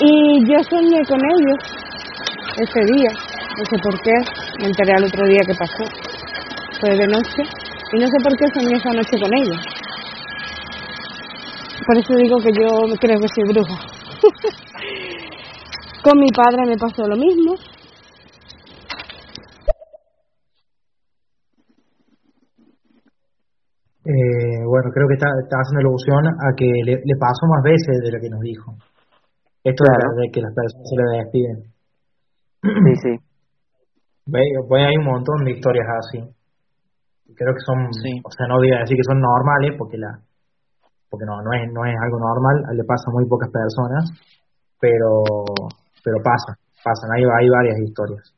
Y 0.00 0.46
yo 0.46 0.62
soñé 0.70 1.04
con 1.04 1.18
ellos 1.18 1.58
ese 2.56 2.80
día, 2.92 3.10
no 3.58 3.64
sé 3.64 3.76
por 3.82 4.00
qué, 4.02 4.12
me 4.60 4.66
enteré 4.68 4.92
al 4.92 5.04
otro 5.04 5.26
día 5.26 5.40
que 5.46 5.54
pasó, 5.54 5.84
fue 6.80 6.90
de 6.96 7.08
noche, 7.08 7.42
y 7.92 7.98
no 7.98 8.06
sé 8.06 8.16
por 8.22 8.36
qué 8.36 8.46
soñé 8.54 8.76
esa 8.76 8.92
noche 8.92 9.18
con 9.20 9.34
ellos. 9.34 9.60
Por 11.86 11.98
eso 11.98 12.14
digo 12.14 12.36
que 12.38 12.52
yo 12.52 12.68
creo 13.00 13.20
que 13.20 13.28
soy 13.34 13.44
bruja. 13.52 13.78
con 16.02 16.18
mi 16.20 16.28
padre 16.30 16.66
me 16.66 16.76
pasó 16.76 17.06
lo 17.08 17.16
mismo. 17.16 17.73
Eh, 24.04 24.60
bueno, 24.68 24.92
creo 24.92 25.08
que 25.08 25.14
está, 25.16 25.28
está 25.40 25.56
haciendo 25.64 25.88
alusión 25.88 26.20
a 26.28 26.52
que 26.54 26.68
le, 26.68 27.00
le 27.00 27.16
pasó 27.16 27.48
más 27.48 27.64
veces 27.64 28.04
de 28.04 28.12
lo 28.12 28.20
que 28.20 28.28
nos 28.28 28.40
dijo. 28.40 28.76
Esto 29.64 29.80
de, 29.80 30.30
que 30.30 30.42
las 30.44 30.52
personas 30.52 30.84
se 30.84 30.96
le 30.96 31.04
despiden. 31.24 31.58
Sí, 32.60 32.94
sí. 33.00 33.12
Voy, 34.26 34.80
hay 34.80 34.96
un 34.96 35.04
montón 35.04 35.44
de 35.44 35.52
historias 35.52 35.86
así. 35.88 36.20
Creo 37.34 37.52
que 37.52 37.64
son, 37.64 37.88
o 37.88 38.30
sea, 38.30 38.46
no 38.48 38.56
voy 38.56 38.72
a 38.72 38.80
decir 38.80 38.96
que 38.96 39.04
son 39.04 39.20
normales 39.20 39.72
porque 39.76 39.98
la 39.98 40.20
porque 41.10 41.26
no 41.26 41.42
no 41.42 41.52
es 41.52 41.72
no 41.72 41.84
es 41.84 41.94
algo 42.00 42.18
normal, 42.18 42.76
le 42.76 42.84
pasa 42.84 43.04
a 43.08 43.12
muy 43.12 43.26
pocas 43.28 43.50
personas, 43.50 44.04
pero 44.80 45.24
pero 46.04 46.16
pasa, 46.22 46.56
pasan, 46.84 47.10
hay, 47.16 47.24
hay 47.24 47.48
varias 47.48 47.78
historias. 47.80 48.34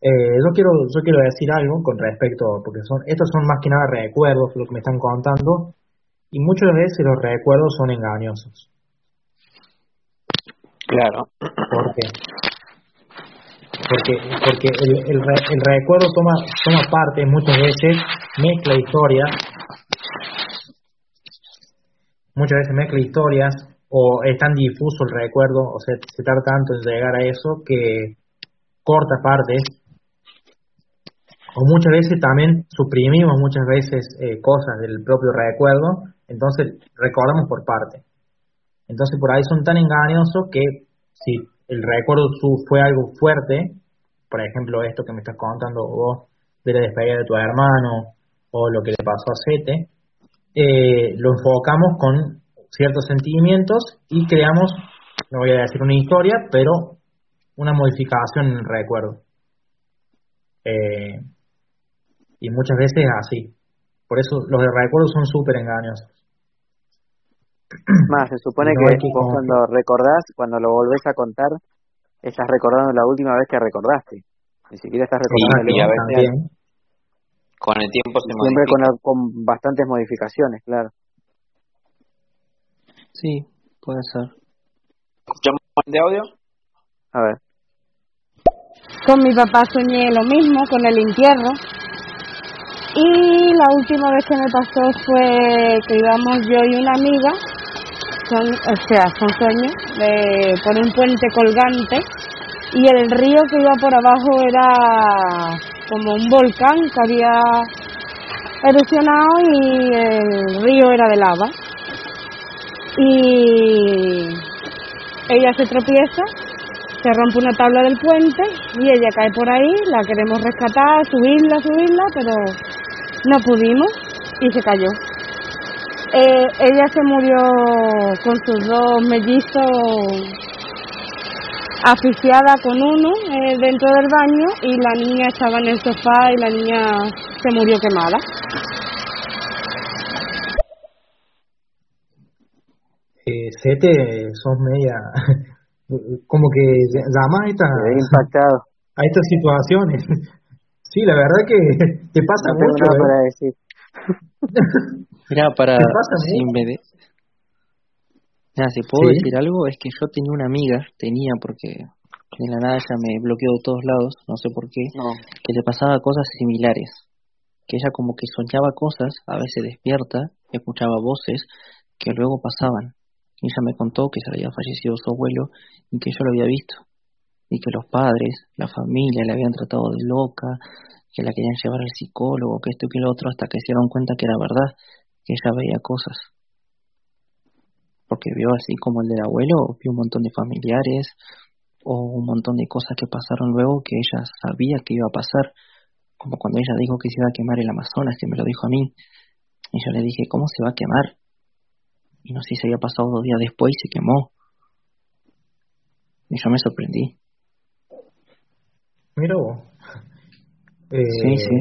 Eh, 0.00 0.38
yo 0.38 0.50
quiero 0.54 0.70
yo 0.94 1.00
quiero 1.02 1.18
decir 1.20 1.50
algo 1.50 1.82
con 1.82 1.98
respecto 1.98 2.62
porque 2.64 2.80
son 2.84 3.02
estos 3.06 3.28
son 3.32 3.46
más 3.46 3.58
que 3.60 3.68
nada 3.68 3.82
recuerdos 3.90 4.54
lo 4.54 4.64
que 4.64 4.74
me 4.74 4.78
están 4.78 4.98
contando 4.98 5.74
y 6.30 6.38
muchas 6.38 6.70
veces 6.72 7.04
los 7.04 7.18
recuerdos 7.20 7.74
son 7.76 7.90
engañosos 7.90 8.70
Claro. 10.88 11.28
¿Por 11.38 11.94
qué? 11.94 12.08
Porque, 13.88 14.14
porque 14.40 14.68
el, 14.72 14.96
el, 15.04 15.20
el 15.20 15.60
recuerdo 15.60 16.08
toma, 16.14 16.32
toma 16.64 16.80
parte 16.90 17.26
muchas 17.26 17.56
veces, 17.58 17.96
mezcla 18.40 18.74
historias, 18.74 19.30
muchas 22.34 22.56
veces 22.58 22.74
mezcla 22.74 23.00
historias 23.00 23.54
o 23.90 24.22
es 24.24 24.38
tan 24.38 24.54
difuso 24.54 25.04
el 25.04 25.20
recuerdo, 25.20 25.60
o 25.60 25.78
se 25.78 26.22
tarda 26.24 26.40
tanto 26.42 26.72
en 26.74 26.80
llegar 26.80 27.14
a 27.16 27.24
eso 27.28 27.62
que 27.64 28.16
corta 28.82 29.16
partes, 29.22 29.62
o 31.54 31.60
muchas 31.64 31.92
veces 31.92 32.20
también 32.20 32.66
suprimimos 32.68 33.38
muchas 33.40 33.64
veces 33.66 34.04
eh, 34.20 34.40
cosas 34.40 34.80
del 34.80 35.02
propio 35.04 35.32
recuerdo, 35.32 36.12
entonces 36.28 36.76
recordamos 36.96 37.48
por 37.48 37.64
parte. 37.64 38.04
Entonces 38.88 39.18
por 39.20 39.32
ahí 39.32 39.42
son 39.48 39.64
tan 39.64 39.76
engañosos 39.76 40.48
que 40.52 40.88
si 41.12 41.32
el 41.68 41.82
recuerdo 41.82 42.28
fue 42.68 42.80
algo 42.80 43.12
fuerte, 43.18 43.76
por 44.28 44.40
ejemplo 44.40 44.82
esto 44.82 45.04
que 45.04 45.12
me 45.12 45.20
estás 45.20 45.36
contando 45.36 45.88
vos 45.88 46.28
de 46.64 46.72
la 46.72 46.80
despedida 46.80 47.18
de 47.18 47.24
tu 47.24 47.34
hermano 47.34 48.12
o 48.50 48.70
lo 48.70 48.82
que 48.82 48.92
le 48.92 49.04
pasó 49.04 49.32
a 49.32 49.40
Sete, 49.44 49.88
eh, 50.54 51.14
lo 51.16 51.32
enfocamos 51.32 51.96
con 51.98 52.42
ciertos 52.70 53.06
sentimientos 53.06 54.00
y 54.08 54.26
creamos, 54.26 54.72
no 55.30 55.40
voy 55.40 55.50
a 55.52 55.62
decir 55.62 55.80
una 55.82 55.94
historia, 55.94 56.34
pero 56.50 56.98
una 57.56 57.72
modificación 57.72 58.46
en 58.46 58.58
el 58.58 58.64
recuerdo. 58.64 59.22
Eh, 60.64 61.20
y 62.40 62.50
muchas 62.50 62.76
veces 62.78 63.04
así. 63.18 63.54
Por 64.06 64.18
eso 64.18 64.40
los 64.48 64.60
recuerdos 64.62 65.12
son 65.12 65.26
súper 65.26 65.56
engañosos. 65.56 66.12
Más, 68.08 68.28
se 68.30 68.38
supone 68.38 68.72
que, 68.72 68.96
vos 69.12 69.26
cuando 69.28 69.66
recordás, 69.68 70.24
cuando 70.34 70.58
lo 70.58 70.72
volvés 70.72 71.04
a 71.04 71.12
contar, 71.12 71.52
estás 72.22 72.46
recordando 72.48 72.92
la 72.92 73.04
última 73.04 73.36
vez 73.36 73.46
que 73.48 73.58
recordaste. 73.60 74.24
Ni 74.70 74.78
siquiera 74.78 75.04
estás 75.04 75.20
recordando 75.20 75.68
y 75.68 75.80
a 75.80 75.86
veces 75.86 76.58
con 77.58 77.74
el 77.76 77.90
tiempo 77.90 78.20
se 78.20 78.30
Siempre 78.30 78.64
con, 78.70 78.80
con 79.02 79.44
bastantes 79.44 79.84
modificaciones, 79.86 80.62
claro. 80.64 80.90
Sí, 83.12 83.44
puede 83.82 84.00
ser. 84.12 84.30
¿Escuchamos 85.26 85.60
de 85.86 85.98
audio? 85.98 86.22
A 87.12 87.20
ver. 87.20 87.36
Con 89.06 89.18
mi 89.24 89.34
papá 89.34 89.64
soñé 89.66 90.08
lo 90.12 90.22
mismo, 90.22 90.60
con 90.70 90.86
el 90.86 90.98
entierro. 90.98 91.50
Y 92.98 93.54
la 93.54 93.68
última 93.76 94.10
vez 94.10 94.24
que 94.26 94.36
me 94.36 94.50
pasó 94.50 94.82
fue 95.06 95.78
que 95.86 95.98
íbamos 95.98 96.38
yo 96.50 96.58
y 96.66 96.82
una 96.82 96.92
amiga 96.98 97.30
son, 98.28 98.46
o 98.50 98.76
sea, 98.88 99.06
son 99.18 99.28
sueños, 99.38 99.72
por 100.64 100.74
un 100.84 100.90
puente 100.92 101.26
colgante 101.32 101.96
y 102.74 102.86
el 102.88 103.10
río 103.10 103.40
que 103.48 103.60
iba 103.60 103.70
por 103.80 103.94
abajo 103.94 104.42
era 104.48 104.66
como 105.88 106.14
un 106.14 106.28
volcán 106.28 106.76
que 106.90 107.00
había 107.06 107.40
erosionado 108.64 109.32
y 109.62 109.94
el 109.94 110.62
río 110.62 110.90
era 110.90 111.08
de 111.08 111.16
lava. 111.16 111.48
Y 112.98 114.28
ella 115.28 115.52
se 115.56 115.66
tropieza, 115.66 116.22
se 117.00 117.10
rompe 117.14 117.38
una 117.38 117.56
tabla 117.56 117.82
del 117.82 117.96
puente 117.98 118.42
y 118.80 118.90
ella 118.90 119.08
cae 119.14 119.30
por 119.30 119.48
ahí, 119.48 119.72
la 119.86 120.02
queremos 120.02 120.42
rescatar, 120.42 121.06
subirla, 121.06 121.60
subirla, 121.60 122.04
pero 122.12 122.34
no 123.24 123.38
pudimos 123.44 123.92
y 124.40 124.52
se 124.52 124.60
cayó. 124.60 124.88
Eh, 126.14 126.46
ella 126.60 126.86
se 126.88 127.02
murió 127.02 127.36
con 128.24 128.34
sus 128.46 128.66
dos 128.66 129.08
mellizos 129.08 130.48
asfixiada 131.84 132.54
con 132.62 132.74
uno 132.74 133.10
eh, 133.30 133.56
dentro 133.60 133.88
del 133.94 134.08
baño 134.10 134.48
y 134.62 134.76
la 134.80 134.94
niña 134.98 135.28
estaba 135.28 135.58
en 135.58 135.68
el 135.68 135.78
sofá 135.78 136.32
y 136.32 136.40
la 136.40 136.48
niña 136.48 136.80
se 137.42 137.50
murió 137.54 137.78
quemada. 137.78 138.18
Eh, 143.26 143.50
Sete, 143.62 143.90
sos 144.32 144.56
media, 144.58 144.94
como 146.26 146.48
que 146.50 146.64
llama 146.96 147.44
a 147.44 147.48
estas, 147.48 147.68
impactado. 147.92 148.64
a 148.96 149.02
estas 149.04 149.22
situaciones. 149.28 150.37
Sí, 150.90 151.00
la 151.04 151.14
verdad 151.14 151.42
que 151.46 151.56
te 152.12 152.20
pasa 152.24 152.48
no 152.52 152.60
mucho. 152.60 152.84
Nada 152.84 152.96
¿eh? 152.96 153.02
para 153.02 153.16
decir. 153.28 153.52
Mira, 155.30 155.50
para. 155.56 155.76
¿Te 155.78 155.84
pasa 155.84 156.14
si, 156.24 156.38
me 156.52 156.64
de- 156.64 156.80
Mira, 158.56 158.68
si 158.74 158.80
puedo 158.90 159.10
Sí. 159.10 159.14
decir 159.20 159.36
algo, 159.36 159.66
es 159.68 159.76
que 159.78 159.88
yo 159.92 160.08
tenía 160.10 160.32
una 160.32 160.46
amiga, 160.46 160.78
tenía 160.98 161.32
porque 161.40 161.68
de 161.78 162.46
la 162.50 162.58
nada 162.58 162.74
ella 162.78 162.96
me 163.02 163.18
bloqueó 163.20 163.50
de 163.58 163.62
todos 163.64 163.82
lados, 163.84 164.14
no 164.26 164.36
sé 164.36 164.48
por 164.54 164.70
qué, 164.70 164.82
No. 164.94 165.10
que 165.14 165.52
le 165.54 165.62
pasaba 165.62 165.98
cosas 166.00 166.26
similares. 166.38 166.90
Que 167.66 167.76
ella 167.76 167.90
como 167.92 168.14
que 168.16 168.24
soñaba 168.34 168.72
cosas, 168.74 169.12
a 169.26 169.36
veces 169.36 169.62
despierta, 169.62 170.32
escuchaba 170.52 170.96
voces 171.02 171.44
que 171.98 172.12
luego 172.16 172.40
pasaban. 172.40 172.94
Y 173.42 173.46
ella 173.46 173.62
me 173.62 173.74
contó 173.76 174.08
que 174.10 174.20
se 174.24 174.30
le 174.32 174.36
había 174.42 174.50
fallecido 174.54 174.94
su 174.96 175.10
abuelo 175.12 175.50
y 175.90 175.98
que 175.98 176.10
yo 176.10 176.20
lo 176.24 176.30
había 176.32 176.46
visto. 176.48 176.87
Y 177.48 177.60
que 177.60 177.72
los 177.72 177.86
padres, 177.86 178.48
la 178.56 178.68
familia 178.68 179.24
la 179.24 179.32
habían 179.32 179.52
tratado 179.52 179.88
de 179.96 180.04
loca, 180.04 180.60
que 181.12 181.22
la 181.24 181.32
querían 181.32 181.56
llevar 181.56 181.80
al 181.80 181.94
psicólogo, 181.96 182.60
que 182.60 182.70
esto 182.70 182.86
y 182.86 182.92
que 182.92 183.00
lo 183.00 183.10
otro, 183.10 183.30
hasta 183.30 183.48
que 183.48 183.58
se 183.58 183.72
dieron 183.72 183.88
cuenta 183.88 184.14
que 184.14 184.26
era 184.28 184.36
verdad, 184.36 184.76
que 185.24 185.32
ella 185.32 185.50
veía 185.56 185.80
cosas. 185.80 186.16
Porque 188.06 188.30
vio 188.36 188.48
así 188.52 188.76
como 188.80 189.02
el 189.02 189.08
del 189.08 189.24
abuelo, 189.24 189.76
vio 189.80 189.92
un 189.92 190.00
montón 190.04 190.22
de 190.22 190.32
familiares 190.32 191.12
o 191.84 192.20
un 192.20 192.24
montón 192.24 192.56
de 192.56 192.66
cosas 192.68 192.96
que 192.96 193.06
pasaron 193.06 193.52
luego 193.52 193.82
que 193.84 193.96
ella 193.96 194.24
sabía 194.40 194.80
que 194.84 194.94
iba 194.94 195.08
a 195.08 195.12
pasar. 195.12 195.52
Como 196.16 196.36
cuando 196.36 196.58
ella 196.58 196.74
dijo 196.78 196.96
que 196.98 197.08
se 197.08 197.20
iba 197.20 197.28
a 197.28 197.36
quemar 197.36 197.60
el 197.60 197.68
Amazonas, 197.68 198.16
que 198.18 198.26
me 198.26 198.36
lo 198.36 198.44
dijo 198.44 198.66
a 198.66 198.70
mí. 198.70 198.92
Y 199.72 199.78
yo 199.84 199.92
le 199.92 200.02
dije, 200.02 200.24
¿cómo 200.28 200.44
se 200.48 200.64
va 200.64 200.70
a 200.70 200.78
quemar? 200.78 201.16
Y 202.24 202.32
no 202.32 202.40
sé 202.42 202.56
si 202.56 202.66
había 202.66 202.80
pasado 202.80 203.08
dos 203.08 203.22
días 203.22 203.38
después 203.40 203.72
y 203.72 203.78
se 203.80 203.88
quemó. 203.88 204.32
Y 206.28 206.36
yo 206.36 206.50
me 206.50 206.58
sorprendí. 206.58 207.16
Mira 209.18 209.34
vos. 209.36 209.58
Eh, 210.90 211.02
Sí, 211.02 211.36
sí. 211.36 211.56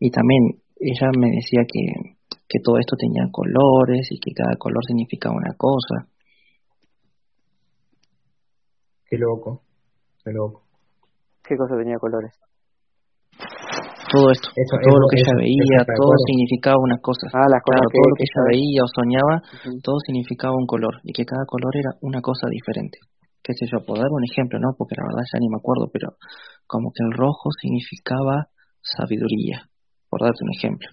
Y 0.00 0.10
también 0.10 0.60
ella 0.76 1.08
me 1.16 1.30
decía 1.30 1.62
que, 1.64 2.18
que 2.48 2.58
todo 2.62 2.78
esto 2.78 2.96
tenía 2.98 3.24
colores 3.30 4.08
y 4.10 4.18
que 4.18 4.32
cada 4.34 4.56
color 4.58 4.84
significaba 4.84 5.36
una 5.36 5.54
cosa. 5.56 6.10
Qué 9.06 9.16
loco, 9.16 9.62
qué 10.24 10.32
loco. 10.32 10.64
¿Qué 11.46 11.56
cosa 11.56 11.76
tenía 11.78 11.96
colores? 11.98 12.32
Todo 14.12 14.30
esto, 14.30 14.48
todo 14.50 14.98
lo 15.00 15.06
que 15.10 15.18
ella 15.20 15.34
veía, 15.38 15.86
todo 15.86 16.12
significaba 16.26 16.76
una 16.78 16.98
cosa. 16.98 17.26
Ah, 17.32 17.48
las 17.48 17.62
cosas 17.62 17.82
todo 17.90 18.06
lo 18.10 18.16
que 18.16 18.26
ella 18.26 18.42
veía 18.50 18.80
o 18.82 18.90
soñaba, 18.90 19.34
todo 19.82 19.96
significaba 20.06 20.54
un 20.54 20.66
color 20.66 21.00
y 21.02 21.12
que 21.12 21.24
cada 21.24 21.44
color 21.46 21.72
era 21.76 21.90
una 22.02 22.20
cosa 22.20 22.46
diferente. 22.50 22.98
Qué 23.44 23.52
sé 23.52 23.66
yo, 23.70 23.84
puedo 23.84 24.00
dar 24.00 24.10
un 24.10 24.24
ejemplo, 24.24 24.58
¿no? 24.58 24.72
Porque 24.72 24.96
la 24.96 25.04
verdad 25.04 25.28
ya 25.28 25.38
ni 25.38 25.50
me 25.50 25.58
acuerdo, 25.60 25.90
pero 25.92 26.16
como 26.66 26.90
que 26.96 27.04
el 27.04 27.12
rojo 27.12 27.50
significaba 27.60 28.48
sabiduría, 28.80 29.68
por 30.08 30.22
darte 30.22 30.42
un 30.42 30.52
ejemplo. 30.56 30.88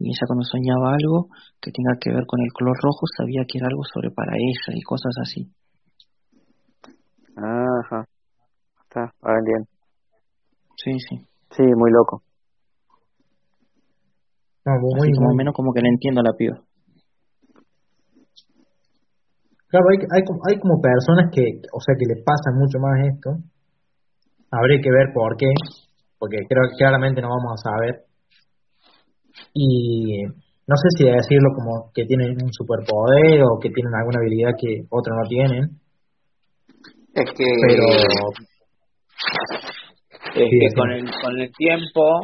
Y 0.00 0.08
ella 0.10 0.26
cuando 0.26 0.42
soñaba 0.42 0.98
algo 0.98 1.28
que 1.60 1.70
tenga 1.70 1.94
que 2.00 2.10
ver 2.10 2.26
con 2.26 2.40
el 2.40 2.50
color 2.52 2.74
rojo 2.82 3.06
sabía 3.16 3.44
que 3.46 3.58
era 3.58 3.68
algo 3.70 3.84
sobre 3.84 4.10
para 4.10 4.34
ella 4.34 4.74
y 4.74 4.82
cosas 4.82 5.14
así. 5.22 5.46
Ajá. 7.36 8.04
Está, 8.82 9.14
ahora 9.22 9.40
bien. 9.46 9.68
Sí, 10.74 10.90
sí. 11.08 11.16
Sí, 11.54 11.62
muy 11.62 11.92
loco. 11.92 12.22
No, 14.64 14.72
muy, 14.80 15.10
Así 15.10 15.12
como 15.12 15.34
menos 15.34 15.54
como 15.54 15.72
que 15.72 15.82
le 15.82 15.88
entiendo 15.88 16.20
a 16.20 16.24
la 16.24 16.36
piba. 16.36 16.60
Claro, 19.70 19.86
hay, 19.90 19.98
hay, 20.02 20.22
hay 20.50 20.58
como 20.58 20.80
personas 20.82 21.30
que, 21.32 21.42
o 21.72 21.80
sea, 21.80 21.94
que 21.98 22.06
les 22.12 22.24
pasa 22.24 22.50
mucho 22.58 22.78
más 22.78 23.06
esto. 23.06 23.30
Habría 24.50 24.80
que 24.82 24.90
ver 24.90 25.14
por 25.14 25.36
qué, 25.36 25.46
porque 26.18 26.38
creo 26.48 26.62
que 26.68 26.76
claramente 26.76 27.22
no 27.22 27.28
vamos 27.28 27.54
a 27.54 27.70
saber. 27.70 27.94
Y 29.54 30.22
no 30.26 30.74
sé 30.76 30.88
si 30.98 31.04
decirlo 31.04 31.50
como 31.54 31.90
que 31.94 32.04
tienen 32.04 32.30
un 32.42 32.52
superpoder 32.52 33.42
o 33.42 33.58
que 33.60 33.70
tienen 33.70 33.94
alguna 33.94 34.18
habilidad 34.20 34.58
que 34.58 34.82
otros 34.90 35.16
no 35.16 35.28
tienen. 35.28 35.64
Es 37.14 37.30
que, 37.30 37.44
Pero 37.66 37.84
es 40.34 40.34
Sí, 40.34 40.44
que 40.48 40.68
sí. 40.68 40.74
con 40.76 40.90
el, 40.92 41.04
con 41.04 41.40
el 41.40 41.50
tiempo, 41.56 42.20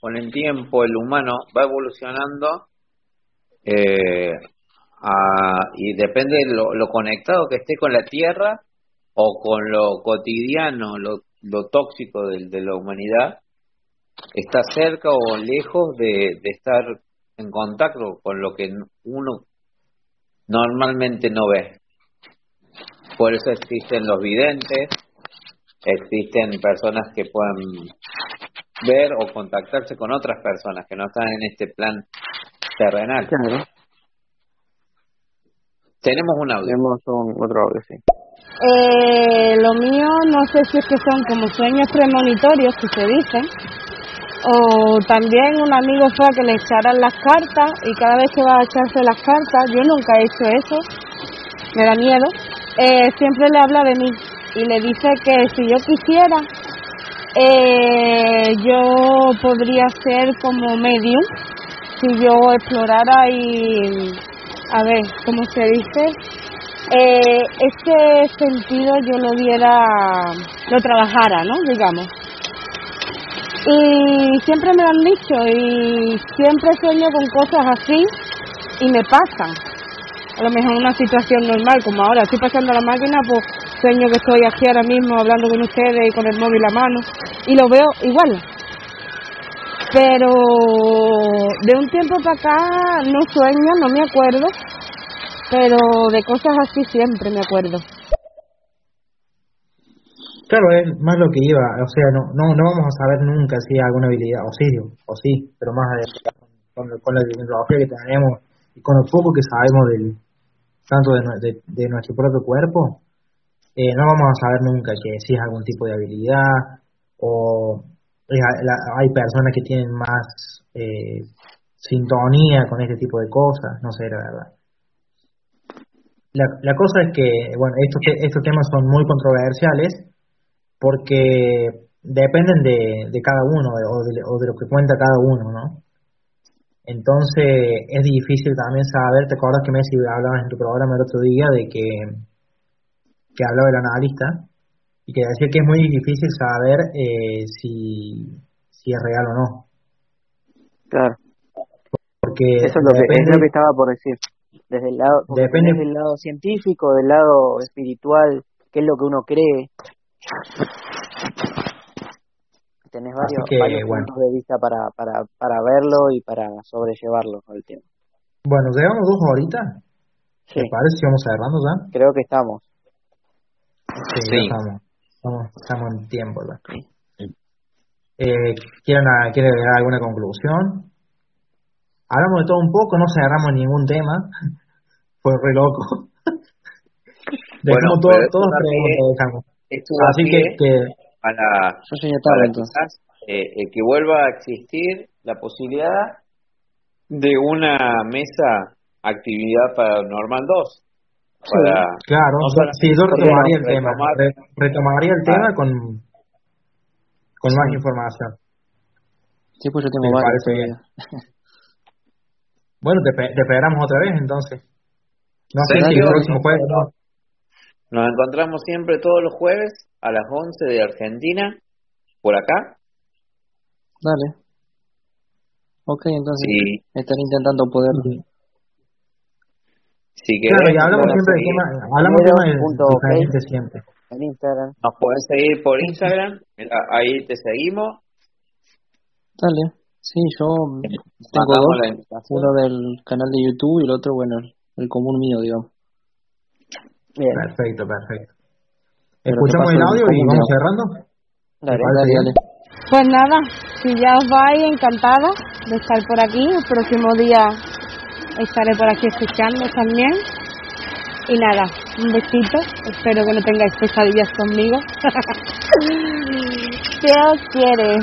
con 0.00 0.16
el 0.16 0.30
tiempo 0.30 0.84
el 0.84 0.96
humano 0.96 1.32
va 1.56 1.64
evolucionando 1.64 2.66
eh, 3.64 4.30
a- 5.02 5.70
y 5.76 5.94
depende 5.94 6.36
de 6.38 6.54
lo, 6.54 6.74
lo 6.74 6.88
conectado 6.88 7.46
que 7.48 7.56
esté 7.56 7.74
con 7.78 7.92
la 7.92 8.04
tierra 8.04 8.60
o 9.14 9.40
con 9.42 9.70
lo 9.70 10.02
cotidiano, 10.02 10.96
lo, 10.98 11.22
lo 11.42 11.68
tóxico 11.68 12.28
de, 12.28 12.60
la 12.60 12.76
humanidad, 12.76 13.38
está 14.34 14.62
cerca 14.62 15.10
o 15.10 15.36
lejos 15.36 15.96
de, 15.96 16.38
estar 16.44 16.84
en 17.36 17.50
contacto 17.50 18.20
con 18.22 18.40
lo 18.40 18.54
que 18.54 18.70
uno 19.04 19.40
normalmente 20.46 21.30
no 21.30 21.48
ve. 21.48 21.78
Por 23.16 23.34
eso 23.34 23.50
existen 23.50 24.06
los 24.06 24.20
videntes, 24.20 24.88
existen 25.84 26.60
personas 26.60 27.12
que 27.14 27.24
pueden 27.24 27.88
ver 28.86 29.12
o 29.18 29.32
contactarse 29.32 29.96
con 29.96 30.12
otras 30.12 30.40
personas 30.42 30.86
que 30.88 30.96
no 30.96 31.06
están 31.06 31.26
en 31.26 31.50
este 31.50 31.66
plan 31.74 32.04
terrenal. 32.78 33.28
Tenemos 36.08 36.34
un 36.40 36.48
audio. 36.50 36.66
Tenemos 36.72 36.96
un, 37.04 37.36
otro 37.36 37.58
audio, 37.68 37.80
sí. 37.84 37.96
Eh, 38.00 39.56
lo 39.60 39.72
mío 39.76 40.08
no 40.32 40.40
sé 40.48 40.64
si 40.70 40.78
es 40.78 40.86
que 40.88 40.96
son 40.96 41.20
como 41.28 41.46
sueños 41.48 41.86
premonitorios 41.92 42.74
que 42.80 42.88
se 42.96 43.04
dicen, 43.06 43.44
o 44.48 44.98
también 45.06 45.60
un 45.60 45.72
amigo 45.72 46.08
fue 46.16 46.26
a 46.26 46.34
que 46.34 46.48
le 46.48 46.56
echaran 46.56 46.96
las 46.98 47.12
cartas 47.12 47.70
y 47.84 47.92
cada 48.00 48.16
vez 48.16 48.30
que 48.34 48.42
va 48.42 48.56
a 48.56 48.64
echarse 48.64 48.98
las 49.04 49.20
cartas, 49.20 49.62
yo 49.68 49.82
nunca 49.84 50.16
he 50.16 50.24
hecho 50.24 50.44
eso, 50.56 50.76
me 51.76 51.84
da 51.84 51.94
miedo, 51.94 52.26
eh, 52.78 53.10
siempre 53.18 53.46
le 53.52 53.58
habla 53.60 53.84
de 53.84 53.94
mí 54.00 54.10
y 54.56 54.64
le 54.64 54.80
dice 54.80 55.08
que 55.22 55.36
si 55.54 55.68
yo 55.68 55.76
quisiera, 55.84 56.40
eh, 57.36 58.56
yo 58.64 58.80
podría 59.42 59.86
ser 60.02 60.30
como 60.40 60.74
medium 60.74 61.24
si 62.00 62.24
yo 62.24 62.32
explorara 62.54 63.28
y, 63.30 64.10
a 64.72 64.82
ver, 64.84 65.00
¿cómo 65.24 65.42
se 65.52 65.62
dice? 65.62 66.48
eh, 66.90 67.42
ese 67.68 68.34
sentido 68.38 68.90
yo 69.04 69.18
lo 69.18 69.30
diera, 69.36 69.76
lo 70.70 70.78
trabajara, 70.80 71.44
¿no? 71.44 71.54
Digamos. 71.68 72.06
Y 73.66 74.40
siempre 74.44 74.70
me 74.76 74.82
lo 74.82 74.88
han 74.88 75.04
dicho 75.04 75.36
y 75.48 76.16
siempre 76.36 76.70
sueño 76.80 77.06
con 77.12 77.26
cosas 77.26 77.66
así 77.78 78.02
y 78.80 78.90
me 78.90 79.02
pasan. 79.04 79.52
A 80.38 80.42
lo 80.44 80.50
mejor 80.50 80.76
una 80.76 80.92
situación 80.92 81.40
normal, 81.42 81.82
como 81.84 82.02
ahora 82.02 82.22
estoy 82.22 82.38
pasando 82.38 82.72
la 82.72 82.80
máquina, 82.80 83.18
pues 83.28 83.44
sueño 83.82 84.06
que 84.06 84.16
estoy 84.16 84.40
aquí 84.46 84.66
ahora 84.68 84.82
mismo 84.82 85.18
hablando 85.18 85.48
con 85.48 85.60
ustedes 85.62 86.06
y 86.06 86.14
con 86.14 86.26
el 86.26 86.38
móvil 86.38 86.62
a 86.70 86.74
mano 86.74 87.00
y 87.46 87.54
lo 87.56 87.68
veo 87.68 87.88
igual. 88.02 88.57
Pero 89.92 90.28
de 91.64 91.72
un 91.78 91.88
tiempo 91.88 92.16
para 92.22 92.36
acá 92.36 93.02
no 93.08 93.20
sueño, 93.32 93.72
no 93.80 93.88
me 93.88 94.04
acuerdo, 94.04 94.46
pero 95.50 95.76
de 96.12 96.22
cosas 96.24 96.52
así 96.62 96.84
siempre 96.92 97.30
me 97.30 97.40
acuerdo. 97.40 97.78
Claro, 100.48 100.64
es 100.80 100.98
más 101.00 101.16
lo 101.18 101.28
que 101.28 101.40
iba, 101.44 101.60
o 101.60 101.88
sea, 101.88 102.08
no, 102.12 102.32
no, 102.32 102.54
no 102.56 102.64
vamos 102.72 102.88
a 102.88 102.96
saber 103.04 103.20
nunca 103.20 103.56
si 103.60 103.74
hay 103.76 103.84
alguna 103.84 104.08
habilidad, 104.08 104.40
o 104.44 104.52
sí, 104.52 104.64
o 105.04 105.14
sí, 105.16 105.52
pero 105.58 105.72
más 105.72 105.84
adelante, 105.92 106.20
con, 106.74 107.14
la 107.14 107.20
tecnología 107.28 107.78
que 107.78 107.92
tenemos 107.92 108.40
y 108.74 108.80
con 108.80 108.96
lo 108.96 109.04
poco 109.10 109.32
que 109.32 109.44
sabemos 109.44 109.88
del 109.92 110.16
tanto 110.88 111.12
de, 111.12 111.60
de- 111.66 111.88
nuestro 111.88 112.14
propio 112.16 112.40
cuerpo, 112.44 113.00
eh, 113.76 113.92
no 113.92 114.04
vamos 114.08 114.24
a 114.32 114.40
saber 114.40 114.60
nunca 114.72 114.92
que 114.92 115.20
si 115.20 115.34
es 115.34 115.40
algún 115.40 115.62
tipo 115.64 115.84
de 115.84 115.92
habilidad 115.92 116.80
o 117.20 117.84
hay 118.28 119.08
personas 119.08 119.52
que 119.54 119.62
tienen 119.62 119.90
más 119.90 120.62
eh, 120.74 121.24
sintonía 121.76 122.66
con 122.68 122.80
este 122.80 122.96
tipo 122.96 123.18
de 123.20 123.28
cosas, 123.28 123.80
no 123.82 123.90
sé, 123.92 124.04
la 124.10 124.18
verdad. 124.18 124.48
La, 126.34 126.74
cosa 126.76 127.02
es 127.02 127.10
que, 127.16 127.56
bueno, 127.56 127.74
estos, 127.82 128.02
estos 128.22 128.42
temas 128.42 128.68
son 128.70 128.86
muy 128.86 129.02
controversiales 129.06 130.06
porque 130.78 131.88
dependen 132.02 132.62
de, 132.62 133.20
cada 133.24 133.42
uno 133.42 133.74
o 133.74 134.04
de, 134.04 134.22
o 134.22 134.38
de 134.38 134.46
lo 134.46 134.54
que 134.54 134.68
cuenta 134.68 134.94
cada 134.94 135.18
uno, 135.18 135.50
¿no? 135.50 135.82
Entonces 136.84 137.84
es 137.88 138.02
difícil 138.04 138.54
también 138.54 138.84
saber, 138.84 139.26
¿te 139.26 139.34
acuerdas 139.34 139.60
que 139.64 139.72
Messi 139.72 139.96
hablabas 139.98 140.44
en 140.44 140.48
tu 140.48 140.56
programa 140.56 140.96
el 140.96 141.04
otro 141.04 141.20
día 141.20 141.44
de 141.52 141.68
que, 141.68 141.84
que 143.34 143.44
hablaba 143.44 143.68
el 143.68 143.82
analista 143.82 144.47
y 145.08 145.12
que 145.16 145.22
decía 145.24 145.48
que 145.50 145.58
es 145.58 145.66
muy 145.66 145.80
difícil 145.88 146.28
saber 146.36 146.78
eh, 146.92 147.48
si, 147.48 148.28
si 148.68 148.92
es 148.92 149.00
real 149.00 149.24
o 149.24 149.34
no? 149.40 149.46
Claro. 150.92 151.16
Porque 152.20 152.44
Eso 152.60 152.76
es 152.76 152.84
lo, 152.84 152.92
que, 152.92 153.00
es 153.00 153.08
depende- 153.08 153.32
lo 153.32 153.40
que 153.40 153.46
estaba 153.46 153.72
por 153.74 153.88
decir. 153.88 154.16
Desde 154.68 154.88
el 154.90 154.98
lado, 154.98 155.24
Depende- 155.32 155.72
tenés 155.72 155.78
del 155.80 155.92
lado 155.94 156.16
científico, 156.16 156.92
del 156.92 157.08
lado 157.08 157.56
espiritual, 157.60 158.44
qué 158.70 158.80
es 158.80 158.86
lo 158.86 158.96
que 159.00 159.04
uno 159.08 159.22
cree. 159.24 159.72
Tenés 162.90 163.12
varios, 163.16 163.44
que, 163.48 163.58
varios 163.58 163.84
bueno. 163.88 164.04
puntos 164.06 164.20
de 164.28 164.30
vista 164.36 164.54
para, 164.60 164.88
para, 164.96 165.24
para 165.38 165.56
verlo 165.64 166.08
y 166.12 166.20
para 166.20 166.48
sobrellevarlo 166.64 167.40
al 167.48 167.62
tema. 167.64 167.82
Bueno, 168.44 168.68
llevamos 168.76 169.04
dos 169.08 169.20
horitas. 169.32 169.66
Sí, 170.48 170.60
¿Te 170.60 170.68
parece 170.68 170.96
si 170.96 171.04
vamos 171.04 171.22
cerrando 171.24 171.58
ya? 171.64 171.74
creo 171.92 172.12
que 172.12 172.20
estamos. 172.24 172.62
Sí, 173.88 174.20
Sí. 174.24 174.36
ya 174.36 174.56
estamos. 174.56 174.82
Estamos, 175.28 175.52
estamos 175.60 175.86
en 175.92 176.08
tiempo 176.08 176.40
ya. 176.48 176.56
Eh, 178.18 178.54
¿quieren, 178.82 179.04
a- 179.06 179.30
¿Quieren 179.30 179.52
agregar 179.52 179.76
alguna 179.76 180.00
conclusión? 180.00 180.90
Hablamos 182.08 182.40
de 182.40 182.46
todo 182.48 182.58
un 182.64 182.72
poco, 182.72 182.96
no 182.96 183.04
cerramos 183.12 183.52
ningún 183.52 183.84
tema. 183.86 184.14
Fue 185.22 185.32
re 185.42 185.52
loco. 185.54 186.08
Bueno, 187.60 187.90
Dejamos 188.00 188.00
todo, 188.00 188.46
dejamos. 189.12 189.44
Así 190.08 190.24
que, 190.30 190.40
que 190.56 190.70
a 191.20 191.30
la, 191.32 191.76
Yo 191.76 191.96
para 192.00 192.20
tarde 192.24 192.46
entonces. 192.46 192.72
quizás 192.72 193.00
eh, 193.26 193.42
eh, 193.42 193.70
que 193.70 193.80
vuelva 193.84 194.14
a 194.24 194.28
existir 194.30 195.10
la 195.24 195.34
posibilidad 195.34 196.22
de 197.08 197.32
una 197.36 197.76
mesa 198.10 198.78
actividad 199.02 199.74
paranormal 199.76 200.40
2 200.46 200.82
para 201.40 201.86
claro, 202.06 202.36
no 202.40 202.48
sí, 202.80 202.88
yo 202.96 203.04
retomaría 203.06 203.56
el 203.58 203.64
tema. 203.64 203.90
retomar- 203.94 204.16
re- 204.18 204.34
retomaría 204.56 205.12
el 205.14 205.22
Ah. 205.22 205.30
tema 205.32 205.48
con, 205.54 205.68
con 207.40 207.50
más 207.54 207.66
Sí. 207.70 207.74
información. 207.78 208.30
Sí, 209.60 209.70
pues 209.70 209.84
yo 209.84 209.90
tengo 209.90 210.06
Me 210.06 210.12
varios 210.22 210.42
parece 210.44 210.50
bien. 210.58 210.70
Bueno, 212.80 213.00
te, 213.02 213.10
pe- 213.10 213.34
te 213.34 213.40
esperamos 213.42 213.78
otra 213.82 213.98
vez 214.06 214.14
entonces. 214.22 214.62
No 215.54 215.62
sé 215.66 215.80
si 215.82 215.98
el 215.98 216.06
próximo 216.06 216.38
jueves. 216.42 216.62
no. 216.68 216.80
nos 217.90 218.06
encontramos 218.06 218.60
siempre 218.64 218.98
todos 219.02 219.22
los 219.24 219.34
jueves 219.34 219.72
a 220.00 220.12
las 220.12 220.22
11 220.30 220.64
de 220.66 220.82
Argentina 220.82 221.56
por 222.20 222.36
acá 222.36 222.76
Dale. 224.00 224.38
Ok, 225.86 226.02
entonces 226.06 226.46
y 226.46 226.76
estaré 226.94 227.18
intentando 227.18 227.64
poder 227.72 227.90
Si 230.24 230.40
claro, 230.40 230.66
y 230.66 230.76
hablamos 230.76 231.06
siempre 231.06 231.34
de 231.34 231.42
tema, 231.46 231.64
hablamos 231.96 232.20
de 232.22 233.40
siempre. 233.46 233.82
En 234.10 234.22
Instagram. 234.22 234.72
Nos 234.82 234.94
pueden 234.98 235.20
seguir 235.28 235.62
por 235.62 235.76
Instagram, 235.80 236.40
ahí 236.90 237.26
te 237.26 237.36
seguimos. 237.36 238.00
Dale, 239.38 239.78
sí, 240.00 240.20
yo 240.38 240.46
tengo 240.82 241.54
dos, 241.54 241.76
uno 242.30 242.52
del 242.62 242.74
canal 243.04 243.28
de 243.30 243.38
YouTube 243.46 243.80
y 243.80 243.84
el 243.84 243.90
otro, 243.90 244.14
bueno, 244.14 244.36
el 244.76 244.88
común 244.88 245.18
mío, 245.20 245.40
digamos. 245.40 245.70
Bien. 247.16 247.34
Perfecto, 247.46 247.86
perfecto. 247.86 248.34
¿Escuchamos 249.24 249.72
el 249.74 249.82
audio 249.82 250.04
y 250.08 250.20
vamos 250.26 250.46
cerrando? 250.48 250.82
Dale, 251.60 251.82
dale, 251.82 252.12
dale. 252.16 252.32
Pues 252.90 253.04
nada, 253.06 253.36
si 253.82 253.90
ya 254.00 254.16
os 254.16 254.26
vais, 254.30 254.62
encantada 254.64 255.28
de 255.68 255.76
estar 255.76 256.00
por 256.08 256.18
aquí. 256.18 256.40
El 256.40 256.64
próximo 256.64 257.12
día 257.18 257.50
estaré 258.38 258.76
por 258.76 258.88
aquí 258.88 259.06
escuchando 259.06 259.66
también. 259.74 260.12
Y 261.28 261.38
nada, 261.38 261.64
un 262.02 262.12
besito. 262.12 262.58
Espero 262.88 263.24
que 263.26 263.34
no 263.34 263.42
tengáis 263.42 263.74
pesadillas 263.80 264.30
conmigo. 264.36 264.78
¿Qué 267.00 267.12
os 267.30 267.40
quiere? 267.52 267.98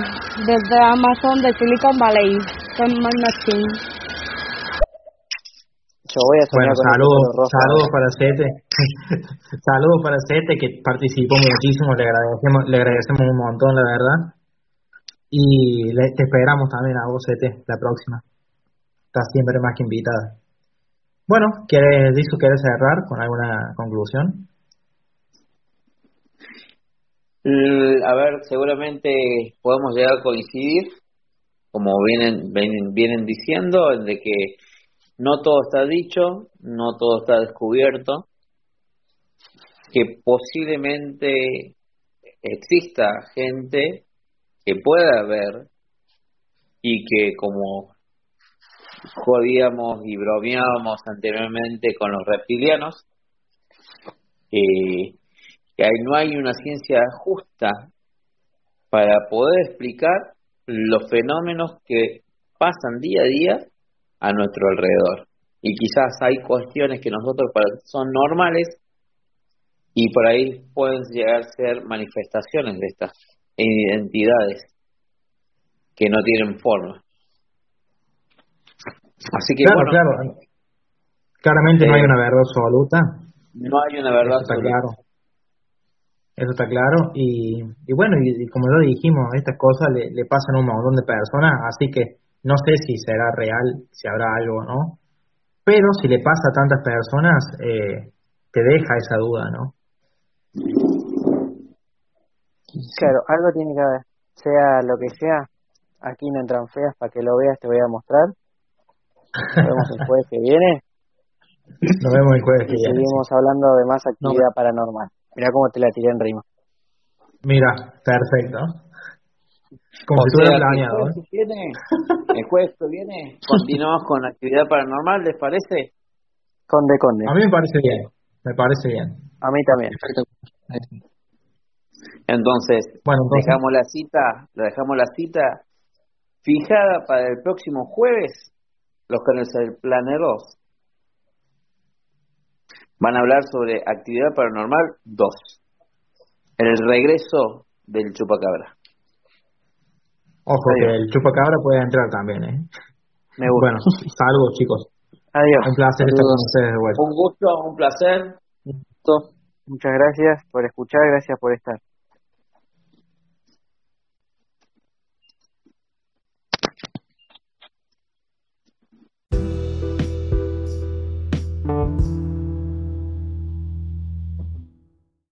Desde 0.46 0.78
Amazon 0.82 1.42
de 1.42 1.52
Silicon 1.54 1.98
Valley, 1.98 2.38
con 2.78 2.92
Machine 3.02 4.06
bueno, 6.16 6.72
saludos, 6.80 7.24
saludos 7.52 7.88
para 7.92 8.08
Sete, 8.16 8.46
saludos 9.60 10.00
para 10.04 10.16
Sete 10.28 10.56
que 10.56 10.80
participó 10.84 11.36
muchísimo, 11.36 11.92
le 11.96 12.08
agradecemos, 12.08 12.62
le 12.72 12.78
agradecemos 12.78 13.20
un 13.20 13.38
montón, 13.38 13.76
la 13.76 13.84
verdad. 13.84 14.18
Y 15.30 15.92
te 15.92 16.24
esperamos 16.24 16.70
también 16.70 16.96
a 16.98 17.12
vos, 17.12 17.20
Sete, 17.20 17.64
la 17.68 17.76
próxima. 17.76 18.24
Estás 19.16 19.32
siempre 19.32 19.62
más 19.62 19.72
que 19.78 19.84
invitada. 19.86 20.36
Bueno, 21.26 21.46
¿quieres, 21.70 22.14
Disu, 22.16 22.36
quieres 22.38 22.60
cerrar 22.60 23.08
con 23.08 23.22
alguna 23.22 23.72
conclusión? 23.74 24.50
A 28.06 28.14
ver, 28.14 28.42
seguramente 28.44 29.10
podemos 29.62 29.96
llegar 29.96 30.20
a 30.20 30.22
coincidir, 30.22 30.92
como 31.72 31.92
vienen, 32.04 32.52
vienen, 32.52 32.94
vienen 32.94 33.26
diciendo, 33.26 33.88
de 34.04 34.20
que 34.20 34.58
no 35.18 35.42
todo 35.42 35.62
está 35.64 35.86
dicho, 35.88 36.50
no 36.60 36.98
todo 37.00 37.20
está 37.20 37.40
descubierto, 37.40 38.26
que 39.94 40.20
posiblemente 40.26 41.76
exista 42.42 43.08
gente 43.34 44.04
que 44.66 44.74
pueda 44.84 45.24
ver 45.26 45.70
y 46.82 47.06
que 47.06 47.34
como 47.38 47.95
jodíamos 49.26 50.02
y 50.06 50.18
bromeábamos 50.18 51.00
anteriormente 51.06 51.94
con 51.98 52.12
los 52.12 52.22
reptilianos, 52.26 53.06
eh, 54.52 55.16
que 55.76 55.88
no 56.04 56.16
hay 56.16 56.36
una 56.36 56.54
ciencia 56.54 57.02
justa 57.20 57.70
para 58.90 59.28
poder 59.30 59.68
explicar 59.68 60.36
los 60.66 61.10
fenómenos 61.10 61.82
que 61.86 62.22
pasan 62.58 63.00
día 63.02 63.22
a 63.22 63.26
día 63.26 63.68
a 64.20 64.32
nuestro 64.32 64.68
alrededor. 64.70 65.28
Y 65.62 65.76
quizás 65.76 66.18
hay 66.22 66.38
cuestiones 66.38 67.02
que 67.02 67.10
nosotros 67.10 67.52
son 67.86 68.08
normales 68.12 68.68
y 69.94 70.12
por 70.14 70.28
ahí 70.28 70.62
pueden 70.74 71.02
llegar 71.12 71.42
a 71.42 71.44
ser 71.44 71.84
manifestaciones 71.86 72.80
de 72.80 72.88
estas 72.88 73.12
identidades 73.58 74.64
que 75.96 76.10
no 76.10 76.18
tienen 76.24 76.60
forma. 76.60 77.05
Así 79.34 79.56
que 79.56 79.64
claro, 79.64 79.90
claro. 79.90 80.12
Claramente 81.42 81.88
no 81.88 81.94
hay 81.94 82.02
eh, 82.02 82.06
una 82.06 82.18
verdad 82.18 82.42
absoluta. 82.42 82.98
No 83.54 83.78
hay 83.82 84.00
una 84.00 84.12
verdad 84.12 84.42
Eso 84.42 84.54
está 84.54 84.56
claro. 84.62 84.88
Eso 86.36 86.52
está 86.52 86.68
claro. 86.68 87.12
Y, 87.14 87.62
y 87.64 87.94
bueno, 87.94 88.18
y, 88.22 88.48
como 88.50 88.68
lo 88.68 88.86
dijimos, 88.86 89.30
estas 89.34 89.58
cosas 89.58 89.90
le, 89.94 90.12
le 90.12 90.26
pasan 90.26 90.56
a 90.56 90.60
un 90.60 90.66
montón 90.66 90.96
de 90.96 91.06
personas, 91.08 91.54
así 91.70 91.90
que 91.90 92.20
no 92.44 92.54
sé 92.62 92.74
si 92.86 92.98
será 92.98 93.32
real, 93.36 93.88
si 93.92 94.08
habrá 94.08 94.26
algo, 94.38 94.64
¿no? 94.64 95.00
Pero 95.64 95.88
si 96.00 96.08
le 96.08 96.20
pasa 96.20 96.50
a 96.50 96.54
tantas 96.54 96.82
personas, 96.84 97.42
eh, 97.58 98.14
te 98.52 98.62
deja 98.62 98.98
esa 98.98 99.18
duda, 99.18 99.50
¿no? 99.50 99.74
Claro, 103.00 103.20
algo 103.28 103.52
tiene 103.54 103.74
que 103.74 103.82
haber, 103.82 104.02
sea 104.36 104.82
lo 104.86 104.96
que 105.02 105.10
sea. 105.18 105.42
Aquí 106.02 106.30
no 106.30 106.42
entran 106.42 106.68
feas, 106.68 106.94
para 107.00 107.10
que 107.10 107.22
lo 107.24 107.36
veas 107.38 107.58
te 107.60 107.68
voy 107.68 107.80
a 107.80 107.90
mostrar. 107.90 108.30
Nos 109.36 109.66
vemos 109.66 109.88
el 109.92 110.08
jueves 110.08 110.26
que 110.30 110.40
viene. 110.40 110.70
Nos 111.82 112.12
vemos 112.14 112.32
el 112.36 112.42
jueves 112.42 112.66
que 112.68 112.78
viene. 112.80 112.96
Seguimos 112.96 113.28
hablando 113.32 113.68
de 113.76 113.86
más 113.86 114.02
actividad 114.06 114.52
paranormal. 114.56 115.08
Mira 115.36 115.50
cómo 115.52 115.68
te 115.70 115.80
la 115.80 115.90
tiré 115.92 116.12
en 116.12 116.20
rima. 116.20 116.42
Mira, 117.44 117.70
perfecto. 118.04 118.86
Como 120.08 120.22
si 120.28 120.46
sea, 120.46 120.58
planeado. 120.58 121.08
El 121.08 121.14
jueves, 121.14 121.16
que 121.16 121.38
viene, 121.38 121.60
el 122.36 122.46
jueves 122.50 122.72
que 122.78 122.88
viene 122.90 123.40
continuamos 123.48 124.04
con 124.06 124.26
actividad 124.26 124.68
paranormal, 124.70 125.24
¿les 125.24 125.38
parece? 125.38 125.94
Conde, 126.68 126.96
conde. 127.00 127.26
A 127.28 127.34
mí 127.34 127.42
me 127.46 127.52
parece 127.52 127.80
bien, 127.82 128.08
me 128.44 128.54
parece 128.54 128.88
bien. 128.90 129.08
A 129.42 129.52
mí 129.52 129.62
también. 129.64 129.92
Entonces, 132.28 133.02
bueno, 133.04 133.22
dejamos 133.36 133.72
la 133.72 133.84
cita, 133.84 134.48
la 134.54 134.64
dejamos 134.66 134.98
la 134.98 135.06
cita 135.16 135.42
fijada 136.42 137.06
para 137.08 137.28
el 137.28 137.42
próximo 137.44 137.86
jueves. 137.86 138.52
Los 139.08 139.22
canales 139.24 139.50
del 139.54 139.78
Planner 139.82 140.20
2 140.20 140.58
van 143.00 143.16
a 143.16 143.20
hablar 143.20 143.44
sobre 143.52 143.82
actividad 143.86 144.34
paranormal 144.36 144.98
2. 145.06 145.30
El 146.58 146.78
regreso 146.88 147.66
del 147.86 148.14
chupacabra. 148.14 148.76
Ojo 150.46 150.70
que 150.80 150.96
el 150.96 151.10
chupacabra 151.10 151.58
puede 151.62 151.82
entrar 151.82 152.10
también, 152.10 152.44
¿eh? 152.44 152.58
Me 153.38 153.48
gusta. 153.50 153.68
Bueno, 153.68 153.78
saludos 153.82 154.54
chicos. 154.58 154.88
Adiós. 155.34 155.68
Un 155.68 155.76
placer 155.76 156.08
estar 156.08 156.24
con 156.24 156.40
ustedes 156.40 156.72
de 156.72 156.80
vuelta. 156.80 157.02
Un 157.04 157.12
gusto, 157.12 157.48
un 157.68 157.76
placer. 157.76 158.20
Muchas 159.68 159.92
gracias 159.92 160.44
por 160.52 160.66
escuchar, 160.66 161.02
gracias 161.12 161.38
por 161.40 161.54
estar. 161.54 161.76